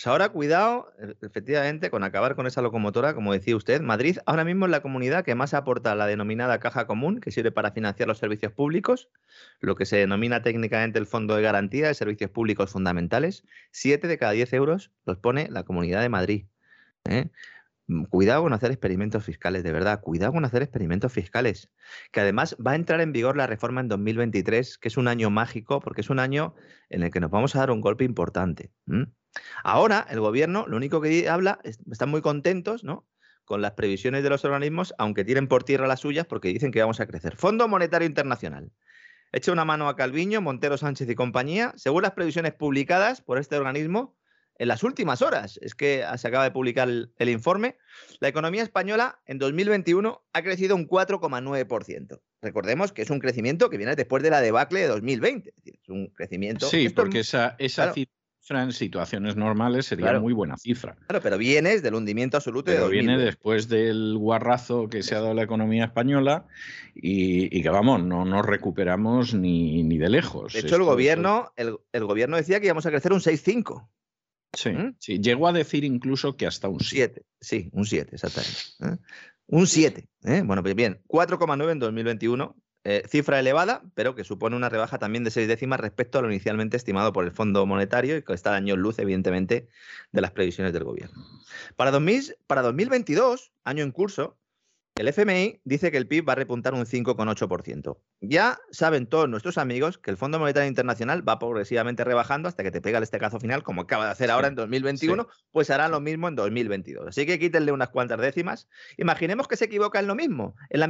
Pues 0.00 0.06
ahora 0.06 0.30
cuidado, 0.30 0.90
e, 0.98 1.26
efectivamente, 1.26 1.90
con 1.90 2.04
acabar 2.04 2.34
con 2.34 2.46
esa 2.46 2.62
locomotora, 2.62 3.12
como 3.12 3.34
decía 3.34 3.54
usted. 3.54 3.82
Madrid 3.82 4.16
ahora 4.24 4.44
mismo 4.44 4.64
es 4.64 4.70
la 4.70 4.80
comunidad 4.80 5.24
que 5.24 5.34
más 5.34 5.52
aporta 5.52 5.94
la 5.94 6.06
denominada 6.06 6.58
caja 6.58 6.86
común, 6.86 7.20
que 7.20 7.30
sirve 7.30 7.52
para 7.52 7.72
financiar 7.72 8.08
los 8.08 8.16
servicios 8.16 8.50
públicos, 8.52 9.10
lo 9.60 9.74
que 9.74 9.84
se 9.84 9.96
denomina 9.96 10.42
técnicamente 10.42 10.98
el 10.98 11.06
Fondo 11.06 11.36
de 11.36 11.42
Garantía 11.42 11.88
de 11.88 11.94
Servicios 11.94 12.30
Públicos 12.30 12.70
Fundamentales. 12.70 13.44
Siete 13.72 14.08
de 14.08 14.16
cada 14.16 14.32
diez 14.32 14.52
euros 14.54 14.90
los 15.04 15.18
pone 15.18 15.48
la 15.50 15.64
Comunidad 15.64 16.00
de 16.00 16.08
Madrid. 16.08 16.46
¿eh? 17.04 17.28
Mm, 17.90 18.04
cuidado 18.04 18.44
con 18.44 18.52
hacer 18.52 18.70
experimentos 18.70 19.24
fiscales, 19.24 19.64
de 19.64 19.72
verdad, 19.72 20.00
cuidado 20.00 20.32
con 20.32 20.44
hacer 20.44 20.62
experimentos 20.62 21.12
fiscales, 21.12 21.72
que 22.12 22.20
además 22.20 22.56
va 22.64 22.72
a 22.72 22.74
entrar 22.76 23.00
en 23.00 23.10
vigor 23.12 23.36
la 23.36 23.48
reforma 23.48 23.80
en 23.80 23.88
2023, 23.88 24.78
que 24.78 24.86
es 24.86 24.96
un 24.96 25.08
año 25.08 25.28
mágico, 25.28 25.80
porque 25.80 26.02
es 26.02 26.08
un 26.08 26.20
año 26.20 26.54
en 26.88 27.02
el 27.02 27.10
que 27.10 27.18
nos 27.18 27.32
vamos 27.32 27.56
a 27.56 27.58
dar 27.58 27.72
un 27.72 27.80
golpe 27.80 28.04
importante. 28.04 28.70
Ahora, 29.64 30.06
el 30.08 30.20
gobierno, 30.20 30.66
lo 30.68 30.76
único 30.76 31.00
que 31.00 31.28
habla, 31.28 31.58
están 31.64 32.10
muy 32.10 32.20
contentos, 32.20 32.84
¿no? 32.84 33.08
Con 33.44 33.60
las 33.60 33.72
previsiones 33.72 34.22
de 34.22 34.30
los 34.30 34.44
organismos, 34.44 34.94
aunque 34.96 35.24
tiren 35.24 35.48
por 35.48 35.64
tierra 35.64 35.88
las 35.88 35.98
suyas, 35.98 36.26
porque 36.26 36.46
dicen 36.48 36.70
que 36.70 36.80
vamos 36.80 37.00
a 37.00 37.06
crecer. 37.08 37.34
Fondo 37.34 37.66
Monetario 37.66 38.06
Internacional. 38.06 38.70
Echa 39.32 39.50
una 39.50 39.64
mano 39.64 39.88
a 39.88 39.96
Calviño, 39.96 40.40
Montero 40.40 40.76
Sánchez 40.76 41.10
y 41.10 41.16
compañía. 41.16 41.72
Según 41.74 42.02
las 42.02 42.12
previsiones 42.12 42.54
publicadas 42.54 43.20
por 43.20 43.38
este 43.38 43.56
organismo, 43.56 44.16
en 44.60 44.68
las 44.68 44.84
últimas 44.84 45.22
horas. 45.22 45.58
Es 45.62 45.74
que 45.74 46.04
se 46.16 46.28
acaba 46.28 46.44
de 46.44 46.50
publicar 46.50 46.86
el, 46.86 47.28
informe. 47.28 47.78
La 48.20 48.28
economía 48.28 48.62
española 48.62 49.18
en 49.24 49.38
2021 49.38 50.22
ha 50.34 50.42
crecido 50.42 50.76
un 50.76 50.86
4,9%. 50.86 52.20
Recordemos 52.42 52.92
que 52.92 53.00
es 53.00 53.08
un 53.08 53.20
crecimiento 53.20 53.70
que 53.70 53.78
viene 53.78 53.96
después 53.96 54.22
de 54.22 54.28
la 54.28 54.42
debacle 54.42 54.80
de 54.80 54.88
2020. 54.88 55.54
Es, 55.64 55.88
un 55.88 56.08
crecimiento. 56.08 56.68
Sí, 56.68 56.90
porque 56.90 57.20
esa, 57.20 57.56
esa 57.58 57.94
cifra 57.94 58.62
en 58.62 58.72
situaciones 58.72 59.34
normales 59.34 59.86
sería 59.86 60.20
muy 60.20 60.34
buena 60.34 60.58
cifra. 60.58 60.94
Claro, 61.06 61.22
pero 61.22 61.38
vienes 61.38 61.82
del 61.82 61.94
hundimiento 61.94 62.36
absoluto 62.36 62.70
pero 62.70 62.90
viene 62.90 63.16
después 63.16 63.66
del 63.68 64.18
guarrazo 64.18 64.90
que 64.90 65.02
se 65.02 65.14
ha 65.14 65.20
dado 65.20 65.32
la 65.32 65.42
economía 65.42 65.86
española 65.86 66.46
y, 66.94 67.62
que 67.62 67.70
vamos, 67.70 68.04
no 68.04 68.26
nos 68.26 68.44
recuperamos 68.44 69.32
ni, 69.32 69.82
ni 69.84 69.96
de 69.96 70.10
lejos. 70.10 70.52
De 70.52 70.60
hecho, 70.60 70.76
el 70.76 70.82
gobierno, 70.82 71.50
el, 71.56 71.78
el, 71.92 72.04
gobierno 72.04 72.36
decía 72.36 72.60
que 72.60 72.66
íbamos 72.66 72.84
a 72.84 72.90
crecer 72.90 73.14
un 73.14 73.20
6,5. 73.20 73.88
Sí, 74.52 74.70
¿Mm? 74.70 74.96
sí, 74.98 75.20
llegó 75.20 75.48
a 75.48 75.52
decir 75.52 75.84
incluso 75.84 76.36
que 76.36 76.46
hasta 76.46 76.68
un 76.68 76.80
7. 76.80 77.24
Sí, 77.40 77.70
un 77.72 77.86
7, 77.86 78.14
exactamente. 78.14 78.58
¿eh? 78.80 78.96
Un 79.46 79.66
7. 79.66 80.08
¿eh? 80.24 80.42
Bueno, 80.44 80.62
pues 80.62 80.74
bien, 80.74 81.00
4,9 81.06 81.70
en 81.70 81.78
2021, 81.78 82.56
eh, 82.82 83.02
cifra 83.06 83.38
elevada, 83.38 83.82
pero 83.94 84.14
que 84.14 84.24
supone 84.24 84.56
una 84.56 84.70
rebaja 84.70 84.98
también 84.98 85.22
de 85.22 85.30
seis 85.30 85.46
décimas 85.46 85.80
respecto 85.80 86.18
a 86.18 86.22
lo 86.22 86.30
inicialmente 86.30 86.78
estimado 86.78 87.12
por 87.12 87.24
el 87.24 87.30
Fondo 87.30 87.66
Monetario 87.66 88.16
y 88.16 88.22
que 88.22 88.32
está 88.32 88.54
año 88.54 88.74
luz, 88.74 88.98
evidentemente, 88.98 89.68
de 90.12 90.20
las 90.22 90.30
previsiones 90.30 90.72
del 90.72 90.84
gobierno. 90.84 91.22
Para, 91.76 91.90
2000, 91.90 92.36
para 92.46 92.62
2022, 92.62 93.52
año 93.64 93.84
en 93.84 93.92
curso, 93.92 94.39
el 95.00 95.08
FMI 95.08 95.62
dice 95.64 95.90
que 95.90 95.96
el 95.96 96.06
PIB 96.06 96.28
va 96.28 96.32
a 96.34 96.36
repuntar 96.36 96.74
un 96.74 96.84
5,8%. 96.84 97.98
Ya 98.20 98.58
saben 98.70 99.06
todos 99.06 99.30
nuestros 99.30 99.56
amigos 99.56 99.96
que 99.96 100.10
el 100.10 100.18
Fondo 100.18 100.38
Monetario 100.38 100.68
Internacional 100.68 101.26
va 101.26 101.38
progresivamente 101.38 102.04
rebajando 102.04 102.48
hasta 102.50 102.62
que 102.62 102.70
te 102.70 102.82
pega 102.82 102.98
el 102.98 103.04
estecazo 103.04 103.40
final, 103.40 103.62
como 103.62 103.80
acaba 103.80 104.04
de 104.04 104.10
hacer 104.10 104.30
ahora 104.30 104.48
en 104.48 104.56
2021, 104.56 105.26
pues 105.52 105.70
hará 105.70 105.88
lo 105.88 106.00
mismo 106.00 106.28
en 106.28 106.34
2022. 106.34 107.08
Así 107.08 107.24
que 107.24 107.38
quítenle 107.38 107.72
unas 107.72 107.88
cuantas 107.88 108.20
décimas. 108.20 108.68
Imaginemos 108.98 109.48
que 109.48 109.56
se 109.56 109.64
equivoca 109.64 110.00
en 110.00 110.06
lo 110.06 110.14
mismo, 110.14 110.54
en 110.68 110.80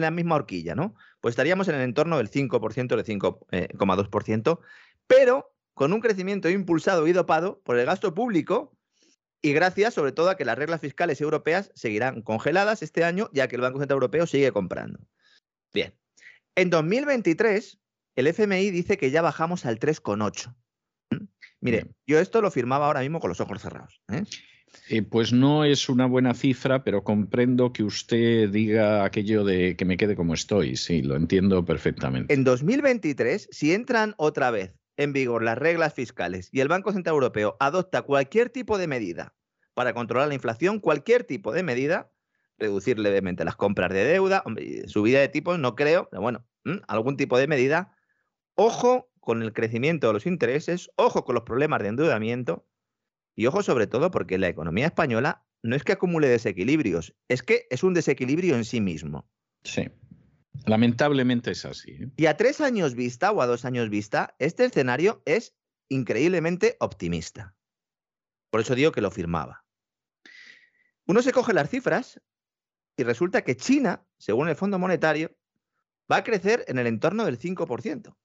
la, 0.00 0.10
misma 0.10 0.34
horquilla, 0.34 0.74
¿no? 0.74 0.96
Pues 1.20 1.34
estaríamos 1.34 1.68
en 1.68 1.76
el 1.76 1.82
entorno 1.82 2.18
del 2.18 2.30
5%, 2.30 2.88
del 2.88 3.04
5,2%, 3.04 4.58
eh, 4.58 4.64
pero 5.06 5.54
con 5.74 5.92
un 5.92 6.00
crecimiento 6.00 6.50
impulsado 6.50 7.06
y 7.06 7.12
dopado 7.12 7.60
por 7.64 7.78
el 7.78 7.86
gasto 7.86 8.12
público 8.12 8.76
y 9.42 9.52
gracias 9.52 9.94
sobre 9.94 10.12
todo 10.12 10.30
a 10.30 10.36
que 10.36 10.44
las 10.44 10.56
reglas 10.56 10.80
fiscales 10.80 11.20
europeas 11.20 11.70
seguirán 11.74 12.22
congeladas 12.22 12.82
este 12.82 13.04
año, 13.04 13.28
ya 13.32 13.48
que 13.48 13.56
el 13.56 13.62
Banco 13.62 13.80
Central 13.80 13.96
Europeo 13.96 14.26
sigue 14.26 14.52
comprando. 14.52 15.00
Bien, 15.74 15.94
en 16.54 16.70
2023 16.70 17.78
el 18.16 18.26
FMI 18.26 18.70
dice 18.70 18.96
que 18.96 19.10
ya 19.10 19.22
bajamos 19.22 19.66
al 19.66 19.78
3,8. 19.78 20.54
¿Mm? 21.10 21.24
Mire, 21.60 21.86
yo 22.06 22.18
esto 22.18 22.40
lo 22.40 22.50
firmaba 22.50 22.86
ahora 22.86 23.00
mismo 23.00 23.20
con 23.20 23.30
los 23.30 23.40
ojos 23.40 23.60
cerrados. 23.60 24.00
¿eh? 24.12 24.24
Eh, 24.88 25.02
pues 25.02 25.32
no 25.32 25.64
es 25.64 25.88
una 25.88 26.06
buena 26.06 26.34
cifra, 26.34 26.84
pero 26.84 27.04
comprendo 27.04 27.72
que 27.72 27.82
usted 27.82 28.50
diga 28.50 29.04
aquello 29.04 29.44
de 29.44 29.76
que 29.76 29.84
me 29.84 29.96
quede 29.96 30.16
como 30.16 30.34
estoy. 30.34 30.76
Sí, 30.76 31.02
lo 31.02 31.16
entiendo 31.16 31.64
perfectamente. 31.64 32.32
En 32.32 32.44
2023, 32.44 33.48
si 33.50 33.72
entran 33.72 34.14
otra 34.16 34.50
vez 34.50 34.74
en 35.02 35.12
vigor 35.12 35.42
las 35.42 35.58
reglas 35.58 35.94
fiscales 35.94 36.48
y 36.52 36.60
el 36.60 36.68
Banco 36.68 36.92
Central 36.92 37.14
Europeo 37.14 37.56
adopta 37.60 38.02
cualquier 38.02 38.50
tipo 38.50 38.78
de 38.78 38.86
medida 38.86 39.34
para 39.74 39.94
controlar 39.94 40.28
la 40.28 40.34
inflación, 40.34 40.80
cualquier 40.80 41.24
tipo 41.24 41.52
de 41.52 41.62
medida, 41.62 42.10
reducir 42.58 42.98
levemente 42.98 43.44
las 43.44 43.56
compras 43.56 43.90
de 43.92 44.04
deuda, 44.04 44.44
subida 44.86 45.20
de 45.20 45.28
tipos, 45.28 45.58
no 45.58 45.74
creo, 45.74 46.08
pero 46.10 46.22
bueno, 46.22 46.46
algún 46.88 47.16
tipo 47.16 47.38
de 47.38 47.46
medida, 47.46 47.96
ojo 48.54 49.10
con 49.20 49.42
el 49.42 49.52
crecimiento 49.52 50.08
de 50.08 50.12
los 50.12 50.26
intereses, 50.26 50.90
ojo 50.96 51.24
con 51.24 51.34
los 51.34 51.44
problemas 51.44 51.80
de 51.82 51.88
endeudamiento 51.88 52.66
y 53.34 53.46
ojo 53.46 53.62
sobre 53.62 53.86
todo 53.86 54.10
porque 54.10 54.38
la 54.38 54.48
economía 54.48 54.86
española 54.86 55.44
no 55.62 55.76
es 55.76 55.84
que 55.84 55.92
acumule 55.92 56.28
desequilibrios, 56.28 57.14
es 57.28 57.42
que 57.42 57.66
es 57.70 57.82
un 57.82 57.94
desequilibrio 57.94 58.56
en 58.56 58.64
sí 58.64 58.80
mismo. 58.80 59.28
Sí. 59.64 59.88
Lamentablemente 60.66 61.50
es 61.52 61.64
así. 61.64 61.92
¿eh? 61.92 62.10
Y 62.16 62.26
a 62.26 62.36
tres 62.36 62.60
años 62.60 62.94
vista 62.94 63.32
o 63.32 63.42
a 63.42 63.46
dos 63.46 63.64
años 63.64 63.88
vista, 63.88 64.34
este 64.38 64.64
escenario 64.64 65.22
es 65.24 65.54
increíblemente 65.88 66.76
optimista. 66.80 67.54
Por 68.50 68.60
eso 68.60 68.74
digo 68.74 68.92
que 68.92 69.00
lo 69.00 69.10
firmaba. 69.10 69.64
Uno 71.06 71.22
se 71.22 71.32
coge 71.32 71.52
las 71.52 71.70
cifras 71.70 72.20
y 72.96 73.02
resulta 73.02 73.42
que 73.42 73.56
China, 73.56 74.06
según 74.18 74.48
el 74.48 74.56
Fondo 74.56 74.78
Monetario, 74.78 75.34
va 76.10 76.16
a 76.18 76.24
crecer 76.24 76.64
en 76.68 76.78
el 76.78 76.86
entorno 76.86 77.24
del 77.24 77.38
5%. 77.38 78.16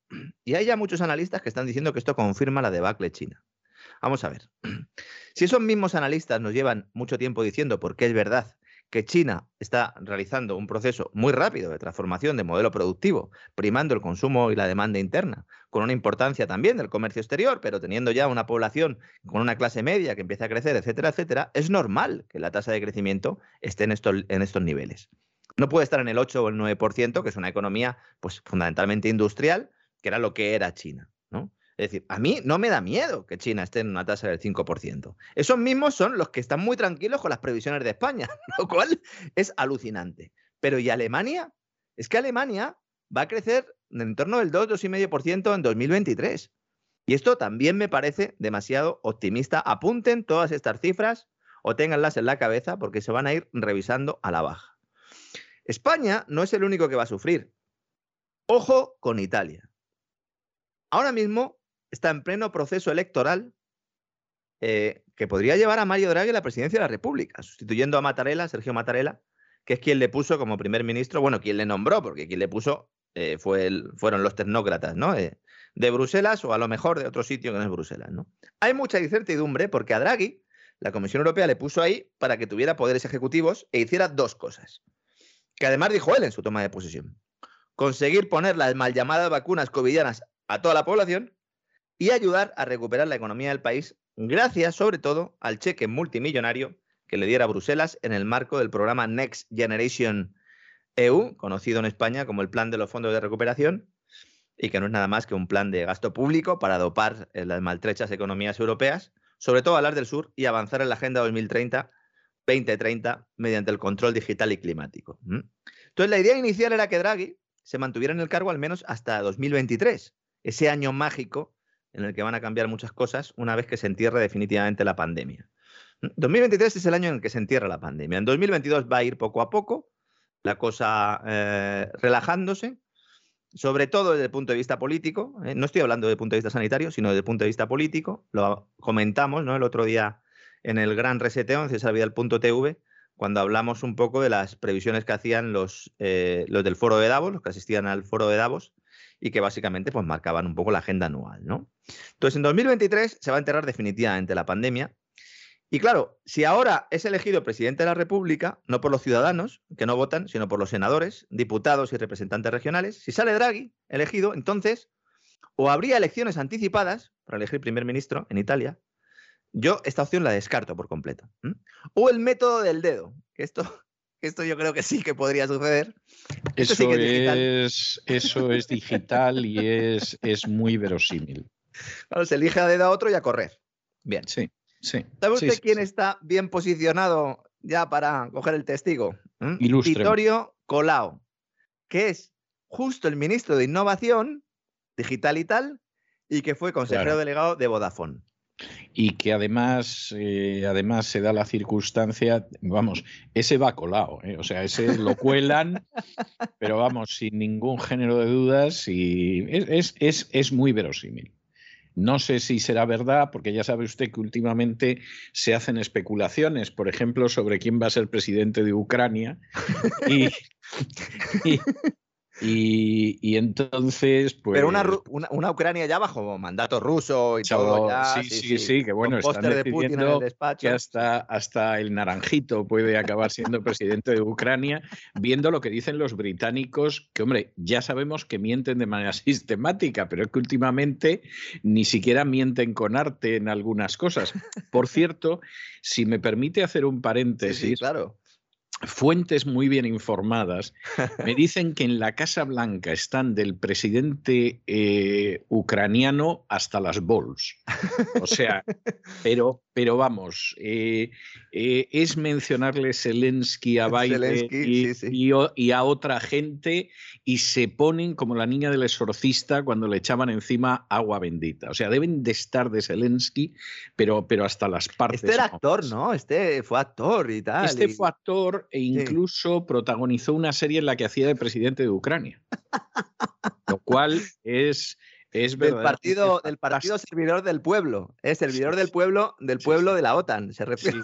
Y 0.43 0.55
hay 0.55 0.65
ya 0.65 0.77
muchos 0.77 1.01
analistas 1.01 1.41
que 1.41 1.49
están 1.49 1.65
diciendo 1.65 1.93
que 1.93 1.99
esto 1.99 2.15
confirma 2.15 2.61
la 2.61 2.71
debacle 2.71 3.11
china. 3.11 3.43
Vamos 4.01 4.23
a 4.23 4.29
ver. 4.29 4.49
Si 5.35 5.45
esos 5.45 5.59
mismos 5.59 5.95
analistas 5.95 6.41
nos 6.41 6.53
llevan 6.53 6.89
mucho 6.93 7.17
tiempo 7.17 7.43
diciendo, 7.43 7.79
porque 7.79 8.05
es 8.05 8.13
verdad, 8.13 8.57
que 8.89 9.03
China 9.03 9.47
está 9.59 9.93
realizando 9.99 10.55
un 10.55 10.67
proceso 10.67 11.11
muy 11.13 11.33
rápido 11.33 11.71
de 11.71 11.79
transformación 11.79 12.37
de 12.37 12.43
modelo 12.43 12.71
productivo, 12.71 13.31
primando 13.55 13.93
el 13.93 14.01
consumo 14.01 14.51
y 14.51 14.55
la 14.55 14.67
demanda 14.67 14.99
interna, 14.99 15.45
con 15.69 15.83
una 15.83 15.93
importancia 15.93 16.47
también 16.47 16.77
del 16.77 16.89
comercio 16.89 17.19
exterior, 17.19 17.59
pero 17.61 17.81
teniendo 17.81 18.11
ya 18.11 18.27
una 18.27 18.45
población 18.45 18.99
con 19.25 19.41
una 19.41 19.57
clase 19.57 19.83
media 19.83 20.15
que 20.15 20.21
empieza 20.21 20.45
a 20.45 20.49
crecer, 20.49 20.75
etcétera, 20.75 21.09
etcétera, 21.09 21.51
es 21.53 21.69
normal 21.69 22.25
que 22.29 22.39
la 22.39 22.51
tasa 22.51 22.71
de 22.71 22.81
crecimiento 22.81 23.39
esté 23.61 23.83
en 23.83 23.91
estos, 23.91 24.61
niveles. 24.61 25.09
No 25.57 25.69
puede 25.69 25.83
estar 25.83 25.99
en 25.99 26.07
el 26.07 26.17
8 26.17 26.43
o 26.43 26.49
el 26.49 26.55
9%, 26.55 27.23
que 27.23 27.29
es 27.29 27.35
una 27.35 27.49
economía 27.49 27.97
pues, 28.19 28.41
fundamentalmente 28.45 29.09
industrial, 29.09 29.71
que 30.01 30.09
era 30.09 30.19
lo 30.19 30.33
que 30.33 30.55
era 30.55 30.73
China. 30.73 31.09
¿no? 31.29 31.51
Es 31.77 31.91
decir, 31.91 32.05
a 32.09 32.17
mí 32.17 32.41
no 32.43 32.57
me 32.57 32.69
da 32.69 32.81
miedo 32.81 33.27
que 33.27 33.37
China 33.37 33.61
esté 33.61 33.81
en 33.81 33.89
una 33.89 34.03
tasa 34.03 34.27
del 34.27 34.39
5%. 34.39 35.15
Esos 35.35 35.57
mismos 35.59 35.93
son 35.93 36.17
los 36.17 36.29
que 36.29 36.39
están 36.39 36.59
muy 36.59 36.75
tranquilos 36.75 37.21
con 37.21 37.29
las 37.29 37.39
previsiones 37.39 37.83
de 37.83 37.91
España, 37.91 38.27
lo 38.57 38.67
cual 38.67 38.99
es 39.35 39.53
alucinante. 39.57 40.33
Pero 40.59 40.79
¿y 40.79 40.89
Alemania? 40.89 41.53
Es 41.95 42.09
que 42.09 42.17
Alemania 42.17 42.79
va 43.15 43.21
a 43.21 43.27
crecer 43.27 43.75
en 43.91 44.15
torno 44.15 44.39
del 44.39 44.51
2-2,5% 44.51 45.53
en 45.53 45.61
2023. 45.61 46.51
Y 47.05 47.13
esto 47.13 47.37
también 47.37 47.77
me 47.77 47.87
parece 47.87 48.35
demasiado 48.39 48.99
optimista. 49.03 49.59
Apunten 49.59 50.25
todas 50.25 50.51
estas 50.51 50.81
cifras 50.81 51.29
o 51.61 51.75
ténganlas 51.75 52.17
en 52.17 52.25
la 52.25 52.39
cabeza 52.39 52.79
porque 52.79 53.01
se 53.01 53.11
van 53.11 53.27
a 53.27 53.33
ir 53.33 53.49
revisando 53.53 54.19
a 54.23 54.31
la 54.31 54.41
baja. 54.41 54.77
España 55.63 56.25
no 56.27 56.41
es 56.41 56.53
el 56.53 56.63
único 56.63 56.89
que 56.89 56.95
va 56.95 57.03
a 57.03 57.07
sufrir. 57.07 57.53
Ojo 58.47 58.97
con 58.99 59.19
Italia. 59.19 59.69
Ahora 60.89 61.11
mismo 61.11 61.56
está 61.91 62.09
en 62.09 62.23
pleno 62.23 62.51
proceso 62.51 62.91
electoral 62.91 63.53
eh, 64.61 65.03
que 65.15 65.27
podría 65.27 65.55
llevar 65.55 65.79
a 65.79 65.85
Mario 65.85 66.09
Draghi 66.09 66.29
a 66.29 66.33
la 66.33 66.41
presidencia 66.41 66.79
de 66.79 66.83
la 66.83 66.87
República, 66.87 67.43
sustituyendo 67.43 67.97
a 67.97 68.01
Mattarella, 68.01 68.47
Sergio 68.47 68.73
Mattarella, 68.73 69.21
que 69.65 69.73
es 69.75 69.79
quien 69.79 69.99
le 69.99 70.09
puso 70.09 70.37
como 70.39 70.57
primer 70.57 70.83
ministro, 70.83 71.21
bueno, 71.21 71.41
quien 71.41 71.57
le 71.57 71.65
nombró, 71.65 72.01
porque 72.01 72.27
quien 72.27 72.39
le 72.39 72.47
puso 72.47 72.89
eh, 73.13 73.37
fue 73.37 73.69
fueron 73.97 74.23
los 74.23 74.35
tecnócratas, 74.35 74.95
¿no? 74.95 75.15
Eh, 75.15 75.37
de 75.75 75.91
Bruselas 75.91 76.43
o 76.43 76.53
a 76.53 76.57
lo 76.57 76.67
mejor 76.67 76.99
de 76.99 77.07
otro 77.07 77.23
sitio 77.23 77.51
que 77.51 77.59
no 77.59 77.63
es 77.63 77.69
Bruselas, 77.69 78.09
¿no? 78.11 78.27
Hay 78.59 78.73
mucha 78.73 78.99
incertidumbre 78.99 79.69
porque 79.69 79.93
a 79.93 79.99
Draghi 79.99 80.43
la 80.79 80.91
Comisión 80.91 81.21
Europea 81.21 81.47
le 81.47 81.55
puso 81.55 81.81
ahí 81.81 82.11
para 82.17 82.37
que 82.37 82.47
tuviera 82.47 82.75
poderes 82.75 83.05
ejecutivos 83.05 83.67
e 83.71 83.79
hiciera 83.79 84.07
dos 84.07 84.35
cosas, 84.35 84.81
que 85.55 85.67
además 85.67 85.89
dijo 85.89 86.15
él 86.15 86.23
en 86.23 86.31
su 86.31 86.41
toma 86.41 86.61
de 86.61 86.69
posesión. 86.69 87.19
Conseguir 87.75 88.29
poner 88.29 88.57
las 88.57 88.73
mal 88.75 88.93
llamadas 88.93 89.29
vacunas 89.29 89.69
covidianas 89.69 90.23
a 90.47 90.61
toda 90.61 90.73
la 90.73 90.85
población 90.85 91.36
y 91.97 92.11
ayudar 92.11 92.53
a 92.57 92.65
recuperar 92.65 93.07
la 93.07 93.15
economía 93.15 93.49
del 93.49 93.61
país 93.61 93.95
gracias 94.15 94.75
sobre 94.75 94.97
todo 94.97 95.37
al 95.39 95.59
cheque 95.59 95.87
multimillonario 95.87 96.75
que 97.07 97.17
le 97.17 97.25
diera 97.25 97.47
Bruselas 97.47 97.97
en 98.01 98.13
el 98.13 98.25
marco 98.25 98.59
del 98.59 98.69
programa 98.69 99.07
Next 99.07 99.47
Generation 99.53 100.35
EU, 100.95 101.35
conocido 101.37 101.79
en 101.79 101.85
España 101.85 102.25
como 102.25 102.41
el 102.41 102.49
Plan 102.49 102.71
de 102.71 102.77
los 102.77 102.89
Fondos 102.89 103.13
de 103.13 103.19
Recuperación, 103.19 103.89
y 104.57 104.69
que 104.69 104.79
no 104.79 104.85
es 104.87 104.91
nada 104.91 105.07
más 105.07 105.27
que 105.27 105.35
un 105.35 105.47
plan 105.47 105.69
de 105.71 105.85
gasto 105.85 106.13
público 106.13 106.57
para 106.59 106.79
dopar 106.79 107.29
las 107.33 107.61
maltrechas 107.61 108.11
economías 108.11 108.59
europeas, 108.59 109.13
sobre 109.37 109.61
todo 109.61 109.77
a 109.77 109.81
las 109.81 109.95
del 109.95 110.07
sur, 110.07 110.33
y 110.35 110.45
avanzar 110.45 110.81
en 110.81 110.89
la 110.89 110.95
Agenda 110.95 111.25
2030-2030 111.27 113.25
mediante 113.37 113.71
el 113.71 113.77
control 113.77 114.13
digital 114.13 114.51
y 114.51 114.57
climático. 114.57 115.19
Entonces, 115.23 116.09
la 116.09 116.17
idea 116.17 116.37
inicial 116.37 116.73
era 116.73 116.89
que 116.89 116.97
Draghi 116.97 117.37
se 117.63 117.77
mantuviera 117.77 118.13
en 118.13 118.19
el 118.19 118.27
cargo 118.29 118.49
al 118.49 118.57
menos 118.57 118.83
hasta 118.87 119.21
2023, 119.21 120.15
ese 120.43 120.69
año 120.69 120.91
mágico 120.91 121.55
en 121.93 122.05
el 122.05 122.13
que 122.13 122.23
van 122.23 122.35
a 122.35 122.41
cambiar 122.41 122.67
muchas 122.67 122.91
cosas 122.91 123.33
una 123.37 123.55
vez 123.55 123.65
que 123.65 123.77
se 123.77 123.87
entierre 123.87 124.19
definitivamente 124.19 124.83
la 124.83 124.95
pandemia. 124.95 125.49
2023 126.01 126.75
es 126.75 126.85
el 126.85 126.93
año 126.93 127.09
en 127.09 127.15
el 127.15 127.21
que 127.21 127.29
se 127.29 127.39
entierra 127.39 127.67
la 127.67 127.79
pandemia. 127.79 128.19
En 128.19 128.25
2022 128.25 128.85
va 128.91 128.97
a 128.97 129.03
ir 129.03 129.17
poco 129.17 129.41
a 129.41 129.49
poco 129.49 129.89
la 130.43 130.57
cosa 130.57 131.21
eh, 131.25 131.91
relajándose, 132.01 132.77
sobre 133.53 133.87
todo 133.87 134.11
desde 134.11 134.25
el 134.25 134.31
punto 134.31 134.53
de 134.53 134.57
vista 134.57 134.77
político. 134.77 135.41
¿eh? 135.43 135.55
no 135.55 135.65
estoy 135.65 135.81
hablando 135.81 136.07
desde 136.07 136.13
el 136.13 136.17
punto 136.17 136.35
de 136.35 136.39
vista 136.39 136.49
sanitario, 136.51 136.91
sino 136.91 137.09
desde 137.09 137.19
el 137.19 137.23
punto 137.23 137.43
de 137.43 137.49
vista 137.49 137.67
político. 137.67 138.27
Lo 138.31 138.69
comentamos 138.79 139.41
el 139.41 139.63
otro 139.63 139.85
día 139.85 140.21
en 140.63 140.77
el 140.77 140.95
gran 140.95 141.19
reseteo 141.19 141.63
en 141.63 141.69
cesarvidal.tv, 141.69 142.79
cuando 143.15 143.39
hablamos 143.39 143.83
un 143.83 143.95
poco 143.95 144.21
de 144.21 144.29
las 144.29 144.55
previsiones 144.55 145.05
que 145.05 145.13
hacían 145.13 145.53
los, 145.53 145.93
eh, 145.97 146.45
los 146.49 146.63
del 146.63 146.75
foro 146.75 146.99
de 146.99 147.07
Davos, 147.07 147.33
los 147.33 147.41
que 147.41 147.49
asistían 147.49 147.87
al 147.87 148.03
foro 148.03 148.27
de 148.27 148.37
Davos, 148.37 148.73
y 149.19 149.31
que 149.31 149.39
básicamente 149.39 149.91
pues, 149.91 150.05
marcaban 150.05 150.45
un 150.45 150.55
poco 150.55 150.71
la 150.71 150.79
agenda 150.79 151.07
anual. 151.07 151.43
¿no? 151.43 151.67
Entonces, 152.13 152.35
en 152.35 152.43
2023 152.43 153.17
se 153.21 153.31
va 153.31 153.37
a 153.37 153.39
enterrar 153.39 153.65
definitivamente 153.65 154.35
la 154.35 154.45
pandemia 154.45 154.93
y 155.69 155.79
claro, 155.79 156.17
si 156.25 156.45
ahora 156.45 156.87
es 156.91 157.03
elegido 157.03 157.43
presidente 157.43 157.83
de 157.83 157.87
la 157.87 157.93
República, 157.93 158.61
no 158.67 158.79
por 158.79 158.91
los 158.91 159.01
ciudadanos 159.01 159.61
que 159.77 159.85
no 159.85 159.97
votan, 159.97 160.29
sino 160.29 160.47
por 160.47 160.59
los 160.59 160.69
senadores, 160.69 161.27
diputados 161.29 161.91
y 161.91 161.97
representantes 161.97 162.51
regionales, 162.51 162.99
si 163.03 163.11
sale 163.11 163.33
Draghi 163.33 163.73
elegido, 163.89 164.33
entonces 164.33 164.89
o 165.55 165.69
habría 165.69 165.97
elecciones 165.97 166.37
anticipadas 166.37 167.11
para 167.25 167.37
elegir 167.37 167.59
primer 167.59 167.83
ministro 167.83 168.27
en 168.29 168.37
Italia. 168.37 168.79
Yo 169.51 169.81
esta 169.83 170.03
opción 170.03 170.23
la 170.23 170.31
descarto 170.31 170.75
por 170.75 170.87
completo. 170.87 171.29
O 171.93 172.09
el 172.09 172.19
método 172.19 172.61
del 172.61 172.81
dedo, 172.81 173.13
que 173.33 173.43
esto, 173.43 173.83
esto 174.21 174.45
yo 174.45 174.55
creo 174.55 174.73
que 174.73 174.83
sí 174.83 175.03
que 175.03 175.15
podría 175.15 175.47
suceder. 175.47 175.95
eso, 176.55 176.93
es, 176.93 178.01
eso 178.05 178.53
es 178.53 178.67
digital 178.67 179.45
y 179.45 179.67
es, 179.67 180.17
es 180.21 180.47
muy 180.47 180.77
verosímil. 180.77 181.49
Claro, 182.09 182.25
se 182.25 182.35
elige 182.35 182.59
a 182.59 182.67
dedo 182.67 182.85
a 182.85 182.89
otro 182.89 183.09
y 183.09 183.13
a 183.13 183.21
correr. 183.21 183.59
Bien. 184.03 184.27
Sí. 184.27 184.51
Sí, 184.81 185.05
¿Sabe 185.19 185.33
usted 185.33 185.59
quién 185.61 185.79
está 185.79 186.19
bien 186.21 186.49
posicionado 186.49 187.43
ya 187.61 187.89
para 187.89 188.29
coger 188.31 188.53
el 188.53 188.65
testigo? 188.65 189.15
¿Mm? 189.39 189.57
Vittorio 189.57 190.55
Colao, 190.65 191.21
que 191.87 192.09
es 192.09 192.31
justo 192.67 193.07
el 193.07 193.15
ministro 193.15 193.55
de 193.55 193.65
Innovación 193.65 194.43
Digital 194.95 195.37
y 195.37 195.45
tal, 195.45 195.79
y 196.29 196.41
que 196.41 196.55
fue 196.55 196.73
consejero 196.73 197.17
delegado 197.17 197.55
de 197.55 197.67
Vodafone. 197.67 198.21
Y 198.91 199.11
que 199.11 199.33
además, 199.33 200.13
eh, 200.17 200.65
además 200.67 201.05
se 201.05 201.21
da 201.21 201.31
la 201.31 201.45
circunstancia, 201.45 202.47
vamos, 202.61 203.03
ese 203.35 203.57
va 203.57 203.75
colado, 203.75 204.19
¿eh? 204.23 204.37
o 204.39 204.43
sea, 204.43 204.63
ese 204.63 204.97
lo 204.97 205.15
cuelan, 205.15 205.85
pero 206.59 206.77
vamos, 206.77 207.15
sin 207.15 207.37
ningún 207.37 207.79
género 207.79 208.17
de 208.17 208.25
dudas, 208.25 208.87
y 208.87 209.45
es, 209.49 209.93
es, 209.99 210.27
es 210.31 210.51
muy 210.51 210.71
verosímil. 210.71 211.36
No 211.97 212.19
sé 212.19 212.39
si 212.39 212.59
será 212.59 212.85
verdad, 212.85 213.31
porque 213.31 213.53
ya 213.53 213.63
sabe 213.63 213.85
usted 213.85 214.11
que 214.11 214.19
últimamente 214.19 215.01
se 215.33 215.55
hacen 215.55 215.79
especulaciones, 215.79 216.69
por 216.69 216.87
ejemplo, 216.87 217.27
sobre 217.27 217.57
quién 217.57 217.81
va 217.81 217.87
a 217.87 217.89
ser 217.89 218.07
presidente 218.07 218.63
de 218.63 218.71
Ucrania. 218.71 219.39
y, 220.07 220.27
y, 221.43 221.59
entonces, 222.41 224.33
pues. 224.33 224.57
Pero 224.57 224.67
una, 224.67 225.51
Ucrania 225.51 225.85
ya 225.85 225.99
bajo 225.99 226.37
mandato 226.37 226.79
ruso 226.79 227.39
y 227.39 227.43
todo. 227.43 227.89
sí, 228.15 228.29
sí, 228.29 228.57
sí, 228.57 228.83
que 228.83 228.91
bueno, 228.91 229.17
están 229.17 229.41
decidiendo 229.41 230.21
que 230.59 230.69
hasta, 230.69 231.17
hasta 231.17 231.79
el 231.79 231.93
naranjito 231.93 232.67
puede 232.67 232.97
acabar 232.97 233.31
siendo 233.31 233.63
presidente 233.63 234.11
de 234.11 234.21
Ucrania, 234.21 234.81
viendo 235.15 235.51
lo 235.51 235.61
que 235.61 235.69
dicen 235.69 235.97
los 235.97 236.15
británicos, 236.15 237.09
que 237.13 237.23
hombre, 237.23 237.53
ya 237.55 237.81
sabemos 237.81 238.25
que 238.25 238.39
mienten 238.39 238.77
de 238.77 238.85
manera 238.85 239.13
sistemática, 239.13 240.09
pero 240.09 240.23
es 240.23 240.29
que 240.29 240.39
últimamente 240.39 241.21
ni 241.63 241.85
siquiera 241.85 242.25
mienten 242.25 242.73
con 242.73 242.95
arte 242.95 243.37
en 243.37 243.49
algunas 243.49 243.97
cosas. 243.97 244.33
Por 244.71 244.87
cierto, 244.87 245.41
si 245.81 246.05
me 246.05 246.19
permite 246.19 246.63
hacer 246.63 246.85
un 246.85 247.01
paréntesis. 247.01 247.79
claro 247.79 248.17
fuentes 248.83 249.45
muy 249.45 249.69
bien 249.69 249.85
informadas 249.85 250.73
me 251.25 251.33
dicen 251.33 251.73
que 251.73 251.83
en 251.83 251.99
la 251.99 252.13
Casa 252.13 252.43
Blanca 252.43 252.91
están 252.91 253.33
del 253.33 253.55
presidente 253.55 254.61
eh, 254.67 255.45
ucraniano 255.49 256.45
hasta 256.49 256.79
las 256.79 257.01
bols. 257.01 257.55
O 258.21 258.27
sea, 258.27 258.63
pero, 259.23 259.63
pero 259.73 259.97
vamos, 259.97 260.55
eh, 260.59 261.11
eh, 261.51 261.87
es 261.91 262.17
mencionarle 262.17 262.93
Zelensky 262.93 263.79
a 263.79 263.87
Biden 263.87 264.47
y, 264.51 265.71
a 265.71 265.83
otra 265.83 266.19
gente 266.19 266.89
y 267.23 267.39
se 267.39 267.67
ponen 267.67 268.15
como 268.15 268.35
la 268.35 268.45
niña 268.45 268.69
del 268.69 268.83
exorcista 268.83 269.63
cuando 269.63 269.87
le 269.87 269.97
echaban 269.97 270.29
encima 270.29 270.85
agua 270.89 271.19
bendita. 271.19 271.69
O 271.69 271.73
sea, 271.73 271.89
deben 271.89 272.23
de 272.23 272.31
estar 272.31 272.69
de 272.69 272.81
Zelensky, 272.81 273.53
pero, 273.95 274.27
pero 274.27 274.45
hasta 274.45 274.67
las 274.67 274.87
partes. 274.87 275.23
Este 275.23 275.35
era 275.35 275.45
actor, 275.45 275.85
¿no? 275.85 276.13
Este 276.13 276.63
fue 276.63 276.79
actor 276.79 277.31
y 277.31 277.41
tal. 277.41 277.65
Este 277.65 277.89
fue 277.89 278.07
actor 278.07 278.66
e 278.71 278.79
incluso 278.79 279.65
protagonizó 279.65 280.33
una 280.33 280.53
serie 280.53 280.79
en 280.79 280.85
la 280.85 280.95
que 280.95 281.05
hacía 281.05 281.27
de 281.27 281.35
presidente 281.35 281.83
de 281.83 281.89
Ucrania. 281.89 282.41
Lo 283.67 283.79
cual 283.79 284.21
es, 284.43 284.97
es 285.31 285.57
del 285.57 285.75
partido, 285.75 286.41
del 286.43 286.57
partido 286.57 286.97
servidor 286.97 287.43
del 287.43 287.61
pueblo. 287.61 288.15
Es 288.21 288.39
servidor 288.39 288.75
del 288.75 288.89
pueblo, 288.89 289.35
del 289.39 289.59
pueblo 289.59 289.93
de 289.93 290.01
la 290.01 290.15
OTAN, 290.15 290.53
se 290.53 290.65
refiere. 290.65 291.01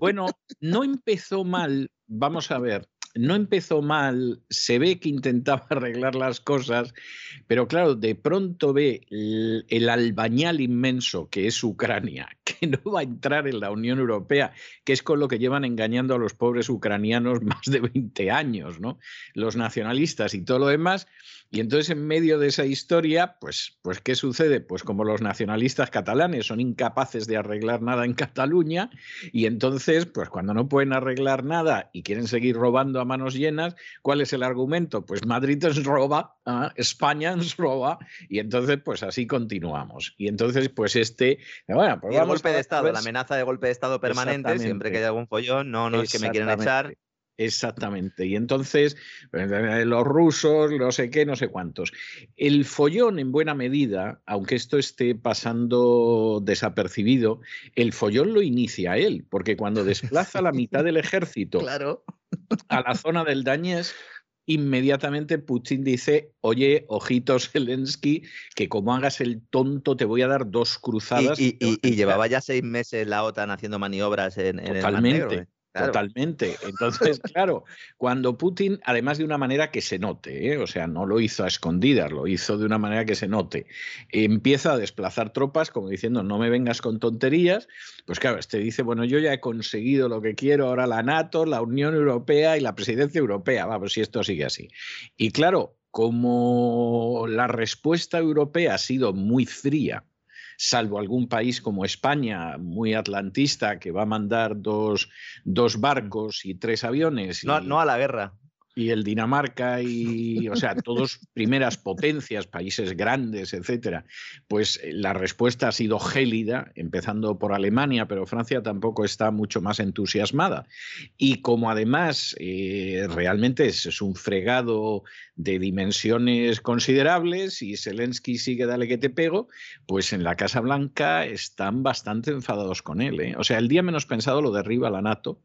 Bueno, 0.00 0.26
no 0.60 0.84
empezó 0.84 1.44
mal, 1.44 1.90
vamos 2.06 2.50
a 2.50 2.58
ver 2.58 2.88
no 3.14 3.34
empezó 3.34 3.82
mal, 3.82 4.40
se 4.48 4.78
ve 4.78 4.98
que 4.98 5.08
intentaba 5.08 5.66
arreglar 5.70 6.14
las 6.14 6.40
cosas, 6.40 6.94
pero 7.46 7.68
claro, 7.68 7.94
de 7.94 8.14
pronto 8.14 8.72
ve 8.72 9.06
el, 9.10 9.88
albañal 9.88 10.60
inmenso 10.60 11.28
que 11.28 11.46
es 11.46 11.62
Ucrania, 11.62 12.28
que 12.44 12.66
no 12.66 12.78
va 12.90 13.00
a 13.00 13.04
entrar 13.04 13.46
en 13.48 13.60
la 13.60 13.70
Unión 13.70 13.98
Europea, 13.98 14.52
que 14.84 14.92
es 14.92 15.02
con 15.02 15.20
lo 15.20 15.28
que 15.28 15.38
llevan 15.38 15.64
engañando 15.64 16.14
a 16.14 16.18
los 16.18 16.34
pobres 16.34 16.68
ucranianos 16.68 17.42
más 17.42 17.62
de 17.66 17.80
20 17.80 18.30
años, 18.30 18.80
¿no? 18.80 18.98
Los 19.34 19.56
nacionalistas 19.56 20.34
y 20.34 20.42
todo 20.42 20.60
lo 20.60 20.66
demás. 20.68 21.06
Y 21.54 21.60
entonces 21.60 21.90
en 21.90 22.06
medio 22.06 22.38
de 22.38 22.48
esa 22.48 22.64
historia, 22.64 23.36
pues, 23.38 23.76
pues 23.82 24.00
¿qué 24.00 24.14
sucede? 24.14 24.60
Pues 24.60 24.82
como 24.82 25.04
los 25.04 25.20
nacionalistas 25.20 25.90
catalanes 25.90 26.46
son 26.46 26.60
incapaces 26.60 27.26
de 27.26 27.36
arreglar 27.36 27.82
nada 27.82 28.06
en 28.06 28.14
Cataluña, 28.14 28.88
y 29.32 29.44
entonces, 29.44 30.06
pues 30.06 30.30
cuando 30.30 30.54
no 30.54 30.66
pueden 30.66 30.94
arreglar 30.94 31.44
nada 31.44 31.90
y 31.92 32.04
quieren 32.04 32.26
seguir 32.26 32.56
robando 32.56 33.01
a 33.02 33.04
manos 33.04 33.34
llenas. 33.34 33.74
¿Cuál 34.02 34.20
es 34.20 34.32
el 34.32 34.42
argumento? 34.42 35.04
Pues 35.04 35.26
Madrid 35.26 35.62
nos 35.62 35.82
roba, 35.84 36.36
¿ah? 36.46 36.72
España 36.76 37.36
nos 37.36 37.56
roba, 37.56 37.98
y 38.28 38.38
entonces 38.38 38.78
pues 38.84 39.02
así 39.02 39.26
continuamos. 39.26 40.14
Y 40.16 40.28
entonces 40.28 40.68
pues 40.68 40.96
este, 40.96 41.38
bueno, 41.68 42.00
pues 42.00 42.14
y 42.14 42.18
el 42.18 42.26
golpe 42.26 42.50
de 42.50 42.60
Estado, 42.60 42.90
la 42.90 42.98
amenaza 42.98 43.36
de 43.36 43.42
golpe 43.42 43.66
de 43.66 43.72
Estado 43.72 44.00
permanente, 44.00 44.58
siempre 44.58 44.90
que 44.90 44.98
haya 44.98 45.08
algún 45.08 45.28
follón, 45.28 45.70
no, 45.70 45.90
no 45.90 46.02
es 46.02 46.12
que 46.12 46.18
me 46.18 46.30
quieren 46.30 46.50
echar. 46.50 46.94
Exactamente. 47.38 48.26
Y 48.26 48.36
entonces, 48.36 48.96
pues, 49.30 49.50
eh, 49.50 49.84
los 49.84 50.04
rusos, 50.04 50.70
no 50.72 50.92
sé 50.92 51.10
qué, 51.10 51.24
no 51.24 51.36
sé 51.36 51.48
cuántos. 51.48 51.92
El 52.36 52.64
follón, 52.64 53.18
en 53.18 53.32
buena 53.32 53.54
medida, 53.54 54.20
aunque 54.26 54.54
esto 54.54 54.78
esté 54.78 55.14
pasando 55.14 56.40
desapercibido, 56.42 57.40
el 57.74 57.92
follón 57.92 58.34
lo 58.34 58.42
inicia 58.42 58.96
él, 58.96 59.26
porque 59.28 59.56
cuando 59.56 59.84
desplaza 59.84 60.42
la 60.42 60.52
mitad 60.52 60.84
del 60.84 60.98
ejército 60.98 61.58
claro. 61.58 62.04
A 62.68 62.80
la 62.80 62.94
zona 62.94 63.24
del 63.24 63.44
Dañés, 63.44 63.94
inmediatamente 64.46 65.38
Putin 65.38 65.84
dice, 65.84 66.32
oye, 66.40 66.84
ojito 66.88 67.38
Zelensky, 67.38 68.22
que 68.54 68.68
como 68.68 68.94
hagas 68.94 69.20
el 69.20 69.42
tonto 69.48 69.96
te 69.96 70.04
voy 70.04 70.22
a 70.22 70.28
dar 70.28 70.50
dos 70.50 70.78
cruzadas. 70.78 71.38
Y, 71.38 71.56
llevaba 71.82 72.26
ya 72.26 72.40
seis 72.40 72.62
meses 72.62 73.06
la 73.06 73.24
OTAN 73.24 73.50
haciendo 73.50 73.78
maniobras 73.78 74.38
en, 74.38 74.58
en 74.58 74.76
el 74.76 74.82
Mar 74.82 75.02
Negro, 75.02 75.32
¿eh? 75.32 75.48
Totalmente. 75.72 76.56
Entonces, 76.64 77.20
claro, 77.32 77.64
cuando 77.96 78.36
Putin, 78.36 78.78
además 78.84 79.18
de 79.18 79.24
una 79.24 79.38
manera 79.38 79.70
que 79.70 79.80
se 79.80 79.98
note, 79.98 80.52
¿eh? 80.52 80.58
o 80.58 80.66
sea, 80.66 80.86
no 80.86 81.06
lo 81.06 81.18
hizo 81.20 81.44
a 81.44 81.48
escondidas, 81.48 82.12
lo 82.12 82.26
hizo 82.26 82.58
de 82.58 82.66
una 82.66 82.78
manera 82.78 83.04
que 83.04 83.14
se 83.14 83.26
note, 83.26 83.66
empieza 84.10 84.72
a 84.72 84.76
desplazar 84.76 85.32
tropas 85.32 85.70
como 85.70 85.88
diciendo, 85.88 86.22
no 86.22 86.38
me 86.38 86.50
vengas 86.50 86.82
con 86.82 86.98
tonterías, 86.98 87.68
pues 88.04 88.20
claro, 88.20 88.38
este 88.38 88.58
dice, 88.58 88.82
bueno, 88.82 89.04
yo 89.04 89.18
ya 89.18 89.32
he 89.32 89.40
conseguido 89.40 90.08
lo 90.08 90.20
que 90.20 90.34
quiero, 90.34 90.68
ahora 90.68 90.86
la 90.86 91.02
NATO, 91.02 91.46
la 91.46 91.62
Unión 91.62 91.94
Europea 91.94 92.56
y 92.58 92.60
la 92.60 92.74
presidencia 92.74 93.18
europea, 93.18 93.64
vamos, 93.64 93.94
si 93.94 94.02
esto 94.02 94.22
sigue 94.22 94.44
así. 94.44 94.68
Y 95.16 95.30
claro, 95.30 95.78
como 95.90 97.26
la 97.28 97.46
respuesta 97.46 98.18
europea 98.18 98.74
ha 98.74 98.78
sido 98.78 99.12
muy 99.12 99.46
fría, 99.46 100.04
salvo 100.62 101.00
algún 101.00 101.26
país 101.28 101.60
como 101.60 101.84
España, 101.84 102.56
muy 102.56 102.94
atlantista, 102.94 103.80
que 103.80 103.90
va 103.90 104.02
a 104.02 104.06
mandar 104.06 104.60
dos, 104.60 105.10
dos 105.44 105.80
barcos 105.80 106.44
y 106.44 106.54
tres 106.54 106.84
aviones. 106.84 107.44
No, 107.44 107.60
no 107.60 107.80
a 107.80 107.84
la 107.84 107.98
guerra 107.98 108.32
y 108.74 108.90
el 108.90 109.04
Dinamarca 109.04 109.82
y, 109.82 110.48
o 110.48 110.56
sea, 110.56 110.74
todos 110.74 111.20
primeras 111.34 111.76
potencias, 111.76 112.46
países 112.46 112.96
grandes, 112.96 113.52
etcétera, 113.52 114.04
pues 114.48 114.80
eh, 114.82 114.92
la 114.92 115.12
respuesta 115.12 115.68
ha 115.68 115.72
sido 115.72 115.98
gélida, 115.98 116.72
empezando 116.74 117.38
por 117.38 117.52
Alemania, 117.52 118.06
pero 118.06 118.26
Francia 118.26 118.62
tampoco 118.62 119.04
está 119.04 119.30
mucho 119.30 119.60
más 119.60 119.80
entusiasmada. 119.80 120.66
Y 121.16 121.42
como 121.42 121.70
además 121.70 122.34
eh, 122.38 123.06
realmente 123.14 123.66
es, 123.66 124.00
un 124.00 124.14
fregado 124.14 125.04
de 125.36 125.58
dimensiones 125.58 126.60
considerables 126.60 127.62
y 127.62 127.76
Zelensky 127.76 128.38
sigue 128.38 128.66
dale 128.66 128.88
que 128.88 128.98
te 128.98 129.10
pego, 129.10 129.48
pues 129.86 130.12
en 130.12 130.24
la 130.24 130.36
Casa 130.36 130.60
Blanca 130.60 131.26
están 131.26 131.82
bastante 131.82 132.30
enfadados 132.30 132.82
con 132.82 133.00
él. 133.00 133.20
¿eh? 133.20 133.34
O 133.36 133.44
sea, 133.44 133.58
el 133.58 133.68
día 133.68 133.82
menos 133.82 134.06
pensado 134.06 134.40
lo 134.40 134.50
derriba 134.50 134.90
la 134.90 135.02
NATO 135.02 135.42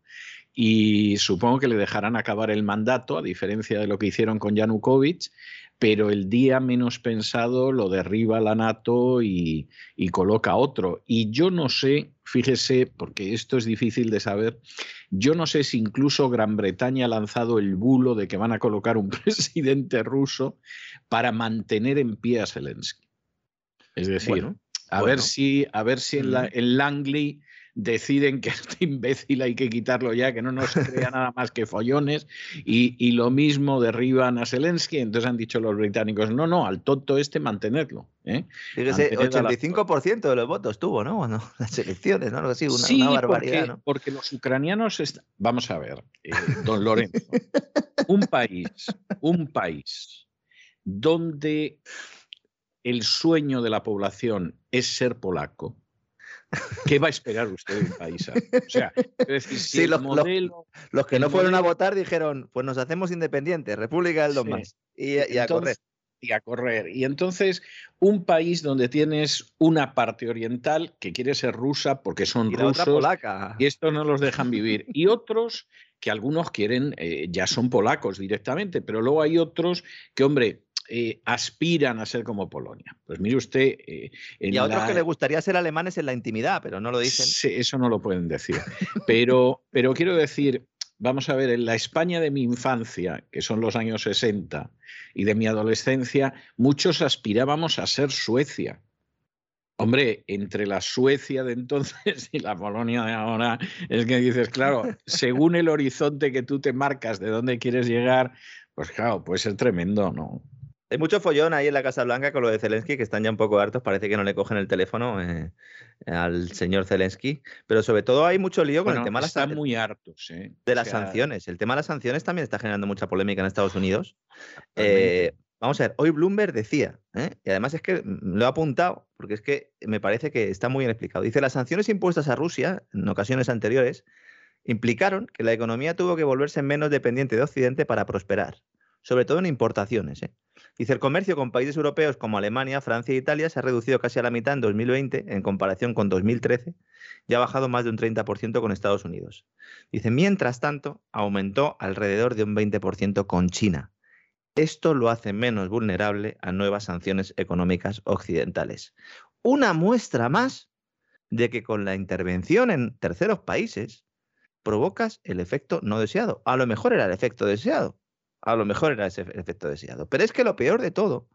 y 0.59 1.17
supongo 1.17 1.59
que 1.59 1.67
le 1.67 1.75
dejarán 1.75 2.15
acabar 2.15 2.49
el 2.49 2.63
mandato, 2.63 3.15
a 3.19 3.21
diferencia 3.21 3.79
de 3.79 3.85
lo 3.85 3.99
que 3.99 4.07
hicieron 4.07 4.39
con 4.39 4.55
Yanukovych, 4.55 5.29
pero 5.77 6.09
el 6.09 6.31
día 6.31 6.59
menos 6.59 6.97
pensado 6.97 7.71
lo 7.71 7.89
derriba 7.89 8.41
la 8.41 8.55
NATO 8.55 9.21
y, 9.21 9.69
coloca 10.09 10.55
otro. 10.55 11.03
Y 11.05 11.29
yo 11.29 11.51
no 11.51 11.69
sé, 11.69 12.09
fíjese, 12.23 12.87
porque 12.87 13.35
esto 13.35 13.57
es 13.57 13.65
difícil 13.65 14.09
de 14.09 14.19
saber, 14.19 14.59
yo 15.11 15.35
no 15.35 15.45
sé 15.45 15.63
si 15.63 15.77
incluso 15.77 16.27
Gran 16.27 16.57
Bretaña 16.57 17.05
ha 17.05 17.09
lanzado 17.09 17.59
el 17.59 17.75
bulo 17.75 18.15
de 18.15 18.27
que 18.27 18.37
van 18.37 18.51
a 18.51 18.57
colocar 18.57 18.97
un 18.97 19.09
presidente 19.23 20.01
ruso 20.01 20.57
para 21.07 21.31
mantener 21.31 21.99
en 21.99 22.15
pie 22.15 22.41
a 22.41 22.47
Zelensky. 22.47 23.07
Es 23.95 24.07
decir, 24.07 24.55
a, 24.89 25.03
Ver 25.03 25.19
si, 25.19 25.67
a 25.71 25.83
ver 25.83 25.99
si 25.99 26.17
en, 26.17 26.31
la, 26.31 26.49
en 26.51 26.77
Langley 26.77 27.41
deciden 27.77 28.41
que 28.41 28.49
este 28.49 28.85
imbécil 28.85 29.41
hay 29.41 29.55
que 29.55 29.69
quitarlo 29.69 30.13
ya, 30.13 30.33
que 30.33 30.41
no 30.41 30.51
nos 30.51 30.73
crea 30.73 31.11
nada 31.11 31.31
más 31.35 31.51
que 31.51 31.65
follones, 31.65 32.27
y, 32.65 33.11
lo 33.11 33.29
mismo 33.31 33.79
derriban 33.81 34.37
a 34.37 34.45
Zelensky, 34.45 34.97
entonces 34.97 35.29
han 35.29 35.37
dicho 35.37 35.59
los 35.59 35.75
británicos, 35.75 36.31
no, 36.31 36.45
no, 36.45 36.67
al 36.67 36.81
tonto 36.81 37.17
este 37.17 37.39
mantenerlo. 37.39 38.07
¿eh? 38.25 38.45
Fíjese, 38.73 39.17
85% 39.17 40.29
de 40.29 40.35
los 40.35 40.47
votos 40.47 40.77
tuvo, 40.77 41.03
¿no? 41.03 41.15
Bueno, 41.15 41.41
las 41.59 41.77
elecciones, 41.79 42.31
¿no? 42.31 42.39
Algo 42.39 42.51
así, 42.51 42.67
una, 42.67 43.09
barbaridad. 43.11 43.67
Porque, 43.67 43.81
porque, 43.83 44.11
los 44.11 44.31
ucranianos, 44.33 45.01
vamos 45.37 45.71
a 45.71 45.79
ver, 45.79 46.03
eh, 46.23 46.31
don 46.65 46.83
Lorenzo, 46.83 47.19
un 48.07 48.21
país, 48.21 48.67
un 49.21 49.47
país 49.47 50.27
donde 50.83 51.79
el 52.83 53.03
sueño 53.03 53.61
de 53.61 53.69
la 53.69 53.83
población 53.83 54.59
es 54.71 54.87
ser 54.87 55.19
polaco, 55.19 55.75
¿Qué 56.85 56.99
va 56.99 57.07
a 57.07 57.09
esperar 57.09 57.47
usted 57.47 57.75
de 57.75 57.81
un 57.81 57.97
país? 57.97 58.29
O 58.29 58.69
sea, 58.69 58.93
si 59.39 59.87
los, 59.87 60.01
que 61.07 61.19
no 61.19 61.29
fueron 61.29 61.55
a 61.55 61.61
votar 61.61 61.95
dijeron, 61.95 62.49
pues 62.53 62.65
nos 62.65 62.77
hacemos 62.77 63.11
independientes, 63.11 63.77
República 63.77 64.23
del 64.23 64.35
Donbass, 64.35 64.75
y, 64.95 65.17
a 65.37 65.47
correr. 65.47 65.77
Y 66.21 66.31
a 66.31 66.39
correr. 66.39 66.89
Y 66.89 67.03
entonces, 67.03 67.61
un 67.99 68.23
país 68.23 68.63
donde 68.63 68.89
tienes 68.89 69.53
una 69.57 69.93
parte 69.93 70.29
oriental 70.29 70.95
que 70.99 71.11
quiere 71.11 71.35
ser 71.35 71.53
rusa 71.53 72.01
porque 72.01 72.25
son 72.25 72.51
rusos 72.51 73.03
y 73.59 73.65
esto 73.65 73.91
no 73.91 74.03
los 74.03 74.21
dejan 74.21 74.49
vivir. 74.49 74.85
Y 74.87 75.07
otros 75.07 75.67
que 75.99 76.11
algunos 76.11 76.51
quieren, 76.51 76.93
eh, 76.97 77.27
ya 77.29 77.47
son 77.47 77.69
polacos 77.69 78.19
directamente, 78.19 78.81
pero 78.81 79.01
luego 79.01 79.21
hay 79.21 79.37
otros 79.37 79.83
que, 80.13 80.23
hombre, 80.23 80.63
eh, 80.89 81.21
aspiran 81.25 81.99
a 81.99 82.05
ser 82.05 82.23
como 82.23 82.49
Polonia. 82.49 82.95
Pues 83.05 83.19
mire 83.19 83.35
usted. 83.35 83.75
Eh, 83.85 84.11
y 84.39 84.57
a 84.57 84.63
otros 84.63 84.83
que 84.83 84.93
le 84.93 85.01
gustaría 85.01 85.41
ser 85.41 85.57
alemanes 85.57 85.97
en 85.97 86.05
la 86.05 86.13
intimidad, 86.13 86.61
pero 86.61 86.79
no 86.79 86.91
lo 86.91 86.99
dicen. 86.99 87.25
Sí, 87.25 87.49
eso 87.53 87.77
no 87.77 87.89
lo 87.89 88.01
pueden 88.01 88.27
decir. 88.27 88.55
Pero, 89.07 89.63
pero 89.71 89.93
quiero 89.93 90.15
decir, 90.15 90.65
vamos 90.97 91.29
a 91.29 91.35
ver, 91.35 91.49
en 91.49 91.65
la 91.65 91.75
España 91.75 92.19
de 92.19 92.31
mi 92.31 92.43
infancia, 92.43 93.23
que 93.31 93.41
son 93.41 93.61
los 93.61 93.75
años 93.75 94.03
60, 94.03 94.69
y 95.13 95.23
de 95.23 95.35
mi 95.35 95.47
adolescencia, 95.47 96.33
muchos 96.57 97.01
aspirábamos 97.01 97.79
a 97.79 97.87
ser 97.87 98.11
Suecia. 98.11 98.81
Hombre, 99.77 100.23
entre 100.27 100.65
la 100.65 100.81
Suecia 100.81 101.43
de 101.43 101.53
entonces 101.53 102.29
y 102.31 102.39
la 102.39 102.55
Polonia 102.55 103.03
de 103.03 103.13
ahora, 103.13 103.59
es 103.89 104.05
que 104.05 104.17
dices, 104.17 104.49
claro, 104.49 104.83
según 105.05 105.55
el 105.55 105.69
horizonte 105.69 106.31
que 106.31 106.43
tú 106.43 106.59
te 106.59 106.73
marcas 106.73 107.19
de 107.19 107.29
dónde 107.29 107.59
quieres 107.59 107.87
llegar, 107.87 108.33
pues 108.73 108.91
claro, 108.91 109.23
puede 109.23 109.39
ser 109.39 109.55
tremendo, 109.55 110.11
¿no? 110.11 110.41
Hay 110.89 110.97
mucho 110.97 111.19
follón 111.19 111.53
ahí 111.53 111.67
en 111.67 111.73
la 111.73 111.83
Casa 111.83 112.03
Blanca 112.05 112.31
con 112.31 112.41
lo 112.41 112.49
de 112.49 112.59
Zelensky, 112.59 112.95
que 112.95 113.03
están 113.03 113.23
ya 113.23 113.29
un 113.29 113.35
poco 113.35 113.59
hartos, 113.59 113.81
parece 113.81 114.07
que 114.07 114.15
no 114.15 114.23
le 114.23 114.33
cogen 114.33 114.57
el 114.57 114.67
teléfono 114.67 115.21
eh, 115.21 115.51
al 116.05 116.51
señor 116.53 116.85
Zelensky, 116.85 117.41
pero 117.65 117.83
sobre 117.83 118.03
todo 118.03 118.25
hay 118.25 118.39
mucho 118.39 118.63
lío 118.63 118.85
con 118.85 118.95
el 118.95 119.03
tema 119.03 119.19
de 119.19 119.29
las, 119.33 119.49
muy 119.49 119.75
hartos, 119.75 120.29
¿eh? 120.31 120.53
de 120.65 120.75
las 120.75 120.89
sanciones. 120.89 121.49
El 121.49 121.57
tema 121.57 121.73
de 121.73 121.79
las 121.79 121.87
sanciones 121.87 122.23
también 122.23 122.43
está 122.43 122.57
generando 122.57 122.87
mucha 122.87 123.07
polémica 123.07 123.41
en 123.41 123.47
Estados 123.47 123.75
Unidos. 123.75 124.15
Eh, 124.75 125.33
vamos 125.59 125.81
a 125.81 125.89
ver, 125.89 125.95
hoy 125.97 126.11
Bloomberg 126.11 126.53
decía, 126.53 126.99
y 127.43 127.49
además 127.49 127.73
es 127.73 127.81
que 127.81 128.01
lo 128.05 128.45
he 128.45 128.47
apuntado, 128.47 129.09
porque 129.17 129.33
es 129.33 129.41
que 129.41 129.73
me 129.81 129.99
parece 129.99 130.31
que 130.31 130.49
está 130.49 130.69
muy 130.69 130.83
bien 130.83 130.91
explicado. 130.91 131.23
Dice, 131.23 131.41
las 131.41 131.53
sanciones 131.53 131.89
impuestas 131.89 132.29
a 132.29 132.35
Rusia 132.35 132.83
en 132.93 133.09
ocasiones 133.09 133.49
anteriores 133.49 134.05
implicaron 134.63 135.27
que 135.33 135.43
la 135.43 135.51
economía 135.53 135.95
tuvo 135.95 136.15
que 136.15 136.23
volverse 136.23 136.61
menos 136.61 136.89
dependiente 136.91 137.35
de 137.35 137.41
Occidente 137.41 137.85
para 137.85 138.05
prosperar, 138.05 138.61
sobre 139.07 139.23
todo 139.23 139.39
en 139.39 139.45
importaciones. 139.45 140.21
¿eh? 140.21 140.33
Dice, 140.77 140.91
el 140.91 140.99
comercio 140.99 141.37
con 141.37 141.51
países 141.51 141.77
europeos 141.77 142.17
como 142.17 142.37
Alemania, 142.37 142.81
Francia 142.81 143.13
e 143.13 143.17
Italia 143.17 143.49
se 143.49 143.57
ha 143.57 143.61
reducido 143.61 143.99
casi 143.99 144.19
a 144.19 144.21
la 144.21 144.31
mitad 144.31 144.53
en 144.53 144.59
2020 144.59 145.33
en 145.33 145.41
comparación 145.41 145.93
con 145.93 146.09
2013 146.09 146.75
y 147.25 147.33
ha 147.33 147.39
bajado 147.39 147.69
más 147.69 147.85
de 147.85 147.91
un 147.91 147.97
30% 147.97 148.59
con 148.59 148.73
Estados 148.73 149.05
Unidos. 149.05 149.45
Dice, 149.93 150.11
mientras 150.11 150.59
tanto, 150.59 151.01
aumentó 151.13 151.77
alrededor 151.79 152.35
de 152.35 152.43
un 152.43 152.53
20% 152.53 153.27
con 153.27 153.47
China. 153.47 153.93
Esto 154.55 154.93
lo 154.93 155.09
hace 155.09 155.31
menos 155.31 155.69
vulnerable 155.69 156.35
a 156.41 156.51
nuevas 156.51 156.83
sanciones 156.83 157.33
económicas 157.37 158.01
occidentales. 158.03 158.93
Una 159.41 159.71
muestra 159.71 160.27
más 160.27 160.69
de 161.29 161.49
que 161.49 161.63
con 161.63 161.85
la 161.85 161.95
intervención 161.95 162.71
en 162.71 162.97
terceros 162.97 163.39
países 163.39 164.05
provocas 164.63 165.21
el 165.23 165.39
efecto 165.39 165.79
no 165.81 165.97
deseado. 165.97 166.41
A 166.43 166.57
lo 166.57 166.67
mejor 166.67 166.91
era 166.91 167.05
el 167.05 167.13
efecto 167.13 167.45
deseado, 167.45 167.97
a 168.47 168.55
lo 168.55 168.65
mejor 168.65 168.93
era 168.93 169.05
ese 169.05 169.21
efecto 169.33 169.67
deseado. 169.67 170.07
Pero 170.07 170.23
es 170.23 170.31
que 170.31 170.45
lo 170.45 170.55
peor 170.55 170.81
de 170.81 170.89
todo 170.89 171.27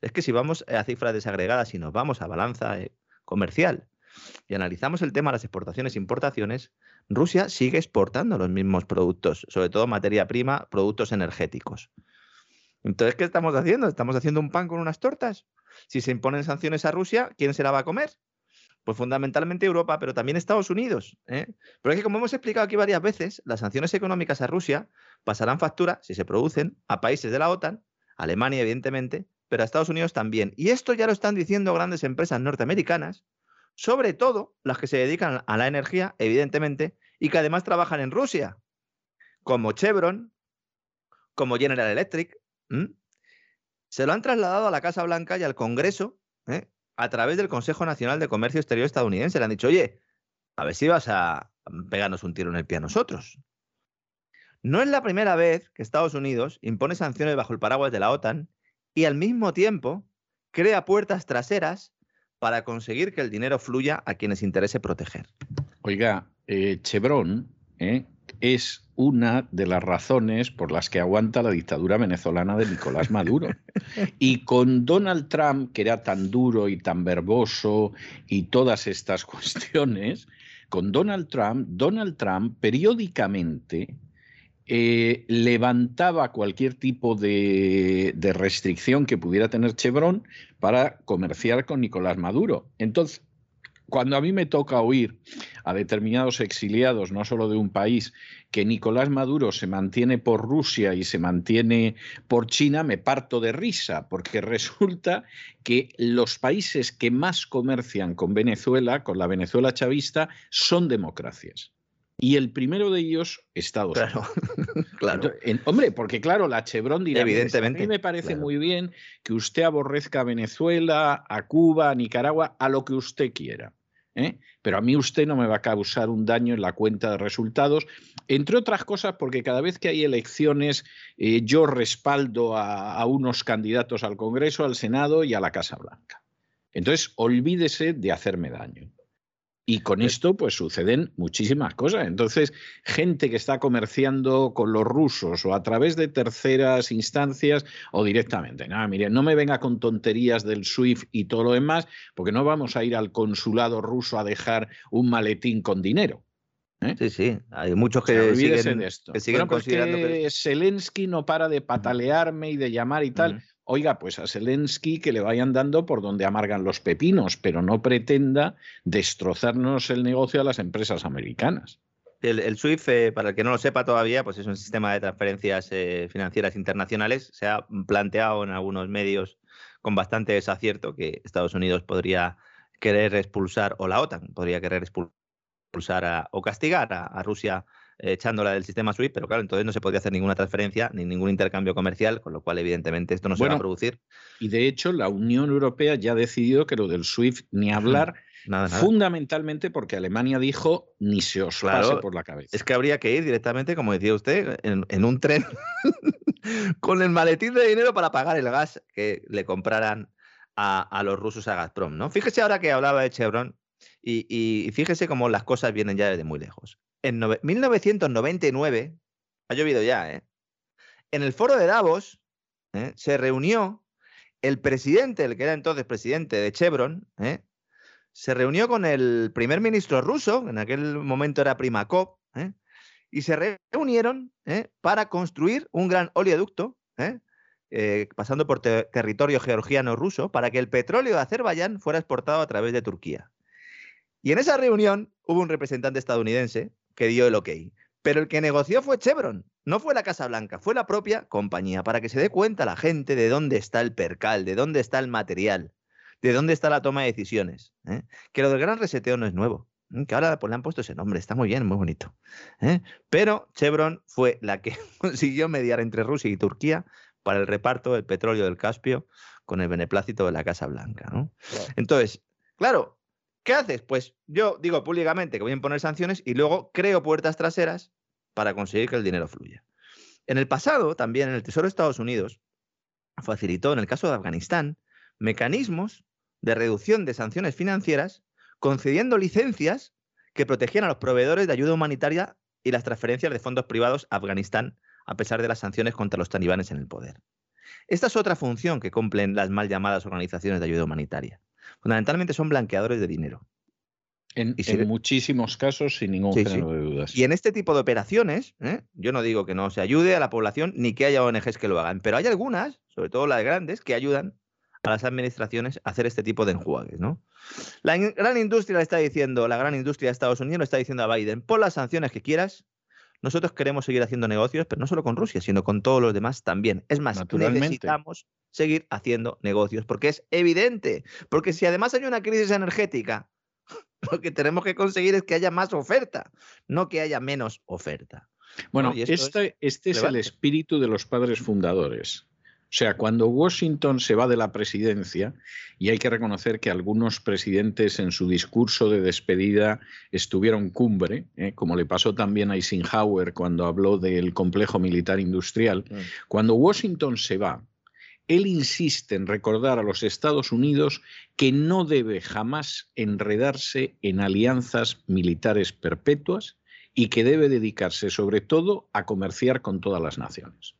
es 0.00 0.12
que 0.12 0.22
si 0.22 0.30
vamos 0.30 0.64
a 0.68 0.84
cifras 0.84 1.12
desagregadas 1.12 1.74
y 1.74 1.78
nos 1.78 1.92
vamos 1.92 2.22
a 2.22 2.28
balanza 2.28 2.78
eh, 2.78 2.92
comercial 3.24 3.88
y 4.46 4.54
analizamos 4.54 5.02
el 5.02 5.12
tema 5.12 5.30
de 5.30 5.36
las 5.36 5.44
exportaciones 5.44 5.96
e 5.96 5.98
importaciones, 5.98 6.72
Rusia 7.08 7.48
sigue 7.48 7.78
exportando 7.78 8.38
los 8.38 8.48
mismos 8.48 8.84
productos, 8.84 9.44
sobre 9.48 9.70
todo 9.70 9.88
materia 9.88 10.28
prima, 10.28 10.68
productos 10.70 11.10
energéticos. 11.10 11.90
Entonces, 12.84 13.16
¿qué 13.16 13.24
estamos 13.24 13.56
haciendo? 13.56 13.88
¿Estamos 13.88 14.14
haciendo 14.14 14.38
un 14.38 14.50
pan 14.50 14.68
con 14.68 14.78
unas 14.78 15.00
tortas? 15.00 15.46
Si 15.88 16.00
se 16.00 16.12
imponen 16.12 16.44
sanciones 16.44 16.84
a 16.84 16.92
Rusia, 16.92 17.30
¿quién 17.36 17.54
se 17.54 17.64
la 17.64 17.72
va 17.72 17.80
a 17.80 17.84
comer? 17.84 18.10
Pues 18.84 18.96
fundamentalmente 18.96 19.66
Europa, 19.66 19.98
pero 19.98 20.12
también 20.12 20.36
Estados 20.36 20.70
Unidos. 20.70 21.16
¿eh? 21.26 21.46
Pero 21.82 21.92
es 21.92 21.98
que, 21.98 22.02
como 22.02 22.18
hemos 22.18 22.32
explicado 22.32 22.64
aquí 22.64 22.76
varias 22.76 23.00
veces, 23.00 23.42
las 23.44 23.60
sanciones 23.60 23.94
económicas 23.94 24.40
a 24.40 24.46
Rusia 24.46 24.88
pasarán 25.24 25.58
factura, 25.58 26.00
si 26.02 26.14
se 26.14 26.24
producen, 26.24 26.76
a 26.88 27.00
países 27.00 27.30
de 27.30 27.38
la 27.38 27.50
OTAN, 27.50 27.84
Alemania, 28.16 28.60
evidentemente, 28.60 29.26
pero 29.48 29.62
a 29.62 29.64
Estados 29.66 29.88
Unidos 29.88 30.12
también. 30.12 30.52
Y 30.56 30.70
esto 30.70 30.94
ya 30.94 31.06
lo 31.06 31.12
están 31.12 31.34
diciendo 31.34 31.74
grandes 31.74 32.02
empresas 32.04 32.40
norteamericanas, 32.40 33.24
sobre 33.74 34.14
todo 34.14 34.54
las 34.64 34.78
que 34.78 34.86
se 34.86 34.98
dedican 34.98 35.44
a 35.46 35.56
la 35.56 35.66
energía, 35.66 36.14
evidentemente, 36.18 36.96
y 37.18 37.28
que 37.28 37.38
además 37.38 37.62
trabajan 37.62 38.00
en 38.00 38.10
Rusia, 38.10 38.58
como 39.44 39.72
Chevron, 39.72 40.32
como 41.34 41.56
General 41.56 41.90
Electric. 41.90 42.36
Se 43.88 44.06
lo 44.06 44.12
han 44.12 44.22
trasladado 44.22 44.66
a 44.66 44.70
la 44.70 44.80
Casa 44.80 45.04
Blanca 45.04 45.38
y 45.38 45.42
al 45.42 45.54
Congreso 45.54 46.18
¿eh? 46.46 46.68
A 46.96 47.08
través 47.08 47.36
del 47.36 47.48
Consejo 47.48 47.86
Nacional 47.86 48.20
de 48.20 48.28
Comercio 48.28 48.60
Exterior 48.60 48.86
estadounidense. 48.86 49.38
Le 49.38 49.44
han 49.44 49.50
dicho, 49.50 49.68
oye, 49.68 50.00
a 50.56 50.64
ver 50.64 50.74
si 50.74 50.88
vas 50.88 51.08
a 51.08 51.50
pegarnos 51.90 52.24
un 52.24 52.34
tiro 52.34 52.50
en 52.50 52.56
el 52.56 52.66
pie 52.66 52.78
a 52.78 52.80
nosotros. 52.80 53.38
No 54.62 54.80
es 54.80 54.88
la 54.88 55.02
primera 55.02 55.34
vez 55.34 55.70
que 55.70 55.82
Estados 55.82 56.14
Unidos 56.14 56.58
impone 56.62 56.94
sanciones 56.94 57.34
bajo 57.34 57.52
el 57.52 57.58
paraguas 57.58 57.90
de 57.90 58.00
la 58.00 58.10
OTAN 58.10 58.48
y 58.94 59.04
al 59.04 59.14
mismo 59.14 59.52
tiempo 59.52 60.04
crea 60.52 60.84
puertas 60.84 61.26
traseras 61.26 61.92
para 62.38 62.64
conseguir 62.64 63.14
que 63.14 63.20
el 63.20 63.30
dinero 63.30 63.58
fluya 63.58 64.02
a 64.06 64.14
quienes 64.14 64.42
interese 64.42 64.80
proteger. 64.80 65.28
Oiga, 65.82 66.28
eh, 66.46 66.80
Chevron 66.82 67.48
eh, 67.78 68.04
es 68.40 68.88
una 68.96 69.48
de 69.50 69.66
las 69.66 69.82
razones 69.82 70.50
por 70.50 70.70
las 70.70 70.90
que 70.90 71.00
aguanta 71.00 71.42
la 71.42 71.50
dictadura 71.50 71.96
venezolana 71.96 72.56
de 72.56 72.66
Nicolás 72.66 73.10
Maduro. 73.10 73.48
Y 74.18 74.44
con 74.44 74.84
Donald 74.84 75.28
Trump, 75.28 75.72
que 75.72 75.82
era 75.82 76.02
tan 76.02 76.30
duro 76.30 76.68
y 76.68 76.76
tan 76.76 77.04
verboso 77.04 77.92
y 78.28 78.44
todas 78.44 78.86
estas 78.86 79.24
cuestiones, 79.26 80.28
con 80.68 80.92
Donald 80.92 81.28
Trump, 81.28 81.66
Donald 81.70 82.16
Trump 82.16 82.56
periódicamente 82.60 83.94
eh, 84.66 85.24
levantaba 85.28 86.32
cualquier 86.32 86.74
tipo 86.74 87.14
de, 87.14 88.12
de, 88.16 88.32
restricción 88.32 89.06
que 89.06 89.18
pudiera 89.18 89.48
tener 89.48 89.74
Chevron 89.74 90.26
para 90.60 90.98
comerciar 90.98 91.66
con 91.66 91.80
Nicolás 91.80 92.16
Maduro. 92.16 92.66
Entonces, 92.78 93.22
cuando 93.92 94.16
a 94.16 94.22
mí 94.22 94.32
me 94.32 94.46
toca 94.46 94.80
oír 94.80 95.18
a 95.64 95.74
determinados 95.74 96.40
exiliados, 96.40 97.12
no 97.12 97.26
solo 97.26 97.50
de 97.50 97.58
un 97.58 97.68
país, 97.68 98.14
que 98.52 98.64
Nicolás 98.66 99.08
Maduro 99.08 99.50
se 99.50 99.66
mantiene 99.66 100.18
por 100.18 100.42
Rusia 100.42 100.94
y 100.94 101.04
se 101.04 101.18
mantiene 101.18 101.96
por 102.28 102.46
China, 102.46 102.84
me 102.84 102.98
parto 102.98 103.40
de 103.40 103.50
risa, 103.50 104.08
porque 104.08 104.40
resulta 104.40 105.24
que 105.64 105.88
los 105.96 106.38
países 106.38 106.92
que 106.92 107.10
más 107.10 107.46
comercian 107.46 108.14
con 108.14 108.34
Venezuela, 108.34 109.02
con 109.02 109.18
la 109.18 109.26
Venezuela 109.26 109.72
chavista, 109.72 110.28
son 110.50 110.86
democracias. 110.86 111.72
Y 112.18 112.36
el 112.36 112.52
primero 112.52 112.90
de 112.90 113.00
ellos, 113.00 113.40
Estados 113.54 113.98
Unidos. 113.98 114.28
claro. 114.98 115.32
hombre, 115.64 115.90
porque 115.90 116.20
claro, 116.20 116.46
la 116.46 116.62
Chevron 116.62 117.02
dirá, 117.02 117.22
Evidentemente, 117.22 117.80
a 117.80 117.82
mí 117.82 117.88
me 117.88 117.98
parece 117.98 118.36
muy 118.36 118.58
bien 118.58 118.92
que 119.24 119.32
usted 119.32 119.62
aborrezca 119.62 120.20
a 120.20 120.24
Venezuela, 120.24 121.24
a 121.28 121.46
Cuba, 121.48 121.90
a 121.90 121.94
Nicaragua, 121.94 122.54
a 122.60 122.68
lo 122.68 122.84
que 122.84 122.92
usted 122.92 123.32
quiera. 123.32 123.72
¿Eh? 124.14 124.38
pero 124.62 124.78
a 124.78 124.80
mí 124.80 124.96
usted 124.96 125.26
no 125.26 125.36
me 125.36 125.46
va 125.46 125.56
a 125.56 125.62
causar 125.62 126.08
un 126.08 126.24
daño 126.24 126.54
en 126.54 126.60
la 126.60 126.72
cuenta 126.72 127.12
de 127.12 127.18
resultados, 127.18 127.86
entre 128.28 128.56
otras 128.56 128.84
cosas 128.84 129.16
porque 129.18 129.42
cada 129.42 129.60
vez 129.60 129.78
que 129.78 129.88
hay 129.88 130.04
elecciones 130.04 130.84
eh, 131.16 131.42
yo 131.44 131.66
respaldo 131.66 132.56
a, 132.56 133.04
unos 133.06 133.44
candidatos 133.44 134.04
al 134.04 134.16
Congreso, 134.16 134.64
al 134.64 134.76
Senado 134.76 135.24
y 135.24 135.34
a 135.34 135.40
la 135.40 135.50
Casa 135.50 135.76
Blanca. 135.76 136.22
Entonces, 136.72 137.12
olvídese 137.16 137.92
de 137.92 138.12
hacerme 138.12 138.50
daño. 138.50 138.90
Y 139.64 139.80
con 139.80 140.02
esto, 140.02 140.36
pues 140.36 140.54
suceden 140.54 141.12
muchísimas 141.16 141.74
cosas. 141.74 142.08
Entonces, 142.08 142.52
gente 142.84 143.30
que 143.30 143.36
está 143.36 143.60
comerciando 143.60 144.54
con 144.54 144.72
los 144.72 144.82
rusos 144.82 145.46
o 145.46 145.54
a 145.54 145.62
través 145.62 145.94
de 145.94 146.08
terceras 146.08 146.90
instancias 146.90 147.64
o 147.92 148.02
directamente. 148.02 148.66
Nada, 148.66 148.88
mire, 148.88 149.08
no 149.08 149.22
me 149.22 149.36
venga 149.36 149.60
con 149.60 149.78
tonterías 149.78 150.42
del 150.42 150.64
SWIFT 150.64 151.08
y 151.12 151.26
todo 151.26 151.44
lo 151.44 151.52
demás, 151.52 151.86
porque 152.16 152.32
no 152.32 152.42
vamos 152.42 152.76
a 152.76 152.82
ir 152.82 152.96
al 152.96 153.12
consulado 153.12 153.80
ruso 153.80 154.18
a 154.18 154.24
dejar 154.24 154.68
un 154.90 155.08
maletín 155.08 155.62
con 155.62 155.80
dinero. 155.80 156.24
¿eh? 156.80 156.96
Sí, 156.98 157.10
sí, 157.10 157.38
hay 157.52 157.76
muchos 157.76 158.04
que, 158.04 158.34
siguen, 158.34 158.78
de 158.78 158.86
esto. 158.88 159.12
que 159.12 159.20
siguen 159.20 159.46
considerando 159.46 159.96
que... 159.96 160.28
Zelensky 160.28 161.06
no 161.06 161.24
para 161.24 161.48
de 161.48 161.60
patalearme 161.60 162.50
y 162.50 162.56
de 162.56 162.72
llamar 162.72 163.04
y 163.04 163.12
tal. 163.12 163.42
Oiga, 163.64 163.98
pues 163.98 164.18
a 164.18 164.26
Zelensky 164.26 164.98
que 164.98 165.12
le 165.12 165.20
vayan 165.20 165.52
dando 165.52 165.86
por 165.86 166.02
donde 166.02 166.24
amargan 166.24 166.64
los 166.64 166.80
pepinos, 166.80 167.36
pero 167.36 167.62
no 167.62 167.80
pretenda 167.80 168.56
destrozarnos 168.84 169.90
el 169.90 170.02
negocio 170.02 170.40
a 170.40 170.44
las 170.44 170.58
empresas 170.58 171.04
americanas. 171.04 171.80
El, 172.20 172.56
SWIFT, 172.56 172.88
eh, 172.88 173.12
para 173.12 173.30
el 173.30 173.34
que 173.34 173.42
no 173.42 173.50
lo 173.50 173.58
sepa 173.58 173.84
todavía, 173.84 174.22
pues 174.22 174.38
es 174.38 174.46
un 174.46 174.56
sistema 174.56 174.92
de 174.92 175.00
transferencias 175.00 175.68
eh, 175.72 176.08
financieras 176.10 176.54
internacionales. 176.54 177.30
Se 177.32 177.46
ha 177.46 177.66
planteado 177.86 178.44
en 178.44 178.50
algunos 178.50 178.88
medios 178.88 179.38
con 179.80 179.96
bastante 179.96 180.32
desacierto 180.32 180.94
que 180.94 181.20
Estados 181.24 181.54
Unidos 181.54 181.82
podría 181.82 182.36
querer 182.80 183.14
expulsar, 183.14 183.74
o 183.78 183.88
la 183.88 184.00
OTAN 184.00 184.28
podría 184.34 184.60
querer 184.60 184.82
expulsar 184.84 186.28
o 186.30 186.42
castigar 186.42 186.92
a 186.92 187.22
Rusia 187.22 187.64
echándola 188.02 188.52
del 188.52 188.64
sistema 188.64 188.92
SWIFT, 188.92 189.14
pero 189.14 189.28
claro, 189.28 189.42
entonces 189.42 189.64
no 189.64 189.72
se 189.72 189.80
podría 189.80 190.00
hacer 190.00 190.12
ninguna 190.12 190.34
transferencia 190.34 190.90
ni 190.92 191.04
ningún 191.04 191.30
intercambio 191.30 191.74
comercial, 191.74 192.20
con 192.20 192.32
lo 192.32 192.40
cual 192.42 192.58
evidentemente 192.58 193.14
esto 193.14 193.28
no 193.28 193.36
se 193.36 193.46
va 193.46 193.54
a 193.54 193.58
producir. 193.58 194.00
Y 194.40 194.48
de 194.48 194.66
hecho 194.66 194.92
la 194.92 195.08
Unión 195.08 195.50
Europea 195.50 195.94
ya 195.94 196.12
ha 196.12 196.16
decidido 196.16 196.66
que 196.66 196.76
lo 196.76 196.88
del 196.88 197.04
SWIFT 197.04 197.46
ni 197.52 197.72
hablar, 197.72 198.14
fundamentalmente 198.68 199.70
porque 199.70 199.96
Alemania 199.96 200.40
dijo 200.40 200.92
ni 200.98 201.20
se 201.20 201.42
os 201.42 201.60
pase 201.60 201.96
por 201.98 202.14
la 202.14 202.24
cabeza. 202.24 202.56
Es 202.56 202.64
que 202.64 202.74
habría 202.74 202.98
que 202.98 203.14
ir 203.14 203.24
directamente, 203.24 203.76
como 203.76 203.92
decía 203.92 204.14
usted, 204.14 204.58
en, 204.64 205.04
un 205.04 205.20
tren 205.20 205.44
con 206.80 207.02
el 207.02 207.10
maletín 207.10 207.54
de 207.54 207.68
dinero 207.68 207.94
para 207.94 208.10
pagar 208.10 208.36
el 208.36 208.44
gas 208.46 208.82
que 208.92 209.22
le 209.28 209.44
compraran 209.44 210.10
a, 210.56 211.02
los 211.04 211.18
rusos 211.18 211.46
a 211.46 211.54
Gazprom, 211.54 211.96
¿no? 211.96 212.10
Fíjese 212.10 212.42
ahora 212.42 212.58
que 212.58 212.72
hablaba 212.72 213.02
de 213.02 213.10
Chevron 213.10 213.56
y, 214.02 214.26
y 214.28 214.70
fíjese 214.72 215.06
cómo 215.06 215.28
las 215.28 215.44
cosas 215.44 215.72
vienen 215.72 215.96
ya 215.96 216.10
desde 216.10 216.24
muy 216.24 216.40
lejos 216.40 216.78
en 217.02 217.20
1999, 217.42 218.96
ha 219.48 219.54
llovido 219.54 219.82
ya, 219.82 220.12
¿eh? 220.12 220.22
En 221.10 221.22
el 221.22 221.32
foro 221.32 221.56
de 221.56 221.66
Davos 221.66 222.20
¿eh? 222.72 222.92
se 222.96 223.18
reunió 223.18 223.84
el 224.40 224.58
presidente, 224.60 225.24
el 225.24 225.36
que 225.36 225.42
era 225.42 225.52
entonces 225.52 225.84
presidente 225.84 226.36
de 226.36 226.52
Chevron, 226.52 227.06
¿eh? 227.18 227.42
se 228.12 228.34
reunió 228.34 228.68
con 228.68 228.84
el 228.84 229.30
primer 229.34 229.60
ministro 229.60 230.00
ruso, 230.00 230.48
en 230.48 230.58
aquel 230.58 230.96
momento 230.98 231.40
era 231.40 231.56
Primakov, 231.56 232.16
y 233.10 233.22
se 233.22 233.58
reunieron 233.72 234.32
para 234.80 235.10
construir 235.10 235.68
un 235.70 235.88
gran 235.88 236.10
oleoducto, 236.14 236.78
pasando 238.16 238.46
por 238.46 238.60
territorio 238.60 239.38
georgiano 239.38 239.96
ruso, 239.96 240.32
para 240.32 240.50
que 240.50 240.58
el 240.58 240.68
petróleo 240.68 241.14
de 241.14 241.20
Azerbaiyán 241.20 241.78
fuera 241.78 241.98
exportado 241.98 242.40
a 242.40 242.46
través 242.46 242.72
de 242.72 242.80
Turquía. 242.82 243.30
Y 244.22 244.32
en 244.32 244.38
esa 244.38 244.56
reunión 244.56 245.12
hubo 245.26 245.40
un 245.40 245.48
representante 245.48 245.98
estadounidense 245.98 246.72
que 246.94 247.08
dio 247.08 247.26
el 247.26 247.34
ok. 247.34 247.48
Pero 248.02 248.20
el 248.20 248.28
que 248.28 248.40
negoció 248.40 248.82
fue 248.82 248.98
Chevron, 248.98 249.44
no 249.64 249.78
fue 249.78 249.94
la 249.94 250.02
Casa 250.02 250.26
Blanca, 250.26 250.58
fue 250.58 250.74
la 250.74 250.86
propia 250.86 251.28
compañía, 251.28 251.84
para 251.84 252.00
que 252.00 252.08
se 252.08 252.20
dé 252.20 252.30
cuenta 252.30 252.64
la 252.64 252.76
gente 252.76 253.14
de 253.14 253.28
dónde 253.28 253.56
está 253.56 253.80
el 253.80 253.94
percal, 253.94 254.44
de 254.44 254.56
dónde 254.56 254.80
está 254.80 254.98
el 254.98 255.08
material, 255.08 255.72
de 256.20 256.32
dónde 256.32 256.52
está 256.52 256.68
la 256.68 256.82
toma 256.82 257.02
de 257.02 257.12
decisiones. 257.12 257.72
¿eh? 257.86 258.02
Que 258.32 258.42
lo 258.42 258.50
del 258.50 258.58
gran 258.58 258.78
reseteo 258.78 259.16
no 259.16 259.26
es 259.26 259.34
nuevo, 259.34 259.68
¿eh? 259.94 260.04
que 260.06 260.14
ahora 260.14 260.38
pues, 260.38 260.48
le 260.50 260.56
han 260.56 260.62
puesto 260.62 260.80
ese 260.80 260.96
nombre, 260.96 261.20
está 261.20 261.36
muy 261.36 261.48
bien, 261.48 261.64
muy 261.64 261.76
bonito. 261.76 262.14
¿eh? 262.60 262.80
Pero 263.08 263.48
Chevron 263.54 264.02
fue 264.06 264.38
la 264.42 264.60
que 264.60 264.76
consiguió 264.98 265.48
mediar 265.48 265.78
entre 265.78 266.02
Rusia 266.02 266.30
y 266.30 266.36
Turquía 266.36 266.84
para 267.22 267.38
el 267.38 267.46
reparto 267.46 267.92
del 267.94 268.04
petróleo 268.04 268.44
del 268.44 268.56
Caspio 268.56 269.06
con 269.44 269.60
el 269.60 269.68
beneplácito 269.68 270.26
de 270.26 270.32
la 270.32 270.42
Casa 270.42 270.66
Blanca. 270.66 271.28
Entonces, 271.76 272.20
claro, 272.56 272.98
¿Qué 273.44 273.54
haces? 273.54 273.82
Pues 273.82 274.14
yo 274.26 274.58
digo 274.60 274.84
públicamente 274.84 275.38
que 275.38 275.42
voy 275.42 275.50
a 275.50 275.54
imponer 275.54 275.80
sanciones 275.80 276.22
y 276.24 276.34
luego 276.34 276.70
creo 276.72 277.02
puertas 277.02 277.36
traseras 277.36 277.92
para 278.34 278.54
conseguir 278.54 278.88
que 278.88 278.96
el 278.96 279.04
dinero 279.04 279.26
fluya. 279.26 279.64
En 280.26 280.38
el 280.38 280.46
pasado, 280.46 280.94
también 280.94 281.28
en 281.28 281.34
el 281.34 281.42
Tesoro 281.42 281.64
de 281.64 281.70
Estados 281.70 281.98
Unidos, 281.98 282.40
facilitó, 283.20 283.72
en 283.72 283.80
el 283.80 283.86
caso 283.86 284.08
de 284.08 284.14
Afganistán, 284.14 284.78
mecanismos 285.18 286.04
de 286.40 286.54
reducción 286.54 287.04
de 287.04 287.14
sanciones 287.14 287.56
financieras, 287.56 288.22
concediendo 288.60 289.18
licencias 289.18 289.92
que 290.34 290.46
protegían 290.46 290.84
a 290.84 290.88
los 290.88 290.96
proveedores 290.98 291.48
de 291.48 291.52
ayuda 291.52 291.74
humanitaria 291.74 292.36
y 292.62 292.70
las 292.70 292.84
transferencias 292.84 293.32
de 293.32 293.40
fondos 293.40 293.66
privados 293.66 294.06
a 294.10 294.16
Afganistán, 294.16 294.78
a 295.04 295.16
pesar 295.16 295.42
de 295.42 295.48
las 295.48 295.58
sanciones 295.58 295.94
contra 295.94 296.18
los 296.18 296.28
talibanes 296.28 296.70
en 296.70 296.78
el 296.78 296.86
poder. 296.86 297.20
Esta 297.88 298.06
es 298.06 298.14
otra 298.14 298.36
función 298.36 298.78
que 298.78 298.92
cumplen 298.92 299.34
las 299.34 299.50
mal 299.50 299.68
llamadas 299.68 300.06
organizaciones 300.06 300.60
de 300.60 300.66
ayuda 300.66 300.84
humanitaria 300.84 301.40
fundamentalmente 301.82 302.32
son 302.32 302.48
blanqueadores 302.48 303.00
de 303.00 303.06
dinero. 303.06 303.46
En, 304.34 304.56
muchísimos 304.86 305.58
casos, 305.58 305.98
sin 305.98 306.12
ningún 306.12 306.32
género 306.32 306.72
de 306.72 306.78
dudas. 306.78 307.14
Y 307.14 307.24
en 307.24 307.32
este 307.32 307.52
tipo 307.52 307.74
de 307.74 307.80
operaciones, 307.80 308.54
¿eh? 308.60 308.80
yo 308.94 309.12
no 309.12 309.20
digo 309.20 309.44
que 309.44 309.54
no 309.54 309.68
se 309.68 309.82
ayude 309.82 310.16
a 310.16 310.20
la 310.20 310.30
población 310.30 310.72
ni 310.74 310.94
que 310.94 311.04
haya 311.04 311.22
ONGs 311.22 311.58
que 311.58 311.68
lo 311.68 311.78
hagan, 311.78 312.00
pero 312.00 312.16
hay 312.16 312.26
algunas, 312.26 312.80
sobre 312.88 313.10
todo 313.10 313.26
las 313.26 313.44
grandes, 313.44 313.82
que 313.82 313.92
ayudan 313.92 314.34
a 314.82 314.90
las 314.90 315.04
administraciones 315.04 315.80
hacer 315.84 316.06
este 316.06 316.22
tipo 316.22 316.46
de 316.46 316.52
enjuagues, 316.52 316.98
¿no? 316.98 317.22
La 317.82 317.98
gran 317.98 318.38
industria 318.38 318.78
le 318.78 318.82
está 318.82 318.96
diciendo, 318.96 319.48
la 319.48 319.58
gran 319.58 319.74
industria 319.74 320.08
de 320.08 320.12
Estados 320.12 320.40
Unidos 320.40 320.58
le 320.60 320.64
está 320.64 320.78
diciendo 320.78 321.02
a 321.02 321.14
Biden, 321.14 321.42
pon 321.42 321.60
las 321.60 321.74
sanciones 321.74 322.10
que 322.10 322.22
quieras, 322.22 322.64
nosotros 323.22 323.52
queremos 323.52 323.84
seguir 323.84 324.02
haciendo 324.02 324.28
negocios, 324.28 324.66
pero 324.68 324.80
no 324.80 324.86
solo 324.86 325.02
con 325.02 325.16
Rusia, 325.16 325.40
sino 325.40 325.62
con 325.62 325.80
todos 325.80 326.02
los 326.02 326.12
demás 326.12 326.42
también. 326.42 326.84
Es 326.88 327.00
más, 327.00 327.22
necesitamos 327.32 328.26
seguir 328.50 328.86
haciendo 328.90 329.38
negocios, 329.42 329.86
porque 329.86 330.08
es 330.08 330.24
evidente, 330.30 331.04
porque 331.28 331.52
si 331.52 331.64
además 331.64 331.94
hay 331.94 332.04
una 332.04 332.22
crisis 332.22 332.50
energética, 332.50 333.30
lo 334.10 334.20
que 334.20 334.32
tenemos 334.32 334.64
que 334.64 334.74
conseguir 334.74 335.14
es 335.14 335.22
que 335.22 335.34
haya 335.34 335.50
más 335.50 335.72
oferta, 335.72 336.32
no 336.66 336.88
que 336.88 337.00
haya 337.00 337.20
menos 337.20 337.62
oferta. 337.64 338.28
Bueno, 338.70 338.92
este, 338.94 339.56
este 339.60 339.90
es 339.90 340.02
el 340.02 340.16
espíritu 340.16 340.78
de 340.78 340.88
los 340.88 341.06
padres 341.06 341.38
fundadores. 341.38 342.26
O 342.72 342.74
sea, 342.74 342.96
cuando 342.96 343.26
Washington 343.26 344.00
se 344.00 344.14
va 344.14 344.26
de 344.26 344.38
la 344.38 344.50
presidencia, 344.50 345.34
y 345.78 345.90
hay 345.90 345.98
que 345.98 346.08
reconocer 346.08 346.58
que 346.58 346.70
algunos 346.70 347.20
presidentes 347.20 347.98
en 347.98 348.12
su 348.12 348.26
discurso 348.26 348.88
de 348.88 349.02
despedida 349.02 349.80
estuvieron 350.10 350.70
cumbre, 350.70 351.26
¿eh? 351.36 351.52
como 351.54 351.76
le 351.76 351.84
pasó 351.84 352.14
también 352.14 352.50
a 352.50 352.54
Eisenhower 352.54 353.34
cuando 353.34 353.66
habló 353.66 353.98
del 353.98 354.32
complejo 354.32 354.78
militar 354.78 355.20
industrial, 355.20 355.84
mm. 355.90 355.96
cuando 356.28 356.54
Washington 356.54 357.18
se 357.18 357.36
va, 357.36 357.62
él 358.26 358.46
insiste 358.46 359.16
en 359.16 359.26
recordar 359.26 359.78
a 359.78 359.82
los 359.82 360.02
Estados 360.02 360.50
Unidos 360.50 361.02
que 361.36 361.52
no 361.52 361.84
debe 361.84 362.22
jamás 362.22 362.90
enredarse 362.96 363.96
en 364.00 364.20
alianzas 364.20 365.04
militares 365.06 365.74
perpetuas 365.74 366.56
y 366.94 367.08
que 367.08 367.22
debe 367.22 367.50
dedicarse 367.50 368.08
sobre 368.08 368.40
todo 368.40 368.88
a 368.94 369.04
comerciar 369.04 369.60
con 369.60 369.82
todas 369.82 370.00
las 370.00 370.16
naciones. 370.16 370.74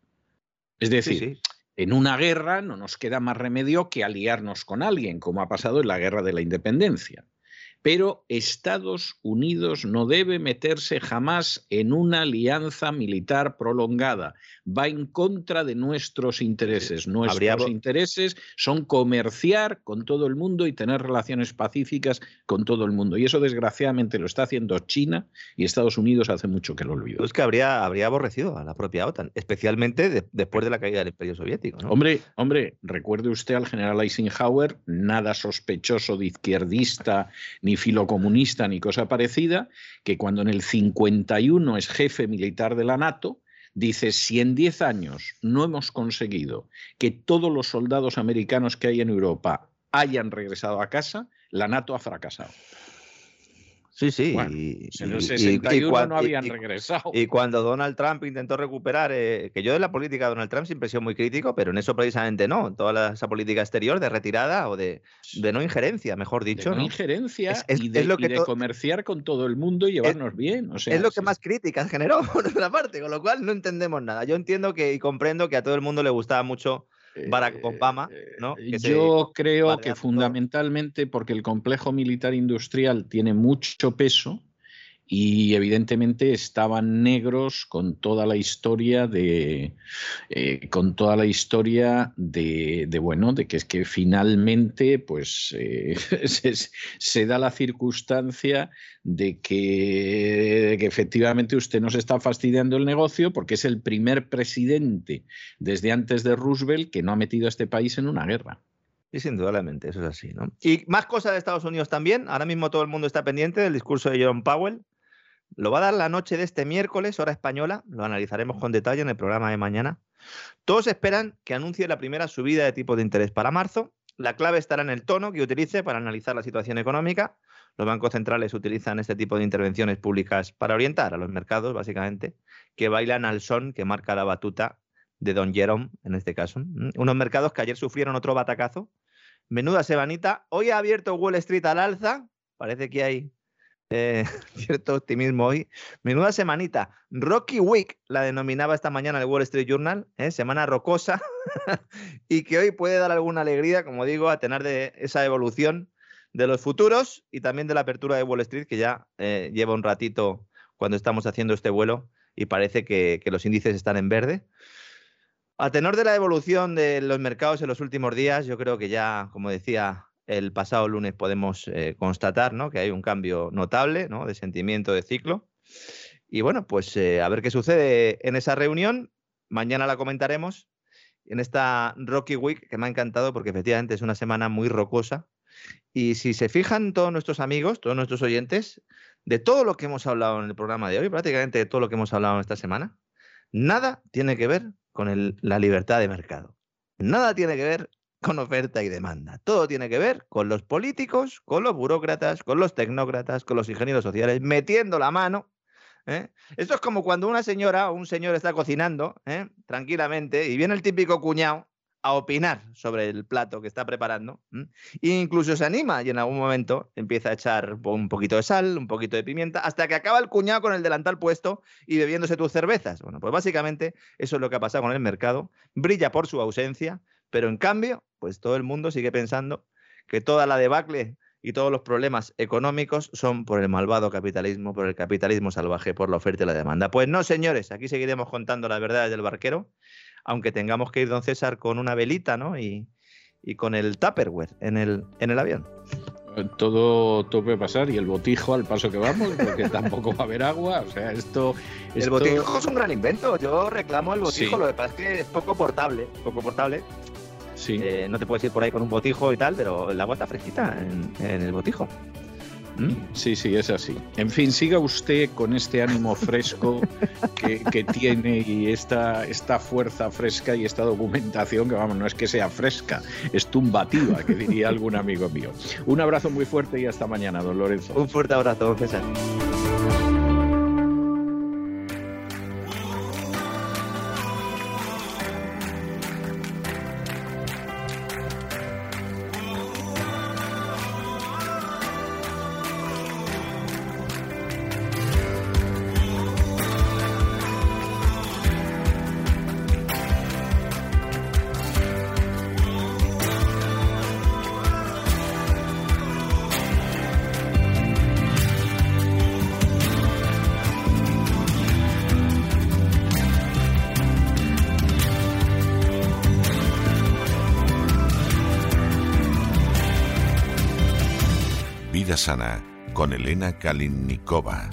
Es 0.82 0.90
decir, 0.90 1.38
en 1.76 1.92
una 1.92 2.16
guerra 2.16 2.62
no 2.62 2.76
nos 2.76 2.98
queda 2.98 3.20
más 3.20 3.36
remedio 3.36 3.88
que 3.88 4.04
aliarnos 4.04 4.64
con 4.64 4.82
alguien, 4.82 5.20
como 5.20 5.42
ha 5.42 5.48
pasado 5.48 5.80
en 5.80 5.88
la 5.88 5.98
guerra 5.98 6.22
de 6.22 6.32
la 6.32 6.40
independencia. 6.40 7.26
Pero 7.82 8.24
Estados 8.28 9.16
Unidos 9.22 9.84
no 9.84 10.06
debe 10.06 10.38
meterse 10.38 11.00
jamás 11.00 11.66
en 11.68 11.92
una 11.92 12.22
alianza 12.22 12.92
militar 12.92 13.56
prolongada. 13.56 14.34
Va 14.66 14.86
en 14.86 15.06
contra 15.06 15.64
de 15.64 15.74
nuestros 15.74 16.40
intereses. 16.40 17.08
Nuestros 17.08 17.68
intereses 17.68 18.36
son 18.56 18.84
comerciar 18.84 19.80
con 19.82 20.04
todo 20.04 20.26
el 20.26 20.36
mundo 20.36 20.66
y 20.66 20.72
tener 20.72 21.02
relaciones 21.02 21.52
pacíficas 21.52 22.20
con 22.46 22.64
todo 22.64 22.84
el 22.84 22.92
mundo. 22.92 23.16
Y 23.16 23.24
eso 23.24 23.40
desgraciadamente 23.40 24.18
lo 24.18 24.26
está 24.26 24.44
haciendo 24.44 24.78
China 24.78 25.26
y 25.56 25.64
Estados 25.64 25.98
Unidos 25.98 26.30
hace 26.30 26.46
mucho 26.46 26.76
que 26.76 26.84
lo 26.84 26.92
olvidó. 26.92 27.24
Es 27.24 27.32
que 27.32 27.42
habría, 27.42 27.84
habría 27.84 28.06
aborrecido 28.06 28.56
a 28.58 28.64
la 28.64 28.74
propia 28.74 29.06
OTAN, 29.06 29.32
especialmente 29.34 30.28
después 30.30 30.64
de 30.64 30.70
la 30.70 30.78
caída 30.78 30.98
del 30.98 31.08
Imperio 31.08 31.34
Soviético. 31.34 31.78
Hombre, 31.88 32.20
hombre, 32.36 32.76
recuerde 32.82 33.28
usted 33.28 33.56
al 33.56 33.66
general 33.66 34.00
Eisenhower, 34.00 34.78
nada 34.86 35.34
sospechoso 35.34 36.16
de 36.16 36.26
izquierdista 36.26 37.30
ni 37.60 37.71
ni 37.72 37.76
filocomunista 37.78 38.68
ni 38.68 38.80
cosa 38.80 39.08
parecida, 39.08 39.70
que 40.04 40.18
cuando 40.18 40.42
en 40.42 40.48
el 40.48 40.60
51 40.60 41.78
es 41.78 41.88
jefe 41.88 42.26
militar 42.28 42.76
de 42.76 42.84
la 42.84 42.98
NATO, 42.98 43.40
dice, 43.72 44.12
si 44.12 44.40
en 44.40 44.54
10 44.54 44.82
años 44.82 45.34
no 45.40 45.64
hemos 45.64 45.90
conseguido 45.90 46.68
que 46.98 47.10
todos 47.10 47.50
los 47.50 47.68
soldados 47.68 48.18
americanos 48.18 48.76
que 48.76 48.88
hay 48.88 49.00
en 49.00 49.08
Europa 49.08 49.70
hayan 49.90 50.30
regresado 50.30 50.82
a 50.82 50.90
casa, 50.90 51.28
la 51.50 51.66
NATO 51.66 51.94
ha 51.94 51.98
fracasado. 51.98 52.52
Sí, 54.10 54.10
sí. 54.10 54.36
en 54.36 55.12
el 55.12 55.22
61 55.22 56.06
no 56.06 56.16
habían 56.16 56.44
regresado. 56.44 57.12
Y 57.14 57.28
cuando 57.28 57.62
Donald 57.62 57.94
Trump 57.94 58.24
intentó 58.24 58.56
recuperar, 58.56 59.12
eh, 59.12 59.52
que 59.54 59.62
yo 59.62 59.72
de 59.72 59.78
la 59.78 59.92
política 59.92 60.24
de 60.24 60.30
Donald 60.30 60.50
Trump 60.50 60.66
siempre 60.66 60.88
he 60.88 60.90
sido 60.90 61.02
muy 61.02 61.14
crítico, 61.14 61.54
pero 61.54 61.70
en 61.70 61.78
eso 61.78 61.94
precisamente 61.94 62.48
no. 62.48 62.74
Toda 62.74 63.12
esa 63.12 63.28
política 63.28 63.60
exterior 63.60 64.00
de 64.00 64.08
retirada 64.08 64.68
o 64.68 64.76
de, 64.76 65.02
de 65.34 65.52
no 65.52 65.62
injerencia, 65.62 66.16
mejor 66.16 66.42
dicho. 66.42 66.70
De 66.70 66.76
no, 66.76 66.82
injerencia 66.82 67.64
y, 67.68 67.90
de, 67.90 68.02
lo 68.02 68.16
que 68.16 68.34
comerciar 68.38 69.04
con 69.04 69.22
todo 69.22 69.46
el 69.46 69.54
mundo 69.54 69.86
y 69.86 69.92
llevarnos 69.92 70.34
bien. 70.34 70.72
O 70.72 70.80
sea, 70.80 70.96
es 70.96 71.00
lo 71.00 71.12
que 71.12 71.20
más 71.20 71.38
críticas 71.38 71.88
generó 71.88 72.22
por 72.32 72.42
nuestra 72.42 72.70
parte, 72.70 73.00
con 73.00 73.10
lo 73.10 73.22
cual 73.22 73.44
no 73.44 73.52
entendemos 73.52 74.02
nada. 74.02 74.24
Yo 74.24 74.34
entiendo 74.34 74.74
que 74.74 74.94
y 74.94 74.98
comprendo 74.98 75.48
que 75.48 75.56
a 75.56 75.62
todo 75.62 75.76
el 75.76 75.80
mundo 75.80 76.02
le 76.02 76.10
gustaba 76.10 76.42
mucho 76.42 76.86
Barack 77.28 77.56
eh, 77.56 77.60
Obama, 77.62 78.08
¿no? 78.38 78.56
yo 78.58 79.32
creo 79.34 79.78
que 79.78 79.94
fundamentalmente 79.94 81.06
porque 81.06 81.32
el 81.32 81.42
complejo 81.42 81.92
militar 81.92 82.34
industrial 82.34 83.06
tiene 83.08 83.34
mucho 83.34 83.96
peso 83.96 84.42
y 85.14 85.54
evidentemente 85.56 86.32
estaban 86.32 87.02
negros 87.02 87.66
con 87.66 87.96
toda 87.96 88.24
la 88.24 88.34
historia 88.34 89.06
de 89.06 89.74
eh, 90.30 90.70
con 90.70 90.96
toda 90.96 91.16
la 91.16 91.26
historia 91.26 92.14
de, 92.16 92.88
bueno 92.98 93.34
de 93.34 93.46
que 93.46 93.58
es 93.58 93.66
que 93.66 93.84
finalmente 93.84 94.98
pues 94.98 95.54
eh, 95.58 95.96
se, 96.98 97.26
da 97.26 97.38
la 97.38 97.50
circunstancia 97.50 98.70
de 99.02 99.38
que, 99.40 100.72
efectivamente 100.80 101.56
usted 101.56 101.82
nos 101.82 101.94
está 101.94 102.18
fastidiando 102.18 102.78
el 102.78 102.86
negocio 102.86 103.34
porque 103.34 103.52
es 103.52 103.66
el 103.66 103.82
primer 103.82 104.30
presidente 104.30 105.26
desde 105.58 105.92
antes 105.92 106.22
de 106.22 106.36
Roosevelt 106.36 106.90
que 106.90 107.02
no 107.02 107.12
ha 107.12 107.16
metido 107.16 107.44
a 107.44 107.50
este 107.50 107.66
país 107.66 107.98
en 107.98 108.08
una 108.08 108.24
guerra. 108.24 108.62
Sí, 109.12 109.28
indudablemente, 109.28 109.90
eso 109.90 110.00
es 110.00 110.06
así, 110.06 110.32
¿no? 110.32 110.50
Y 110.62 110.84
más 110.86 111.04
cosas 111.04 111.32
de 111.32 111.38
Estados 111.38 111.64
Unidos 111.64 111.90
también. 111.90 112.30
Ahora 112.30 112.46
mismo 112.46 112.70
todo 112.70 112.80
el 112.80 112.88
mundo 112.88 113.06
está 113.06 113.22
pendiente 113.22 113.60
del 113.60 113.74
discurso 113.74 114.08
de 114.08 114.16
Jerome 114.16 114.40
Powell, 114.42 114.80
lo 115.56 115.70
va 115.70 115.78
a 115.78 115.82
dar 115.82 115.94
la 115.94 116.08
noche 116.08 116.36
de 116.36 116.44
este 116.44 116.64
miércoles, 116.64 117.18
hora 117.20 117.32
española. 117.32 117.84
Lo 117.88 118.04
analizaremos 118.04 118.58
con 118.58 118.72
detalle 118.72 119.02
en 119.02 119.08
el 119.08 119.16
programa 119.16 119.50
de 119.50 119.56
mañana. 119.56 120.00
Todos 120.64 120.86
esperan 120.86 121.38
que 121.44 121.54
anuncie 121.54 121.88
la 121.88 121.98
primera 121.98 122.28
subida 122.28 122.64
de 122.64 122.72
tipo 122.72 122.96
de 122.96 123.02
interés 123.02 123.30
para 123.30 123.50
marzo. 123.50 123.92
La 124.16 124.36
clave 124.36 124.58
estará 124.58 124.82
en 124.82 124.90
el 124.90 125.04
tono 125.04 125.32
que 125.32 125.42
utilice 125.42 125.82
para 125.82 125.98
analizar 125.98 126.36
la 126.36 126.42
situación 126.42 126.78
económica. 126.78 127.36
Los 127.76 127.86
bancos 127.86 128.12
centrales 128.12 128.54
utilizan 128.54 128.98
este 128.98 129.16
tipo 129.16 129.38
de 129.38 129.44
intervenciones 129.44 129.96
públicas 129.96 130.52
para 130.52 130.74
orientar 130.74 131.14
a 131.14 131.16
los 131.16 131.30
mercados, 131.30 131.72
básicamente, 131.72 132.36
que 132.76 132.88
bailan 132.88 133.24
al 133.24 133.40
son 133.40 133.72
que 133.72 133.84
marca 133.84 134.14
la 134.14 134.24
batuta 134.24 134.78
de 135.18 135.34
Don 135.34 135.54
Jerome, 135.54 135.90
en 136.04 136.14
este 136.14 136.34
caso. 136.34 136.62
Unos 136.96 137.14
mercados 137.14 137.52
que 137.52 137.62
ayer 137.62 137.76
sufrieron 137.76 138.14
otro 138.16 138.34
batacazo. 138.34 138.90
Menuda 139.48 139.82
sebanita. 139.82 140.46
Hoy 140.50 140.70
ha 140.70 140.78
abierto 140.78 141.14
Wall 141.14 141.36
Street 141.36 141.64
al 141.66 141.78
alza. 141.78 142.28
Parece 142.56 142.90
que 142.90 143.04
hay 143.04 143.32
eh, 143.92 144.24
cierto 144.56 144.94
optimismo 144.94 145.46
hoy. 145.46 145.68
Menuda 146.02 146.32
semanita. 146.32 146.90
Rocky 147.10 147.60
Week 147.60 147.98
la 148.08 148.22
denominaba 148.22 148.74
esta 148.74 148.90
mañana 148.90 149.20
el 149.20 149.26
Wall 149.26 149.42
Street 149.42 149.66
Journal, 149.68 150.06
¿eh? 150.16 150.30
semana 150.30 150.64
rocosa, 150.66 151.20
y 152.28 152.42
que 152.44 152.58
hoy 152.58 152.70
puede 152.70 152.96
dar 152.96 153.12
alguna 153.12 153.42
alegría, 153.42 153.84
como 153.84 154.04
digo, 154.06 154.30
a 154.30 154.38
tener 154.38 154.62
de 154.62 154.92
esa 154.96 155.24
evolución 155.24 155.90
de 156.32 156.46
los 156.46 156.62
futuros 156.62 157.24
y 157.30 157.42
también 157.42 157.68
de 157.68 157.74
la 157.74 157.80
apertura 157.80 158.16
de 158.16 158.22
Wall 158.22 158.40
Street, 158.40 158.66
que 158.66 158.78
ya 158.78 159.06
eh, 159.18 159.50
lleva 159.52 159.74
un 159.74 159.82
ratito 159.82 160.46
cuando 160.78 160.96
estamos 160.96 161.26
haciendo 161.26 161.52
este 161.52 161.68
vuelo 161.68 162.08
y 162.34 162.46
parece 162.46 162.86
que, 162.86 163.20
que 163.22 163.30
los 163.30 163.44
índices 163.44 163.76
están 163.76 163.98
en 163.98 164.08
verde. 164.08 164.46
A 165.58 165.70
tenor 165.70 165.96
de 165.96 166.04
la 166.04 166.14
evolución 166.14 166.74
de 166.74 167.02
los 167.02 167.18
mercados 167.18 167.60
en 167.60 167.68
los 167.68 167.80
últimos 167.80 168.16
días, 168.16 168.46
yo 168.46 168.56
creo 168.56 168.78
que 168.78 168.88
ya, 168.88 169.28
como 169.32 169.50
decía 169.50 170.06
el 170.26 170.52
pasado 170.52 170.88
lunes 170.88 171.12
podemos 171.12 171.68
eh, 171.68 171.96
constatar 171.98 172.52
¿no? 172.52 172.70
que 172.70 172.78
hay 172.78 172.90
un 172.90 173.02
cambio 173.02 173.50
notable 173.52 174.08
¿no? 174.08 174.26
de 174.26 174.34
sentimiento 174.34 174.92
de 174.92 175.02
ciclo. 175.02 175.48
Y 176.28 176.40
bueno, 176.40 176.66
pues 176.66 176.96
eh, 176.96 177.20
a 177.20 177.28
ver 177.28 177.42
qué 177.42 177.50
sucede 177.50 178.18
en 178.26 178.36
esa 178.36 178.54
reunión. 178.54 179.12
Mañana 179.48 179.86
la 179.86 179.96
comentaremos 179.96 180.68
en 181.26 181.40
esta 181.40 181.94
Rocky 181.96 182.36
Week 182.36 182.68
que 182.68 182.78
me 182.78 182.86
ha 182.86 182.88
encantado 182.88 183.32
porque 183.32 183.50
efectivamente 183.50 183.94
es 183.94 184.02
una 184.02 184.14
semana 184.14 184.48
muy 184.48 184.68
rocosa. 184.68 185.28
Y 185.92 186.14
si 186.14 186.32
se 186.32 186.48
fijan 186.48 186.92
todos 186.94 187.12
nuestros 187.12 187.40
amigos, 187.40 187.80
todos 187.80 187.94
nuestros 187.94 188.22
oyentes, 188.22 188.82
de 189.24 189.38
todo 189.38 189.64
lo 189.64 189.76
que 189.76 189.86
hemos 189.86 190.06
hablado 190.06 190.42
en 190.42 190.48
el 190.48 190.54
programa 190.54 190.90
de 190.90 190.98
hoy, 190.98 191.08
prácticamente 191.08 191.58
de 191.58 191.66
todo 191.66 191.80
lo 191.80 191.88
que 191.88 191.94
hemos 191.94 192.12
hablado 192.12 192.36
en 192.36 192.40
esta 192.40 192.56
semana, 192.56 192.96
nada 193.52 194.02
tiene 194.10 194.36
que 194.36 194.46
ver 194.46 194.72
con 194.92 195.36
la 195.40 195.58
libertad 195.58 196.00
de 196.00 196.08
mercado. 196.08 196.56
Nada 196.98 197.34
tiene 197.34 197.56
que 197.56 197.64
ver 197.64 197.90
con 198.22 198.38
oferta 198.38 198.82
y 198.82 198.88
demanda. 198.88 199.38
Todo 199.44 199.68
tiene 199.68 199.88
que 199.88 199.98
ver 199.98 200.24
con 200.28 200.48
los 200.48 200.62
políticos, 200.62 201.42
con 201.44 201.62
los 201.62 201.74
burócratas, 201.74 202.42
con 202.42 202.58
los 202.58 202.74
tecnócratas, 202.74 203.44
con 203.44 203.56
los 203.56 203.68
ingenieros 203.68 204.04
sociales, 204.04 204.40
metiendo 204.40 204.98
la 204.98 205.10
mano. 205.10 205.50
¿eh? 206.06 206.30
Esto 206.56 206.74
es 206.74 206.80
como 206.80 207.02
cuando 207.02 207.28
una 207.28 207.42
señora 207.42 207.90
o 207.90 207.94
un 207.94 208.06
señor 208.06 208.34
está 208.34 208.52
cocinando 208.52 209.20
¿eh? 209.26 209.48
tranquilamente 209.66 210.48
y 210.48 210.56
viene 210.56 210.74
el 210.74 210.82
típico 210.82 211.20
cuñado 211.20 211.68
a 212.02 212.14
opinar 212.14 212.64
sobre 212.74 213.08
el 213.08 213.24
plato 213.24 213.60
que 213.60 213.68
está 213.68 213.86
preparando. 213.86 214.40
E 215.00 215.08
incluso 215.08 215.56
se 215.56 215.64
anima 215.64 216.02
y 216.02 216.10
en 216.10 216.18
algún 216.18 216.38
momento 216.38 216.90
empieza 216.96 217.30
a 217.30 217.32
echar 217.34 217.78
un 217.84 218.08
poquito 218.08 218.36
de 218.36 218.42
sal, 218.42 218.76
un 218.76 218.88
poquito 218.88 219.16
de 219.16 219.22
pimienta, 219.22 219.60
hasta 219.60 219.86
que 219.86 219.94
acaba 219.94 220.18
el 220.18 220.28
cuñado 220.28 220.62
con 220.62 220.74
el 220.74 220.82
delantal 220.82 221.18
puesto 221.18 221.62
y 221.86 221.98
bebiéndose 221.98 222.36
tus 222.36 222.50
cervezas. 222.50 223.00
Bueno, 223.02 223.20
pues 223.20 223.32
básicamente 223.32 223.94
eso 224.18 224.36
es 224.36 224.40
lo 224.40 224.50
que 224.50 224.56
ha 224.56 224.60
pasado 224.60 224.82
con 224.82 224.92
el 224.92 225.00
mercado. 225.00 225.50
Brilla 225.74 226.10
por 226.10 226.26
su 226.26 226.40
ausencia, 226.40 227.00
pero 227.32 227.48
en 227.48 227.56
cambio, 227.56 228.04
pues 228.18 228.38
todo 228.38 228.54
el 228.54 228.62
mundo 228.62 228.90
sigue 228.90 229.10
pensando 229.10 229.64
que 230.06 230.20
toda 230.20 230.46
la 230.46 230.58
debacle 230.58 231.16
y 231.40 231.54
todos 231.54 231.72
los 231.72 231.80
problemas 231.80 232.34
económicos 232.36 233.10
son 233.14 233.44
por 233.44 233.60
el 233.60 233.68
malvado 233.68 234.10
capitalismo, 234.10 234.74
por 234.74 234.86
el 234.86 234.94
capitalismo 234.94 235.50
salvaje, 235.50 235.94
por 235.94 236.10
la 236.10 236.18
oferta 236.18 236.44
y 236.44 236.46
la 236.46 236.54
demanda. 236.54 236.90
Pues 236.90 237.08
no, 237.08 237.24
señores, 237.24 237.72
aquí 237.72 237.88
seguiremos 237.88 238.28
contando 238.28 238.68
las 238.68 238.80
verdades 238.80 239.10
del 239.10 239.22
barquero, 239.22 239.70
aunque 240.24 240.52
tengamos 240.52 240.92
que 240.92 241.00
ir, 241.00 241.08
don 241.08 241.22
César, 241.22 241.58
con 241.58 241.78
una 241.78 241.94
velita, 241.94 242.36
¿no? 242.36 242.58
Y, 242.58 242.86
y 243.42 243.56
con 243.56 243.74
el 243.74 243.98
Tupperware 243.98 244.50
en 244.60 244.76
el, 244.76 245.04
en 245.18 245.30
el 245.30 245.38
avión. 245.38 245.66
Todo, 246.56 247.26
todo 247.26 247.44
puede 247.44 247.58
pasar 247.58 247.90
y 247.90 247.98
el 247.98 248.06
botijo 248.06 248.54
al 248.54 248.64
paso 248.64 248.90
que 248.90 248.96
vamos, 248.96 249.30
porque 249.44 249.68
tampoco 249.68 250.14
va 250.14 250.20
a 250.20 250.22
haber 250.22 250.42
agua. 250.42 250.84
O 250.86 250.90
sea, 250.90 251.12
esto. 251.12 251.54
El 251.94 252.08
botijo 252.08 252.58
es 252.58 252.66
un 252.66 252.74
gran 252.74 252.90
invento. 252.90 253.36
Yo 253.36 253.68
reclamo 253.68 254.14
el 254.14 254.20
botijo, 254.20 254.56
lo 254.56 254.68
que 254.68 254.72
pasa 254.74 254.90
es 254.90 254.94
que 254.94 255.20
es 255.20 255.26
poco 255.26 255.54
portable. 255.54 256.06
Poco 256.24 256.40
portable. 256.40 256.82
Sí. 257.54 257.78
Eh, 257.82 258.06
no 258.08 258.18
te 258.18 258.26
puedes 258.26 258.44
ir 258.44 258.50
por 258.50 258.62
ahí 258.62 258.70
con 258.70 258.82
un 258.82 258.88
botijo 258.88 259.32
y 259.32 259.36
tal, 259.36 259.54
pero 259.54 259.90
el 259.90 260.00
agua 260.00 260.14
está 260.14 260.26
fresquita 260.26 260.76
en 261.20 261.42
el 261.42 261.52
botijo. 261.52 261.88
¿Mm? 262.76 262.92
Sí, 263.12 263.36
sí, 263.36 263.54
es 263.54 263.70
así. 263.70 263.96
En 264.16 264.30
fin, 264.30 264.52
siga 264.52 264.78
usted 264.78 265.30
con 265.34 265.54
este 265.54 265.82
ánimo 265.82 266.14
fresco 266.16 266.80
que, 267.34 267.84
tiene 267.84 268.38
y 268.38 268.70
esta, 268.70 269.26
esta 269.26 269.58
fuerza 269.58 270.10
fresca 270.10 270.54
y 270.56 270.64
esta 270.64 270.84
documentación 270.84 271.68
que, 271.68 271.74
vamos, 271.74 271.96
no 271.96 272.06
es 272.06 272.14
que 272.14 272.26
sea 272.26 272.48
fresca, 272.48 273.02
es 273.32 273.46
tumbativa, 273.46 274.22
que 274.22 274.34
diría 274.34 274.68
algún 274.68 274.96
amigo 274.96 275.28
mío. 275.28 275.52
Un 275.86 276.00
abrazo 276.00 276.30
muy 276.30 276.44
fuerte 276.44 276.80
y 276.80 276.86
hasta 276.86 277.06
mañana, 277.06 277.42
don 277.42 277.58
Lorenzo. 277.58 277.94
Un 277.94 278.08
fuerte 278.08 278.34
abrazo, 278.34 278.66
don 278.66 278.78
César. 278.78 279.02
Sana 322.16 322.58
con 322.94 323.12
Elena 323.12 323.52
Kalinnikova. 323.52 324.70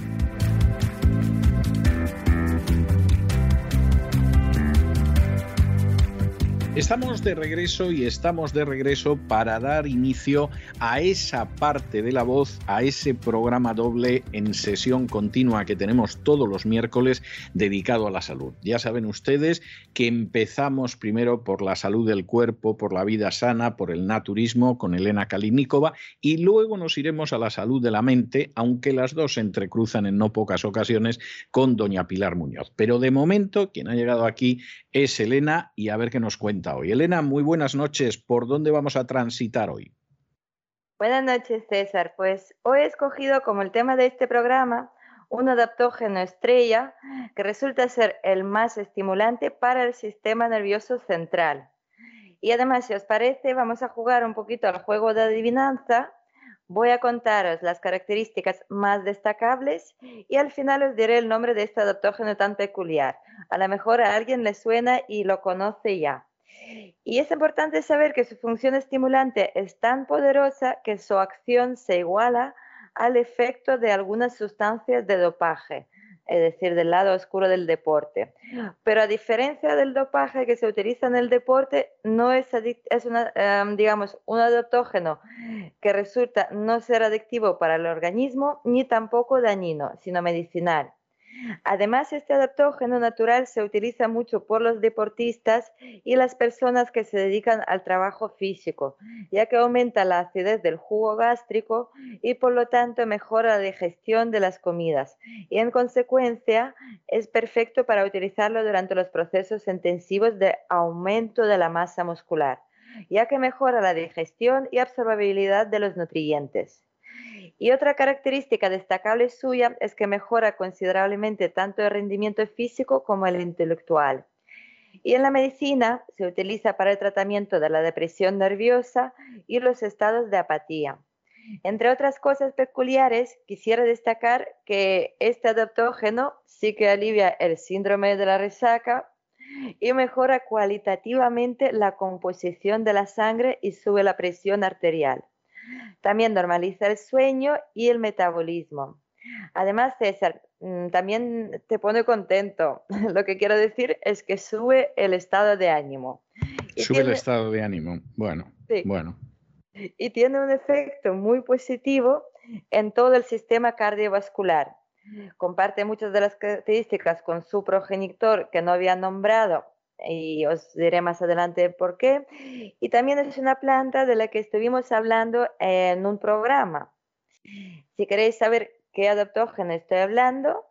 Estamos 6.80 7.22
de 7.22 7.36
regreso 7.36 7.92
y 7.92 8.06
estamos 8.06 8.54
de 8.54 8.64
regreso 8.64 9.20
para 9.28 9.60
dar 9.60 9.86
inicio 9.86 10.50
a 10.80 11.02
esa 11.02 11.54
parte 11.56 12.02
de 12.02 12.14
la 12.14 12.24
voz, 12.24 12.58
a 12.68 12.84
ese 12.84 13.14
programa 13.14 13.74
doble 13.74 14.24
en 14.32 14.54
sesión 14.54 15.06
continua 15.06 15.66
que 15.66 15.76
tenemos 15.76 16.24
todos 16.24 16.48
los 16.48 16.66
miércoles 16.66 17.22
dedicado 17.54 18.08
a 18.08 18.12
la 18.12 18.22
salud. 18.22 18.54
Ya 18.62 18.80
saben 18.80 19.06
ustedes 19.06 19.62
que 19.94 20.08
empezamos 20.08 20.96
primero 20.96 21.44
por 21.44 21.62
la 21.62 21.76
salud 21.76 22.08
del 22.08 22.26
cuerpo, 22.26 22.78
por 22.78 22.94
la 22.94 23.04
vida 23.04 23.30
sana, 23.32 23.76
por 23.76 23.92
el 23.92 24.08
naturismo 24.08 24.78
con 24.78 24.96
Elena 24.96 25.28
Kalinikova 25.28 25.92
y 26.22 26.38
luego 26.38 26.78
nos 26.78 26.98
iremos 26.98 27.34
a 27.34 27.40
la 27.40 27.50
salud 27.50 27.84
de 27.84 27.92
la 27.92 28.02
mente, 28.02 28.54
aunque 28.56 28.94
las 28.94 29.14
dos 29.14 29.34
se 29.34 29.42
entrecruzan 29.42 30.06
en 30.06 30.18
no 30.18 30.32
pocas 30.32 30.64
ocasiones 30.64 31.20
con 31.52 31.76
doña 31.76 32.08
Pilar 32.08 32.38
Muñoz. 32.38 32.72
Pero 32.78 33.00
de 33.00 33.12
momento 33.12 33.74
quien 33.74 33.90
ha 33.90 33.96
llegado 33.96 34.26
aquí 34.26 34.62
es 34.94 35.20
Elena 35.20 35.74
y 35.76 35.90
a 35.90 35.98
ver 35.98 36.10
qué 36.10 36.22
nos 36.22 36.38
cuenta 36.38 36.69
hoy. 36.76 36.92
Elena, 36.92 37.22
muy 37.22 37.44
buenas 37.44 37.76
noches. 37.76 38.18
¿Por 38.18 38.48
dónde 38.48 38.72
vamos 38.72 38.96
a 38.96 39.06
transitar 39.06 39.70
hoy? 39.70 39.94
Buenas 40.98 41.24
noches, 41.24 41.64
César. 41.70 42.14
Pues 42.18 42.54
hoy 42.64 42.80
he 42.80 42.86
escogido 42.86 43.42
como 43.42 43.62
el 43.62 43.72
tema 43.72 43.96
de 43.96 44.08
este 44.08 44.28
programa 44.28 44.92
un 45.30 45.48
adaptógeno 45.48 46.20
estrella 46.20 46.96
que 47.36 47.44
resulta 47.44 47.88
ser 47.88 48.18
el 48.24 48.44
más 48.44 48.78
estimulante 48.78 49.52
para 49.52 49.84
el 49.84 49.94
sistema 49.94 50.50
nervioso 50.50 50.98
central. 51.00 51.70
Y 52.42 52.52
además, 52.52 52.88
si 52.88 52.94
os 52.94 53.04
parece, 53.04 53.54
vamos 53.54 53.84
a 53.84 53.90
jugar 53.90 54.26
un 54.26 54.34
poquito 54.34 54.68
al 54.68 54.82
juego 54.82 55.14
de 55.14 55.24
adivinanza. 55.24 56.14
Voy 56.68 56.90
a 56.90 57.00
contaros 57.00 57.62
las 57.62 57.80
características 57.80 58.64
más 58.70 59.04
destacables 59.04 59.96
y 60.02 60.38
al 60.38 60.52
final 60.52 60.84
os 60.84 60.96
diré 60.96 61.18
el 61.18 61.28
nombre 61.28 61.54
de 61.54 61.64
este 61.64 61.82
adaptógeno 61.82 62.38
tan 62.38 62.56
peculiar. 62.56 63.20
A 63.50 63.58
lo 63.58 63.68
mejor 63.68 64.02
a 64.02 64.16
alguien 64.16 64.44
le 64.44 64.54
suena 64.54 65.02
y 65.08 65.24
lo 65.24 65.42
conoce 65.42 66.00
ya. 66.00 66.29
Y 67.04 67.20
es 67.20 67.32
importante 67.32 67.82
saber 67.82 68.14
que 68.14 68.26
su 68.26 68.36
función 68.38 68.76
estimulante 68.76 69.52
es 69.60 69.80
tan 69.80 70.06
poderosa 70.06 70.80
que 70.84 70.98
su 70.98 71.18
acción 71.18 71.78
se 71.78 71.98
iguala 71.98 72.56
al 72.96 73.18
efecto 73.18 73.78
de 73.78 73.92
algunas 73.92 74.36
sustancias 74.36 75.08
de 75.08 75.18
dopaje, 75.18 75.88
es 76.28 76.40
decir, 76.40 76.76
del 76.76 76.92
lado 76.92 77.14
oscuro 77.14 77.48
del 77.48 77.66
deporte. 77.66 78.34
Pero 78.84 79.02
a 79.02 79.08
diferencia 79.08 79.76
del 79.76 79.94
dopaje 79.94 80.46
que 80.46 80.58
se 80.58 80.68
utiliza 80.68 81.08
en 81.08 81.16
el 81.16 81.30
deporte, 81.30 81.92
no 82.04 82.32
es, 82.32 82.48
em, 82.54 83.76
digamos, 83.76 84.18
un 84.26 84.40
adaptógeno 84.40 85.20
que 85.82 85.94
resulta 85.94 86.50
no 86.52 86.82
ser 86.82 87.04
adictivo 87.04 87.58
para 87.58 87.76
el 87.76 87.86
organismo 87.86 88.62
ni 88.64 88.84
tampoco 88.84 89.42
dañino, 89.42 89.94
sino 90.02 90.22
medicinal. 90.22 90.94
Además, 91.64 92.14
este 92.14 92.34
adaptógeno 92.34 93.00
natural 93.00 93.48
se 93.48 93.64
utiliza 93.64 94.08
mucho 94.08 94.46
por 94.46 94.62
los 94.62 94.82
deportistas 94.82 95.72
y 95.80 96.16
las 96.16 96.36
personas 96.36 96.92
que 96.92 97.04
se 97.04 97.18
dedican 97.18 97.62
al 97.68 97.84
trabajo 97.84 98.30
físico, 98.30 98.98
ya 99.32 99.46
que 99.46 99.58
aumenta 99.58 100.06
la 100.06 100.20
acidez 100.20 100.62
del 100.62 100.78
jugo 100.78 101.16
gástrico 101.16 101.92
y 102.22 102.36
por 102.36 102.54
lo 102.54 102.68
tanto 102.68 103.06
mejora 103.06 103.58
la 103.58 103.60
digestión 103.60 104.32
de 104.32 104.40
las 104.40 104.60
comidas. 104.60 105.18
Y 105.50 105.60
en 105.60 105.72
consecuencia, 105.72 106.76
es 107.08 107.28
perfecto 107.28 107.86
para 107.86 108.06
utilizarlo 108.06 108.64
durante 108.64 108.96
los 108.96 109.10
procesos 109.10 109.68
intensivos 109.68 110.40
de 110.40 110.58
aumento 110.70 111.46
de 111.46 111.58
la 111.58 111.70
masa 111.70 112.04
muscular, 112.04 112.62
ya 113.10 113.28
que 113.28 113.40
mejora 113.40 113.82
la 113.82 113.94
digestión 113.94 114.68
y 114.72 114.80
absorbibilidad 114.80 115.68
de 115.68 115.80
los 115.80 115.96
nutrientes. 115.96 116.89
Y 117.60 117.72
otra 117.72 117.96
característica 117.96 118.70
destacable 118.70 119.30
suya 119.30 119.76
es 119.82 119.94
que 119.94 120.08
mejora 120.08 120.56
considerablemente 120.56 121.50
tanto 121.50 121.84
el 121.84 121.92
rendimiento 121.92 122.48
físico 122.48 123.04
como 123.04 123.28
el 123.28 123.42
intelectual. 123.42 124.26
Y 125.04 125.14
en 125.16 125.24
la 125.24 125.30
medicina 125.30 126.06
se 126.18 126.26
utiliza 126.26 126.78
para 126.78 126.92
el 126.92 126.98
tratamiento 126.98 127.60
de 127.60 127.70
la 127.70 127.82
depresión 127.82 128.38
nerviosa 128.38 129.14
y 129.46 129.60
los 129.60 129.84
estados 129.84 130.32
de 130.32 130.38
apatía. 130.38 131.00
Entre 131.64 131.90
otras 131.90 132.20
cosas 132.20 132.54
peculiares, 132.54 133.38
quisiera 133.46 133.84
destacar 133.84 134.56
que 134.66 135.18
este 135.20 135.50
adaptógeno 135.50 136.34
sí 136.46 136.76
que 136.76 136.90
alivia 136.90 137.28
el 137.28 137.58
síndrome 137.58 138.16
de 138.16 138.26
la 138.26 138.38
resaca 138.38 139.12
y 139.80 139.92
mejora 139.92 140.46
cualitativamente 140.46 141.74
la 141.74 141.98
composición 141.98 142.86
de 142.86 142.94
la 142.94 143.06
sangre 143.06 143.60
y 143.62 143.74
sube 143.74 144.04
la 144.04 144.16
presión 144.16 144.64
arterial. 144.64 145.26
También 146.02 146.34
normaliza 146.34 146.88
el 146.88 146.98
sueño 146.98 147.56
y 147.74 147.90
el 147.90 148.00
metabolismo. 148.00 149.00
Además, 149.54 149.96
César, 150.00 150.42
mm, 150.60 150.88
también 150.90 151.62
te 151.68 151.80
pone 151.80 152.04
contento. 152.04 152.84
Lo 153.16 153.26
que 153.26 153.38
quiero 153.38 153.58
decir 153.58 153.98
es 154.04 154.24
que 154.24 154.38
sube 154.38 154.94
el 154.96 155.14
estado 155.14 155.58
de 155.58 155.70
ánimo. 155.70 156.24
sube 156.78 157.02
el 157.02 157.12
estado 157.12 157.52
de 157.52 157.62
ánimo. 157.62 158.00
Bueno, 158.16 158.52
bueno. 158.86 159.18
Y 159.74 160.10
tiene 160.10 160.40
un 160.40 160.52
efecto 160.52 161.14
muy 161.14 161.42
positivo 161.42 162.24
en 162.72 162.92
todo 162.92 163.14
el 163.14 163.24
sistema 163.24 163.76
cardiovascular. 163.76 164.76
Comparte 165.38 165.86
muchas 165.86 166.14
de 166.14 166.22
las 166.22 166.36
características 166.36 167.22
con 167.22 167.42
su 167.42 167.64
progenitor 167.64 168.50
que 168.52 168.62
no 168.62 168.72
había 168.72 168.96
nombrado, 168.96 169.66
y 170.08 170.46
os 170.46 170.74
diré 170.74 171.02
más 171.02 171.22
adelante 171.22 171.70
por 171.70 171.98
qué. 171.98 172.26
Y 172.80 172.90
también 172.90 173.20
es 173.20 173.38
una 173.38 173.56
planta 173.60 174.06
de 174.06 174.16
la 174.16 174.28
que 174.28 174.40
estuvimos 174.40 174.92
hablando 174.92 175.48
en 175.60 176.06
un 176.06 176.20
programa. 176.20 176.94
Si 177.96 178.06
queréis 178.08 178.38
saber 178.38 178.72
qué 178.94 179.10
adaptógeno 179.10 179.74
estoy 179.74 180.00
hablando, 180.00 180.66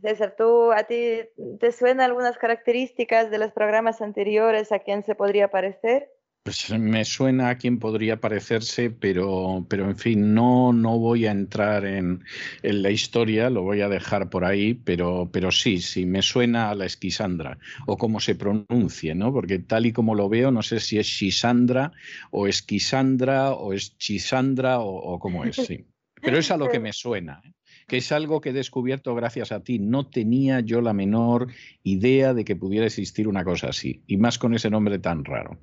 César, 0.00 0.34
¿tú, 0.36 0.72
¿a 0.72 0.84
ti 0.84 1.20
te 1.60 1.72
suenan 1.72 2.00
algunas 2.00 2.38
características 2.38 3.30
de 3.30 3.38
los 3.38 3.52
programas 3.52 4.00
anteriores 4.02 4.72
a 4.72 4.80
quién 4.80 5.04
se 5.04 5.14
podría 5.14 5.50
parecer? 5.50 6.10
Pues 6.42 6.70
me 6.70 7.04
suena 7.04 7.50
a 7.50 7.58
quien 7.58 7.78
podría 7.78 8.18
parecerse, 8.18 8.90
pero, 8.90 9.66
pero 9.68 9.84
en 9.84 9.98
fin, 9.98 10.32
no, 10.32 10.72
no 10.72 10.98
voy 10.98 11.26
a 11.26 11.32
entrar 11.32 11.84
en, 11.84 12.24
en, 12.62 12.82
la 12.82 12.90
historia, 12.90 13.50
lo 13.50 13.62
voy 13.62 13.82
a 13.82 13.90
dejar 13.90 14.30
por 14.30 14.46
ahí, 14.46 14.72
pero, 14.72 15.28
pero 15.30 15.52
sí, 15.52 15.82
sí, 15.82 16.06
me 16.06 16.22
suena 16.22 16.70
a 16.70 16.74
la 16.74 16.86
esquisandra, 16.86 17.58
o 17.86 17.98
como 17.98 18.20
se 18.20 18.36
pronuncie, 18.36 19.14
¿no? 19.14 19.34
Porque 19.34 19.58
tal 19.58 19.84
y 19.84 19.92
como 19.92 20.14
lo 20.14 20.30
veo, 20.30 20.50
no 20.50 20.62
sé 20.62 20.80
si 20.80 20.98
es 20.98 21.06
Shisandra, 21.08 21.92
o 22.30 22.46
esquisandra, 22.46 23.52
o 23.52 23.74
es 23.74 23.98
Chisandra, 23.98 24.80
o, 24.80 24.94
o 24.96 25.18
cómo 25.18 25.44
es, 25.44 25.56
sí. 25.56 25.84
Pero 26.22 26.38
es 26.38 26.50
a 26.50 26.56
lo 26.56 26.70
que 26.70 26.80
me 26.80 26.94
suena. 26.94 27.42
¿eh? 27.44 27.52
que 27.86 27.96
es 27.96 28.12
algo 28.12 28.40
que 28.40 28.50
he 28.50 28.52
descubierto 28.52 29.14
gracias 29.16 29.50
a 29.50 29.64
ti. 29.64 29.80
No 29.80 30.06
tenía 30.06 30.60
yo 30.60 30.80
la 30.80 30.92
menor 30.92 31.48
idea 31.82 32.34
de 32.34 32.44
que 32.44 32.54
pudiera 32.54 32.86
existir 32.86 33.26
una 33.26 33.44
cosa 33.44 33.70
así, 33.70 34.02
y 34.06 34.16
más 34.16 34.38
con 34.38 34.54
ese 34.54 34.70
nombre 34.70 35.00
tan 35.00 35.24
raro. 35.24 35.58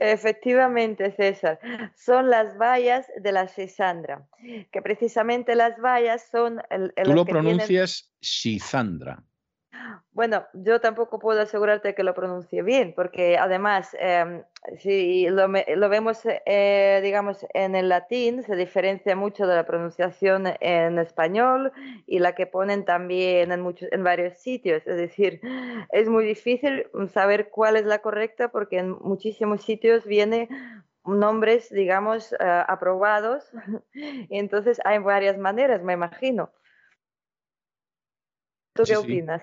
Efectivamente, 0.00 1.12
César, 1.12 1.60
son 1.94 2.30
las 2.30 2.56
bayas 2.56 3.06
de 3.20 3.32
la 3.32 3.48
sisandra, 3.48 4.26
que 4.72 4.80
precisamente 4.80 5.54
las 5.54 5.78
bayas 5.78 6.26
son... 6.32 6.62
El, 6.70 6.92
Tú 7.04 7.12
lo 7.12 7.26
pronuncias 7.26 8.10
sisandra. 8.18 9.22
Bueno, 10.12 10.44
yo 10.52 10.80
tampoco 10.80 11.18
puedo 11.18 11.40
asegurarte 11.40 11.94
que 11.94 12.02
lo 12.02 12.14
pronuncie 12.14 12.62
bien, 12.62 12.92
porque 12.94 13.38
además, 13.38 13.96
em, 13.98 14.42
si 14.78 15.28
lo, 15.28 15.48
vemos, 15.88 16.22
eh, 16.46 17.00
digamos, 17.02 17.46
en 17.54 17.74
el 17.74 17.88
latín, 17.88 18.42
se 18.42 18.56
diferencia 18.56 19.16
mucho 19.16 19.46
de 19.46 19.54
la 19.54 19.66
pronunciación 19.66 20.44
en 20.60 20.98
español 20.98 21.72
y 22.06 22.18
la 22.18 22.34
que 22.34 22.46
ponen 22.46 22.84
también 22.84 23.52
en, 23.52 23.60
muchos, 23.60 23.88
en 23.92 24.04
varios 24.04 24.38
sitios. 24.38 24.86
Es 24.86 24.96
decir, 24.96 25.40
es 25.92 26.08
muy 26.08 26.24
difícil 26.24 26.86
saber 27.12 27.50
cuál 27.50 27.76
es 27.76 27.86
la 27.86 28.00
correcta 28.00 28.48
porque 28.48 28.78
en 28.78 28.90
muchísimos 29.00 29.62
sitios 29.62 30.04
viene 30.04 30.48
nombres, 31.04 31.70
digamos, 31.70 32.32
eh, 32.32 32.36
aprobados. 32.68 33.50
y 33.94 34.26
entonces 34.38 34.80
hay 34.84 34.98
varias 34.98 35.38
maneras, 35.38 35.82
me 35.82 35.94
imagino. 35.94 36.50
¿Tú 38.82 38.92
qué 38.92 38.96
opinas? 38.96 39.42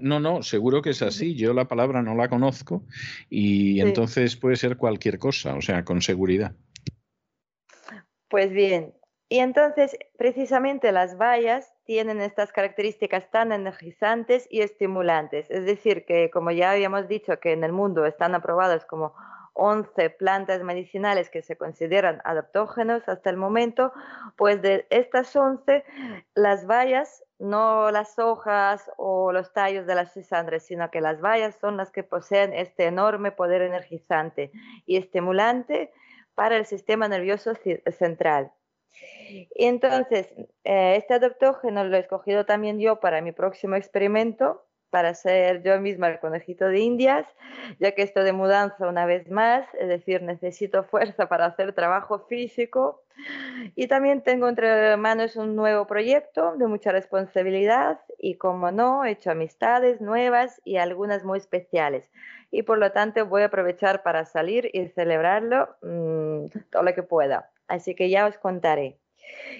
no, 0.00 0.20
no, 0.20 0.42
seguro 0.42 0.82
que 0.82 0.90
es 0.90 1.02
así. 1.02 1.34
Yo 1.34 1.52
la 1.54 1.66
palabra 1.66 2.02
no 2.02 2.14
la 2.14 2.28
conozco 2.28 2.84
y 3.28 3.80
entonces 3.80 4.36
puede 4.36 4.56
ser 4.56 4.76
cualquier 4.76 5.18
cosa, 5.18 5.54
o 5.54 5.60
sea, 5.60 5.84
con 5.84 6.02
seguridad. 6.02 6.54
Pues 8.28 8.50
bien, 8.50 8.94
y 9.30 9.40
entonces 9.40 9.96
precisamente 10.16 10.90
las 10.90 11.18
bayas 11.18 11.74
tienen 11.84 12.20
estas 12.20 12.50
características 12.50 13.30
tan 13.30 13.52
energizantes 13.52 14.46
y 14.50 14.62
estimulantes. 14.62 15.50
Es 15.50 15.66
decir, 15.66 16.06
que 16.06 16.30
como 16.30 16.50
ya 16.50 16.70
habíamos 16.70 17.08
dicho 17.08 17.38
que 17.38 17.52
en 17.52 17.62
el 17.62 17.72
mundo 17.72 18.06
están 18.06 18.34
aprobadas 18.34 18.86
como 18.86 19.14
11 19.52 20.10
plantas 20.10 20.62
medicinales 20.62 21.28
que 21.28 21.42
se 21.42 21.56
consideran 21.56 22.22
adaptógenos 22.24 23.06
hasta 23.08 23.28
el 23.28 23.36
momento, 23.36 23.92
pues 24.36 24.62
de 24.62 24.86
estas 24.88 25.34
11, 25.34 25.84
las 26.34 26.66
bayas, 26.66 27.24
no 27.38 27.90
las 27.90 28.18
hojas 28.18 28.90
o 28.96 29.32
los 29.32 29.52
tallos 29.52 29.86
de 29.86 29.94
las 29.94 30.12
cisandres, 30.12 30.64
sino 30.64 30.90
que 30.90 31.00
las 31.00 31.20
bayas 31.20 31.56
son 31.60 31.76
las 31.76 31.90
que 31.90 32.02
poseen 32.02 32.52
este 32.52 32.86
enorme 32.86 33.32
poder 33.32 33.62
energizante 33.62 34.50
y 34.86 34.96
estimulante 34.96 35.92
para 36.34 36.56
el 36.56 36.66
sistema 36.66 37.08
nervioso 37.08 37.52
central. 37.96 38.52
Entonces, 39.54 40.32
eh, 40.64 40.96
este 40.96 41.14
adaptógeno 41.14 41.84
lo 41.84 41.96
he 41.96 42.00
escogido 42.00 42.46
también 42.46 42.80
yo 42.80 43.00
para 43.00 43.20
mi 43.20 43.32
próximo 43.32 43.76
experimento, 43.76 44.67
para 44.90 45.14
ser 45.14 45.62
yo 45.62 45.80
misma 45.80 46.08
el 46.08 46.18
conejito 46.18 46.66
de 46.66 46.80
Indias, 46.80 47.26
ya 47.78 47.92
que 47.92 48.02
esto 48.02 48.24
de 48.24 48.32
mudanza 48.32 48.88
una 48.88 49.06
vez 49.06 49.30
más, 49.30 49.66
es 49.74 49.88
decir, 49.88 50.22
necesito 50.22 50.84
fuerza 50.84 51.28
para 51.28 51.46
hacer 51.46 51.72
trabajo 51.72 52.20
físico. 52.20 53.02
Y 53.74 53.88
también 53.88 54.22
tengo 54.22 54.48
entre 54.48 54.96
manos 54.96 55.34
un 55.36 55.56
nuevo 55.56 55.86
proyecto 55.86 56.54
de 56.56 56.68
mucha 56.68 56.92
responsabilidad 56.92 58.00
y, 58.18 58.36
como 58.36 58.70
no, 58.70 59.04
he 59.04 59.10
hecho 59.10 59.32
amistades 59.32 60.00
nuevas 60.00 60.60
y 60.64 60.76
algunas 60.76 61.24
muy 61.24 61.38
especiales. 61.38 62.10
Y 62.50 62.62
por 62.62 62.78
lo 62.78 62.92
tanto 62.92 63.26
voy 63.26 63.42
a 63.42 63.46
aprovechar 63.46 64.02
para 64.02 64.24
salir 64.24 64.70
y 64.72 64.86
celebrarlo 64.88 65.76
mm, 65.82 66.46
todo 66.70 66.82
lo 66.82 66.94
que 66.94 67.02
pueda. 67.02 67.50
Así 67.66 67.94
que 67.94 68.08
ya 68.08 68.26
os 68.26 68.38
contaré. 68.38 68.98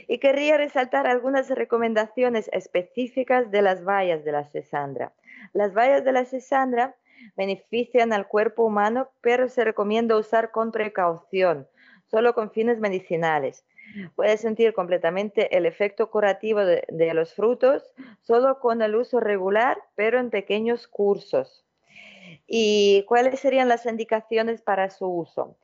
Y 0.07 0.19
querría 0.19 0.57
resaltar 0.57 1.07
algunas 1.07 1.49
recomendaciones 1.51 2.49
específicas 2.53 3.51
de 3.51 3.62
las 3.62 3.85
bayas 3.85 4.24
de 4.24 4.32
la 4.32 4.45
sesandra. 4.45 5.12
Las 5.53 5.74
bayas 5.74 6.05
de 6.05 6.12
la 6.12 6.24
sesandra 6.24 6.97
benefician 7.36 8.12
al 8.12 8.27
cuerpo 8.27 8.65
humano, 8.65 9.11
pero 9.20 9.49
se 9.49 9.65
recomienda 9.65 10.16
usar 10.16 10.51
con 10.51 10.73
precaución, 10.73 11.66
solo 12.07 12.35
con 12.35 12.51
fines 12.51 12.78
medicinales. 12.81 13.65
Puedes 14.16 14.40
sentir 14.40 14.74
completamente 14.74 15.57
el 15.57 15.65
efecto 15.65 16.11
curativo 16.11 16.61
de, 16.61 16.85
de, 16.89 17.15
los 17.15 17.35
frutos 17.35 17.90
solo 18.20 18.59
con 18.61 18.82
el 18.82 18.95
uso 18.95 19.19
regular, 19.19 19.78
pero 19.95 20.20
en 20.20 20.31
pequeños 20.31 20.86
cursos. 20.86 21.65
¿Y 22.47 23.05
cuáles 23.09 23.40
serían 23.40 23.69
las 23.69 23.86
indicaciones 23.86 24.61
para 24.61 24.90
su 24.90 25.07
uso? 25.07 25.57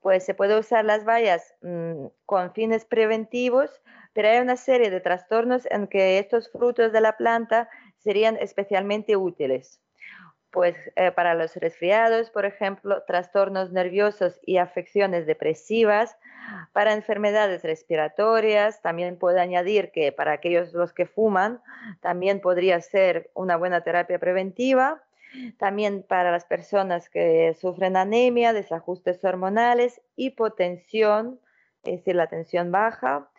Pues 0.00 0.24
se 0.24 0.34
puede 0.34 0.58
usar 0.58 0.84
las 0.84 1.04
bayas 1.04 1.54
mm, 1.62 2.06
con 2.26 2.52
fines 2.52 2.84
preventivos, 2.84 3.80
pero 4.12 4.28
hay 4.28 4.38
una 4.38 4.56
serie 4.56 4.90
de 4.90 5.00
trastornos 5.00 5.66
en 5.70 5.86
que 5.86 6.18
estos 6.18 6.50
frutos 6.50 6.92
de 6.92 7.00
la 7.00 7.16
planta 7.16 7.68
serían 7.98 8.36
especialmente 8.36 9.16
útiles. 9.16 9.80
Pues 10.50 10.74
eh, 10.96 11.12
para 11.12 11.34
los 11.34 11.54
resfriados, 11.56 12.30
por 12.30 12.44
ejemplo, 12.44 13.04
trastornos 13.06 13.70
nerviosos 13.70 14.40
y 14.42 14.56
afecciones 14.56 15.26
depresivas, 15.26 16.16
para 16.72 16.92
enfermedades 16.92 17.62
respiratorias, 17.62 18.82
también 18.82 19.16
puedo 19.16 19.38
añadir 19.38 19.92
que 19.92 20.10
para 20.10 20.32
aquellos 20.32 20.72
los 20.72 20.92
que 20.92 21.06
fuman, 21.06 21.62
también 22.00 22.40
podría 22.40 22.80
ser 22.80 23.30
una 23.34 23.56
buena 23.56 23.82
terapia 23.82 24.18
preventiva 24.18 25.00
también 25.58 26.02
para 26.02 26.30
las 26.30 26.44
personas 26.44 27.08
que 27.08 27.54
sufren 27.60 27.96
anemia, 27.96 28.52
desajustes 28.52 29.24
hormonales, 29.24 30.00
hipotensión, 30.16 31.40
es 31.84 31.98
decir, 31.98 32.16
la 32.16 32.28
tensión 32.28 32.72
baja, 32.72 33.30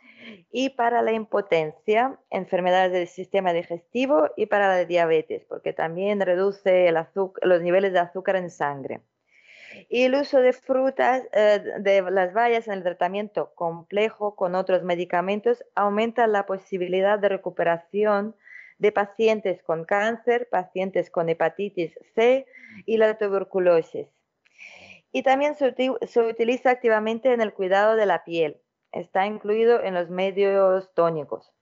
y 0.52 0.70
para 0.70 1.02
la 1.02 1.14
impotencia, 1.14 2.20
enfermedades 2.30 2.92
del 2.92 3.08
sistema 3.08 3.54
digestivo 3.54 4.30
y 4.36 4.46
para 4.46 4.68
la 4.68 4.86
diabetes, 4.86 5.46
porque 5.46 5.74
también 5.74 6.22
reduce 6.22 6.92
los 7.42 7.62
niveles 7.62 7.94
de 7.94 8.00
azúcar 8.00 8.36
en 8.36 8.50
sangre. 8.50 9.02
Y 9.90 10.04
el 10.04 10.16
uso 10.16 10.42
de 10.42 10.54
frutas, 10.54 11.24
eh, 11.32 11.62
de 11.80 12.02
las 12.12 12.34
bayas 12.34 12.68
en 12.68 12.74
el 12.74 12.84
tratamiento 12.84 13.54
complejo 13.56 14.36
con 14.36 14.56
otros 14.56 14.84
medicamentos 14.84 15.64
aumenta 15.76 16.28
la 16.28 16.46
posibilidad 16.46 17.18
de 17.20 17.30
recuperación 17.30 18.36
de 18.82 18.92
pacientes 18.92 19.62
con 19.62 19.86
cáncer, 19.86 20.50
pacientes 20.50 21.12
con 21.12 21.30
hepatitis 21.30 21.94
C 22.16 22.48
y 22.88 22.98
la 22.98 23.16
tuberculosis. 23.16 24.08
Y 25.12 25.22
también 25.22 25.54
se, 25.54 25.68
utiliza 26.20 26.72
activamente 26.72 27.32
en 27.32 27.42
el 27.42 27.54
cuidado 27.54 27.96
de 27.96 28.08
la 28.08 28.24
piel. 28.24 28.60
Está 28.92 29.28
incluido 29.28 29.84
en 29.84 29.94
los 29.94 30.10
medios 30.10 30.92
tónicos. 30.96 31.54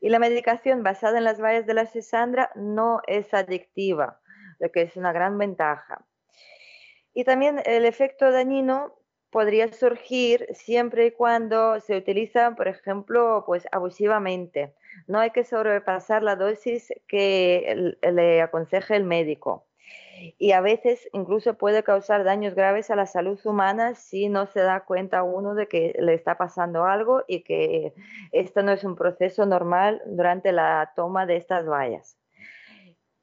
Y 0.00 0.10
la 0.10 0.20
medicación 0.20 0.84
basada 0.84 1.18
en 1.18 1.24
las 1.24 1.40
bayas 1.40 1.66
de 1.66 1.74
la 1.74 1.86
sisandra 1.86 2.52
no 2.54 3.00
es 3.08 3.34
adictiva, 3.34 4.20
lo 4.60 4.70
que 4.70 4.82
es 4.82 4.96
una 4.96 5.12
gran 5.12 5.38
ventaja. 5.38 6.06
Y 7.12 7.24
también 7.24 7.60
el 7.66 7.84
efecto 7.84 8.30
dañino 8.30 8.94
podría 9.30 9.72
surgir 9.72 10.46
siempre 10.52 11.06
y 11.06 11.10
cuando 11.12 11.80
se 11.80 11.96
utiliza, 11.96 12.54
por 12.56 12.68
ejemplo, 12.68 13.44
pues 13.46 13.66
abusivamente. 13.72 14.74
No 15.06 15.20
hay 15.20 15.30
que 15.30 15.44
sobrepasar 15.44 16.22
la 16.22 16.36
dosis 16.36 16.92
que 17.06 17.96
le 18.02 18.42
aconseje 18.42 18.96
el 18.96 19.04
médico. 19.04 19.66
Y 20.38 20.52
a 20.52 20.60
veces 20.60 21.08
incluso 21.12 21.54
puede 21.54 21.82
causar 21.82 22.24
daños 22.24 22.54
graves 22.54 22.90
a 22.90 22.96
la 22.96 23.06
salud 23.06 23.40
humana 23.44 23.94
si 23.94 24.28
no 24.28 24.46
se 24.46 24.60
da 24.60 24.84
cuenta 24.84 25.22
uno 25.22 25.54
de 25.54 25.66
que 25.66 25.96
le 25.98 26.14
está 26.14 26.36
pasando 26.36 26.84
algo 26.84 27.24
y 27.26 27.42
que 27.42 27.94
esto 28.32 28.62
no 28.62 28.72
es 28.72 28.84
un 28.84 28.96
proceso 28.96 29.46
normal 29.46 30.02
durante 30.06 30.52
la 30.52 30.92
toma 30.94 31.24
de 31.24 31.36
estas 31.36 31.64
bayas. 31.66 32.18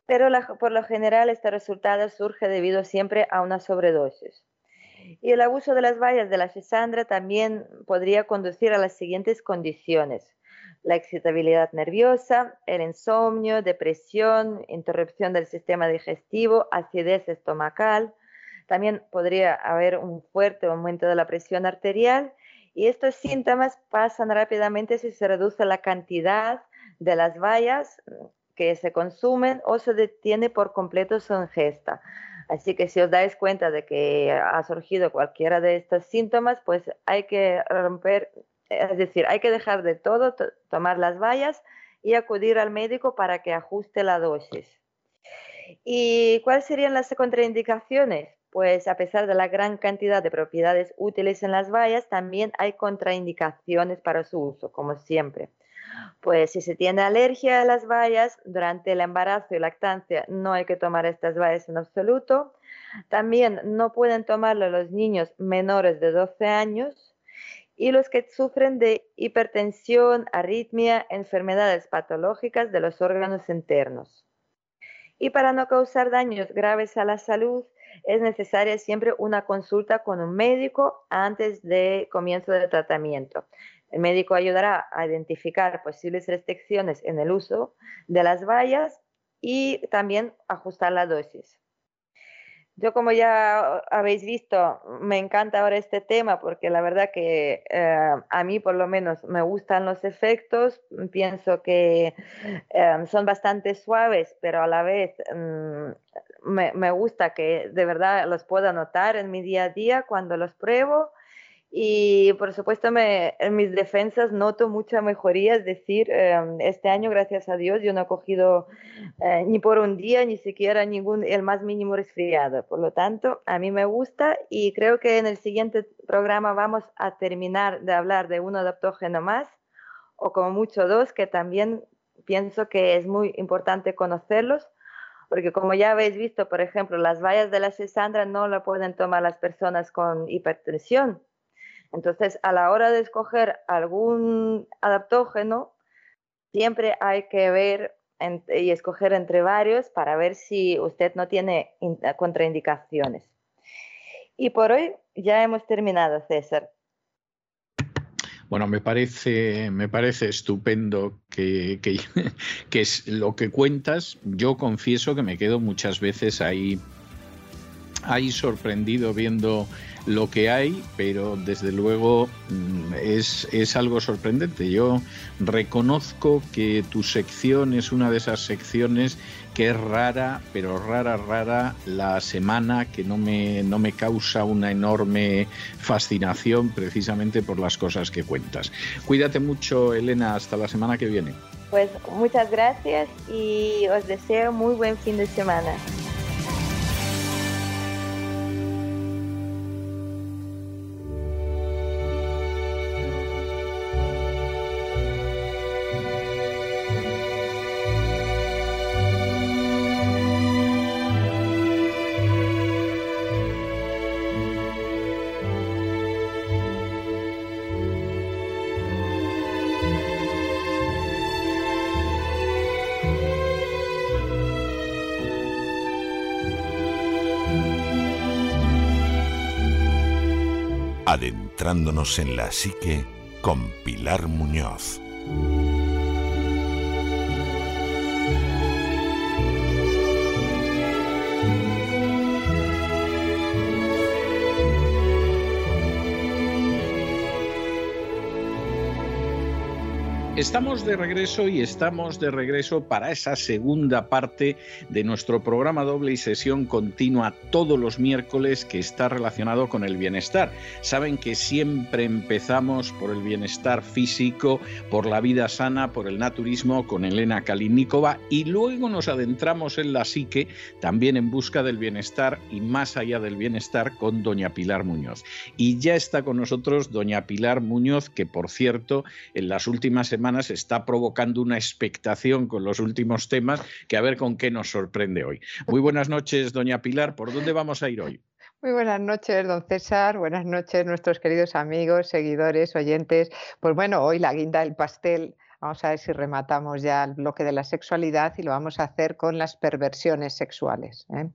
Pero 0.07 0.29
por 0.59 0.71
lo 0.71 0.84
general 0.84 1.29
este 1.29 1.51
resultado 1.51 2.09
surge 2.09 2.47
debido 2.47 2.84
siempre 2.84 3.27
a 3.29 3.41
una 3.41 3.59
sobredosis. 3.59 4.43
Y 5.21 5.31
el 5.31 5.41
abuso 5.41 5.73
de 5.73 5.81
las 5.81 5.97
bayas 5.99 6.29
de 6.29 6.38
la 6.38 6.49
sisandra 6.49 7.05
también 7.05 7.65
podría 7.85 8.25
conducir 8.25 8.73
a 8.73 8.77
las 8.77 8.93
siguientes 8.97 9.41
condiciones. 9.41 10.35
La 10.84 10.95
excitabilidad 10.95 11.71
nerviosa, 11.73 12.59
el 12.65 12.81
insomnio, 12.81 13.61
depresión, 13.61 14.63
interrupción 14.67 15.34
del 15.34 15.45
sistema 15.45 15.88
digestivo, 15.88 16.67
acidez 16.71 17.27
estomacal. 17.27 18.13
También 18.67 19.03
podría 19.11 19.55
haber 19.55 19.97
un 19.97 20.21
fuerte 20.21 20.67
aumento 20.67 21.07
de 21.07 21.15
la 21.15 21.27
presión 21.27 21.65
arterial 21.65 22.34
y 22.73 22.88
estos 22.88 23.15
síntomas 23.15 23.79
pasan 23.89 24.29
rápidamente 24.29 24.97
si 24.97 25.11
se 25.11 25.27
reduce 25.27 25.65
la 25.65 25.79
cantidad 25.79 26.63
de 26.99 27.15
las 27.15 27.38
bayas 27.39 28.01
que 28.55 28.75
se 28.75 28.91
consumen 28.91 29.61
o 29.65 29.79
se 29.79 29.93
detiene 29.93 30.49
por 30.49 30.73
completo 30.73 31.19
su 31.19 31.34
ingesta. 31.34 32.01
Así 32.48 32.76
que 32.76 32.88
si 32.88 33.02
os 33.02 33.11
dais 33.11 33.36
cuenta 33.36 33.72
de 33.72 33.86
que 33.86 34.32
ha 34.32 34.64
surgido 34.64 35.11
cualquiera 35.11 35.60
de 35.60 35.76
estos 35.76 36.06
síntomas, 36.06 36.60
pues 36.65 36.90
hay 37.06 37.24
que 37.24 37.61
romper, 37.69 38.32
es 38.69 38.98
decir, 38.98 39.26
hay 39.28 39.40
que 39.40 39.52
dejar 39.52 39.84
de 39.84 39.95
todo, 39.95 40.36
tomar 40.69 40.98
las 40.98 41.19
vallas 41.19 41.61
y 42.03 42.14
acudir 42.14 42.57
al 42.57 42.72
médico 42.72 43.15
para 43.15 43.41
que 43.44 43.53
ajuste 43.53 44.03
la 44.03 44.19
dosis. 44.19 44.80
¿Y 45.84 46.40
cuáles 46.45 46.65
serían 46.65 46.94
las 46.94 47.14
contraindicaciones? 47.15 48.30
Pues 48.49 48.88
a 48.88 48.95
pesar 48.95 49.28
de 49.28 49.36
la 49.36 49.49
gran 49.49 49.78
cantidad 49.78 50.24
de 50.24 50.32
propiedades 50.32 50.94
útiles 50.98 51.44
en 51.44 51.52
las 51.52 51.69
bayas, 51.69 52.07
también 52.07 52.53
hay 52.57 52.74
contraindicaciones 52.74 53.99
para 53.99 54.24
su 54.24 54.40
uso, 54.40 54.72
como 54.72 54.95
siempre. 54.95 55.49
Pues 56.22 56.52
si 56.52 56.61
se 56.61 56.76
tiene 56.76 57.02
alergia 57.02 57.61
a 57.61 57.65
las 57.65 57.88
bayas, 57.88 58.38
durante 58.45 58.91
el 58.91 59.02
embarazo 59.02 59.56
y 59.56 59.60
lactancia 59.60 60.26
no 60.28 60.53
hay 60.53 60.65
que 60.65 60.76
tomar 60.76 61.06
estas 61.06 61.36
bayas 61.36 61.69
en 61.69 61.78
absoluto. 61.78 62.53
También 63.10 63.61
no 63.64 63.94
pueden 63.94 64.24
tomarlo 64.26 64.69
los 64.69 64.91
niños 64.91 65.34
menores 65.38 65.99
de 65.99 66.11
12 66.11 66.45
años 66.45 67.15
y 67.76 67.91
los 67.91 68.10
que 68.10 68.28
sufren 68.30 68.80
de 68.80 69.07
hipertensión, 69.15 70.26
arritmia, 70.34 71.06
enfermedades 71.10 71.88
patológicas 71.88 72.72
de 72.72 72.80
los 72.80 73.02
órganos 73.02 73.48
internos. 73.49 74.26
Y 75.19 75.30
para 75.30 75.53
no 75.53 75.68
causar 75.68 76.10
daños 76.10 76.52
graves 76.52 76.98
a 76.98 77.06
la 77.06 77.18
salud, 77.18 77.65
es 78.03 78.22
necesaria 78.22 78.78
siempre 78.78 79.14
una 79.18 79.45
consulta 79.45 79.99
con 79.99 80.19
un 80.19 80.36
médico 80.36 81.06
antes 81.10 81.61
de 81.64 82.07
comienzo 82.11 82.52
del 82.52 82.69
tratamiento. 82.69 83.45
El 83.91 83.99
médico 84.01 84.35
ayudará 84.35 84.88
a 84.91 85.05
identificar 85.05 85.81
posibles 85.84 86.27
restricciones 86.27 87.03
en 87.03 87.19
el 87.19 87.31
uso 87.31 87.76
de 88.07 88.23
las 88.23 88.45
vallas 88.45 89.01
y 89.41 89.88
también 89.89 90.34
ajustar 90.47 90.91
la 90.91 91.05
dosis. 91.05 91.59
Yo 92.80 92.93
como 92.93 93.11
ya 93.11 93.81
habéis 93.89 94.23
visto, 94.23 94.80
me 95.01 95.18
encanta 95.18 95.61
ahora 95.61 95.77
este 95.77 95.99
tema 95.99 96.39
porque 96.39 96.69
la 96.69 96.81
verdad 96.81 97.09
que 97.11 97.64
eh, 97.72 98.11
a 98.30 98.43
mí 98.43 98.59
por 98.59 98.76
lo 98.76 98.85
menos 98.85 99.23
me 99.23 99.41
gustan 99.41 99.84
los 99.84 100.03
efectos, 100.03 100.80
pienso 101.11 101.64
que 101.64 102.14
eh, 102.69 103.05
son 103.07 103.26
bastante 103.26 103.73
suaves, 103.73 104.38
pero 104.41 104.61
a 104.61 104.68
la 104.68 104.84
vez 104.84 105.15
mm, 105.34 106.51
me, 106.51 106.72
me, 106.73 106.91
gusta 106.91 107.34
que 107.34 107.68
de 107.73 107.85
verdad 107.85 108.27
los 108.27 108.43
pueda 108.43 108.73
notar 108.73 109.15
en 109.15 109.31
mi 109.31 109.41
día 109.41 109.64
a 109.64 109.69
día 109.69 110.03
cuando 110.03 110.38
los 110.38 110.53
pruebo 110.53 111.09
y 111.69 112.34
por 112.34 112.53
supuesto, 112.53 112.91
me, 112.91 113.35
en 113.39 113.56
mis 113.56 113.72
defensas 113.72 114.31
noto 114.31 114.69
mucha 114.69 115.02
mejoría, 115.02 115.56
es 115.56 115.65
decir, 115.65 116.10
em, 116.10 116.61
este 116.61 116.89
año, 116.89 117.10
gracias 117.10 117.49
a 117.49 117.57
Dios, 117.57 117.81
yo 117.81 117.91
no 117.94 118.02
he 118.02 118.07
cogido 118.07 118.68
eh, 119.19 119.44
ni 119.45 119.60
por 119.60 119.77
un 119.80 119.98
día, 119.98 120.26
ni 120.26 120.38
siquiera 120.38 120.85
ningún, 120.85 121.23
el 121.26 121.44
más 121.44 121.64
mínimo 121.64 121.95
resfriado. 121.95 122.65
Por 122.65 122.80
lo 122.80 122.94
tanto, 122.94 123.41
a 123.45 123.60
mí 123.60 123.72
me 123.72 123.85
gusta 123.85 124.38
y 124.49 124.73
creo 124.73 124.99
que 124.99 125.18
en 125.18 125.27
el 125.27 125.38
siguiente 125.38 125.85
programa 126.07 126.53
vamos 126.53 126.85
a 126.95 127.18
terminar 127.18 127.81
de 127.81 127.94
hablar 127.94 128.30
de 128.30 128.39
un 128.39 128.56
adaptógeno 128.56 129.22
más, 129.22 129.49
o 130.15 130.31
como 130.34 130.52
mucho 130.52 130.88
dos, 130.88 131.11
que 131.14 131.27
también 131.27 131.84
pienso 132.26 132.69
que 132.69 132.95
es 132.95 133.06
muy 133.07 133.34
importante 133.38 133.94
conocerlos, 133.94 134.68
porque 135.30 135.52
como 135.52 135.73
ya 135.73 135.91
habéis 135.91 136.15
visto, 136.15 136.48
por 136.48 136.61
ejemplo, 136.61 136.98
las 136.98 137.22
vallas 137.22 137.52
de 137.52 137.60
la 137.60 137.72
cesandra 137.72 138.26
no 138.26 138.48
la 138.48 138.64
pueden 138.64 138.95
tomar 138.95 139.22
las 139.22 139.38
personas 139.38 139.91
con 139.91 140.30
hipertensión 140.30 141.22
entonces, 141.91 142.39
a 142.43 142.51
la 142.51 142.72
hora 142.72 142.91
de 142.91 142.99
escoger 142.99 143.59
algún 143.68 144.68
adaptógeno, 144.81 145.73
siempre 146.51 146.95
hay 146.99 147.27
que 147.30 147.51
ver 147.51 147.95
y 148.47 148.72
escoger 148.72 149.14
entre 149.14 149.41
varios 149.41 149.89
para 149.89 150.15
ver 150.15 150.35
si 150.35 150.80
usted 150.80 151.14
no 151.15 151.27
tiene 151.27 151.72
contraindicaciones. 152.18 153.30
Y 154.38 154.51
por 154.51 154.72
hoy 154.72 154.93
ya 155.15 155.43
hemos 155.43 155.65
terminado, 155.65 156.23
César. 156.27 156.72
Bueno, 158.49 158.68
me 158.68 158.80
parece, 158.80 159.69
me 159.72 159.89
parece 159.89 160.30
estupendo 160.30 161.19
que, 161.30 161.80
que, 161.81 161.99
es 162.81 163.07
lo 163.07 163.35
que 163.35 163.49
cuentas. 163.49 164.18
Yo 164.23 164.55
confieso 164.57 165.15
que 165.15 165.23
me 165.23 165.38
quedo 165.38 165.59
muchas 165.59 165.99
veces 165.99 166.39
ahí, 166.39 166.80
ahí 168.03 168.32
sorprendido 168.32 169.14
viendo 169.14 169.68
lo 170.06 170.30
que 170.30 170.49
hay, 170.49 170.82
pero 170.95 171.36
desde 171.36 171.72
luego 171.72 172.30
mm, 172.49 172.94
es, 173.03 173.48
es, 173.52 173.76
algo 173.76 173.99
sorprendente. 173.99 174.72
Yo 174.72 175.02
reconozco 175.40 176.41
que 176.53 176.84
tu 176.90 177.03
sección 177.03 177.74
es 177.74 177.91
una 177.91 178.10
de 178.10 178.18
esas 178.18 178.40
secciones 178.40 179.18
que 179.53 179.69
es 179.69 179.78
rara, 179.78 180.41
pero 180.53 180.78
rara, 180.80 181.18
rara 181.18 181.76
la 181.86 182.22
semana 182.22 182.86
que 182.86 183.03
no 183.03 183.18
me, 183.18 183.64
no 183.64 183.80
me 183.80 183.91
causa 183.91 184.45
una 184.45 184.72
enorme 184.72 185.48
fascinación 185.78 186.69
precisamente 186.69 187.41
por 187.41 187.60
las 187.60 187.78
cosas 187.78 188.10
que 188.10 188.24
cuentas. 188.24 188.72
Cuídate 189.06 189.40
mucho, 189.40 189.94
Elena, 189.94 190.36
hasta 190.36 190.56
la 190.56 190.68
semana 190.68 190.98
que 190.98 191.07
viene. 191.07 191.34
Pues 191.69 191.90
muchas 192.14 192.49
gracias 192.49 193.10
y 193.30 193.88
os 193.90 194.07
deseo 194.07 194.53
muy 194.53 194.76
buen 194.76 194.98
fin 194.98 195.18
de 195.18 195.26
semana. 195.26 195.74
En 231.69 232.38
la 232.38 232.49
psique 232.49 233.06
con 233.41 233.69
Pilar 233.84 234.30
Muñoz. 234.30 235.02
Estamos 250.38 250.85
de 250.85 250.95
regreso 250.95 251.48
y 251.48 251.61
estamos 251.61 252.19
de 252.19 252.30
regreso 252.30 252.83
para 252.83 253.11
esa 253.11 253.35
segunda 253.35 254.07
parte 254.07 254.56
de 254.88 255.03
nuestro 255.03 255.41
programa 255.43 255.83
doble 255.83 256.11
y 256.11 256.17
sesión 256.17 256.66
continua 256.66 257.33
todos 257.49 257.80
los 257.80 257.98
miércoles 257.98 258.64
que 258.64 258.77
está 258.77 259.09
relacionado 259.09 259.67
con 259.67 259.83
el 259.83 259.98
bienestar. 259.98 260.53
Saben 260.82 261.17
que 261.17 261.33
siempre 261.33 262.03
empezamos 262.03 262.91
por 262.99 263.09
el 263.09 263.24
bienestar 263.24 263.82
físico, 263.82 264.59
por 264.91 265.07
la 265.07 265.22
vida 265.22 265.49
sana, 265.49 265.91
por 265.91 266.07
el 266.07 266.19
naturismo 266.19 266.85
con 266.85 267.03
Elena 267.03 267.41
Kalinikova 267.41 268.19
y 268.30 268.43
luego 268.43 268.90
nos 268.90 269.07
adentramos 269.07 269.80
en 269.80 269.91
la 269.91 270.06
psique 270.06 270.49
también 270.80 271.17
en 271.17 271.32
busca 271.32 271.64
del 271.64 271.80
bienestar 271.80 272.38
y 272.51 272.61
más 272.61 272.95
allá 272.95 273.19
del 273.19 273.38
bienestar 273.38 273.98
con 273.98 274.22
doña 274.22 274.53
Pilar 274.53 274.83
Muñoz. 274.83 275.24
Y 275.57 275.80
ya 275.80 275.95
está 275.95 276.22
con 276.22 276.38
nosotros 276.38 276.91
doña 276.91 277.25
Pilar 277.25 277.59
Muñoz 277.59 278.11
que 278.11 278.27
por 278.27 278.51
cierto 278.51 279.03
en 279.33 279.49
las 279.49 279.66
últimas 279.66 280.07
semanas 280.09 280.26
está 280.49 280.85
provocando 280.85 281.41
una 281.41 281.57
expectación 281.57 282.47
con 282.47 282.64
los 282.64 282.80
últimos 282.80 283.30
temas 283.30 283.61
que 283.88 283.97
a 283.97 284.01
ver 284.01 284.17
con 284.17 284.38
qué 284.38 284.51
nos 284.51 284.69
sorprende 284.69 285.23
hoy. 285.23 285.41
Muy 285.67 285.81
buenas 285.81 286.09
noches, 286.09 286.53
doña 286.53 286.81
Pilar. 286.81 287.15
¿Por 287.15 287.33
dónde 287.33 287.53
vamos 287.53 287.83
a 287.83 287.89
ir 287.89 288.01
hoy? 288.01 288.22
Muy 288.61 288.72
buenas 288.72 288.99
noches, 288.99 289.47
don 289.47 289.64
César. 289.67 290.17
Buenas 290.17 290.45
noches, 290.45 290.85
nuestros 290.85 291.19
queridos 291.19 291.56
amigos, 291.56 292.09
seguidores, 292.09 292.75
oyentes. 292.75 293.30
Pues 293.59 293.75
bueno, 293.75 294.03
hoy 294.03 294.19
la 294.19 294.33
guinda 294.33 294.61
del 294.61 294.75
pastel 294.75 295.35
Vamos 295.60 295.84
a 295.84 295.90
ver 295.90 296.00
si 296.00 296.11
rematamos 296.11 296.84
ya 296.84 297.03
el 297.03 297.16
bloque 297.16 297.44
de 297.44 297.52
la 297.52 297.64
sexualidad 297.64 298.34
y 298.38 298.44
lo 298.44 298.52
vamos 298.52 298.80
a 298.80 298.84
hacer 298.84 299.18
con 299.18 299.40
las 299.40 299.56
perversiones 299.56 300.36
sexuales. 300.36 301.08
¿eh? 301.16 301.32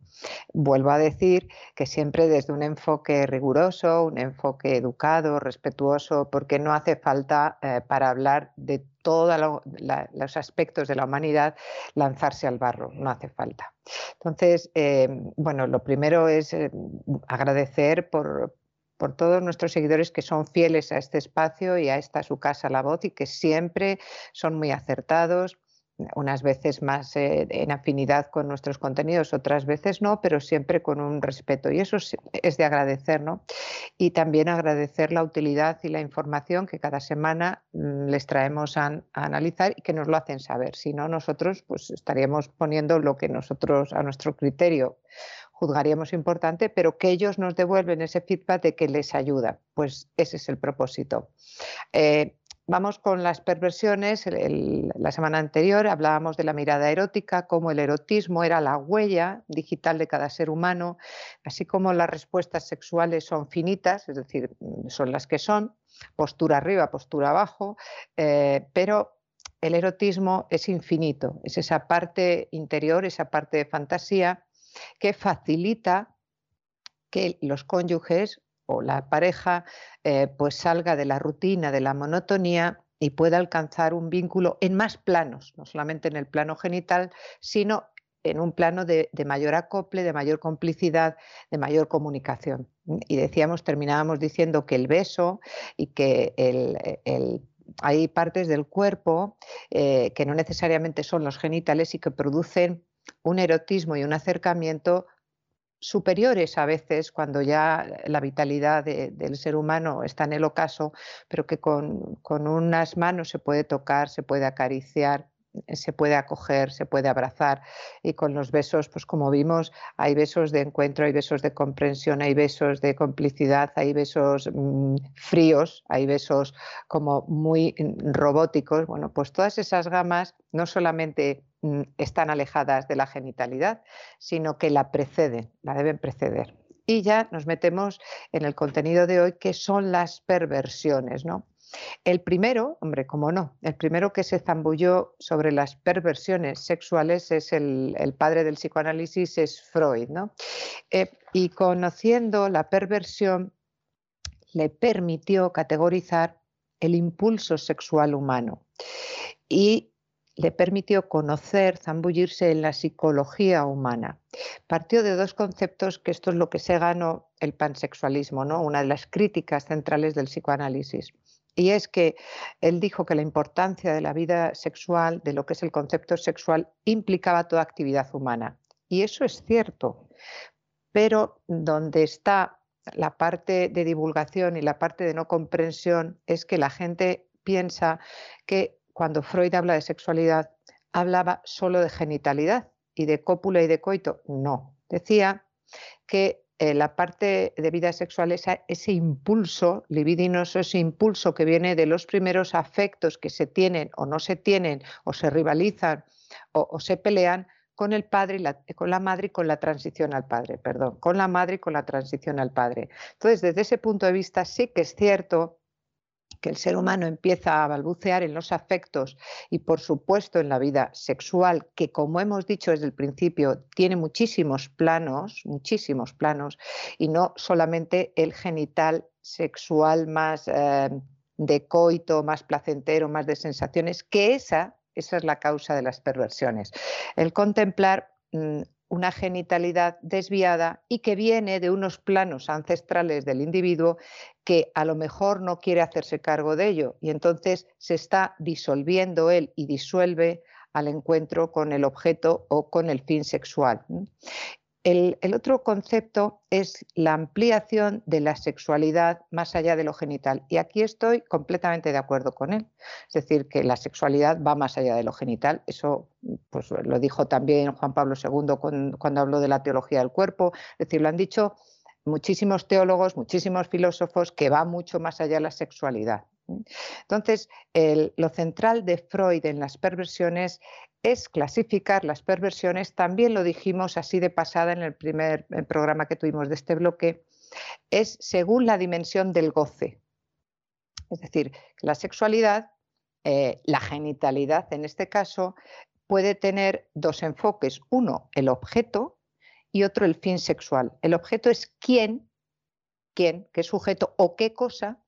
Vuelvo 0.52 0.91
a 0.91 0.99
decir 0.99 1.49
que 1.75 1.86
siempre 1.86 2.28
desde 2.28 2.52
un 2.52 2.62
enfoque 2.62 3.26
riguroso, 3.26 4.05
un 4.05 4.18
enfoque 4.18 4.76
educado, 4.76 5.41
respetuoso, 5.41 6.31
porque 6.31 6.60
no 6.60 6.73
hace 6.73 6.94
falta 6.94 7.59
eh, 7.62 7.81
para 7.86 8.10
hablar 8.10 8.52
de 8.57 8.84
todos 9.02 9.60
los 10.12 10.36
aspectos 10.36 10.86
de 10.86 10.94
la 10.94 11.07
humanidad 11.07 11.57
lanzarse 11.94 12.47
al 12.47 12.59
barro, 12.59 12.92
no 12.92 13.10
hace 13.10 13.28
falta. 13.28 13.75
Entonces, 14.15 14.70
eh, 14.76 15.09
bueno, 15.36 15.67
lo 15.67 15.83
primero 15.83 16.28
es 16.28 16.55
agradecer 17.26 18.09
por, 18.09 18.55
por 19.02 19.16
todos 19.16 19.42
nuestros 19.42 19.72
seguidores 19.72 20.12
que 20.12 20.22
son 20.22 20.47
fieles 20.47 20.92
a 20.92 20.97
este 20.97 21.18
espacio 21.18 21.76
y 21.76 21.89
a 21.89 21.97
esta 21.97 22.22
su 22.22 22.39
casa 22.39 22.70
La 22.70 22.82
Voz 22.82 23.05
y 23.05 23.10
que 23.10 23.26
siempre 23.26 23.98
son 24.32 24.55
muy 24.55 24.70
acertados, 24.70 25.58
unas 26.14 26.44
veces 26.44 26.82
más 26.82 27.16
eh, 27.16 27.48
en 27.50 27.72
afinidad 27.72 28.31
con 28.31 28.47
nuestros 28.47 28.78
contenidos, 28.78 29.34
otras 29.34 29.66
veces 29.66 30.02
no, 30.02 30.20
pero 30.20 30.39
siempre 30.39 30.82
con 30.82 31.00
un 31.00 31.20
respeto. 31.20 31.72
Y 31.72 31.81
eso 31.81 31.97
es, 31.97 32.56
de 32.56 32.64
agradecer, 32.64 33.20
¿no? 33.20 33.44
Y 33.98 34.12
también 34.12 34.48
agradecer 34.48 35.12
la 35.12 35.24
utilidad 35.24 35.81
y 35.82 35.89
la 35.89 36.00
información 36.00 36.66
que 36.66 36.78
cada 36.78 37.00
semana 37.00 37.64
mm, 37.72 38.06
les 38.06 38.26
traemos 38.26 38.76
a, 38.76 38.86
a, 38.86 39.24
analizar 39.24 39.74
y 39.76 39.82
que 39.82 39.92
nos 39.92 40.06
lo 40.06 40.16
hacen 40.16 40.39
saber. 40.39 40.76
Si 40.76 40.92
no, 40.92 41.08
nosotros 41.08 41.64
pues 41.66 41.90
estaríamos 41.90 42.48
poniendo 42.48 43.00
lo 43.00 43.16
que 43.16 43.28
nosotros 43.28 43.92
a 43.92 44.05
nuestro 44.05 44.36
criterio 44.36 44.98
juzgaríamos 45.62 46.12
importante, 46.12 46.68
pero 46.68 46.99
que 46.99 47.10
ellos 47.10 47.39
nos 47.39 47.55
devuelven 47.55 48.02
ese 48.02 48.20
feedback 48.20 48.62
de 48.62 48.74
que 48.74 48.89
les 48.89 49.15
ayuda. 49.15 49.60
Pues 49.74 50.08
ese 50.16 50.36
es 50.36 50.49
el 50.49 50.58
propósito. 50.58 51.28
Eh, 51.92 52.34
Vamos 52.68 53.00
con 53.00 53.24
las 53.24 53.41
perversiones. 53.41 54.24
la 54.24 55.10
semana 55.10 55.39
anterior 55.39 55.89
hablábamos 55.89 56.36
de 56.36 56.44
la 56.44 56.52
mirada 56.52 56.92
erótica, 56.92 57.49
cómo 57.49 57.73
el 57.73 57.81
erotismo 57.81 58.44
era 58.44 58.60
la 58.60 58.76
huella 58.76 59.42
digital 59.49 59.99
de 59.99 60.07
cada 60.07 60.31
ser 60.31 60.49
humano, 60.49 60.97
así 61.44 61.66
como 61.66 61.92
las 61.92 62.08
respuestas 62.08 62.68
sexuales 62.68 63.24
son 63.24 63.49
finitas, 63.49 64.08
es 64.08 64.15
decir, 64.15 64.57
son 64.86 65.10
las 65.10 65.26
que 65.26 65.41
son, 65.41 65.74
postura 66.15 66.58
arriba, 66.58 66.91
postura 66.92 67.31
abajo, 67.31 67.76
eh, 68.16 68.68
pero 68.73 69.18
el 69.60 69.74
erotismo 69.74 70.47
es 70.49 70.68
infinito, 70.68 71.41
es 71.42 71.58
esa 71.58 71.89
parte 71.89 72.49
interior, 72.52 73.05
esa 73.05 73.28
parte 73.28 73.57
de 73.57 73.65
fantasía 73.65 74.44
que 74.99 75.12
facilita 75.12 76.17
que 77.10 77.39
los 77.42 77.65
cónyuges 77.65 78.41
o 78.67 78.81
la 78.81 79.09
pareja 79.09 79.65
eh, 80.05 80.28
pues 80.28 80.57
salga 80.57 80.97
de 80.97 81.05
la 81.05 81.18
rutina, 81.18 81.70
de 81.70 81.81
la 81.81 81.94
monotonía 81.94 82.81
y 82.99 83.10
pueda 83.10 83.36
alcanzar 83.36 83.94
un 83.94 84.10
vínculo 84.10 84.59
en 84.60 84.75
más 84.75 84.97
planos, 84.97 85.52
no 85.57 85.67
solamente 85.67 86.09
en 86.09 86.17
el 86.17 86.26
plano 86.26 86.57
genital, 86.57 87.10
sino 87.41 87.84
en 88.25 88.41
un 88.41 88.52
plano 88.52 88.84
de, 88.84 89.10
mayor 89.26 89.55
acople, 89.55 90.05
de 90.05 90.12
mayor 90.12 90.39
complicidad, 90.39 91.17
de 91.51 91.59
mayor 91.59 91.89
comunicación. 91.89 92.68
Y 93.09 93.17
decíamos, 93.17 93.65
terminábamos 93.65 94.20
diciendo 94.20 94.65
que 94.67 94.76
el 94.76 94.86
beso 94.86 95.41
y 95.76 95.89
que 95.89 96.33
hay 97.81 98.09
partes 98.09 98.49
del 98.49 98.67
cuerpo 98.67 99.36
eh, 99.70 100.12
que 100.15 100.26
no 100.26 100.34
necesariamente 100.34 101.02
son 101.02 101.25
los 101.25 101.39
genitales 101.39 101.94
y 101.94 101.99
que 101.99 102.10
producen 102.10 102.84
un 103.22 103.39
erotismo 103.39 103.97
y 103.97 104.05
un 104.05 104.12
acercamiento 104.12 105.06
superiores 105.82 106.56
a 106.58 106.64
veces 106.64 107.10
cuando 107.10 107.42
ya 107.42 107.86
la 108.06 108.20
vitalidad 108.20 108.84
del 108.84 109.36
ser 109.36 109.56
humano 109.56 110.05
está 110.05 110.24
en 110.24 110.32
el 110.32 110.44
ocaso, 110.44 110.92
pero 111.28 111.44
que 111.44 111.58
con, 111.58 112.18
unas 112.31 112.97
manos 112.97 113.28
se 113.31 113.40
puede 113.40 113.64
tocar, 113.64 114.08
se 114.08 114.22
puede 114.22 114.47
acariciar, 114.47 115.28
se 115.68 115.92
puede 115.92 116.14
acoger, 116.14 116.70
se 116.70 116.86
puede 116.86 117.08
abrazar 117.08 117.62
y 118.02 118.14
con 118.14 118.32
los 118.32 118.52
besos, 118.52 118.89
pues 118.89 119.05
como 119.05 119.28
vimos, 119.28 119.72
hay 119.97 120.14
besos 120.14 120.52
de 120.52 120.60
encuentro, 120.60 121.05
hay 121.05 121.12
besos 121.12 121.42
de 121.42 121.52
comprensión, 121.52 122.22
hay 122.22 122.32
besos 122.32 122.81
de 122.81 122.94
complicidad, 122.94 123.72
hay 123.74 123.92
besos 123.92 124.48
mm, 124.55 124.97
fríos, 125.16 125.84
hay 125.89 126.06
besos 126.06 126.55
como 126.86 127.26
muy 127.26 127.74
mm, 127.76 128.12
robóticos. 128.12 128.86
Bueno, 128.86 129.12
pues 129.12 129.32
todas 129.32 129.58
esas 129.58 129.89
gamas 129.89 130.36
no 130.52 130.64
solamente 130.64 131.44
están 131.97 132.31
alejadas 132.31 132.89
de 132.89 132.97
la 132.97 133.07
genitalidad, 133.07 133.82
sino 134.18 134.58
que 134.58 134.70
la 134.70 134.91
preceden, 134.91 135.52
la 135.62 135.74
deben 135.74 135.99
preceder. 135.99 136.57
Y 136.86 137.02
ya 137.02 137.28
nos 137.31 137.47
metemos 137.47 138.00
en 138.32 138.44
el 138.44 138.55
contenido 138.55 139.07
de 139.07 139.20
hoy, 139.20 139.32
que 139.39 139.52
son 139.52 139.92
las 139.92 140.20
perversiones, 140.20 141.24
¿no? 141.24 141.47
El 142.05 142.20
primero, 142.20 142.76
hombre, 142.81 143.07
cómo 143.07 143.32
no, 143.32 143.57
el 143.62 143.76
primero 143.76 144.12
que 144.12 144.24
se 144.24 144.39
zambulló 144.39 145.15
sobre 145.18 145.52
las 145.52 145.76
perversiones 145.76 146.60
sexuales 146.60 147.31
es 147.31 147.52
el, 147.52 148.15
padre 148.18 148.44
del 148.44 148.57
psicoanálisis, 148.57 149.39
es 149.39 149.62
Freud, 149.62 150.08
¿no? 150.08 150.34
Eh, 150.91 151.10
y 151.32 151.49
conociendo 151.49 152.49
la 152.49 152.68
perversión, 152.68 153.55
le 154.52 154.68
permitió 154.68 155.52
categorizar 155.52 156.42
el 156.81 156.94
impulso 156.94 157.57
sexual 157.57 158.15
humano 158.15 158.66
y 159.49 159.91
le 160.36 160.50
permitió 160.50 161.08
conocer, 161.08 161.76
zambullirse 161.76 162.50
en 162.50 162.62
la 162.62 162.72
psicología 162.72 163.64
humana. 163.64 164.18
Partió 164.66 165.02
de 165.02 165.14
dos 165.14 165.34
conceptos 165.34 165.98
que 165.98 166.10
esto 166.10 166.30
es 166.30 166.36
lo 166.36 166.48
que 166.48 166.58
se 166.58 166.78
ganó 166.78 167.30
el 167.40 167.52
pansexualismo, 167.52 168.44
¿no? 168.44 168.62
una 168.62 168.80
de 168.80 168.88
las 168.88 169.06
críticas 169.06 169.66
centrales 169.66 170.14
del 170.14 170.26
psicoanálisis. 170.26 171.12
Y 171.54 171.70
es 171.70 171.86
que 171.86 172.16
él 172.62 172.80
dijo 172.80 173.04
que 173.04 173.14
la 173.14 173.22
importancia 173.22 173.92
de 173.92 174.00
la 174.00 174.14
vida 174.14 174.54
sexual, 174.54 175.20
de 175.22 175.34
lo 175.34 175.44
que 175.44 175.52
es 175.52 175.62
el 175.62 175.70
concepto 175.70 176.16
sexual, 176.16 176.70
implicaba 176.84 177.46
toda 177.46 177.60
actividad 177.60 178.08
humana. 178.14 178.58
Y 178.88 179.02
eso 179.02 179.24
es 179.24 179.42
cierto, 179.46 180.08
pero 180.92 181.42
donde 181.46 182.04
está 182.04 182.58
la 182.94 183.16
parte 183.16 183.68
de 183.68 183.84
divulgación 183.84 184.56
y 184.56 184.62
la 184.62 184.78
parte 184.78 185.04
de 185.04 185.14
no 185.14 185.28
comprensión 185.28 186.18
es 186.26 186.44
que 186.44 186.58
la 186.58 186.70
gente 186.70 187.26
piensa 187.44 188.00
que 188.46 188.81
cuando 189.02 189.24
Freud 189.24 189.52
habla 189.56 189.74
de 189.74 189.81
sexualidad, 189.81 190.52
hablaba 190.92 191.42
solo 191.42 191.81
de 191.81 191.90
genitalidad 191.90 192.68
y 192.94 193.06
de 193.06 193.24
cópula 193.24 193.60
y 193.60 193.66
de 193.66 193.81
coito. 193.81 194.22
No, 194.28 194.76
decía 194.89 195.44
que 196.06 196.44
eh, 196.60 196.72
la 196.72 196.94
parte 196.94 197.52
de 197.56 197.70
vida 197.72 197.92
sexual, 197.92 198.31
es 198.31 198.44
ese 198.68 198.92
impulso 198.92 199.82
libidinoso, 199.89 200.60
ese 200.60 200.78
impulso 200.78 201.34
que 201.34 201.44
viene 201.44 201.74
de 201.74 201.86
los 201.86 202.06
primeros 202.06 202.55
afectos 202.55 203.18
que 203.18 203.28
se 203.28 203.48
tienen 203.48 203.90
o 203.97 204.06
no 204.06 204.20
se 204.20 204.36
tienen, 204.36 204.84
o 205.02 205.12
se 205.12 205.31
rivalizan 205.31 206.05
o, 206.52 206.78
se 206.78 206.97
pelean 206.97 207.48
con 207.74 207.92
el 207.92 208.05
padre, 208.05 208.40
y 208.68 208.74
con 208.74 208.89
la 208.89 209.00
madre 209.00 209.26
y 209.26 209.31
con 209.31 209.48
la 209.48 209.56
transición 209.56 210.14
al 210.14 210.28
padre, 210.28 210.58
perdón, 210.58 211.00
con 211.00 211.18
la 211.18 211.26
madre 211.26 211.56
y 211.56 211.58
con 211.58 211.72
la 211.72 211.84
transición 211.84 212.39
al 212.39 212.52
padre. 212.52 212.89
Entonces, 213.14 213.40
desde 213.40 213.62
ese 213.62 213.78
punto 213.78 214.06
de 214.06 214.12
vista, 214.12 214.44
sí 214.44 214.68
que 214.68 214.82
es 214.82 214.94
cierto 214.94 215.58
que 216.42 216.50
el 216.50 216.56
ser 216.56 216.76
humano 216.76 217.06
empieza 217.06 217.64
a 217.64 217.68
balbucear 217.68 218.22
en 218.22 218.34
los 218.34 218.52
afectos 218.52 219.16
y 219.48 219.60
por 219.60 219.80
supuesto 219.80 220.40
en 220.40 220.50
la 220.50 220.58
vida 220.58 220.90
sexual, 220.92 221.68
que 221.74 221.90
como 221.90 222.20
hemos 222.20 222.46
dicho 222.46 222.72
desde 222.72 222.84
el 222.84 222.92
principio, 222.92 223.64
tiene 223.74 223.96
muchísimos 223.96 224.68
planos, 224.68 225.40
muchísimos 225.44 226.12
planos, 226.12 226.58
y 226.98 227.08
no 227.08 227.32
solamente 227.36 228.12
el 228.16 228.34
genital 228.34 229.06
sexual 229.22 230.08
más 230.08 230.48
eh, 230.48 230.90
de 231.36 231.66
coito, 231.66 232.24
más 232.24 232.42
placentero, 232.42 233.08
más 233.08 233.26
de 233.26 233.36
sensaciones, 233.36 234.02
que 234.02 234.34
esa, 234.34 234.76
esa 234.94 235.16
es 235.16 235.24
la 235.24 235.38
causa 235.38 235.76
de 235.76 235.82
las 235.82 236.00
perversiones. 236.00 236.72
El 237.14 237.32
contemplar 237.32 238.10
mm, 238.32 238.62
una 238.92 239.10
genitalidad 239.10 239.96
desviada 240.02 240.82
y 240.86 240.98
que 240.98 241.16
viene 241.16 241.60
de 241.60 241.70
unos 241.70 241.96
planos 241.96 242.50
ancestrales 242.50 243.24
del 243.24 243.40
individuo 243.40 243.96
que 244.44 244.70
a 244.74 244.84
lo 244.84 244.94
mejor 244.94 245.40
no 245.40 245.60
quiere 245.60 245.80
hacerse 245.80 246.20
cargo 246.20 246.56
de 246.56 246.68
ello 246.68 246.96
y 247.00 247.08
entonces 247.08 247.66
se 247.78 247.94
está 247.94 248.36
disolviendo 248.38 249.30
él 249.30 249.50
y 249.56 249.64
disuelve 249.64 250.42
al 250.74 250.88
encuentro 250.88 251.52
con 251.52 251.72
el 251.72 251.84
objeto 251.84 252.44
o 252.50 252.68
con 252.68 252.90
el 252.90 253.00
fin 253.00 253.24
sexual. 253.24 253.80
El, 254.84 255.16
otro 255.34 255.62
concepto 255.62 256.40
es 256.50 256.84
la 256.94 257.14
ampliación 257.14 258.02
de 258.06 258.20
la 258.20 258.34
sexualidad 258.34 259.20
más 259.30 259.54
allá 259.54 259.76
de 259.76 259.84
lo 259.84 259.92
genital. 259.92 260.44
Y 260.48 260.56
aquí 260.56 260.82
estoy 260.82 261.20
completamente 261.20 261.92
de 261.92 261.98
acuerdo 261.98 262.32
con 262.32 262.52
él. 262.52 262.66
Es 263.06 263.14
decir, 263.14 263.48
que 263.48 263.62
la 263.62 263.76
sexualidad 263.76 264.42
va 264.42 264.56
más 264.56 264.76
allá 264.78 264.96
de 264.96 265.04
lo 265.04 265.12
genital. 265.12 265.62
Eso 265.68 266.08
pues, 266.50 266.70
lo 266.70 266.98
dijo 266.98 267.28
también 267.28 267.72
Juan 267.72 267.94
Pablo 267.94 268.16
II 268.16 268.56
cuando, 268.98 269.20
habló 269.20 269.38
de 269.38 269.48
la 269.48 269.62
teología 269.62 270.00
del 270.00 270.10
cuerpo. 270.10 270.52
Es 270.78 270.88
decir, 270.88 271.00
lo 271.00 271.08
han 271.08 271.16
dicho 271.16 271.54
muchísimos 272.04 272.66
teólogos, 272.66 273.16
muchísimos 273.16 273.68
filósofos, 273.68 274.32
que 274.32 274.50
va 274.50 274.64
mucho 274.64 274.98
más 274.98 275.20
allá 275.20 275.34
de 275.34 275.42
la 275.42 275.52
sexualidad. 275.52 276.24
Entonces, 277.02 277.48
lo 278.16 278.28
central 278.30 278.84
de 278.84 278.98
Freud 278.98 279.46
en 279.46 279.60
las 279.60 279.78
perversiones 279.78 280.60
es 281.02 281.28
clasificar 281.28 282.05
las 282.05 282.22
perversiones, 282.22 282.94
también 282.94 283.34
lo 283.34 283.42
dijimos 283.42 283.97
así 283.97 284.20
de 284.20 284.31
pasada 284.31 284.72
en 284.72 284.82
el 284.82 284.94
primer 284.94 285.47
programa 285.66 286.06
que 286.06 286.16
tuvimos 286.16 286.48
de 286.48 286.55
este 286.55 286.74
bloque, 286.74 287.24
es 287.90 288.16
según 288.20 288.66
la 288.66 288.78
dimensión 288.78 289.32
del 289.32 289.50
goce. 289.50 290.00
Es 291.10 291.20
decir, 291.20 291.52
la 291.81 291.94
sexualidad, 291.94 292.70
eh, 293.24 293.60
la 293.64 293.81
genitalidad 293.81 294.72
en 294.72 294.84
este 294.84 295.08
caso, 295.08 295.56
puede 296.06 296.34
tener 296.34 296.89
dos 296.94 297.22
enfoques. 297.22 297.81
Uno, 297.90 298.31
el 298.34 298.48
objeto 298.48 299.18
y 299.72 299.82
otro, 299.82 300.06
el 300.06 300.14
fin 300.14 300.39
sexual. 300.39 300.92
El 301.02 301.14
objeto 301.14 301.50
es 301.50 301.72
quién, 301.78 302.31
quién, 303.14 303.48
qué 303.52 303.62
sujeto 303.62 304.14
o 304.16 304.36
qué 304.36 304.52
cosa 304.55 305.02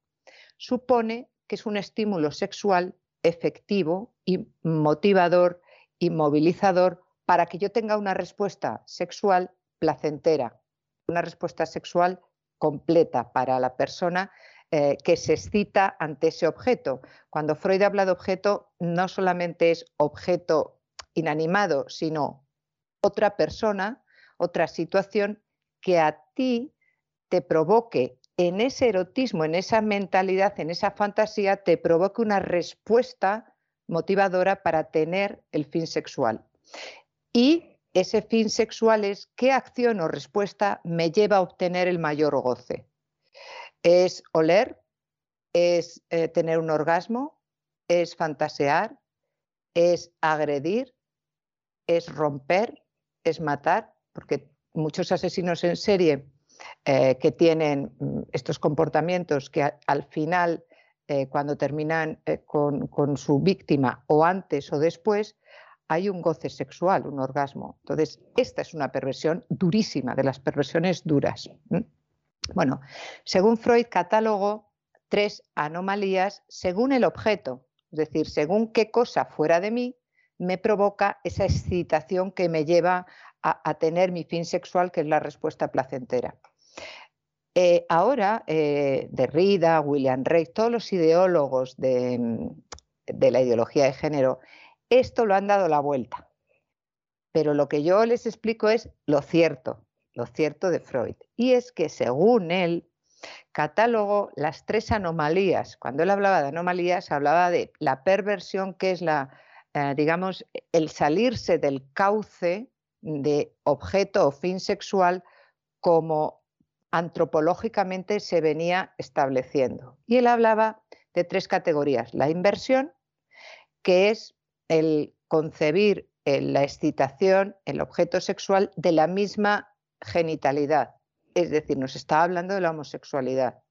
supone 0.57 1.31
que 1.47 1.55
es 1.55 1.67
un 1.67 1.77
estímulo 1.77 2.31
sexual 2.31 2.95
efectivo 3.23 4.15
y 4.25 4.49
motivador 4.63 5.61
y 5.99 6.11
movilizador 6.11 7.03
para 7.25 7.47
que 7.47 7.59
yo 7.59 7.71
tenga 7.71 7.97
una 7.97 8.15
respuesta 8.15 8.83
sexual 8.87 9.53
placentera, 9.79 10.61
una 11.09 11.23
respuesta 11.23 11.67
sexual 11.67 12.21
completa 12.59 13.33
para 13.33 13.59
la 13.61 13.77
persona 13.77 14.31
eh, 14.71 14.97
que 15.05 15.17
se 15.17 15.35
excita 15.35 15.97
ante 15.99 16.29
ese 16.29 16.47
objeto. 16.47 17.01
Cuando 17.31 17.55
Freud 17.55 17.83
habla 17.83 18.07
de 18.07 18.13
objeto, 18.13 18.73
no 18.81 19.09
solamente 19.09 19.71
es 19.71 19.85
objeto 19.97 20.81
inanimado, 21.15 21.89
sino 21.89 22.47
otra 23.01 23.37
persona, 23.37 24.03
otra 24.37 24.67
situación 24.67 25.43
que 25.81 26.01
a 26.01 26.25
ti 26.35 26.75
te 27.29 27.41
provoque 27.41 28.19
en 28.37 28.61
ese 28.61 28.89
erotismo, 28.89 29.45
en 29.45 29.55
esa 29.55 29.81
mentalidad, 29.81 30.59
en 30.59 30.71
esa 30.71 30.91
fantasía, 30.91 31.59
te 31.59 31.77
provoque 31.77 32.23
una 32.23 32.41
respuesta 32.41 33.54
motivadora 33.87 34.63
para 34.63 34.85
tener 34.91 35.43
el 35.53 35.65
fin 35.67 35.87
sexual. 35.87 36.45
Y 37.33 37.79
ese 37.93 38.23
fin 38.23 38.51
sexual 38.51 39.05
es 39.05 39.29
qué 39.37 39.53
acción 39.53 40.01
o 40.01 40.09
respuesta 40.09 40.81
me 40.85 41.11
lleva 41.11 41.37
a 41.37 41.43
obtener 41.43 41.89
el 41.89 41.99
mayor 41.99 42.41
goce. 42.41 42.87
Es 43.83 44.23
oler, 44.33 44.81
es 45.53 46.03
eh, 46.11 46.29
tener 46.29 46.59
un 46.59 46.71
orgasmo, 46.71 47.41
es 47.89 48.17
fantasear, 48.17 48.99
es 49.75 50.13
agredir, 50.21 50.95
es 51.87 52.13
romper, 52.13 52.83
es 53.25 53.41
matar, 53.41 53.95
porque 54.13 54.51
muchos 54.73 55.13
asesinos 55.13 55.65
en 55.65 55.77
serie 55.77 56.27
eh, 56.85 57.19
que 57.19 57.33
tienen 57.33 57.95
mm, 57.99 58.23
estos 58.33 58.59
comportamientos 58.59 59.51
que 59.51 59.73
al 59.87 60.05
final, 60.05 60.65
eh, 61.09 61.29
cuando 61.29 61.57
terminan 61.57 62.21
eh, 62.27 62.43
con, 62.45 62.87
con, 62.87 63.17
su 63.17 63.41
víctima 63.41 64.05
o 64.07 64.25
antes 64.25 64.73
o 64.73 64.79
después, 64.79 65.37
hay 65.89 66.09
un 66.09 66.23
goce 66.23 66.49
sexual, 66.49 67.07
un 67.07 67.21
orgasmo. 67.21 67.79
Entonces, 67.83 68.21
esta 68.37 68.63
es 68.63 68.75
una 68.75 68.91
perversión 68.91 69.45
durísima, 69.49 70.15
de 70.15 70.25
las 70.25 70.41
perversiones 70.41 71.05
duras. 71.05 71.51
Bueno, 72.55 72.81
según 73.25 73.57
Freud, 73.57 73.87
catálogo 73.91 74.73
tres 75.09 75.43
anomalías 75.55 76.43
según 76.49 76.93
el 76.93 77.05
objeto, 77.05 77.67
es 77.93 77.99
decir, 77.99 78.29
según 78.29 78.73
qué 78.73 78.91
cosa 78.91 79.27
fuera 79.27 79.61
de 79.61 79.71
mí 79.71 79.97
me 80.39 80.59
provoca 80.59 81.21
esa 81.23 81.45
excitación 81.45 82.33
que 82.33 82.49
me 82.49 82.65
lleva 82.65 83.07
a, 83.43 83.75
tener 83.75 84.11
mi 84.11 84.25
fin 84.25 84.47
sexual, 84.47 84.91
que 84.91 85.03
es 85.03 85.07
la 85.07 85.21
respuesta 85.21 85.71
placentera. 85.71 86.35
Eh, 87.55 87.87
ahora, 87.89 88.43
eh, 88.47 89.09
Derrida, 89.11 89.81
William 89.81 90.25
Reich, 90.25 90.53
todos 90.53 90.73
los 90.73 90.93
ideólogos 90.93 91.77
de, 91.77 92.51
de 93.07 93.31
la 93.31 93.41
ideología 93.41 93.85
de 93.85 93.93
género, 93.93 94.41
esto 94.91 95.25
lo 95.25 95.35
han 95.35 95.47
dado 95.47 95.69
la 95.69 95.81
vuelta. 95.81 96.29
Pero 97.33 97.55
lo 97.55 97.69
que 97.69 97.83
yo 97.83 98.05
les 98.07 98.27
explico 98.27 98.69
es 98.69 98.89
lo 99.07 99.23
cierto, 99.23 99.85
lo 100.13 100.27
cierto 100.27 100.71
de 100.71 100.81
Freud. 100.81 101.17
Y 101.37 101.53
es 101.53 101.73
que 101.73 101.89
según 101.89 102.51
él, 102.51 102.89
catálogo 103.53 104.31
las 104.37 104.67
tres 104.67 104.93
anomalías. 104.93 105.77
Cuando 105.77 106.03
él 106.03 106.11
hablaba 106.11 106.43
de 106.43 106.49
anomalías, 106.49 107.11
hablaba 107.11 107.51
de 107.51 107.73
la 107.79 108.05
perversión, 108.05 108.75
que 108.75 108.91
es 108.91 109.01
la, 109.03 109.31
eh, 109.75 109.95
digamos, 109.97 110.45
el 110.73 110.89
salirse 110.89 111.59
del 111.59 111.83
cauce 111.93 112.69
de 113.01 113.55
objeto 113.65 114.29
o 114.29 114.31
fin 114.31 114.61
sexual 114.61 115.23
como 115.81 116.44
antropológicamente 116.95 118.21
se 118.21 118.41
venía 118.41 118.95
estableciendo. 118.99 119.99
Y 120.07 120.19
él 120.19 120.29
hablaba 120.29 120.85
de 121.13 121.25
tres 121.25 121.49
categorías. 121.49 122.15
La 122.15 122.31
inversión, 122.31 122.93
que 123.83 124.11
es 124.11 124.37
el 124.69 125.13
concebir 125.27 126.09
la 126.25 126.63
excitación, 126.63 127.57
el 127.65 127.81
objeto 127.81 128.21
sexual 128.21 128.71
de 128.77 128.93
la 128.93 129.09
misma 129.09 129.75
genitalidad, 130.01 130.95
es 131.35 131.51
decir, 131.51 131.77
nos 131.79 131.97
estaba 131.97 132.23
hablando 132.23 132.55
de 132.55 132.61
la 132.61 132.71
homosexualidad. 132.71 133.65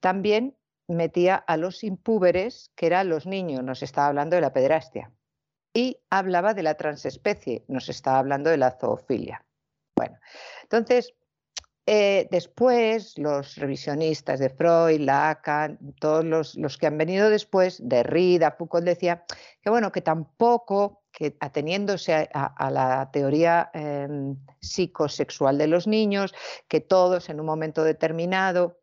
También 0.00 0.56
metía 0.88 1.34
a 1.36 1.58
los 1.58 1.84
impúberes, 1.84 2.72
que 2.76 2.86
eran 2.86 3.10
los 3.10 3.26
niños, 3.26 3.62
nos 3.62 3.82
estaba 3.82 4.06
hablando 4.06 4.36
de 4.36 4.42
la 4.42 4.54
pederastia. 4.54 5.12
Y 5.74 6.00
hablaba 6.08 6.54
de 6.54 6.62
la 6.62 6.76
transespecie, 6.78 7.66
nos 7.68 7.90
estaba 7.90 8.18
hablando 8.18 8.48
de 8.48 8.56
la 8.56 8.70
zoofilia. 8.70 9.44
Bueno, 9.94 10.18
entonces, 10.62 11.12
eh, 11.86 12.26
después, 12.32 13.16
los 13.16 13.56
revisionistas 13.56 14.40
de 14.40 14.50
Freud, 14.50 15.00
Lacan, 15.00 15.78
todos 16.00 16.24
los, 16.24 16.56
los, 16.56 16.78
que 16.78 16.88
han 16.88 16.98
venido 16.98 17.30
después, 17.30 17.80
Derrida, 17.80 18.50
Foucault, 18.50 18.84
decía 18.84 19.24
que 19.62 19.70
bueno, 19.70 19.92
que 19.92 20.02
tampoco 20.02 21.04
que 21.12 21.34
ateniéndose 21.40 22.28
a, 22.34 22.70
la 22.70 23.10
teoría 23.10 23.70
em, 23.72 24.36
psicosexual 24.60 25.56
de 25.56 25.66
los 25.66 25.86
niños, 25.86 26.34
que 26.68 26.80
todos 26.80 27.30
en 27.30 27.40
un 27.40 27.46
momento 27.46 27.84
determinado 27.84 28.80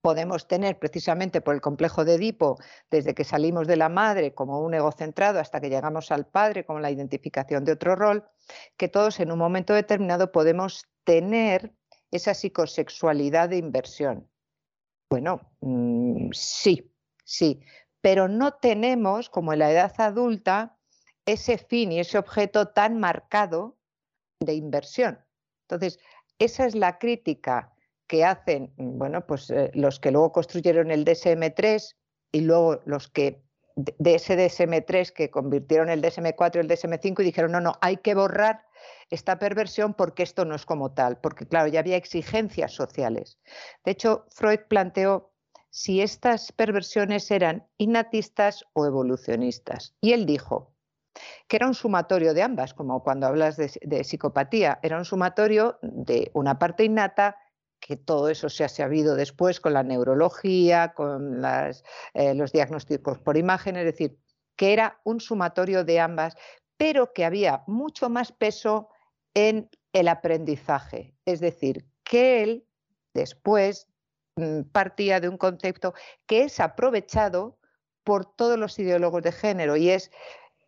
podemos 0.00 0.48
tener 0.48 0.78
precisamente 0.78 1.42
por 1.42 1.54
el 1.54 1.60
complejo 1.60 2.06
de 2.06 2.14
Edipo, 2.14 2.56
desde 2.90 3.14
que 3.14 3.24
salimos 3.24 3.66
de 3.66 3.76
la 3.76 3.90
madre 3.90 4.34
como 4.34 4.60
un 4.62 4.72
egocentrado 4.72 5.38
hasta 5.38 5.60
que 5.60 5.68
llegamos 5.68 6.10
al 6.10 6.26
padre 6.26 6.64
como 6.64 6.80
la 6.80 6.90
identificación 6.90 7.64
de 7.66 7.72
otro 7.72 7.94
rol, 7.94 8.24
que 8.78 8.88
todos 8.88 9.20
en 9.20 9.30
un 9.30 9.38
momento 9.38 9.74
determinado 9.74 10.32
podemos 10.32 10.86
tener 11.04 11.74
esa 12.10 12.34
psicosexualidad 12.34 13.48
de 13.48 13.56
inversión. 13.56 14.28
Bueno, 15.10 15.40
mm, 15.60 16.30
sí, 16.32 16.92
sí, 17.24 17.60
pero 18.00 18.28
no 18.28 18.54
tenemos, 18.54 19.28
como 19.28 19.52
en 19.52 19.60
la 19.60 19.70
edad 19.70 19.92
adulta, 19.98 20.76
ese 21.26 21.58
fin 21.58 21.92
y 21.92 22.00
ese 22.00 22.18
objeto 22.18 22.68
tan 22.68 22.98
marcado 22.98 23.76
de 24.40 24.54
inversión. 24.54 25.18
Entonces, 25.68 25.98
esa 26.38 26.66
es 26.66 26.74
la 26.74 26.98
crítica 26.98 27.72
que 28.06 28.24
hacen, 28.24 28.72
bueno, 28.76 29.26
pues 29.26 29.50
eh, 29.50 29.70
los 29.74 30.00
que 30.00 30.10
luego 30.10 30.32
construyeron 30.32 30.90
el 30.90 31.04
DSM3 31.04 31.96
y 32.32 32.40
luego 32.40 32.80
los 32.84 33.08
que 33.08 33.44
de 33.76 34.14
ese 34.14 34.36
DSM3 34.36 35.12
que 35.12 35.30
convirtieron 35.30 35.88
el 35.88 36.02
DSM4 36.02 36.56
y 36.56 36.58
el 36.58 36.68
DSM5 36.68 37.20
y 37.20 37.24
dijeron, 37.24 37.52
no, 37.52 37.60
no, 37.60 37.74
hay 37.80 37.98
que 37.98 38.14
borrar 38.14 38.64
esta 39.10 39.38
perversión 39.38 39.94
porque 39.94 40.22
esto 40.22 40.44
no 40.44 40.54
es 40.54 40.66
como 40.66 40.92
tal, 40.92 41.18
porque 41.20 41.46
claro, 41.46 41.68
ya 41.68 41.80
había 41.80 41.96
exigencias 41.96 42.72
sociales. 42.72 43.38
De 43.84 43.92
hecho, 43.92 44.26
Freud 44.30 44.60
planteó 44.68 45.32
si 45.70 46.00
estas 46.00 46.52
perversiones 46.52 47.30
eran 47.30 47.66
innatistas 47.78 48.64
o 48.72 48.86
evolucionistas. 48.86 49.94
Y 50.00 50.12
él 50.12 50.26
dijo, 50.26 50.74
que 51.48 51.56
era 51.56 51.66
un 51.66 51.74
sumatorio 51.74 52.34
de 52.34 52.42
ambas, 52.42 52.74
como 52.74 53.02
cuando 53.02 53.26
hablas 53.26 53.56
de, 53.56 54.04
psicopatía, 54.04 54.78
era 54.82 54.98
un 54.98 55.04
sumatorio 55.04 55.78
de 55.82 56.30
una 56.34 56.58
parte 56.58 56.84
innata 56.84 57.36
que 57.80 57.96
todo 57.96 58.28
eso 58.28 58.48
se 58.48 58.62
ha 58.62 58.68
sabido 58.68 59.16
después 59.16 59.58
con 59.58 59.72
la 59.72 59.82
neurología, 59.82 60.92
con 60.92 61.42
eh, 61.44 62.34
los 62.34 62.52
diagnósticos 62.52 63.18
por 63.18 63.38
imagen, 63.38 63.76
es 63.76 63.86
decir, 63.86 64.18
que 64.54 64.74
era 64.74 65.00
un 65.04 65.20
sumatorio 65.20 65.84
de 65.84 66.00
ambas, 66.00 66.36
pero 66.80 67.12
que 67.12 67.26
había 67.26 67.62
mucho 67.66 68.08
más 68.08 68.32
peso 68.32 68.88
en 69.34 69.68
el 69.92 70.08
aprendizaje, 70.08 71.14
es 71.26 71.38
decir, 71.38 71.84
que 72.04 72.42
él 72.42 72.66
después 73.12 73.86
mm, 74.36 74.62
partía 74.72 75.20
de 75.20 75.28
un 75.28 75.36
concepto 75.36 75.92
que 76.26 76.44
es 76.44 76.58
aprovechado 76.58 77.58
por 78.02 78.24
todos 78.24 78.58
los 78.58 78.78
ideólogos 78.78 79.22
de 79.22 79.30
género 79.30 79.76
y 79.76 79.90
es 79.90 80.10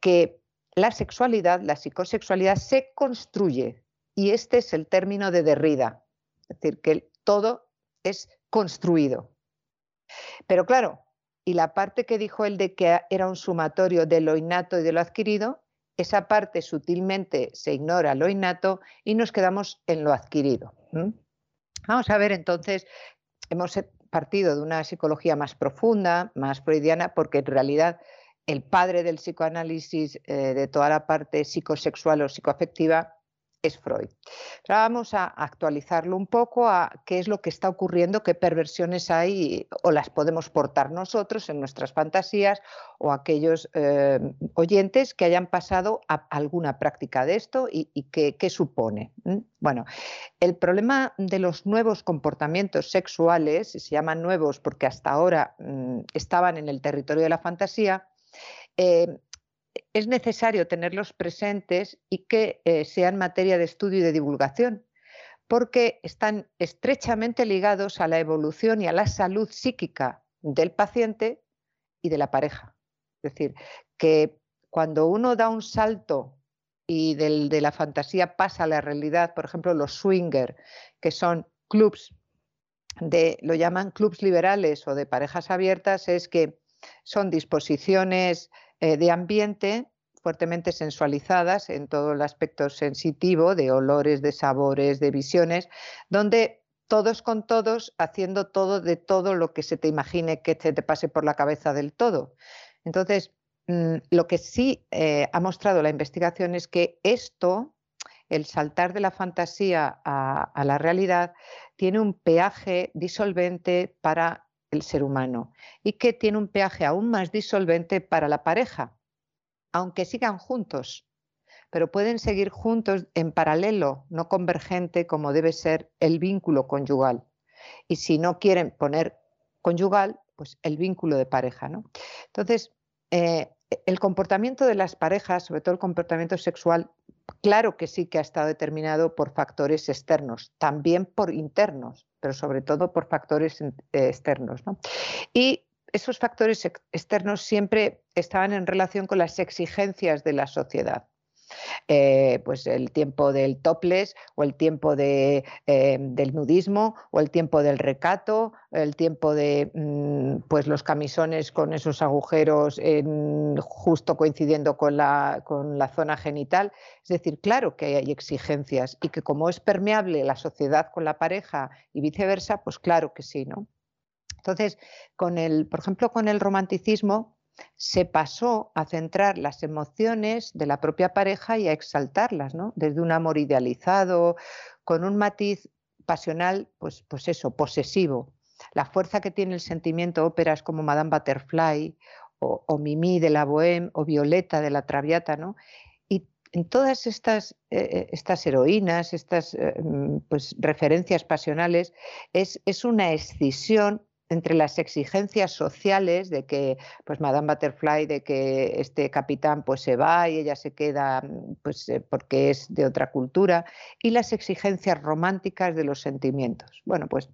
que 0.03 0.39
la 0.75 0.91
sexualidad, 0.91 1.63
la 1.63 1.77
psicosexualidad 1.77 2.57
se 2.57 2.93
construye 2.95 3.83
y 4.15 4.33
este 4.33 4.59
es 4.59 4.75
el 4.75 4.89
término 4.89 5.31
de 5.31 5.43
Derrida, 5.43 6.05
es 6.43 6.61
decir, 6.61 6.83
que 6.83 7.11
todo 7.25 7.71
es 8.03 8.29
construido. 8.51 9.31
Pero 10.47 10.67
claro, 10.67 11.07
y 11.47 11.55
la 11.55 11.73
parte 11.73 12.05
que 12.05 12.19
dijo 12.19 12.45
él 12.45 12.59
de 12.59 12.75
que 12.75 13.01
era 13.09 13.29
un 13.29 13.37
sumatorio 13.37 14.05
de 14.05 14.21
lo 14.21 14.37
innato 14.37 14.79
y 14.79 14.83
de 14.83 14.93
lo 14.93 15.01
adquirido, 15.01 15.63
esa 15.97 16.29
parte 16.29 16.63
sutilmente 16.63 17.51
se 17.53 17.75
ignora 17.75 18.15
lo 18.15 18.29
innato 18.29 18.81
y 19.05 19.15
nos 19.15 19.33
quedamos 19.33 19.83
en 19.87 20.05
lo 20.05 20.13
adquirido. 20.13 20.75
Vamos 21.87 22.11
a 22.11 22.19
ver 22.19 22.33
entonces, 22.33 22.87
hemos 23.51 23.79
partido 24.11 24.55
de 24.55 24.63
una 24.63 24.85
psicología 24.85 25.37
más 25.37 25.55
profunda, 25.55 26.33
más 26.35 26.61
freudiana, 26.61 27.15
porque 27.15 27.39
en 27.39 27.47
realidad 27.47 28.01
el 28.47 28.63
padre 28.63 29.03
del 29.03 29.17
psicoanálisis 29.17 30.21
eh, 30.25 30.55
de 30.55 30.69
toda 30.69 30.89
la 30.89 31.07
parte 31.07 31.45
psicosexual 31.45 32.23
o 32.23 32.29
psicoafectiva 32.29 33.15
es 33.63 33.79
Freud. 33.79 34.09
Vamos 34.69 35.15
a 35.15 35.25
actualizarlo 35.25 36.17
un 36.17 36.27
poco 36.27 36.69
a 36.69 36.91
qué 37.07 37.21
es 37.21 37.29
lo 37.29 37.41
que 37.41 37.49
está 37.49 37.69
ocurriendo, 37.69 38.23
qué 38.23 38.35
perversiones 38.35 39.11
hay 39.11 39.69
o 39.83 39.93
las 39.93 40.11
podemos 40.11 40.51
portar 40.51 40.91
nosotros 40.91 41.49
en 41.49 41.61
nuestras 41.61 41.93
fantasías 41.93 42.61
o 42.99 43.13
aquellos 43.13 43.71
eh, 43.75 44.19
oyentes 44.55 45.15
que 45.15 45.25
hayan 45.25 45.47
pasado 45.47 46.01
a 46.09 46.27
alguna 46.31 46.79
práctica 46.79 47.25
de 47.25 47.37
esto 47.37 47.69
y, 47.71 47.87
qué, 48.11 48.51
supone. 48.51 49.13
Bueno, 49.61 49.85
el 50.41 50.57
problema 50.57 51.15
de 51.17 51.39
los 51.39 51.65
nuevos 51.65 52.03
comportamientos 52.03 52.91
sexuales, 52.91 53.71
se 53.71 53.79
llaman 53.79 54.23
nuevos 54.23 54.59
porque 54.59 54.87
hasta 54.87 55.11
ahora 55.11 55.55
mm, 55.59 56.01
estaban 56.15 56.57
en 56.57 56.69
el 56.69 56.81
territorio 56.81 57.23
de 57.23 57.29
la 57.29 57.39
fantasía, 57.39 58.09
eh, 58.77 59.19
es 59.93 60.07
necesario 60.07 60.67
tenerlos 60.69 61.13
presentes 61.13 61.99
y 62.09 62.27
que 62.27 62.61
eh, 62.65 62.85
sean 62.85 63.17
materia 63.17 63.59
de 63.59 63.65
estudio 63.65 63.99
y 63.99 64.03
de 64.03 64.13
divulgación, 64.13 64.87
porque 65.49 66.01
están 66.03 66.49
estrechamente 66.59 67.47
ligados 67.47 68.01
a 68.01 68.09
la 68.09 68.19
evolución 68.19 68.83
y 68.83 68.87
a 68.87 68.93
la 68.93 69.07
salud 69.07 69.49
psíquica 69.51 70.25
del 70.41 70.73
paciente 70.73 71.43
y 72.03 72.09
de 72.09 72.19
la 72.19 72.31
pareja. 72.31 72.77
Es 73.23 73.33
decir, 73.33 73.55
que 73.97 74.39
cuando 74.71 75.07
uno 75.07 75.37
da 75.37 75.49
un 75.49 75.63
salto 75.63 76.39
y 76.87 77.15
de 77.15 77.61
la 77.61 77.73
fantasía 77.73 78.37
pasa 78.37 78.65
a 78.65 78.67
la 78.67 78.81
realidad, 78.81 79.35
por 79.35 79.45
ejemplo, 79.45 79.73
los 79.73 79.95
swinger, 79.95 80.57
que 81.01 81.11
son 81.11 81.47
clubs 81.69 82.15
de, 83.01 83.39
lo 83.43 83.55
llaman 83.55 83.93
clubs 83.93 84.23
liberales 84.23 84.87
o 84.87 84.95
de 84.95 85.07
parejas 85.07 85.51
abiertas, 85.51 86.09
es 86.09 86.29
que 86.29 86.59
son 87.05 87.31
disposiciones 87.31 88.51
eh, 88.83 88.97
de 88.97 89.13
ambiente 89.13 89.87
fuertemente 90.25 90.73
sensualizadas 90.73 91.71
en 91.71 91.87
todo 91.87 92.15
el 92.15 92.21
aspecto 92.21 92.69
sensitivo 92.69 93.55
de 93.55 93.71
olores, 93.71 94.23
de 94.23 94.33
sabores, 94.33 94.99
de 94.99 95.13
visiones, 95.13 95.69
donde 96.09 96.65
todos 96.89 97.23
con 97.23 97.47
todos, 97.47 97.95
haciendo 97.97 98.49
todo 98.49 98.81
de 98.81 98.97
todo 98.97 99.37
lo 99.37 99.53
que 99.53 99.63
se 99.63 99.77
te 99.77 99.87
imagine 99.87 100.43
que 100.43 100.59
se 100.61 100.73
te 100.73 100.83
pase 100.83 101.09
por 101.09 101.25
la 101.25 101.35
cabeza 101.35 101.73
del 101.73 101.93
todo. 101.93 102.35
Entonces, 102.83 103.31
mm, 103.69 103.99
lo 104.11 104.27
que 104.27 104.39
sí 104.39 104.85
eh, 104.91 105.29
ha 105.33 105.39
mostrado 105.39 105.81
la 105.81 105.91
investigación 105.91 106.57
es 106.57 106.67
que 106.67 106.99
esto, 107.05 107.77
el 108.29 108.47
saltar 108.47 108.95
de 108.95 109.01
la 109.01 109.13
fantasía 109.13 110.01
a 110.05 110.65
la 110.65 110.79
realidad, 110.79 111.35
tiene 111.77 112.01
un 112.01 112.15
peaje 112.15 112.91
disolvente 112.95 113.97
para 114.01 114.49
el 114.73 114.83
ser 114.83 115.05
humano 115.05 115.53
y 115.85 115.93
que 115.93 116.13
tiene 116.13 116.39
un 116.39 116.49
peaje 116.49 116.85
aún 116.85 117.11
más 117.11 117.31
disolvente 117.31 118.01
para 118.01 118.29
la 118.29 118.43
pareja, 118.43 118.97
aunque 119.71 120.05
sigan 120.05 120.39
juntos, 120.39 121.07
pero 121.71 121.93
pueden 121.93 122.19
seguir 122.19 122.49
juntos 122.49 123.07
en 123.15 123.33
paralelo, 123.33 124.07
no 124.11 124.29
convergente 124.29 125.07
como 125.07 125.33
debe 125.33 125.53
ser 125.53 125.91
el 126.01 126.19
vínculo 126.19 126.67
conyugal. 126.67 127.25
Y 127.87 127.97
si 127.97 128.19
no 128.19 128.39
quieren 128.39 128.75
poner 128.77 129.19
conyugal, 129.61 130.21
pues 130.37 130.59
el 130.63 130.77
vínculo 130.77 131.17
de 131.17 131.27
pareja. 131.27 131.69
¿no? 131.69 131.85
Entonces, 132.27 132.73
eh, 133.11 133.51
el 133.87 134.01
comportamiento 134.01 134.67
de 134.67 134.75
las 134.75 134.97
parejas, 134.97 135.45
sobre 135.45 135.61
todo 135.61 135.75
el 135.75 135.79
comportamiento 135.79 136.37
sexual, 136.37 136.91
claro 137.41 137.77
que 137.77 137.87
sí 137.87 138.07
que 138.07 138.19
ha 138.19 138.23
estado 138.23 138.47
determinado 138.47 139.15
por 139.15 139.33
factores 139.33 139.89
externos, 139.89 140.53
también 140.59 141.07
por 141.07 141.33
internos, 141.33 142.07
pero 142.21 142.35
sobre 142.35 142.63
todo 142.63 142.93
por 142.93 143.09
factores 143.09 143.61
eh, 143.61 143.73
externos. 143.93 144.67
¿no? 144.67 144.79
Y 145.33 145.65
esos 145.93 146.19
factores 146.19 146.65
externos 146.93 147.43
siempre 147.43 148.03
estaban 148.15 148.53
en 148.53 148.67
relación 148.67 149.07
con 149.07 149.19
las 149.19 149.39
exigencias 149.39 150.25
de 150.25 150.33
la 150.33 150.47
sociedad. 150.47 151.07
Eh, 151.89 152.41
pues 152.45 152.67
el 152.67 152.91
tiempo 152.91 153.33
del 153.33 153.59
topless 153.59 154.15
o 154.35 154.43
el 154.43 154.55
tiempo 154.55 154.95
eh, 154.99 155.45
del 155.67 156.35
nudismo 156.35 156.95
o 157.11 157.21
el 157.21 157.31
tiempo 157.31 157.63
del 157.63 157.79
recato, 157.79 158.53
el 158.71 158.97
tiempo 158.97 159.35
de 159.35 159.71
mm, 159.75 160.49
pues 160.49 160.67
los 160.67 160.83
camisones 160.83 161.53
con 161.53 161.73
esos 161.73 162.03
agujeros 162.03 162.81
justo 163.61 164.17
coincidiendo 164.17 164.77
con 164.77 164.97
la, 164.97 165.43
con 165.45 165.79
la 165.79 165.89
zona 165.89 166.17
genital. 166.17 166.73
Es 167.03 167.09
decir, 167.09 167.41
claro 167.41 167.77
que 167.77 167.97
hay 167.97 168.11
exigencias 168.11 168.99
y 169.03 169.09
que 169.09 169.23
como 169.23 169.49
es 169.49 169.61
permeable 169.61 170.25
la 170.25 170.37
sociedad 170.37 170.91
con 170.93 171.05
la 171.05 171.19
pareja 171.19 171.71
y 171.93 172.01
viceversa, 172.01 172.63
pues 172.63 172.79
claro 172.79 173.13
que 173.15 173.23
sí, 173.23 173.45
¿no? 173.45 173.67
Entonces, 174.37 174.79
con 175.15 175.39
el, 175.39 175.69
por 175.69 175.81
ejemplo, 175.81 176.11
con 176.11 176.27
el 176.27 176.41
romanticismo, 176.41 177.37
se 177.77 178.05
pasó 178.05 178.73
a 178.75 178.85
centrar 178.87 179.39
las 179.39 179.63
emociones 179.63 180.53
de 180.55 180.67
la 180.67 180.81
propia 180.81 181.13
pareja 181.13 181.59
y 181.59 181.69
a 181.69 181.73
exaltarlas, 181.73 182.55
¿no? 182.55 182.73
Desde 182.77 183.01
un 183.01 183.13
amor 183.13 183.39
idealizado, 183.39 184.37
con 184.85 185.05
un 185.05 185.17
matiz 185.17 185.69
pasional, 186.07 186.69
pues, 186.79 187.05
pues 187.09 187.29
eso, 187.29 187.55
posesivo. 187.57 188.33
La 188.75 188.85
fuerza 188.85 189.21
que 189.21 189.31
tiene 189.31 189.55
el 189.55 189.61
sentimiento 189.61 190.25
óperas 190.25 190.63
como 190.63 190.83
Madame 190.83 191.11
Butterfly 191.11 191.97
o, 192.39 192.79
Mimi 192.79 193.21
de 193.21 193.31
la 193.31 193.45
Bohème 193.45 193.91
o 193.95 194.05
Violeta 194.05 194.61
de 194.61 194.71
la 194.71 194.85
Traviata, 194.85 195.37
¿no? 195.37 195.55
Y 196.09 196.27
en 196.51 196.69
todas 196.69 197.07
estas, 197.07 197.55
eh, 197.71 198.09
estas 198.11 198.45
heroínas, 198.47 199.13
estas 199.13 199.55
eh, 199.55 199.75
pues, 200.29 200.57
referencias 200.59 201.25
pasionales, 201.25 201.93
es, 202.33 202.61
es 202.67 202.85
una 202.85 203.13
escisión 203.13 204.03
entre 204.33 204.55
las 204.55 204.79
exigencias 204.79 205.53
sociales 205.53 206.31
de 206.31 206.45
que 206.45 206.79
pues 207.05 207.21
Madame 207.21 207.53
Butterfly 207.53 208.07
de 208.07 208.23
que 208.23 208.81
este 208.81 209.11
capitán 209.11 209.63
pues 209.63 209.81
se 209.83 209.97
va 209.97 210.29
y 210.29 210.39
ella 210.39 210.57
se 210.57 210.73
queda 210.73 211.21
mm, 211.21 211.57
pues 211.63 211.89
eh, 211.89 212.01
porque 212.01 212.51
es 212.51 212.73
de 212.73 212.87
otra 212.87 213.11
cultura 213.11 213.65
y 214.03 214.11
las 214.11 214.33
exigencias 214.33 215.01
románticas 215.01 215.77
de 215.77 215.85
los 215.85 216.01
sentimientos. 216.01 216.83
Bueno, 216.85 217.07
pues 217.09 217.31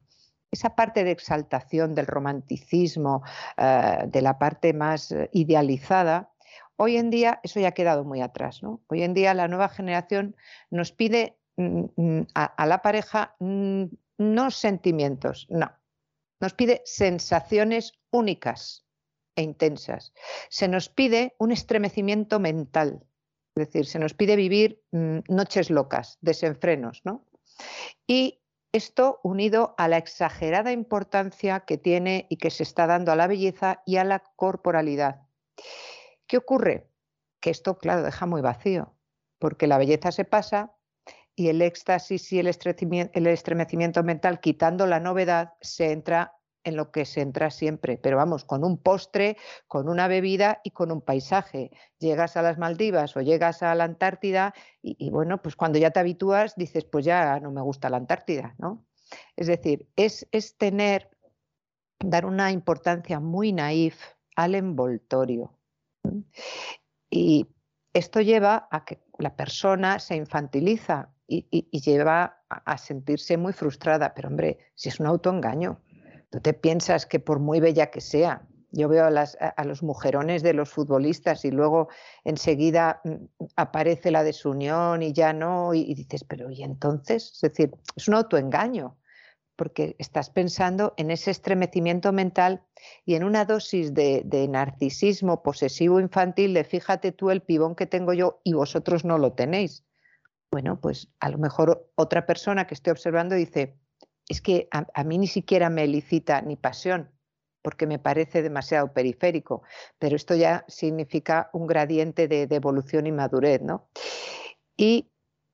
esa 0.50 0.74
parte 0.74 1.04
de 1.04 1.10
exaltación 1.10 1.94
del 1.94 2.06
romanticismo, 2.06 3.22
eh, 3.56 4.04
de 4.06 4.22
la 4.22 4.38
parte 4.38 4.72
más 4.72 5.12
eh, 5.12 5.28
idealizada, 5.32 6.30
hoy 6.76 6.96
en 6.96 7.10
día 7.10 7.40
eso 7.42 7.60
ya 7.60 7.68
ha 7.68 7.72
quedado 7.72 8.04
muy 8.04 8.20
atrás. 8.20 8.62
¿no? 8.62 8.80
Hoy 8.88 9.02
en 9.02 9.14
día 9.14 9.34
la 9.34 9.48
nueva 9.48 9.68
generación 9.68 10.36
nos 10.70 10.92
pide 10.92 11.36
mm, 11.56 11.84
mm, 11.96 12.26
a 12.34 12.66
la 12.66 12.82
pareja 12.82 13.36
no 14.18 14.50
sentimientos, 14.50 15.46
no, 15.48 15.70
nos 16.40 16.54
pide 16.54 16.82
sensaciones 16.84 17.92
únicas 18.10 18.86
e 19.36 19.42
intensas. 19.42 20.12
Se 20.50 20.68
nos 20.68 20.88
pide 20.88 21.34
un 21.38 21.52
estremecimiento 21.52 22.38
mental, 22.40 23.04
es 23.54 23.66
decir, 23.66 23.86
se 23.86 23.98
nos 23.98 24.14
pide 24.14 24.36
vivir 24.36 24.82
mm, 24.92 25.18
noches 25.28 25.70
locas, 25.70 26.18
desenfrenos, 26.20 27.02
¿no? 27.04 27.26
Y 28.06 28.40
esto 28.72 29.20
unido 29.22 29.74
a 29.78 29.88
la 29.88 29.96
exagerada 29.96 30.72
importancia 30.72 31.60
que 31.60 31.78
tiene 31.78 32.26
y 32.28 32.36
que 32.36 32.50
se 32.50 32.62
está 32.62 32.86
dando 32.86 33.12
a 33.12 33.16
la 33.16 33.26
belleza 33.26 33.82
y 33.86 33.96
a 33.96 34.04
la 34.04 34.20
corporalidad. 34.36 35.22
¿Qué 36.26 36.36
ocurre? 36.36 36.90
Que 37.40 37.50
esto, 37.50 37.78
claro, 37.78 38.02
deja 38.02 38.26
muy 38.26 38.42
vacío, 38.42 38.94
porque 39.38 39.66
la 39.66 39.78
belleza 39.78 40.12
se 40.12 40.24
pasa 40.24 40.77
y 41.38 41.48
el 41.48 41.62
éxtasis 41.62 42.32
y 42.32 42.40
el 42.40 42.48
estremecimiento 42.48 44.02
mental, 44.02 44.40
quitando 44.40 44.86
la 44.86 44.98
novedad, 44.98 45.54
se 45.60 45.92
entra 45.92 46.34
en 46.64 46.74
lo 46.74 46.90
que 46.90 47.04
se 47.04 47.20
entra 47.20 47.50
siempre, 47.50 47.96
pero 47.96 48.16
vamos, 48.16 48.44
con 48.44 48.64
un 48.64 48.76
postre, 48.76 49.36
con 49.68 49.88
una 49.88 50.08
bebida 50.08 50.60
y 50.64 50.72
con 50.72 50.90
un 50.90 51.00
paisaje. 51.00 51.70
Llegas 52.00 52.36
a 52.36 52.42
las 52.42 52.58
Maldivas 52.58 53.16
o 53.16 53.20
llegas 53.20 53.62
a 53.62 53.72
la 53.76 53.84
Antártida 53.84 54.52
y, 54.82 55.10
bueno, 55.10 55.40
pues 55.40 55.54
cuando 55.54 55.78
ya 55.78 55.92
te 55.92 56.00
habitúas 56.00 56.56
dices, 56.56 56.84
pues 56.84 57.04
ya 57.04 57.38
no 57.38 57.52
me 57.52 57.62
gusta 57.62 57.88
la 57.88 57.98
Antártida, 57.98 58.56
¿no? 58.58 58.84
Es 59.36 59.46
decir, 59.46 59.88
es, 59.94 60.26
es 60.32 60.56
tener, 60.56 61.08
dar 62.00 62.26
una 62.26 62.50
importancia 62.50 63.20
muy 63.20 63.52
naif 63.52 63.96
al 64.34 64.56
envoltorio. 64.56 65.56
Y 67.08 67.46
esto 67.94 68.20
lleva 68.20 68.66
a 68.72 68.84
que 68.84 68.98
la 69.18 69.36
persona 69.36 70.00
se 70.00 70.16
infantiliza 70.16 71.14
y, 71.28 71.80
lleva 71.80 72.40
a, 72.48 72.78
sentirse 72.78 73.36
muy 73.36 73.52
frustrada. 73.52 74.14
Pero 74.14 74.28
hombre, 74.28 74.58
si 74.74 74.88
es 74.88 74.98
un 74.98 75.06
autoengaño, 75.06 75.80
tú 76.30 76.40
te 76.40 76.54
piensas 76.54 77.06
que 77.06 77.20
por 77.20 77.38
muy 77.38 77.60
bella 77.60 77.90
que 77.90 78.00
sea, 78.00 78.42
yo 78.70 78.88
veo 78.88 79.06
a, 79.06 79.64
los 79.64 79.82
mujerones 79.82 80.42
de 80.42 80.52
los 80.52 80.68
futbolistas 80.68 81.44
y 81.44 81.50
luego 81.50 81.88
enseguida 82.24 83.00
mm, 83.04 83.14
aparece 83.56 84.10
la 84.10 84.24
desunión 84.24 85.02
y 85.02 85.12
ya 85.12 85.32
no, 85.32 85.72
y, 85.74 85.94
dices, 85.94 86.24
pero 86.24 86.50
¿y 86.50 86.62
entonces? 86.62 87.32
Es 87.34 87.40
decir, 87.40 87.74
es 87.96 88.08
un 88.08 88.14
autoengaño, 88.14 88.96
porque 89.56 89.96
estás 89.98 90.30
pensando 90.30 90.94
en 90.96 91.10
ese 91.10 91.30
estremecimiento 91.30 92.12
mental 92.12 92.62
y 93.04 93.14
en 93.14 93.24
una 93.24 93.44
dosis 93.44 93.92
de, 93.92 94.22
de 94.24 94.46
narcisismo 94.48 95.42
posesivo 95.42 95.98
infantil 95.98 96.54
de 96.54 96.64
fíjate 96.64 97.12
tú 97.12 97.30
el 97.30 97.42
pibón 97.42 97.74
que 97.74 97.86
tengo 97.86 98.12
yo 98.12 98.40
y 98.44 98.52
vosotros 98.52 99.04
no 99.04 99.18
lo 99.18 99.32
tenéis. 99.32 99.84
Bueno, 100.50 100.80
pues 100.80 101.08
a 101.20 101.28
lo 101.28 101.38
mejor 101.38 101.90
otra 101.94 102.26
persona 102.26 102.66
que 102.66 102.74
esté 102.74 102.90
observando 102.90 103.34
dice, 103.34 103.78
es 104.28 104.40
que 104.40 104.68
a, 104.70 105.04
mí 105.04 105.18
ni 105.18 105.26
siquiera 105.26 105.70
me 105.70 105.86
licita 105.86 106.40
ni 106.42 106.56
pasión, 106.56 107.10
porque 107.62 107.86
me 107.86 107.98
parece 107.98 108.42
demasiado 108.42 108.92
periférico, 108.92 109.62
pero 109.98 110.16
esto 110.16 110.34
ya 110.34 110.64
significa 110.68 111.50
un 111.52 111.66
gradiente 111.66 112.28
de, 112.28 112.46
de 112.46 112.56
evolución 112.56 113.06
y 113.06 113.12
madurez, 113.12 113.62
¿no? 113.62 113.88
Y 114.76 115.10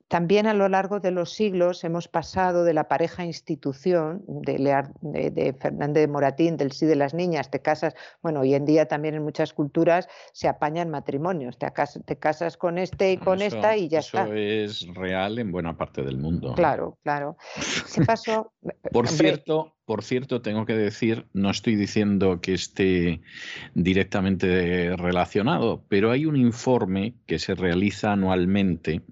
también 0.08 0.46
a 0.46 0.54
lo 0.54 0.68
largo 0.68 1.00
de 1.00 1.10
los 1.10 1.32
siglos 1.32 1.82
hemos 1.82 2.08
pasado 2.08 2.64
de 2.64 2.74
la 2.74 2.88
pareja 2.88 3.24
institución 3.24 4.22
de, 4.26 5.54
Fernández 5.58 6.02
de 6.02 6.08
Moratín, 6.08 6.56
del 6.56 6.72
sí 6.72 6.86
de 6.86 6.96
las 6.96 7.14
niñas, 7.14 7.50
te 7.50 7.60
casas, 7.60 7.94
bueno, 8.22 8.40
hoy 8.40 8.54
en 8.54 8.66
día 8.66 8.86
también 8.86 9.14
en 9.14 9.22
muchas 9.22 9.52
culturas 9.52 10.08
se 10.32 10.46
apañan 10.46 10.90
matrimonios, 10.90 11.58
te, 11.58 12.16
casas, 12.18 12.56
con 12.56 12.78
este 12.78 13.12
y 13.12 13.16
con 13.16 13.40
esta 13.40 13.76
y 13.76 13.88
ya 13.88 14.00
está. 14.00 14.24
Eso 14.24 14.34
es 14.34 14.94
real 14.94 15.38
en 15.38 15.50
buena 15.50 15.76
parte 15.76 16.02
del 16.02 16.18
mundo. 16.18 16.54
Claro, 16.54 16.98
claro. 17.02 17.36
Se 17.86 18.04
pasó, 18.04 18.52
por 18.92 19.08
cierto, 19.08 19.74
por 19.86 20.02
cierto, 20.02 20.42
tengo 20.42 20.64
que 20.66 20.74
decir, 20.74 21.26
no 21.32 21.50
estoy 21.50 21.76
diciendo 21.76 22.40
que 22.40 22.54
esté 22.54 23.20
directamente 23.74 24.96
relacionado, 24.96 25.84
pero 25.88 26.10
hay 26.10 26.26
un 26.26 26.36
informe 26.36 27.14
que 27.26 27.38
se 27.38 27.54
realiza 27.54 28.12
anualmente 28.12 29.02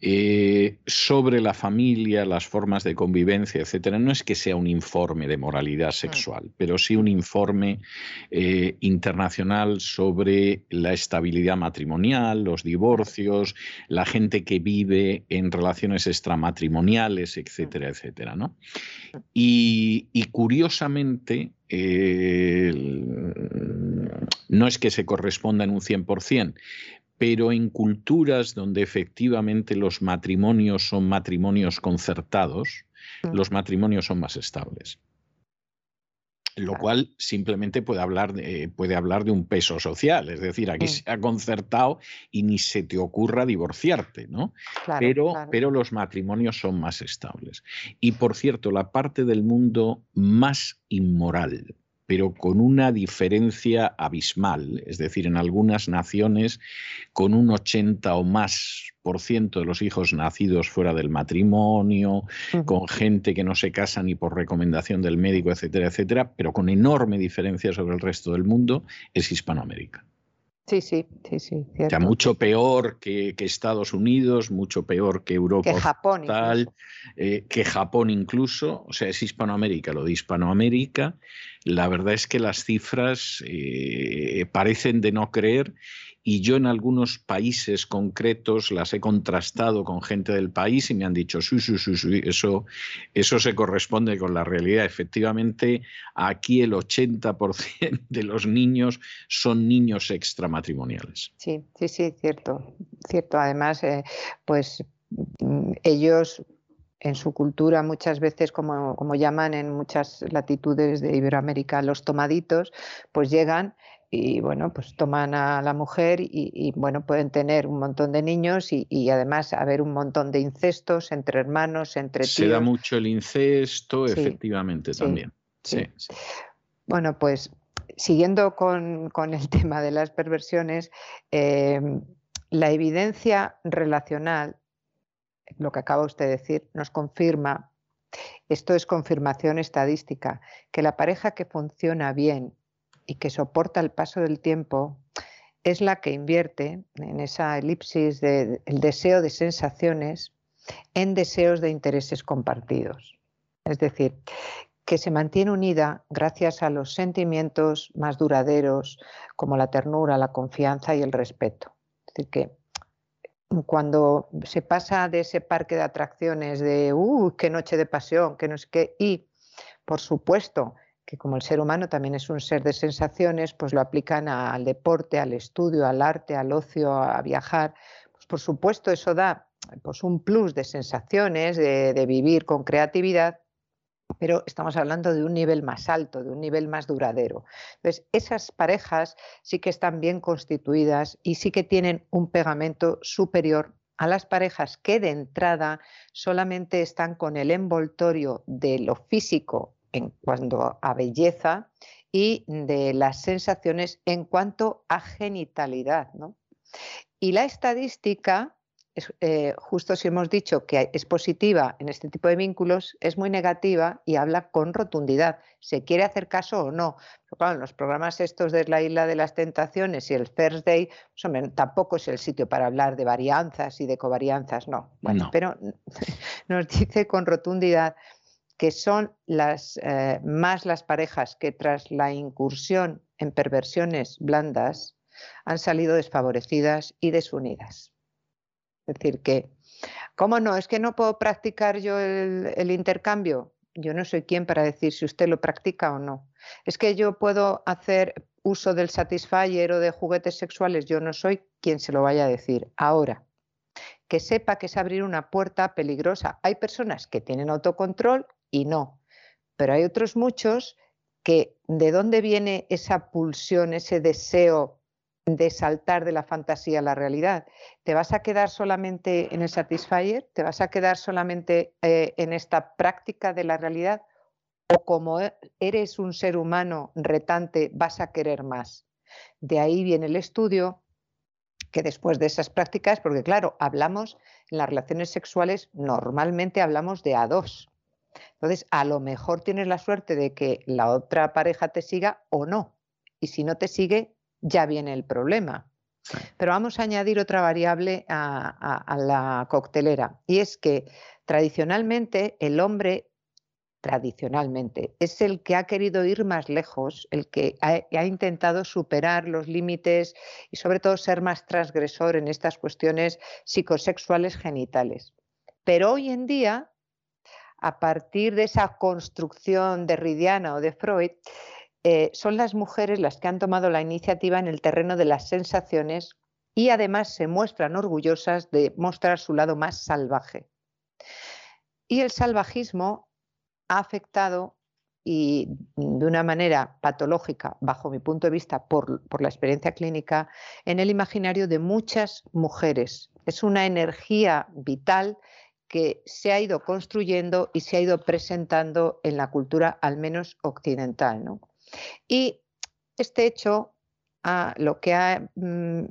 eh, 0.00 0.78
sobre 0.86 1.40
la 1.40 1.54
familia, 1.54 2.24
las 2.24 2.46
formas 2.46 2.84
de 2.84 2.94
convivencia, 2.94 3.60
etcétera. 3.60 3.98
No 3.98 4.12
es 4.12 4.22
que 4.22 4.36
sea 4.36 4.54
un 4.54 4.68
informe 4.68 5.26
de 5.26 5.36
moralidad 5.36 5.90
sexual, 5.90 6.52
pero 6.56 6.78
sí 6.78 6.94
un 6.94 7.08
informe 7.08 7.80
eh, 8.30 8.76
internacional 8.78 9.80
sobre 9.80 10.62
la 10.70 10.92
estabilidad 10.92 11.56
matrimonial, 11.56 12.44
los 12.44 12.62
divorcios, 12.62 13.56
la 13.88 14.06
gente 14.06 14.44
que 14.44 14.60
vive 14.60 15.24
en 15.30 15.50
relaciones 15.50 16.06
extramatrimoniales, 16.06 17.36
etcétera, 17.36 17.88
etcétera. 17.88 18.36
¿no? 18.36 18.54
Y, 19.34 20.06
curiosamente, 20.30 21.50
no 24.48 24.66
es 24.68 24.78
que 24.78 24.90
se 24.92 25.04
corresponda 25.04 25.64
en 25.64 25.70
un 25.70 25.80
100%, 25.80 26.54
pero 27.18 27.52
en 27.52 27.68
culturas 27.68 28.54
donde 28.54 28.82
efectivamente 28.82 29.74
los 29.76 30.00
matrimonios 30.00 30.88
son 30.88 31.08
matrimonios 31.08 31.80
concertados, 31.80 32.84
mm. 33.24 33.34
los 33.34 33.50
matrimonios 33.50 34.06
son 34.06 34.20
más 34.20 34.36
estables. 34.36 34.98
lo 36.56 36.74
cual 36.76 37.14
simplemente 37.18 37.82
puede 37.82 38.00
hablar, 38.00 38.32
de, 38.32 38.68
puede 38.68 38.96
hablar 38.96 39.22
de 39.22 39.30
un 39.30 39.46
peso 39.46 39.78
social, 39.78 40.28
es 40.28 40.40
decir, 40.40 40.72
aquí 40.72 40.86
mm. 40.86 40.88
se 40.88 41.10
ha 41.10 41.20
concertado 41.20 42.00
y 42.32 42.42
ni 42.42 42.58
se 42.58 42.82
te 42.82 42.98
ocurra 42.98 43.46
divorciarte, 43.46 44.26
¿no? 44.26 44.52
pero, 44.98 45.34
pero 45.52 45.70
los 45.70 45.92
matrimonios 45.92 46.58
son 46.58 46.80
más 46.80 47.00
estables. 47.00 47.62
Y 48.00 48.12
por 48.12 48.34
cierto, 48.34 48.72
la 48.72 48.90
parte 48.90 49.24
del 49.24 49.44
mundo 49.44 50.02
más 50.14 50.80
inmoral, 50.88 51.76
pero 52.08 52.32
con 52.32 52.58
una 52.58 52.90
diferencia 52.90 53.94
abismal, 53.98 54.82
es 54.86 54.96
decir, 54.96 55.26
en 55.26 55.36
algunas 55.36 55.90
naciones 55.90 56.58
con 57.12 57.34
un 57.34 57.50
80 57.50 58.14
o 58.14 58.24
más 58.24 58.94
por 59.02 59.20
ciento 59.20 59.60
de 59.60 59.66
los 59.66 59.82
hijos 59.82 60.14
nacidos 60.14 60.70
fuera 60.70 60.94
del 60.94 61.10
matrimonio, 61.10 62.24
con 62.64 62.88
gente 62.88 63.34
que 63.34 63.44
no 63.44 63.54
se 63.54 63.72
casa 63.72 64.02
ni 64.02 64.14
por 64.14 64.34
recomendación 64.34 65.02
del 65.02 65.18
médico, 65.18 65.50
etcétera, 65.50 65.88
etcétera, 65.88 66.32
pero 66.34 66.54
con 66.54 66.70
enorme 66.70 67.18
diferencia 67.18 67.74
sobre 67.74 67.94
el 67.94 68.00
resto 68.00 68.32
del 68.32 68.44
mundo, 68.44 68.84
es 69.12 69.30
Hispanoamérica. 69.30 70.02
Sí, 70.68 70.82
sí, 70.82 71.06
sí, 71.28 71.38
sí. 71.40 71.66
O 71.78 71.88
sea, 71.88 71.98
mucho 71.98 72.34
peor 72.34 72.98
que, 73.00 73.34
Estados 73.38 73.94
Unidos, 73.94 74.50
mucho 74.50 74.84
peor 74.84 75.24
que 75.24 75.32
Europa. 75.34 75.72
Que 75.72 75.80
Japón. 75.80 76.26
Eh, 77.16 77.46
que 77.48 77.64
Japón 77.64 78.10
incluso. 78.10 78.84
O 78.86 78.92
sea, 78.92 79.08
es 79.08 79.22
Hispanoamérica. 79.22 79.94
Lo 79.94 80.04
de 80.04 80.12
Hispanoamérica, 80.12 81.16
la 81.64 81.88
verdad 81.88 82.12
es 82.12 82.26
que 82.26 82.38
las 82.38 82.64
cifras 82.64 83.42
eh, 83.46 84.44
parecen 84.52 85.00
de 85.00 85.12
no 85.12 85.30
creer 85.30 85.72
y 86.28 86.42
yo 86.42 86.56
en 86.56 86.66
algunos 86.66 87.18
países 87.18 87.86
concretos 87.86 88.70
las 88.70 88.92
he 88.92 89.00
contrastado 89.00 89.82
con 89.82 90.02
gente 90.02 90.30
del 90.30 90.50
país 90.50 90.90
y 90.90 90.94
me 90.94 91.06
han 91.06 91.14
dicho, 91.14 91.40
sí, 91.40 91.58
sí, 91.58 91.78
sí, 91.78 91.96
sí, 91.96 92.20
eso, 92.22 92.66
eso 93.14 93.38
se 93.38 93.54
corresponde 93.54 94.18
con 94.18 94.34
la 94.34 94.44
realidad. 94.44 94.84
Efectivamente, 94.84 95.80
aquí 96.14 96.60
el 96.60 96.74
80% 96.74 98.02
de 98.10 98.22
los 98.24 98.46
niños 98.46 99.00
son 99.28 99.68
niños 99.68 100.10
extramatrimoniales. 100.10 101.32
Sí, 101.38 101.64
sí, 101.78 101.88
sí, 101.88 102.14
cierto, 102.20 102.74
cierto. 103.08 103.38
Además, 103.38 103.82
eh, 103.82 104.04
pues 104.44 104.84
mm, 105.40 105.72
ellos 105.82 106.44
en 107.00 107.14
su 107.14 107.32
cultura 107.32 107.82
muchas 107.82 108.20
veces, 108.20 108.52
como, 108.52 108.96
como, 108.96 109.14
llaman 109.14 109.54
en 109.54 109.72
muchas 109.72 110.22
latitudes 110.30 111.00
de 111.00 111.16
Iberoamérica 111.16 111.80
los 111.80 112.02
tomaditos, 112.02 112.70
pues 113.12 113.30
llegan 113.30 113.74
y 114.10 114.40
bueno, 114.40 114.72
pues 114.72 114.94
toman 114.94 115.34
a 115.34 115.60
la 115.60 115.74
mujer 115.74 116.20
y, 116.20 116.72
bueno, 116.74 117.04
pueden 117.04 117.30
tener 117.30 117.66
un 117.66 117.78
montón 117.78 118.10
de 118.12 118.22
niños 118.22 118.68
y, 118.72 119.10
además 119.10 119.52
haber 119.52 119.82
un 119.82 119.92
montón 119.92 120.30
de 120.30 120.40
incestos 120.40 121.12
entre 121.12 121.40
hermanos, 121.40 121.96
entre 121.96 122.24
tíos. 122.24 122.34
Se 122.34 122.48
da 122.48 122.60
mucho 122.60 122.96
el 122.96 123.06
incesto, 123.06 124.06
efectivamente, 124.06 124.92
también. 124.92 125.32
Sí. 125.62 125.86
Bueno, 126.86 127.18
pues 127.18 127.50
siguiendo 127.98 128.56
con, 128.56 129.10
el 129.34 129.48
tema 129.50 129.82
de 129.82 129.90
las 129.90 130.10
perversiones, 130.10 130.90
em, 131.30 132.00
la 132.48 132.70
evidencia 132.70 133.56
relacional, 133.62 134.56
lo 135.58 135.70
que 135.70 135.80
acaba 135.80 136.04
usted 136.04 136.26
de 136.26 136.30
decir, 136.30 136.70
nos 136.72 136.90
confirma, 136.90 137.72
esto 138.48 138.74
es 138.74 138.86
confirmación 138.86 139.58
estadística, 139.58 140.40
que 140.70 140.80
la 140.80 140.96
pareja 140.96 141.32
que 141.32 141.44
funciona 141.44 142.14
bien 142.14 142.54
y 143.08 143.16
que 143.16 143.30
soporta 143.30 143.80
el 143.80 143.90
paso 143.90 144.20
del 144.20 144.38
tiempo 144.38 144.98
es 145.64 145.80
la 145.80 145.96
que 145.96 146.12
invierte 146.12 146.84
en 146.94 147.20
esa 147.20 147.58
elipsis 147.58 148.20
del 148.20 148.60
deseo 148.66 149.22
de 149.22 149.30
sensaciones 149.30 150.34
en 150.94 151.14
deseos 151.14 151.60
de 151.60 151.70
intereses 151.70 152.22
compartidos. 152.22 153.18
Es 153.64 153.78
decir, 153.78 154.14
que 154.84 154.98
se 154.98 155.10
mantiene 155.10 155.50
unida 155.50 156.04
gracias 156.10 156.62
a 156.62 156.70
los 156.70 156.94
sentimientos 156.94 157.90
más 157.94 158.18
duraderos 158.18 158.98
como 159.36 159.56
la 159.56 159.70
ternura, 159.70 160.18
la 160.18 160.32
confianza 160.32 160.94
y 160.94 161.02
el 161.02 161.12
respeto. 161.12 161.74
Es 162.06 162.14
decir, 162.14 162.30
que 162.30 162.58
cuando 163.64 164.28
se 164.44 164.60
pasa 164.60 165.08
de 165.08 165.20
ese 165.20 165.40
parque 165.40 165.76
de 165.76 165.82
atracciones 165.82 166.60
de, 166.60 166.92
¡uh, 166.92 167.34
qué 167.36 167.48
noche 167.48 167.78
de 167.78 167.86
pasión! 167.86 168.36
que 168.36 168.48
no 168.48 168.58
sé 168.58 168.68
qué! 168.70 168.96
Y, 168.98 169.26
por 169.86 170.00
supuesto, 170.00 170.74
que 171.08 171.16
como 171.16 171.36
el 171.36 171.42
ser 171.42 171.58
humano 171.58 171.88
también 171.88 172.14
es 172.14 172.28
un 172.28 172.38
ser 172.38 172.62
de 172.62 172.74
sensaciones, 172.74 173.54
pues 173.54 173.72
lo 173.72 173.80
aplican 173.80 174.28
al 174.28 174.62
deporte, 174.66 175.18
al 175.18 175.32
estudio, 175.32 175.86
al 175.86 176.02
arte, 176.02 176.36
al 176.36 176.52
ocio, 176.52 176.92
a 176.92 177.22
viajar. 177.22 177.72
Pues 178.12 178.26
por 178.26 178.38
supuesto 178.38 178.90
eso 178.90 179.14
da 179.14 179.48
pues 179.80 180.02
un 180.02 180.22
plus 180.22 180.54
de 180.54 180.64
sensaciones, 180.64 181.56
de, 181.56 181.94
de 181.94 182.04
vivir 182.04 182.44
con 182.44 182.62
creatividad, 182.62 183.40
pero 184.18 184.42
estamos 184.46 184.76
hablando 184.76 185.14
de 185.14 185.24
un 185.24 185.32
nivel 185.32 185.62
más 185.62 185.88
alto, 185.88 186.22
de 186.22 186.28
un 186.28 186.40
nivel 186.40 186.68
más 186.68 186.86
duradero. 186.86 187.44
Entonces, 187.76 188.04
esas 188.12 188.52
parejas 188.52 189.16
sí 189.40 189.60
que 189.60 189.70
están 189.70 190.00
bien 190.00 190.20
constituidas 190.20 191.18
y 191.22 191.36
sí 191.36 191.50
que 191.50 191.64
tienen 191.64 192.04
un 192.10 192.30
pegamento 192.30 192.98
superior 193.00 193.74
a 193.96 194.08
las 194.08 194.26
parejas 194.26 194.76
que 194.76 195.00
de 195.00 195.08
entrada 195.08 195.80
solamente 196.12 196.82
están 196.82 197.14
con 197.14 197.38
el 197.38 197.50
envoltorio 197.50 198.42
de 198.46 198.78
lo 198.78 198.94
físico 198.94 199.77
en 199.92 200.10
cuanto 200.22 200.78
a 200.80 200.94
belleza 200.94 201.68
y 202.12 202.44
de 202.46 202.94
las 202.94 203.22
sensaciones 203.22 204.00
en 204.04 204.24
cuanto 204.24 204.84
a 204.88 205.00
genitalidad. 205.00 206.08
Y 207.20 207.32
la 207.32 207.44
estadística, 207.44 208.56
eh, 209.20 209.54
justo 209.58 209.94
si 209.94 210.08
hemos 210.08 210.30
dicho 210.30 210.66
que 210.66 210.90
es 210.92 211.04
positiva 211.04 211.76
en 211.78 211.88
este 211.88 212.08
tipo 212.08 212.28
de 212.28 212.36
vínculos, 212.36 212.96
es 213.00 213.18
muy 213.18 213.30
negativa 213.30 214.02
y 214.06 214.16
habla 214.16 214.50
con 214.50 214.72
rotundidad. 214.72 215.38
¿Se 215.60 215.84
quiere 215.84 216.04
hacer 216.04 216.28
caso 216.28 216.64
o 216.64 216.70
no? 216.70 216.96
Pero 217.24 217.36
claro, 217.36 217.54
en 217.54 217.60
los 217.60 217.72
programas 217.74 218.20
estos 218.20 218.52
de 218.52 218.64
la 218.64 218.80
Isla 218.80 219.06
de 219.06 219.16
las 219.16 219.34
Tentaciones 219.34 220.10
y 220.10 220.14
el 220.14 220.28
First 220.28 220.64
Day, 220.64 220.88
pues, 221.20 221.54
tampoco 221.54 221.96
es 221.96 222.08
el 222.08 222.18
sitio 222.18 222.48
para 222.48 222.66
hablar 222.66 222.96
de 222.96 223.04
varianzas 223.04 223.80
y 223.80 223.86
de 223.86 223.98
covarianzas, 223.98 224.68
no. 224.68 224.96
Bueno, 225.02 225.28
pero 225.32 225.56
nos 226.48 226.68
dice 226.68 227.06
con 227.06 227.26
rotundidad 227.26 227.96
que 228.58 228.72
son 228.72 229.16
las, 229.26 229.78
eh, 229.82 230.20
más 230.24 230.66
las 230.66 230.82
parejas 230.82 231.36
que 231.36 231.52
tras 231.52 231.90
la 231.90 232.12
incursión 232.12 233.02
en 233.16 233.30
perversiones 233.32 234.18
blandas 234.18 234.96
han 235.44 235.58
salido 235.58 235.94
desfavorecidas 235.94 236.94
y 237.00 237.12
desunidas. 237.12 237.92
Es 238.86 238.94
decir, 238.94 239.22
que, 239.22 239.50
¿cómo 240.16 240.40
no? 240.40 240.56
Es 240.56 240.66
que 240.66 240.80
no 240.80 240.96
puedo 240.96 241.18
practicar 241.18 241.78
yo 241.78 241.98
el, 241.98 242.70
intercambio. 242.70 243.54
Yo 243.74 243.94
no 243.94 244.04
soy 244.04 244.22
quien 244.22 244.44
para 244.44 244.64
decir 244.64 244.92
si 244.92 245.04
usted 245.04 245.28
lo 245.28 245.40
practica 245.40 245.92
o 245.92 245.98
no. 245.98 246.28
Es 246.64 246.78
que 246.78 246.96
yo 246.96 247.18
puedo 247.18 247.62
hacer 247.64 248.28
uso 248.42 248.74
del 248.74 248.88
satisfier 248.88 249.72
o 249.72 249.78
de 249.78 249.90
juguetes 249.92 250.36
sexuales. 250.36 250.86
Yo 250.86 251.00
no 251.00 251.12
soy 251.12 251.42
quien 251.60 251.78
se 251.78 251.92
lo 251.92 252.02
vaya 252.02 252.24
a 252.24 252.28
decir. 252.28 252.72
Ahora, 252.76 253.24
que 254.08 254.20
sepa 254.20 254.56
que 254.56 254.66
es 254.66 254.76
abrir 254.76 255.04
una 255.04 255.30
puerta 255.30 255.74
peligrosa. 255.74 256.40
Hay 256.42 256.56
personas 256.56 257.06
que 257.06 257.20
tienen 257.20 257.50
autocontrol 257.50 258.26
y 258.50 258.64
no. 258.64 259.00
Pero 259.56 259.72
hay 259.72 259.84
otros 259.84 260.16
muchos 260.16 260.76
que 261.22 261.56
de 261.66 261.90
dónde 261.90 262.20
viene 262.20 262.66
esa 262.70 263.10
pulsión, 263.10 263.74
ese 263.74 264.00
deseo 264.00 264.78
de 265.26 265.50
saltar 265.50 266.04
de 266.04 266.12
la 266.12 266.22
fantasía 266.22 266.78
a 266.78 266.82
la 266.82 266.94
realidad. 266.94 267.46
¿Te 267.84 267.94
vas 267.94 268.12
a 268.12 268.20
quedar 268.20 268.48
solamente 268.48 269.34
en 269.34 269.42
el 269.42 269.48
satisfier? 269.48 270.28
¿Te 270.32 270.42
vas 270.42 270.60
a 270.60 270.68
quedar 270.68 270.96
solamente 270.96 271.74
eh, 271.82 272.14
en 272.16 272.32
esta 272.32 272.74
práctica 272.76 273.34
de 273.34 273.44
la 273.44 273.58
realidad? 273.58 274.02
¿O 274.74 274.84
como 274.84 275.20
e, 275.20 275.34
eres 275.60 275.98
un 275.98 276.12
ser 276.12 276.36
humano 276.36 276.92
retante 276.94 277.70
vas 277.74 278.00
a 278.00 278.12
querer 278.12 278.42
más? 278.42 278.86
De 279.40 279.60
ahí 279.60 279.84
viene 279.84 280.06
el 280.06 280.16
estudio 280.16 280.82
que 281.70 281.82
después 281.82 282.18
de 282.18 282.26
esas 282.26 282.48
prácticas, 282.48 283.00
porque 283.00 283.22
claro, 283.22 283.56
hablamos 283.60 284.16
en 284.50 284.58
las 284.58 284.68
relaciones 284.68 285.10
sexuales, 285.10 285.68
normalmente 285.74 286.62
hablamos 286.62 287.02
de 287.02 287.14
a 287.14 287.26
dos, 287.26 287.68
entonces, 288.34 288.66
a 288.70 288.84
lo 288.84 289.00
mejor 289.00 289.40
tienes 289.40 289.66
la 289.66 289.78
suerte 289.78 290.16
de 290.16 290.34
que 290.34 290.60
la 290.66 290.90
otra 290.90 291.32
pareja 291.32 291.68
te 291.68 291.82
siga 291.82 292.24
o 292.30 292.46
no. 292.46 292.76
Y 293.20 293.28
si 293.28 293.44
no 293.44 293.56
te 293.56 293.68
sigue, 293.68 294.14
ya 294.40 294.66
viene 294.66 294.92
el 294.92 295.04
problema. 295.04 295.70
Pero 296.36 296.52
vamos 296.52 296.78
a 296.78 296.84
añadir 296.84 297.18
otra 297.18 297.40
variable 297.40 298.04
a, 298.08 298.96
la 298.98 299.46
coctelera. 299.50 300.20
Y 300.26 300.38
es 300.38 300.56
que 300.56 300.84
tradicionalmente 301.24 302.36
el 302.40 302.60
hombre, 302.60 303.10
tradicionalmente, 303.80 304.94
es 305.00 305.20
el 305.20 305.42
que 305.42 305.56
ha 305.56 305.64
querido 305.64 306.04
ir 306.04 306.24
más 306.24 306.48
lejos, 306.48 307.08
el 307.10 307.28
que 307.28 307.56
ha 307.60 308.04
intentado 308.04 308.64
superar 308.64 309.28
los 309.28 309.48
límites 309.48 310.14
y 310.50 310.56
sobre 310.56 310.80
todo 310.80 310.96
ser 310.96 311.20
más 311.20 311.46
transgresor 311.46 312.16
en 312.16 312.28
estas 312.28 312.56
cuestiones 312.56 313.18
psicosexuales 313.44 314.36
genitales. 314.36 315.14
Pero 315.64 315.92
hoy 315.92 316.08
en 316.08 316.26
día 316.26 316.70
a 317.60 317.78
partir 317.78 318.34
de 318.34 318.44
esa 318.44 318.78
construcción 318.78 319.86
de 319.86 319.96
Ridiana 319.96 320.54
o 320.54 320.60
de 320.60 320.72
Freud, 320.72 321.10
eh, 321.84 322.10
son 322.12 322.36
las 322.36 322.54
mujeres 322.54 323.00
las 323.00 323.18
que 323.18 323.28
han 323.28 323.38
tomado 323.38 323.70
la 323.70 323.80
iniciativa 323.80 324.38
en 324.38 324.48
el 324.48 324.60
terreno 324.60 324.96
de 324.96 325.04
las 325.04 325.28
sensaciones 325.28 326.16
y 326.54 326.70
además 326.70 327.14
se 327.14 327.28
muestran 327.28 327.76
orgullosas 327.76 328.50
de 328.50 328.74
mostrar 328.76 329.18
su 329.18 329.34
lado 329.34 329.56
más 329.56 329.84
salvaje. 329.84 330.48
Y 331.86 332.00
el 332.00 332.10
salvajismo 332.10 333.08
ha 333.68 333.78
afectado 333.78 334.56
y 335.04 335.48
de 335.76 336.04
una 336.04 336.22
manera 336.22 336.76
patológica, 336.82 337.56
bajo 337.62 337.88
mi 337.88 337.98
punto 337.98 338.26
de 338.26 338.32
vista, 338.32 338.66
por, 338.66 339.00
la 339.20 339.28
experiencia 339.28 339.72
clínica, 339.72 340.28
en 340.66 340.80
el 340.80 340.90
imaginario 340.90 341.48
de 341.48 341.58
muchas 341.58 342.24
mujeres. 342.32 343.10
Es 343.24 343.42
una 343.42 343.64
energía 343.64 344.48
vital 344.50 345.16
que 345.68 346.02
se 346.06 346.32
ha 346.32 346.40
ido 346.40 346.64
construyendo 346.64 347.50
y 347.52 347.60
se 347.60 347.76
ha 347.76 347.80
ido 347.80 347.98
presentando 347.98 349.00
en 349.02 349.16
la 349.16 349.30
cultura, 349.30 349.78
al 349.82 349.96
menos 349.98 350.38
occidental. 350.42 351.24
Y 352.08 352.40
este 352.96 353.26
hecho 353.26 353.74
lo 354.56 354.80
que 354.80 354.94
ha 354.94 355.30
mm, 355.34 355.84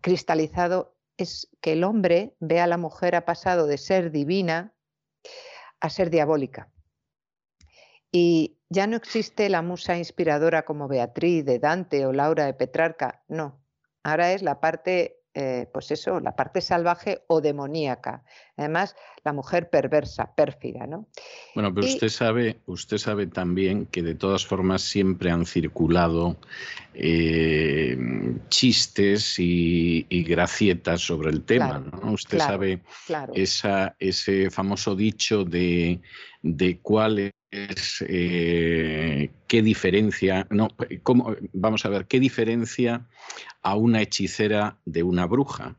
cristalizado 0.00 0.96
es 1.16 1.48
que 1.60 1.72
el 1.72 1.84
hombre 1.84 2.34
ve 2.40 2.60
a 2.60 2.66
la 2.66 2.76
mujer 2.76 3.16
ha 3.16 3.24
pasado 3.24 3.66
de 3.66 3.78
ser 3.78 4.10
divina 4.10 4.74
a 5.80 5.90
ser 5.90 6.10
diabólica. 6.10 6.70
Y 8.10 8.58
ya 8.68 8.86
no 8.86 8.96
existe 8.96 9.48
la 9.48 9.62
musa 9.62 9.96
inspiradora 9.96 10.64
como 10.64 10.88
Beatriz 10.88 11.44
de 11.44 11.58
Dante 11.58 12.06
o 12.06 12.12
Laura 12.12 12.46
de 12.46 12.54
Petrarca, 12.54 13.24
no. 13.26 13.60
Ahora 14.02 14.32
es 14.32 14.42
la 14.42 14.60
parte 14.60 15.21
eh, 15.34 15.66
pues 15.72 15.90
eso, 15.90 16.20
la 16.20 16.36
parte 16.36 16.60
salvaje 16.60 17.22
o 17.26 17.40
demoníaca. 17.40 18.22
Además, 18.58 18.96
la 19.24 19.32
mujer 19.32 19.70
perversa, 19.70 20.34
pérfida, 20.34 20.86
¿no? 20.86 21.08
Bueno, 21.54 21.72
pero 21.72 21.86
usted 21.86 22.10
sabe, 22.10 22.60
usted 22.66 22.98
sabe 22.98 23.26
también 23.26 23.86
que 23.86 24.02
de 24.02 24.14
todas 24.14 24.44
formas 24.44 24.82
siempre 24.82 25.30
han 25.30 25.46
circulado 25.46 26.36
eh, 26.92 27.96
chistes 28.50 29.36
y, 29.38 30.06
gracietas 30.24 31.00
sobre 31.00 31.30
el 31.30 31.44
tema, 31.44 31.78
¿no? 31.78 32.12
Usted 32.12 32.38
sabe 32.38 32.82
Esa, 33.34 33.96
ese 33.98 34.50
famoso 34.50 34.94
dicho 34.94 35.44
de, 35.44 36.00
de 36.42 36.78
cuál 36.80 37.32
es 37.52 38.02
eh, 38.08 39.30
qué 39.46 39.62
diferencia, 39.62 40.46
no, 40.50 40.68
cómo, 41.02 41.36
vamos 41.52 41.84
a 41.84 41.90
ver, 41.90 42.06
qué 42.06 42.18
diferencia 42.18 43.06
a 43.62 43.76
una 43.76 44.00
hechicera 44.00 44.78
de 44.84 45.02
una 45.02 45.26
bruja. 45.26 45.78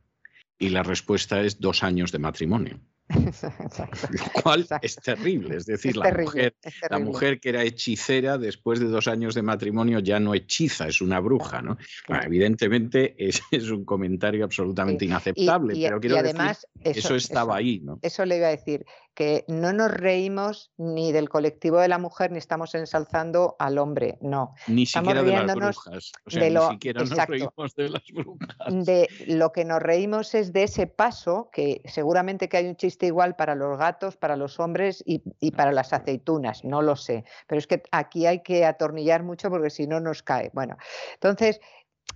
Y 0.60 0.70
la 0.70 0.84
respuesta 0.84 1.42
es 1.42 1.60
dos 1.60 1.84
años 1.84 2.12
de 2.12 2.20
matrimonio. 2.20 2.80
Lo 3.10 4.42
cual 4.42 4.66
es 4.82 4.96
terrible. 4.96 5.58
Es 5.58 5.66
decir, 5.66 5.98
la, 5.98 6.12
mujer, 6.14 6.56
la, 6.90 7.00
mujer, 7.00 7.40
que 7.40 7.50
era 7.50 7.64
hechicera 7.64 8.38
después 8.38 8.80
de 8.80 8.86
dos 8.86 9.08
años 9.08 9.36
de 9.36 9.42
matrimonio 9.42 10.00
ya 10.00 10.20
no 10.20 10.34
hechiza, 10.34 10.88
es 10.88 11.02
una 11.02 11.20
bruja. 11.20 11.62
¿no? 11.62 11.78
evidentemente 12.24 13.16
es, 13.18 13.42
es, 13.52 13.70
un 13.70 13.84
comentario 13.84 14.44
absolutamente 14.46 15.06
inaceptable, 15.06 15.76
pero 15.76 16.00
quiero 16.00 16.18
además, 16.18 16.68
decir, 16.76 17.04
eso, 17.04 17.16
estaba 17.16 17.58
ahí. 17.58 17.82
¿no? 17.84 18.00
Eso 18.02 18.26
le 18.26 18.38
iba 18.38 18.48
a 18.48 18.52
decir 18.52 18.86
que 19.14 19.46
no 19.48 19.74
nos 19.74 19.92
reímos 19.92 20.72
ni 20.78 21.12
del 21.12 21.30
colectivo 21.30 21.80
de 21.80 21.88
la 21.88 21.98
mujer 21.98 22.32
ni 22.32 22.40
estamos 22.40 22.74
ensalzando 22.74 23.56
al 23.60 23.78
hombre, 23.78 24.18
no. 24.22 24.56
Ni 24.68 24.86
siquiera 24.86 25.22
de 25.22 25.32
las 25.32 25.56
brujas. 25.56 26.12
de 26.26 26.50
lo, 26.50 26.68
ni 26.68 26.74
siquiera 26.74 27.04
nos 27.04 27.28
reímos 27.28 27.76
de 27.76 27.90
las 27.90 28.04
brujas. 28.12 28.58
De 28.86 29.08
lo 29.28 29.52
que 29.52 29.66
nos 29.66 29.82
reímos 29.82 30.34
es 30.34 30.52
de 30.52 30.64
ese 30.64 30.88
paso, 30.88 31.50
que 31.52 31.82
seguramente 31.86 32.50
que 32.50 32.58
hay 32.58 32.68
un 32.68 32.76
chiste 32.76 33.06
igual 33.06 33.36
para 33.36 33.56
los 33.56 33.78
gatos, 33.78 34.18
para 34.18 34.36
los 34.36 34.60
hombres 34.60 35.04
y, 35.06 35.52
para 35.52 35.72
las 35.72 35.94
aceitunas, 35.94 36.64
no 36.64 36.82
lo 36.82 36.96
sé. 36.96 37.24
Pero 37.48 37.60
es 37.60 37.68
que 37.68 37.84
aquí 37.92 38.26
hay 38.26 38.42
que 38.42 38.66
atornillar 38.66 39.24
mucho 39.24 39.50
porque 39.50 39.70
si 39.70 39.86
no 39.88 40.00
nos 40.00 40.24
cae. 40.24 40.50
Bueno, 40.54 40.78
entonces, 41.14 41.62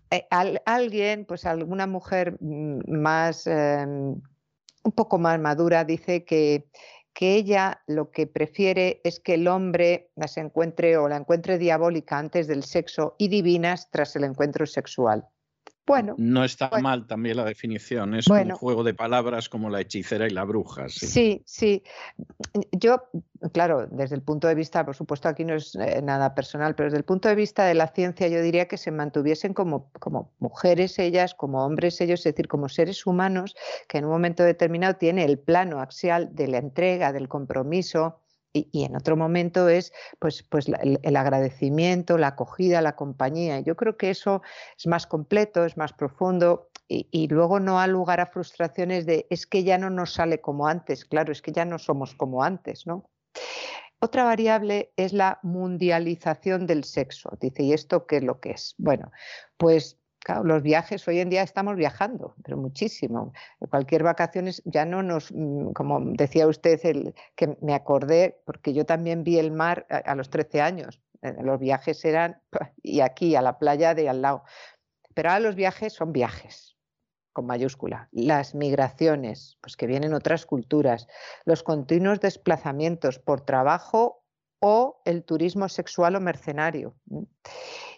eh, 0.10 0.28
alguien, 0.66 1.26
pues 1.26 1.46
alguna 1.46 1.86
mujer 1.86 2.38
mm, 2.40 2.92
más... 2.92 3.46
Em, 3.46 4.20
un 4.88 4.94
poco 4.94 5.18
más 5.20 5.40
madura, 5.40 5.84
dice 5.84 6.24
que, 6.24 6.70
que 7.14 7.36
ella 7.36 7.84
lo 7.88 8.10
que 8.10 8.26
prefiere 8.26 9.02
es 9.04 9.20
que 9.20 9.36
el 9.36 9.48
hombre 9.48 10.10
las 10.16 10.38
encuentre 10.38 10.98
o 10.98 11.10
la 11.10 11.18
encuentre 11.18 11.58
diabólica 11.58 12.18
antes 12.18 12.48
del 12.48 12.64
sexo 12.64 13.16
y 13.18 13.28
divinas 13.28 13.90
tras 13.92 14.16
el 14.16 14.24
encuentro 14.24 14.66
sexual. 14.66 15.28
Bueno. 15.88 16.16
No 16.18 16.44
está 16.44 16.70
mal 16.82 17.08
también 17.08 17.38
la 17.38 17.46
definición, 17.46 18.14
es 18.14 18.28
un 18.28 18.52
juego 18.52 18.84
de 18.84 18.94
palabras 18.94 19.48
como 19.48 19.70
la 19.70 19.80
hechicera 19.80 20.28
y 20.28 20.32
la 20.32 20.44
bruja. 20.44 20.90
Sí. 20.90 21.42
sí, 21.46 21.84
Yo, 22.74 23.04
claro, 23.54 23.88
desde 23.88 24.16
el 24.16 24.22
punto 24.22 24.50
de 24.50 24.56
vista, 24.56 24.86
por 24.86 24.96
supuesto 24.96 25.30
aquí 25.30 25.46
no 25.46 25.56
es 25.56 25.76
eh, 25.76 26.02
nada 26.02 26.36
personal, 26.36 26.76
pero 26.76 26.88
desde 26.88 26.98
el 26.98 27.06
punto 27.06 27.30
de 27.30 27.36
vista 27.36 27.64
de 27.64 27.74
la 27.74 27.88
ciencia 27.88 28.28
yo 28.28 28.42
diría 28.42 28.68
que 28.68 28.76
se 28.76 28.92
mantuviesen 28.92 29.54
como, 29.54 29.90
como 29.94 30.34
mujeres 30.40 31.00
ellas, 31.00 31.34
como 31.34 31.66
hombres 31.66 32.02
ellos, 32.02 32.20
es 32.20 32.34
decir, 32.36 32.50
como 32.50 32.68
seres 32.68 33.06
humanos 33.06 33.56
que 33.88 34.00
en 34.00 34.06
un 34.06 34.12
momento 34.12 34.44
determinado 34.44 34.96
tiene 34.98 35.24
el 35.24 35.40
plano 35.40 35.80
axial 35.80 36.36
de 36.36 36.48
la 36.50 36.58
entrega, 36.58 37.14
del 37.14 37.30
compromiso, 37.30 38.20
y, 38.54 38.84
en 38.84 38.96
otro 38.96 39.16
momento 39.16 39.70
es 39.70 39.94
pues, 40.20 40.44
pues 40.44 40.68
el, 40.68 41.16
agradecimiento, 41.16 42.18
la 42.18 42.28
acogida, 42.28 42.82
la 42.82 42.96
compañía. 42.96 43.60
Yo 43.60 43.76
creo 43.76 43.98
que 43.98 44.10
eso 44.10 44.42
es 44.78 44.88
más 44.88 45.08
completo, 45.08 45.66
es 45.66 45.78
más 45.78 45.94
profundo 45.94 46.70
y, 46.88 47.28
luego 47.28 47.60
no 47.60 47.80
ha 47.80 47.88
lugar 47.88 48.22
a 48.22 48.28
frustraciones 48.28 49.06
de 49.06 49.28
es 49.30 49.46
que 49.46 49.64
ya 49.64 49.78
no 49.78 49.90
nos 49.90 50.14
sale 50.14 50.40
como 50.40 50.68
antes. 50.68 51.06
Claro, 51.06 51.32
es 51.32 51.42
que 51.42 51.52
ya 51.52 51.66
no 51.66 51.80
somos 51.80 52.16
como 52.16 52.44
antes, 52.44 52.88
¿no? 52.88 53.10
Otra 54.00 54.24
variable 54.24 54.94
es 54.96 55.12
la 55.12 55.40
mundialización 55.44 56.68
del 56.68 56.84
sexo. 56.84 57.32
Dice, 57.42 57.64
¿y 57.64 57.74
esto 57.74 58.06
qué 58.06 58.18
es 58.18 58.24
lo 58.24 58.40
que 58.40 58.52
es? 58.52 58.76
Bueno, 58.78 59.12
pues 59.58 60.00
los 60.44 60.62
viajes, 60.62 61.08
hoy 61.08 61.20
en 61.20 61.30
día 61.30 61.42
estamos 61.42 61.76
viajando, 61.76 62.36
pero 62.44 62.58
muchísimo. 62.58 63.34
Cualquier 63.70 64.04
vacaciones 64.04 64.62
ya 64.66 64.86
no 64.86 65.04
nos, 65.04 65.32
mm, 65.32 65.72
como 65.72 66.00
decía 66.02 66.48
usted, 66.48 66.80
el, 66.86 67.14
que 67.36 67.58
me 67.62 67.74
acordé, 67.74 68.42
porque 68.46 68.74
yo 68.74 68.86
también 68.86 69.24
vi 69.24 69.40
el 69.40 69.52
mar 69.52 69.86
a, 69.90 70.16
los 70.16 70.30
13 70.30 70.62
años. 70.62 71.02
Eh, 71.22 71.36
los 71.42 71.60
viajes 71.60 72.04
eran, 72.06 72.42
y 72.82 73.02
aquí, 73.02 73.36
a 73.36 73.42
la 73.42 73.58
playa 73.58 73.96
de 73.96 74.10
al 74.10 74.22
lado. 74.22 74.44
Pero 75.14 75.30
ahora 75.30 75.40
los 75.40 75.56
viajes 75.56 75.94
son 75.94 76.12
viajes, 76.12 76.78
con 77.34 77.46
mayúscula. 77.46 78.10
Las 78.12 78.54
migraciones, 78.54 79.58
pues 79.62 79.78
que 79.78 79.88
vienen 79.88 80.14
otras 80.14 80.46
culturas, 80.46 81.08
los 81.46 81.64
continuos 81.64 82.20
desplazamientos 82.20 83.20
por 83.20 83.42
trabajo 83.42 84.24
o 84.60 85.02
el 85.06 85.24
turismo 85.24 85.70
sexual 85.70 86.16
o 86.16 86.20
mercenario. 86.20 86.96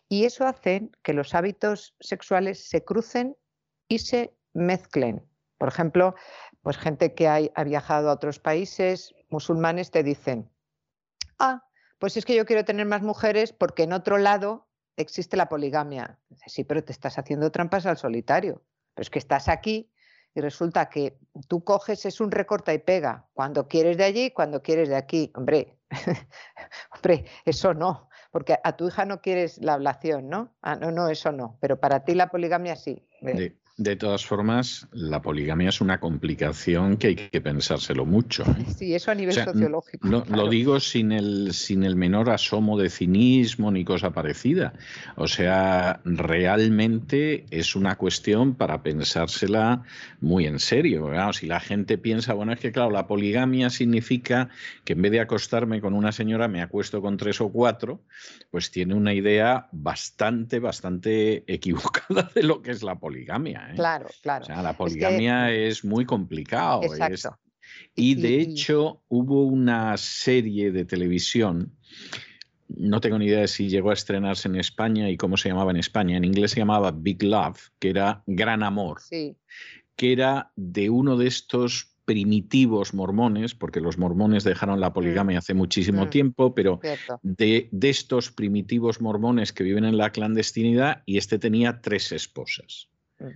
Y 0.10 0.26
eso 0.26 0.48
hace 0.48 0.90
que 1.04 1.14
los 1.14 1.36
hábitos 1.36 1.96
sexuales 2.00 2.68
se 2.68 2.84
crucen 2.84 3.38
y 3.88 4.00
se 4.00 4.36
mezclen. 4.54 5.24
Por 5.60 5.68
ejemplo, 5.68 6.16
pues 6.64 6.78
gente 6.78 7.14
que 7.14 7.28
ha 7.28 7.64
viajado 7.64 8.10
a 8.10 8.14
otros 8.14 8.40
países 8.40 9.14
musulmanes 9.30 9.92
te 9.92 10.02
dicen, 10.02 10.52
ah, 11.38 11.64
pues 12.00 12.18
es 12.18 12.26
que 12.26 12.36
yo 12.36 12.46
quiero 12.46 12.66
tener 12.66 12.88
más 12.88 13.04
mujeres 13.04 13.54
porque 13.54 13.84
en 13.84 13.94
otro 13.94 14.18
lado 14.18 14.68
existe 14.98 15.38
la 15.38 15.48
poligamia. 15.48 16.20
sí, 16.48 16.64
pero 16.64 16.84
te 16.84 16.92
estás 16.92 17.20
haciendo 17.20 17.52
trampas 17.52 17.86
al 17.86 17.98
solitario. 17.98 18.64
Pero 18.96 19.04
es 19.04 19.10
que 19.12 19.20
estás 19.20 19.48
aquí 19.48 19.92
y 20.34 20.42
resulta 20.42 20.90
que 20.90 21.20
tú 21.48 21.64
coges, 21.64 22.06
es 22.06 22.20
un 22.20 22.32
recorta 22.32 22.74
y 22.74 22.80
pega, 22.80 23.28
cuando 23.34 23.68
quieres 23.68 23.98
de 23.98 24.06
allí, 24.06 24.32
cuando 24.32 24.64
quieres 24.64 24.90
de 24.90 24.96
aquí. 24.96 25.32
Hombre, 25.36 25.78
hombre, 26.96 27.26
eso 27.46 27.74
no 27.74 28.09
porque 28.32 28.58
a 28.64 28.76
tu 28.76 28.88
hija 28.88 29.06
no 29.06 29.22
quieres 29.22 29.58
la 29.60 29.74
ablación, 29.74 30.30
¿no? 30.30 30.54
Ah, 30.62 30.76
no, 30.76 30.92
no, 30.92 31.10
eso 31.10 31.32
no, 31.32 31.58
pero 31.60 31.80
para 31.80 32.04
ti 32.04 32.16
la 32.16 32.30
poligamia 32.30 32.76
sí. 32.76 33.06
De 33.80 33.96
todas 33.96 34.26
formas, 34.26 34.90
la 34.92 35.22
poligamia 35.22 35.70
es 35.70 35.80
una 35.80 36.02
complicación 36.02 36.98
que 36.98 37.08
hay 37.08 37.16
que 37.16 37.40
pensárselo 37.40 38.06
mucho. 38.06 38.44
¿eh? 38.44 38.66
Sí, 38.78 38.94
eso 38.94 39.10
a 39.10 39.16
nivel 39.16 39.34
sociológico. 39.34 40.06
Lo 40.06 40.50
digo 40.50 40.82
sin 40.82 41.14
el, 41.14 41.54
sin 41.54 41.86
el 41.86 41.96
menor 41.96 42.30
asomo 42.30 42.78
de 42.78 42.90
cinismo 42.90 43.72
ni 43.72 43.86
cosa 43.86 44.12
parecida. 44.12 44.74
O 45.16 45.28
sea, 45.30 46.02
realmente 46.04 47.46
es 47.52 47.78
una 47.78 47.96
cuestión 47.96 48.56
para 48.56 48.84
pensársela 48.84 49.84
muy 50.20 50.46
en 50.46 50.60
serio. 50.60 51.10
Si 51.32 51.48
la 51.48 51.62
gente 51.62 51.98
piensa, 51.98 52.34
bueno, 52.34 52.52
es 52.52 52.60
que 52.60 52.74
claro, 52.74 52.92
la 52.92 53.08
poligamia 53.08 53.70
significa 53.70 54.50
que 54.84 54.92
en 54.92 55.04
vez 55.04 55.14
de 55.14 55.22
acostarme 55.22 55.80
con 55.80 55.94
una 55.94 56.12
señora 56.12 56.50
me 56.50 56.62
acuesto 56.62 57.02
con 57.02 57.16
tres 57.16 57.40
o 57.40 57.50
cuatro, 57.50 58.02
pues 58.52 58.72
tiene 58.72 58.94
una 58.94 59.14
idea 59.14 59.70
bastante, 59.72 60.60
bastante 60.60 61.46
equivocada 61.48 62.30
de 62.36 62.44
lo 62.44 62.62
que 62.62 62.72
es 62.72 62.84
la 62.84 63.00
poligamia. 63.00 63.69
¿Eh? 63.70 63.76
Claro, 63.76 64.08
claro. 64.22 64.44
O 64.44 64.46
sea, 64.48 64.62
la 64.62 64.74
poligamia 64.74 65.52
es, 65.52 65.84
muy 65.84 66.06
complicado. 66.06 66.82
Y 67.96 68.16
de 68.16 68.42
hecho 68.42 69.04
hubo 69.08 69.44
una 69.44 69.98
serie 69.98 70.72
de 70.72 70.86
televisión, 70.86 71.76
no 72.68 73.02
tengo 73.02 73.18
ni 73.18 73.26
idea 73.26 73.42
de 73.42 73.48
si 73.48 73.68
llegó 73.68 73.90
a 73.92 73.94
estrenarse 73.94 74.48
en 74.48 74.56
España 74.56 75.10
y 75.10 75.18
cómo 75.18 75.38
se 75.38 75.50
llamaba 75.50 75.72
en 75.72 75.78
España. 75.78 76.18
En 76.18 76.24
inglés 76.24 76.52
se 76.52 76.60
llamaba 76.60 76.92
Big 76.92 77.24
Love, 77.24 77.60
que 77.80 77.90
era 77.90 78.24
Gran 78.28 78.64
Amor, 78.64 79.00
que 79.10 80.12
era 80.12 80.52
de 80.56 80.90
uno 80.90 81.18
de 81.18 81.28
estos 81.28 81.90
primitivos 82.10 82.96
mormones, 82.96 83.54
porque 83.54 83.82
los 83.82 84.00
mormones 84.00 84.44
dejaron 84.44 84.80
la 84.80 84.90
mm. 84.90 84.94
poligamia 84.94 85.38
hace 85.38 85.54
muchísimo 85.54 86.06
mm. 86.06 86.10
tiempo, 86.10 86.56
pero 86.56 86.80
de, 87.22 87.70
de, 87.72 87.90
estos 87.90 88.32
primitivos 88.32 89.00
mormones 89.00 89.54
que 89.54 89.64
viven 89.64 89.86
en 89.86 89.96
la 89.96 90.12
clandestinidad 90.12 91.04
y 91.06 91.20
este 91.20 91.38
tenía 91.38 91.82
tres 91.82 92.12
esposas. 92.12 92.90
Mm. 93.20 93.28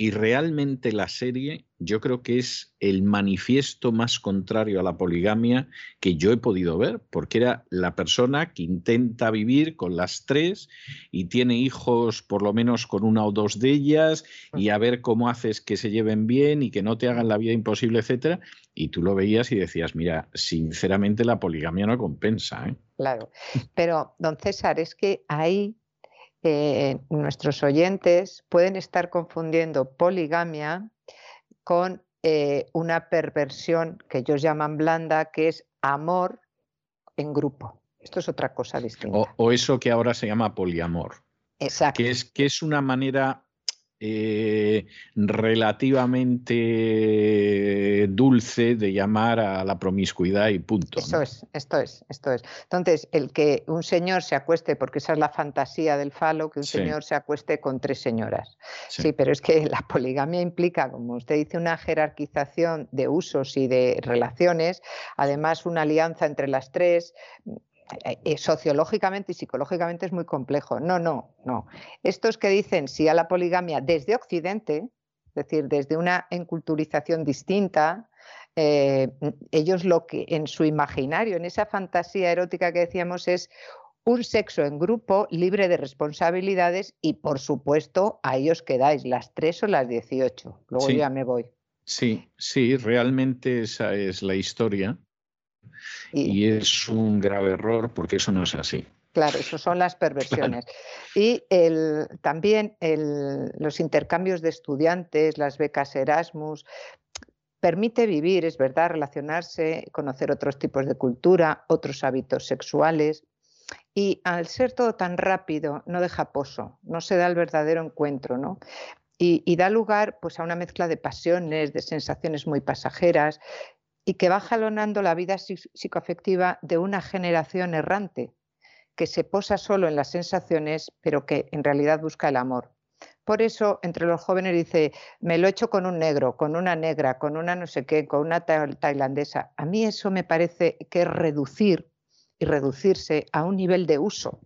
Y 0.00 0.12
realmente 0.12 0.92
la 0.92 1.08
serie 1.08 1.66
yo 1.78 2.00
creo 2.00 2.22
que 2.22 2.38
es 2.38 2.74
el 2.80 3.02
manifiesto 3.02 3.92
más 3.92 4.18
contrario 4.18 4.80
a 4.80 4.82
la 4.82 4.96
poligamia 4.96 5.68
que 6.00 6.16
yo 6.16 6.32
he 6.32 6.38
podido 6.38 6.78
ver, 6.78 7.00
porque 7.10 7.36
era 7.36 7.66
la 7.68 7.94
persona 7.96 8.54
que 8.54 8.62
intenta 8.62 9.30
vivir 9.30 9.76
con 9.76 9.96
las 9.96 10.24
tres 10.24 10.70
y 11.10 11.26
tiene 11.26 11.58
hijos 11.58 12.22
por 12.22 12.40
lo 12.40 12.54
menos 12.54 12.86
con 12.86 13.04
una 13.04 13.26
o 13.26 13.30
dos 13.30 13.58
de 13.58 13.72
ellas 13.72 14.24
y 14.54 14.70
a 14.70 14.78
ver 14.78 15.02
cómo 15.02 15.28
haces 15.28 15.60
que 15.60 15.76
se 15.76 15.90
lleven 15.90 16.26
bien 16.26 16.62
y 16.62 16.70
que 16.70 16.82
no 16.82 16.96
te 16.96 17.06
hagan 17.06 17.28
la 17.28 17.36
vida 17.36 17.52
imposible, 17.52 17.98
etcétera. 17.98 18.40
Y 18.74 18.88
tú 18.88 19.02
lo 19.02 19.14
veías 19.14 19.52
y 19.52 19.56
decías, 19.56 19.94
mira, 19.94 20.30
sinceramente 20.32 21.26
la 21.26 21.40
poligamia 21.40 21.84
no 21.84 21.98
compensa. 21.98 22.68
¿eh? 22.68 22.74
Claro, 22.96 23.30
pero 23.74 24.14
don 24.18 24.38
César, 24.38 24.80
es 24.80 24.94
que 24.94 25.24
ahí 25.28 25.76
eh, 26.42 26.98
nuestros 27.10 27.62
oyentes 27.62 28.44
pueden 28.48 28.76
estar 28.76 29.10
confundiendo 29.10 29.92
poligamia 29.96 30.90
con 31.64 32.02
eh, 32.22 32.66
una 32.72 33.08
perversión 33.08 33.98
que 34.08 34.18
ellos 34.18 34.42
llaman 34.42 34.76
blanda, 34.76 35.26
que 35.26 35.48
es 35.48 35.66
amor 35.82 36.40
en 37.16 37.32
grupo. 37.32 37.82
Esto 37.98 38.20
es 38.20 38.28
otra 38.28 38.54
cosa 38.54 38.80
distinta. 38.80 39.34
O, 39.36 39.52
eso 39.52 39.78
que 39.78 39.90
ahora 39.90 40.14
se 40.14 40.26
llama 40.26 40.54
poliamor. 40.54 41.16
Exacto. 41.58 41.98
Que 41.98 42.10
es, 42.10 42.24
que 42.24 42.46
es 42.46 42.62
una 42.62 42.80
manera 42.80 43.46
eh, 44.02 44.86
relativamente 45.14 46.56
dulce 48.08 48.74
de 48.74 48.94
llamar 48.94 49.38
a 49.40 49.62
la 49.62 49.78
promiscuidad 49.78 50.48
y 50.48 50.58
punto. 50.58 51.00
Esto 51.00 51.20
es, 51.20 51.44
esto 51.52 51.78
es, 51.78 52.02
esto 52.08 52.32
es. 52.32 52.42
Entonces, 52.62 53.08
el 53.12 53.30
que 53.30 53.62
un 53.66 53.82
señor 53.82 54.22
se 54.22 54.36
acueste, 54.36 54.74
porque 54.74 55.00
esa 55.00 55.12
es 55.12 55.18
la 55.18 55.28
fantasía 55.28 55.98
del 55.98 56.12
falo, 56.12 56.48
que 56.50 56.60
un 56.60 56.64
señor 56.64 57.04
se 57.04 57.14
acueste 57.14 57.60
con 57.60 57.78
tres 57.78 58.00
señoras. 58.00 58.56
Sí. 58.88 59.12
pero 59.12 59.32
es 59.32 59.42
que 59.42 59.66
la 59.66 59.84
poligamia 59.86 60.40
implica, 60.40 60.90
como 60.90 61.16
usted 61.16 61.34
dice, 61.34 61.58
una 61.58 61.76
jerarquización 61.76 62.88
de 62.92 63.06
usos 63.08 63.58
y 63.58 63.68
de 63.68 63.98
relaciones, 64.00 64.80
además 65.18 65.66
una 65.66 65.82
alianza 65.82 66.24
entre 66.24 66.48
las 66.48 66.72
tres, 66.72 67.12
sociológicamente 68.36 69.32
y 69.32 69.34
psicológicamente 69.34 70.06
es 70.06 70.12
muy 70.12 70.24
complejo. 70.24 70.80
No, 70.80 70.98
no, 70.98 71.34
no. 71.44 71.66
Estos 72.02 72.38
que 72.38 72.48
dicen 72.48 72.88
sí 72.88 73.08
a 73.08 73.14
la 73.14 73.28
poligamia 73.28 73.80
desde 73.80 74.14
Occidente, 74.14 74.88
es 75.26 75.34
decir, 75.34 75.68
desde 75.68 75.96
una 75.96 76.26
enculturización 76.30 77.24
distinta, 77.24 78.10
eh, 78.56 79.10
ellos 79.52 79.84
lo 79.84 80.06
que 80.06 80.26
en 80.28 80.46
su 80.46 80.64
imaginario, 80.64 81.36
en 81.36 81.44
esa 81.44 81.66
fantasía 81.66 82.32
erótica 82.32 82.72
que 82.72 82.80
decíamos, 82.80 83.28
es 83.28 83.48
un 84.04 84.24
sexo 84.24 84.62
en 84.64 84.78
grupo 84.78 85.28
libre 85.30 85.68
de 85.68 85.76
responsabilidades 85.76 86.94
y 87.00 87.14
por 87.14 87.38
supuesto 87.38 88.18
ahí 88.22 88.50
os 88.50 88.62
quedáis 88.62 89.04
las 89.04 89.34
tres 89.34 89.62
o 89.62 89.66
las 89.66 89.88
18. 89.88 90.64
Luego 90.68 90.90
ya 90.90 91.10
me 91.10 91.24
voy. 91.24 91.46
Sí, 91.84 92.28
sí, 92.36 92.76
realmente 92.76 93.62
esa 93.62 93.94
es 93.94 94.22
la 94.22 94.34
historia. 94.34 94.98
Y, 96.12 96.48
es 96.48 96.88
un 96.88 97.20
grave 97.20 97.52
error 97.52 97.92
porque 97.92 98.16
eso 98.16 98.32
no 98.32 98.42
es 98.42 98.54
así. 98.54 98.86
Claro, 99.12 99.38
eso 99.38 99.58
son 99.58 99.78
las 99.78 99.96
perversiones. 99.96 100.64
Y 101.16 101.42
el, 101.50 102.06
también 102.20 102.76
el, 102.78 103.50
los 103.58 103.80
intercambios 103.80 104.42
de 104.42 104.50
estudiantes, 104.50 105.38
las 105.38 105.58
becas 105.58 105.96
Erasmus, 105.96 106.64
permite 107.58 108.06
vivir, 108.06 108.44
es 108.44 108.56
verdad, 108.56 108.90
relacionarse, 108.90 109.86
conocer 109.90 110.30
otros 110.30 110.58
tipos 110.58 110.86
de 110.86 110.94
cultura, 110.94 111.64
otros 111.68 112.04
hábitos 112.04 112.46
sexuales. 112.46 113.24
Y 113.92 114.20
al 114.24 114.46
ser 114.46 114.72
todo 114.72 114.94
tan 114.94 115.18
rápido, 115.18 115.82
no 115.86 116.00
deja 116.00 116.32
pozo, 116.32 116.78
no 116.82 117.00
se 117.00 117.16
da 117.16 117.26
el 117.26 117.34
verdadero 117.34 117.82
encuentro, 117.82 118.38
¿no? 118.38 118.58
Y, 119.18 119.42
y 119.44 119.56
da 119.56 119.68
lugar 119.68 120.18
pues, 120.22 120.38
a 120.38 120.44
una 120.44 120.54
mezcla 120.54 120.88
de 120.88 120.96
pasiones, 120.96 121.72
de 121.72 121.82
sensaciones 121.82 122.46
muy 122.46 122.60
pasajeras, 122.60 123.40
y 124.10 124.14
que 124.14 124.28
va 124.28 124.40
jalonando 124.40 125.02
la 125.02 125.14
vida 125.14 125.36
psicoafectiva 125.38 126.58
de 126.62 126.78
una 126.78 127.00
generación 127.00 127.74
errante 127.74 128.34
que 128.96 129.06
se 129.06 129.22
posa 129.22 129.56
solo 129.56 129.86
en 129.86 129.94
las 129.94 130.10
sensaciones, 130.10 130.90
pero 131.00 131.26
que 131.26 131.48
en 131.52 131.62
realidad 131.62 132.00
busca 132.00 132.28
el 132.28 132.34
amor. 132.34 132.72
Por 133.22 133.40
eso, 133.40 133.78
entre 133.84 134.08
los 134.08 134.20
jóvenes 134.20 134.52
dice, 134.52 134.92
me 135.20 135.38
lo 135.38 135.46
he 135.46 135.50
hecho 135.50 135.70
con 135.70 135.86
un 135.86 136.00
negro, 136.00 136.36
con 136.36 136.56
una 136.56 136.74
negra, 136.74 137.20
con 137.20 137.36
una 137.36 137.54
no 137.54 137.68
sé 137.68 137.86
qué, 137.86 138.08
con 138.08 138.22
una 138.22 138.40
tailandesa. 138.40 139.52
A 139.56 139.64
mí 139.64 139.84
eso 139.84 140.10
me 140.10 140.24
parece 140.24 140.76
que 140.90 141.02
es 141.02 141.06
reducir 141.06 141.88
y 142.40 142.46
reducirse 142.46 143.26
a 143.32 143.44
un 143.44 143.54
nivel 143.54 143.86
de 143.86 144.00
uso. 144.00 144.40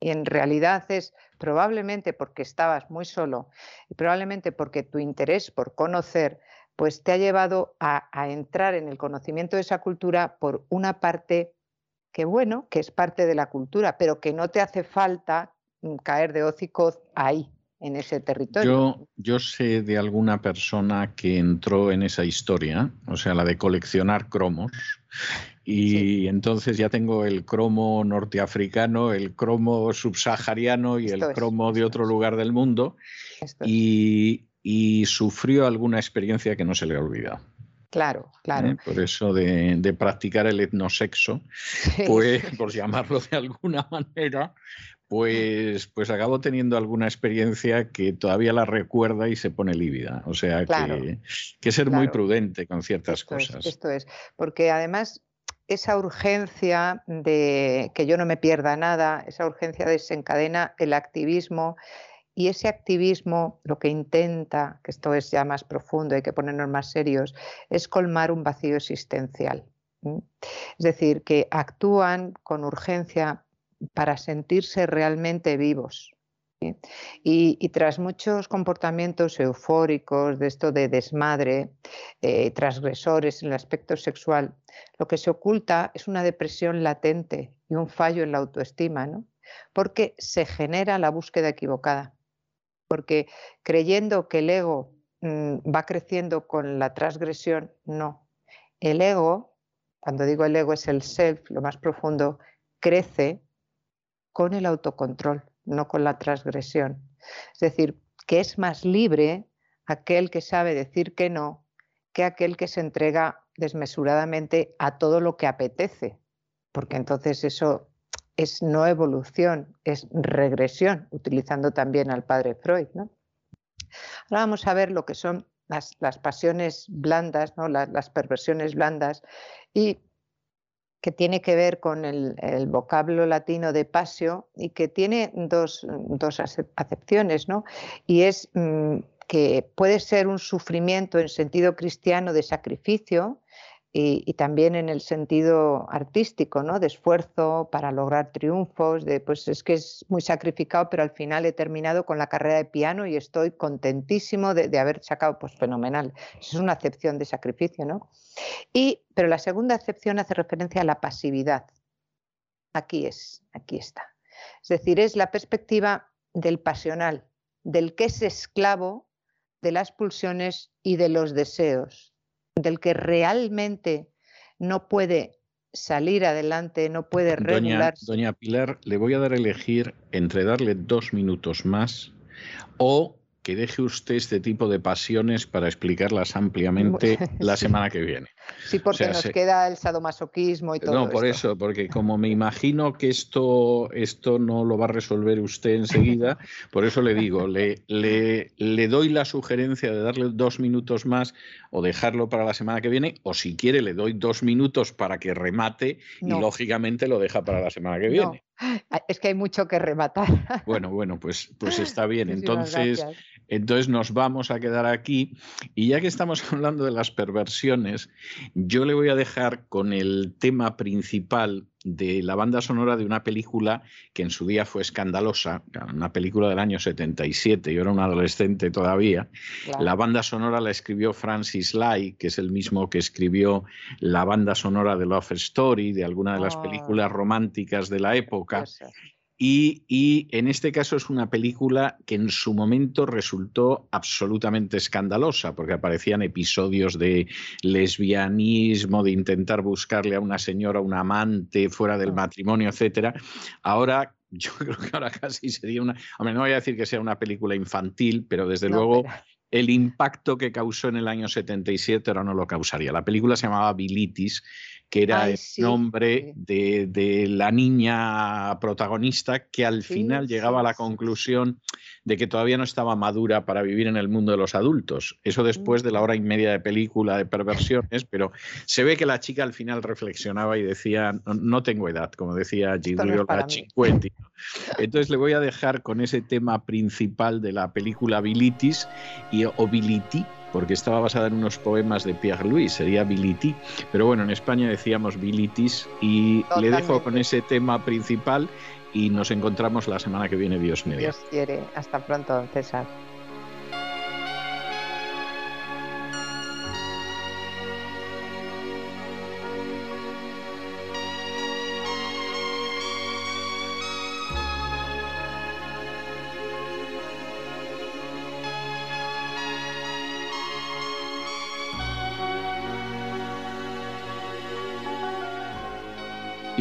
Y 0.00 0.12
en 0.12 0.24
realidad 0.24 0.84
es 0.88 1.12
probablemente 1.38 2.14
porque 2.14 2.40
estabas 2.40 2.88
muy 2.90 3.04
solo 3.04 3.50
y 3.90 3.96
probablemente 3.96 4.50
porque 4.50 4.82
tu 4.82 4.98
interés 4.98 5.50
por 5.50 5.74
conocer 5.74 6.40
pues 6.76 7.02
te 7.02 7.12
ha 7.12 7.16
llevado 7.16 7.76
a, 7.80 8.08
entrar 8.28 8.74
en 8.74 8.88
el 8.88 8.98
conocimiento 8.98 9.56
de 9.56 9.62
esa 9.62 9.80
cultura 9.80 10.36
por 10.38 10.64
una 10.68 11.00
parte 11.00 11.52
que, 12.12 12.24
bueno, 12.24 12.68
que 12.70 12.80
es 12.80 12.90
parte 12.90 13.26
de 13.26 13.34
la 13.34 13.46
cultura, 13.50 13.96
pero 13.98 14.20
que 14.20 14.32
no 14.32 14.48
te 14.48 14.60
hace 14.60 14.84
falta 14.84 15.52
mm, 15.82 15.96
caer 15.96 16.32
de 16.32 16.44
hocico 16.44 16.92
ahí, 17.14 17.50
en 17.80 17.96
ese 17.96 18.20
territorio. 18.20 18.70
Yo, 18.70 19.08
yo 19.16 19.38
sé 19.38 19.82
de 19.82 19.98
alguna 19.98 20.40
persona 20.40 21.14
que 21.14 21.38
entró 21.38 21.92
en 21.92 22.02
esa 22.02 22.24
historia, 22.24 22.90
o 23.06 23.16
sea, 23.16 23.34
la 23.34 23.44
de 23.44 23.58
coleccionar 23.58 24.28
cromos, 24.28 24.72
y 25.64 26.26
entonces 26.26 26.76
ya 26.76 26.88
tengo 26.88 27.24
el 27.24 27.44
cromo 27.44 28.04
norteafricano, 28.04 29.12
el 29.12 29.34
cromo 29.34 29.92
subsahariano 29.92 30.98
y 30.98 31.08
el 31.08 31.20
cromo 31.34 31.72
de 31.72 31.84
otro 31.84 32.04
lugar 32.04 32.36
del 32.36 32.52
mundo. 32.52 32.96
Y, 33.64 34.44
y 34.66 35.04
sufrió 35.04 35.66
alguna 35.66 35.98
experiencia 35.98 36.56
que 36.56 36.64
no 36.64 36.74
se 36.74 36.86
le 36.86 36.96
ha 36.96 36.98
olvidado. 37.00 37.40
Claro, 37.90 38.32
claro. 38.42 38.70
¿Eh? 38.70 38.76
Por 38.84 38.98
eso 38.98 39.32
de, 39.32 39.94
practicar 39.96 40.48
el 40.48 40.58
etnosexo, 40.58 41.42
pues, 42.08 42.42
por 42.56 42.72
llamarlo 42.72 43.20
de 43.20 43.36
alguna 43.36 43.86
manera, 43.92 44.54
pues, 45.06 45.86
pues 45.86 46.10
acabo 46.10 46.40
teniendo 46.40 46.76
alguna 46.76 47.06
experiencia 47.06 47.90
que 47.90 48.14
todavía 48.14 48.52
la 48.52 48.64
recuerda 48.64 49.28
y 49.28 49.36
se 49.36 49.50
pone 49.50 49.74
lívida. 49.74 50.22
O 50.24 50.34
sea 50.34 50.64
que, 50.64 51.20
que 51.60 51.70
ser 51.70 51.90
muy 51.90 52.08
prudente 52.08 52.66
con 52.66 52.82
ciertas 52.82 53.22
cosas. 53.24 53.64
esto 53.66 53.90
es, 53.90 54.08
porque 54.34 54.70
además 54.70 55.22
esa 55.68 55.96
urgencia 55.96 57.04
de 57.06 57.92
que 57.94 58.06
yo 58.06 58.16
no 58.16 58.26
me 58.26 58.38
pierda 58.38 58.76
nada, 58.76 59.24
esa 59.26 59.46
urgencia 59.46 59.86
desencadena 59.86 60.74
el 60.78 60.94
activismo, 60.94 61.76
y 62.34 62.48
ese 62.48 62.68
activismo 62.68 63.60
lo 63.64 63.78
que 63.78 63.88
intenta, 63.88 64.80
que 64.82 64.90
esto 64.90 65.14
es 65.14 65.30
ya 65.30 65.44
más 65.44 65.64
profundo, 65.64 66.14
hay 66.14 66.22
que 66.22 66.32
ponernos 66.32 66.68
más 66.68 66.90
serios, 66.90 67.34
es 67.70 67.88
colmar 67.88 68.32
un 68.32 68.42
vacío 68.42 68.76
existencial. 68.76 69.64
Es 70.02 70.84
decir, 70.84 71.22
que 71.22 71.48
actúan 71.50 72.32
con 72.42 72.64
urgencia 72.64 73.44
para 73.94 74.16
sentirse 74.16 74.86
realmente 74.86 75.56
vivos. 75.56 76.10
Y, 77.22 77.68
tras 77.68 77.98
muchos 77.98 78.48
comportamientos 78.48 79.38
eufóricos, 79.38 80.38
de 80.38 80.46
esto 80.46 80.72
de 80.72 80.88
desmadre, 80.88 81.70
eh, 82.22 82.50
transgresores 82.52 83.42
en 83.42 83.48
el 83.48 83.54
aspecto 83.54 83.96
sexual, 83.98 84.54
lo 84.98 85.06
que 85.06 85.18
se 85.18 85.28
oculta 85.28 85.90
es 85.94 86.08
una 86.08 86.22
depresión 86.22 86.82
latente 86.82 87.54
y 87.68 87.74
un 87.74 87.88
fallo 87.88 88.22
en 88.22 88.32
la 88.32 88.38
autoestima, 88.38 89.06
¿no? 89.06 89.26
porque 89.72 90.14
se 90.18 90.46
genera 90.46 90.98
la 90.98 91.10
búsqueda 91.10 91.48
equivocada 91.48 92.13
porque 92.94 93.26
creyendo 93.64 94.28
que 94.28 94.38
el 94.38 94.50
ego 94.50 94.94
mm, 95.20 95.56
va 95.74 95.82
creciendo 95.82 96.46
con 96.46 96.78
la 96.78 96.94
transgresión, 96.94 97.72
no. 97.84 98.28
El 98.78 99.00
ego, 99.00 99.56
cuando 99.98 100.24
digo 100.24 100.44
el 100.44 100.54
ego 100.54 100.74
es 100.74 100.86
el 100.86 101.02
self, 101.02 101.50
lo 101.50 101.60
más 101.60 101.76
profundo, 101.76 102.38
crece 102.78 103.42
con 104.30 104.54
el 104.54 104.64
autocontrol, 104.64 105.42
no 105.64 105.88
con 105.88 106.04
la 106.04 106.20
transgresión. 106.20 107.02
Es 107.52 107.58
decir, 107.58 108.00
que 108.28 108.38
es 108.38 108.58
más 108.58 108.84
libre 108.84 109.48
aquel 109.86 110.30
que 110.30 110.40
sabe 110.40 110.72
decir 110.72 111.16
que 111.16 111.30
no 111.30 111.66
que 112.12 112.22
aquel 112.22 112.56
que 112.56 112.68
se 112.68 112.78
entrega 112.78 113.42
desmesuradamente 113.56 114.76
a 114.78 114.98
todo 114.98 115.20
lo 115.20 115.36
que 115.36 115.48
apetece, 115.48 116.20
porque 116.70 116.94
entonces 116.94 117.42
eso 117.42 117.88
es 118.36 118.62
no 118.62 118.86
evolución, 118.86 119.76
es 119.84 120.06
regresión, 120.10 121.08
utilizando 121.10 121.72
también 121.72 122.10
al 122.10 122.24
padre 122.24 122.54
Freud. 122.54 122.88
Ahora 122.94 123.08
vamos 124.30 124.66
a 124.66 124.74
ver 124.74 124.90
lo 124.90 125.04
que 125.04 125.14
son 125.14 125.46
las, 125.68 126.18
pasiones 126.18 126.86
blandas, 126.88 127.56
¿no? 127.56 127.68
las, 127.68 128.10
perversiones 128.10 128.74
blandas, 128.74 129.22
y 129.72 129.98
que 131.00 131.12
tiene 131.12 131.42
que 131.42 131.54
ver 131.54 131.80
con 131.80 132.04
el, 132.04 132.34
vocablo 132.66 133.26
latino 133.26 133.72
de 133.72 133.84
pasio 133.84 134.48
y 134.56 134.70
que 134.70 134.88
tiene 134.88 135.32
dos, 135.34 135.86
acepciones, 136.76 137.48
¿no? 137.48 137.64
y 138.06 138.22
es 138.22 138.48
mm, 138.54 139.00
que 139.28 139.70
puede 139.74 140.00
ser 140.00 140.26
un 140.26 140.38
sufrimiento 140.38 141.18
en 141.18 141.28
sentido 141.28 141.76
cristiano 141.76 142.32
de 142.32 142.42
sacrificio, 142.42 143.40
y, 143.96 144.34
también 144.34 144.74
en 144.74 144.88
el 144.88 145.00
sentido 145.00 145.86
artístico, 145.88 146.64
¿no? 146.64 146.80
De 146.80 146.88
esfuerzo 146.88 147.68
para 147.70 147.92
lograr 147.92 148.32
triunfos, 148.32 149.04
de 149.04 149.20
pues 149.20 149.46
es 149.46 149.62
que 149.62 149.74
es 149.74 150.04
muy 150.08 150.20
sacrificado, 150.20 150.90
pero 150.90 151.04
al 151.04 151.12
final 151.12 151.46
he 151.46 151.52
terminado 151.52 152.04
con 152.04 152.18
la 152.18 152.26
carrera 152.26 152.56
de 152.56 152.64
piano 152.64 153.06
y 153.06 153.14
estoy 153.14 153.52
contentísimo 153.52 154.52
de, 154.52 154.76
haber 154.80 155.00
sacado, 155.04 155.38
pues 155.38 155.54
fenomenal. 155.54 156.12
es 156.40 156.54
una 156.54 156.72
acepción 156.72 157.18
de 157.18 157.24
sacrificio, 157.24 157.84
¿no? 157.84 158.10
Y, 158.72 159.04
pero 159.14 159.28
la 159.28 159.38
segunda 159.38 159.76
acepción 159.76 160.18
hace 160.18 160.34
referencia 160.34 160.80
a 160.80 160.84
la 160.84 161.00
pasividad. 161.00 161.66
Aquí 162.72 163.06
es, 163.06 163.44
aquí 163.52 163.76
está. 163.76 164.02
Es 164.60 164.70
decir, 164.70 164.98
es 164.98 165.14
la 165.14 165.30
perspectiva 165.30 166.10
del 166.32 166.58
pasional, 166.58 167.28
del 167.62 167.94
que 167.94 168.06
es 168.06 168.22
esclavo 168.22 169.08
de 169.62 169.70
las 169.70 169.92
pulsiones 169.92 170.72
y 170.82 170.96
de 170.96 171.10
los 171.10 171.32
deseos, 171.32 172.13
del 172.54 172.78
que 172.78 172.94
realmente 172.94 174.08
no 174.58 174.88
puede 174.88 175.40
salir 175.72 176.24
adelante, 176.24 176.88
no 176.88 177.08
puede 177.08 177.34
regular. 177.34 177.94
Doña, 178.06 178.32
Pilar, 178.32 178.78
le 178.84 178.96
voy 178.96 179.14
a 179.14 179.18
dar 179.18 179.32
a 179.32 179.36
elegir 179.36 179.94
entre 180.12 180.44
darle 180.44 180.76
dos 180.76 181.12
minutos 181.12 181.64
más 181.64 182.12
o 182.76 183.18
que 183.42 183.56
deje 183.56 183.82
usted 183.82 184.14
este 184.14 184.40
tipo 184.40 184.68
de 184.68 184.78
pasiones 184.78 185.46
para 185.46 185.66
explicarlas 185.66 186.36
ampliamente 186.36 187.18
la 187.40 187.56
semana 187.56 187.90
que 187.90 188.00
viene. 188.00 188.28
Sí, 188.66 188.78
porque 188.78 189.08
nos 189.08 189.22
queda 189.24 189.68
el 189.68 189.76
sadomasoquismo 189.76 190.74
y 190.74 190.80
todo. 190.80 190.94
No, 190.94 191.10
por 191.10 191.26
eso, 191.26 191.56
porque 191.56 191.88
como 191.88 192.18
me 192.18 192.28
imagino 192.28 192.92
que 192.92 193.08
esto, 193.08 193.90
esto 193.92 194.38
no 194.38 194.64
lo 194.64 194.78
va 194.78 194.86
a 194.86 194.88
resolver 194.88 195.38
usted 195.40 195.74
enseguida, 195.74 196.38
por 196.70 196.84
eso 196.84 197.02
le 197.02 197.14
digo, 197.14 197.46
le, 197.46 197.82
le, 197.86 198.52
le 198.56 198.88
doy 198.88 199.08
la 199.08 199.24
sugerencia 199.24 199.92
de 199.92 200.02
darle 200.02 200.30
dos 200.32 200.60
minutos 200.60 201.06
más 201.06 201.34
o 201.70 201.82
dejarlo 201.82 202.28
para 202.28 202.44
la 202.44 202.54
semana 202.54 202.80
que 202.80 202.88
viene, 202.88 203.16
o 203.22 203.34
si 203.34 203.56
quiere 203.56 203.82
le 203.82 203.94
doy 203.94 204.14
dos 204.14 204.42
minutos 204.42 204.92
para 204.92 205.18
que 205.18 205.34
remate 205.34 205.98
y 206.20 206.28
lógicamente 206.28 207.08
lo 207.08 207.18
deja 207.18 207.44
para 207.44 207.60
la 207.60 207.70
semana 207.70 207.98
que 208.00 208.08
viene. 208.08 208.44
Es 209.08 209.18
que 209.18 209.28
hay 209.28 209.34
mucho 209.34 209.66
que 209.66 209.78
rematar. 209.78 210.28
Bueno, 210.66 210.90
bueno, 210.90 211.18
pues, 211.18 211.50
pues 211.58 211.78
está 211.78 212.06
bien. 212.06 212.30
Entonces, 212.30 213.04
entonces 213.48 213.88
nos 213.88 214.12
vamos 214.12 214.50
a 214.50 214.60
quedar 214.60 214.86
aquí. 214.86 215.36
Y 215.74 215.88
ya 215.88 216.00
que 216.00 216.06
estamos 216.06 216.42
hablando 216.52 216.84
de 216.84 216.90
las 216.90 217.10
perversiones, 217.10 218.08
yo 218.54 218.84
le 218.84 218.94
voy 218.94 219.08
a 219.08 219.14
dejar 219.14 219.66
con 219.68 219.92
el 219.92 220.34
tema 220.38 220.76
principal 220.76 221.66
de 221.84 222.22
la 222.22 222.34
banda 222.34 222.62
sonora 222.62 222.96
de 222.96 223.04
una 223.04 223.22
película 223.22 223.82
que 224.14 224.22
en 224.22 224.30
su 224.30 224.46
día 224.46 224.64
fue 224.64 224.82
escandalosa, 224.82 225.62
una 225.92 226.12
película 226.12 226.48
del 226.48 226.58
año 226.58 226.78
77, 226.78 227.72
yo 227.72 227.82
era 227.82 227.92
un 227.92 228.00
adolescente 228.00 228.70
todavía. 228.70 229.28
La 229.78 229.94
banda 229.94 230.22
sonora 230.22 230.60
la 230.60 230.70
escribió 230.70 231.12
Francis 231.12 231.74
Lai, 231.74 232.14
que 232.14 232.28
es 232.28 232.38
el 232.38 232.50
mismo 232.50 232.88
que 232.88 232.98
escribió 232.98 233.64
la 234.00 234.24
banda 234.24 234.54
sonora 234.54 234.96
de 234.96 235.04
Love 235.04 235.32
Story, 235.32 235.92
de 235.92 236.04
alguna 236.04 236.34
de 236.34 236.40
las 236.40 236.56
ah. 236.56 236.62
películas 236.62 237.12
románticas 237.12 237.90
de 237.90 238.00
la 238.00 238.16
época. 238.16 238.64
Y, 239.46 240.26
en 240.30 240.48
este 240.48 240.72
caso 240.72 240.96
es 240.96 241.10
una 241.10 241.28
película 241.28 241.98
que 242.06 242.14
en 242.14 242.30
su 242.30 242.54
momento 242.54 243.04
resultó 243.04 243.88
absolutamente 243.90 244.78
escandalosa, 244.78 245.54
porque 245.54 245.74
aparecían 245.74 246.22
episodios 246.22 246.98
de 246.98 247.28
lesbianismo, 247.60 249.02
de 249.02 249.10
intentar 249.10 249.60
buscarle 249.60 250.16
a 250.16 250.20
una 250.20 250.38
señora, 250.38 250.80
un 250.80 250.94
amante 250.94 251.68
fuera 251.68 251.98
del 251.98 252.10
ah. 252.10 252.14
matrimonio, 252.14 252.70
etcétera. 252.70 253.12
Ahora 253.62 254.14
yo 254.30 254.50
creo 254.58 254.78
que 254.78 254.88
ahora 254.94 255.10
casi 255.10 255.50
sería 255.50 255.82
una. 255.82 255.94
Hombre, 256.18 256.32
no 256.32 256.40
voy 256.40 256.52
a 256.52 256.56
decir 256.56 256.74
que 256.74 256.86
sea 256.86 257.00
una 257.00 257.18
película 257.18 257.54
infantil, 257.54 258.24
pero 258.26 258.48
desde 258.48 258.70
luego 258.70 259.04
el 259.50 259.68
impacto 259.68 260.38
que 260.38 260.52
causó 260.52 260.88
en 260.88 260.96
el 260.96 261.06
año 261.06 261.28
77 261.28 262.10
ahora 262.10 262.24
no 262.24 262.32
lo 262.32 262.46
causaría. 262.46 262.92
La 262.92 263.04
película 263.04 263.36
se 263.36 263.46
llamaba 263.46 263.74
Bilitis 263.74 264.42
que 264.94 265.02
era 265.02 265.28
el 265.28 265.36
nombre 265.58 266.34
de, 266.36 267.26
la 267.28 267.50
niña 267.50 268.60
protagonista 268.60 269.40
que 269.40 269.66
al 269.66 269.82
final 269.82 270.28
llegaba 270.28 270.60
a 270.60 270.62
la 270.62 270.74
conclusión 270.74 271.58
de 272.04 272.16
que 272.16 272.28
todavía 272.28 272.58
no 272.58 272.62
estaba 272.62 272.94
madura 272.94 273.44
para 273.44 273.62
vivir 273.62 273.88
en 273.88 273.96
el 273.96 274.08
mundo 274.08 274.30
de 274.30 274.38
los 274.38 274.54
adultos. 274.54 275.18
Eso 275.24 275.42
después 275.42 275.82
de 275.82 275.90
la 275.90 276.00
hora 276.00 276.14
y 276.14 276.20
media 276.20 276.52
de 276.52 276.60
película 276.60 277.16
de 277.16 277.26
perversiones, 277.26 278.04
pero 278.04 278.30
se 278.66 278.84
ve 278.84 278.96
que 278.96 279.04
la 279.04 279.18
chica 279.18 279.42
al 279.42 279.52
final 279.52 279.82
reflexionaba 279.82 280.56
y 280.58 280.62
decía, 280.62 281.20
no, 281.26 281.64
tengo 281.64 281.88
edad, 281.88 282.12
como 282.12 282.36
decía 282.36 282.78
Giulio 282.80 283.26
no 283.28 283.46
Entonces 284.78 285.10
le 285.10 285.16
voy 285.16 285.32
a 285.32 285.40
dejar 285.40 285.82
con 285.82 286.02
ese 286.02 286.20
tema 286.20 286.64
principal 286.64 287.42
de 287.42 287.50
la 287.50 287.72
película 287.72 288.20
Bilitis 288.20 288.86
y 289.32 289.44
Obility 289.44 290.24
porque 290.54 290.74
estaba 290.74 291.00
basada 291.00 291.26
en 291.26 291.34
unos 291.34 291.58
poemas 291.58 292.04
de 292.04 292.14
Pierre 292.14 292.48
Louis, 292.48 292.72
sería 292.72 293.02
Bility, 293.02 293.56
pero 293.90 294.06
bueno, 294.06 294.22
en 294.22 294.30
España 294.30 294.68
decíamos 294.68 295.18
Bilitis 295.18 295.88
y 296.00 296.44
le 296.60 296.70
dejo 296.70 297.02
con 297.02 297.18
ese 297.18 297.42
tema 297.42 297.84
principal 297.84 298.48
y 298.92 299.10
nos 299.10 299.32
encontramos 299.32 299.88
la 299.88 299.98
semana 299.98 300.28
que 300.28 300.36
viene, 300.36 300.60
Dios 300.60 300.86
mediante. 300.86 301.18
Dios 301.18 301.26
quiere. 301.28 301.60
Hasta 301.74 301.98
pronto, 301.98 302.46
César. 302.52 302.86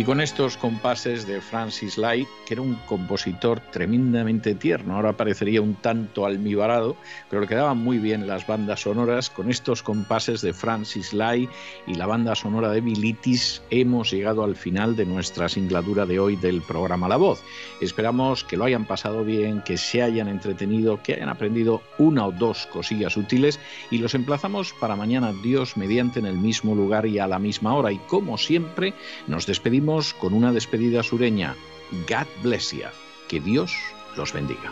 Con 0.05 0.19
estos 0.19 0.57
compases 0.57 1.25
de 1.25 1.39
Francis 1.39 1.97
Light, 1.97 2.27
que 2.45 2.55
era 2.55 2.61
un 2.61 2.75
compositor 2.87 3.61
tremendamente 3.71 4.53
tierno, 4.53 4.95
ahora 4.95 5.15
parecería 5.15 5.61
un 5.61 5.75
tanto 5.75 6.25
almibarado, 6.25 6.97
pero 7.29 7.41
le 7.41 7.47
quedaban 7.47 7.77
muy 7.77 7.99
bien 7.99 8.27
las 8.27 8.45
bandas 8.45 8.81
sonoras. 8.81 9.29
Con 9.29 9.49
estos 9.49 9.81
compases 9.81 10.41
de 10.41 10.51
Francis 10.51 11.13
Light 11.13 11.49
y 11.87 11.95
la 11.95 12.05
banda 12.05 12.35
sonora 12.35 12.69
de 12.69 12.81
Bilitis, 12.81 13.61
hemos 13.69 14.11
llegado 14.11 14.43
al 14.43 14.57
final 14.57 14.97
de 14.97 15.05
nuestra 15.05 15.47
singladura 15.47 16.05
de 16.05 16.19
hoy 16.19 16.35
del 16.35 16.61
programa 16.61 17.07
La 17.07 17.15
Voz. 17.15 17.41
Esperamos 17.79 18.43
que 18.43 18.57
lo 18.57 18.65
hayan 18.65 18.85
pasado 18.85 19.23
bien, 19.23 19.61
que 19.61 19.77
se 19.77 20.01
hayan 20.01 20.27
entretenido, 20.27 21.01
que 21.01 21.13
hayan 21.13 21.29
aprendido 21.29 21.81
una 21.97 22.27
o 22.27 22.33
dos 22.33 22.67
cosillas 22.67 23.15
útiles 23.15 23.57
y 23.89 23.99
los 23.99 24.15
emplazamos 24.15 24.73
para 24.73 24.97
mañana, 24.97 25.33
Dios 25.43 25.77
mediante, 25.77 26.19
en 26.19 26.25
el 26.25 26.37
mismo 26.37 26.75
lugar 26.75 27.05
y 27.05 27.19
a 27.19 27.27
la 27.27 27.39
misma 27.39 27.73
hora. 27.73 27.91
Y 27.91 27.99
como 27.99 28.37
siempre, 28.37 28.93
nos 29.27 29.45
despedimos 29.45 29.92
con 30.19 30.33
una 30.33 30.51
despedida 30.51 31.03
sureña. 31.03 31.55
God 32.09 32.25
bless 32.41 32.71
you. 32.71 32.87
Que 33.27 33.39
Dios 33.39 33.71
los 34.17 34.33
bendiga. 34.33 34.71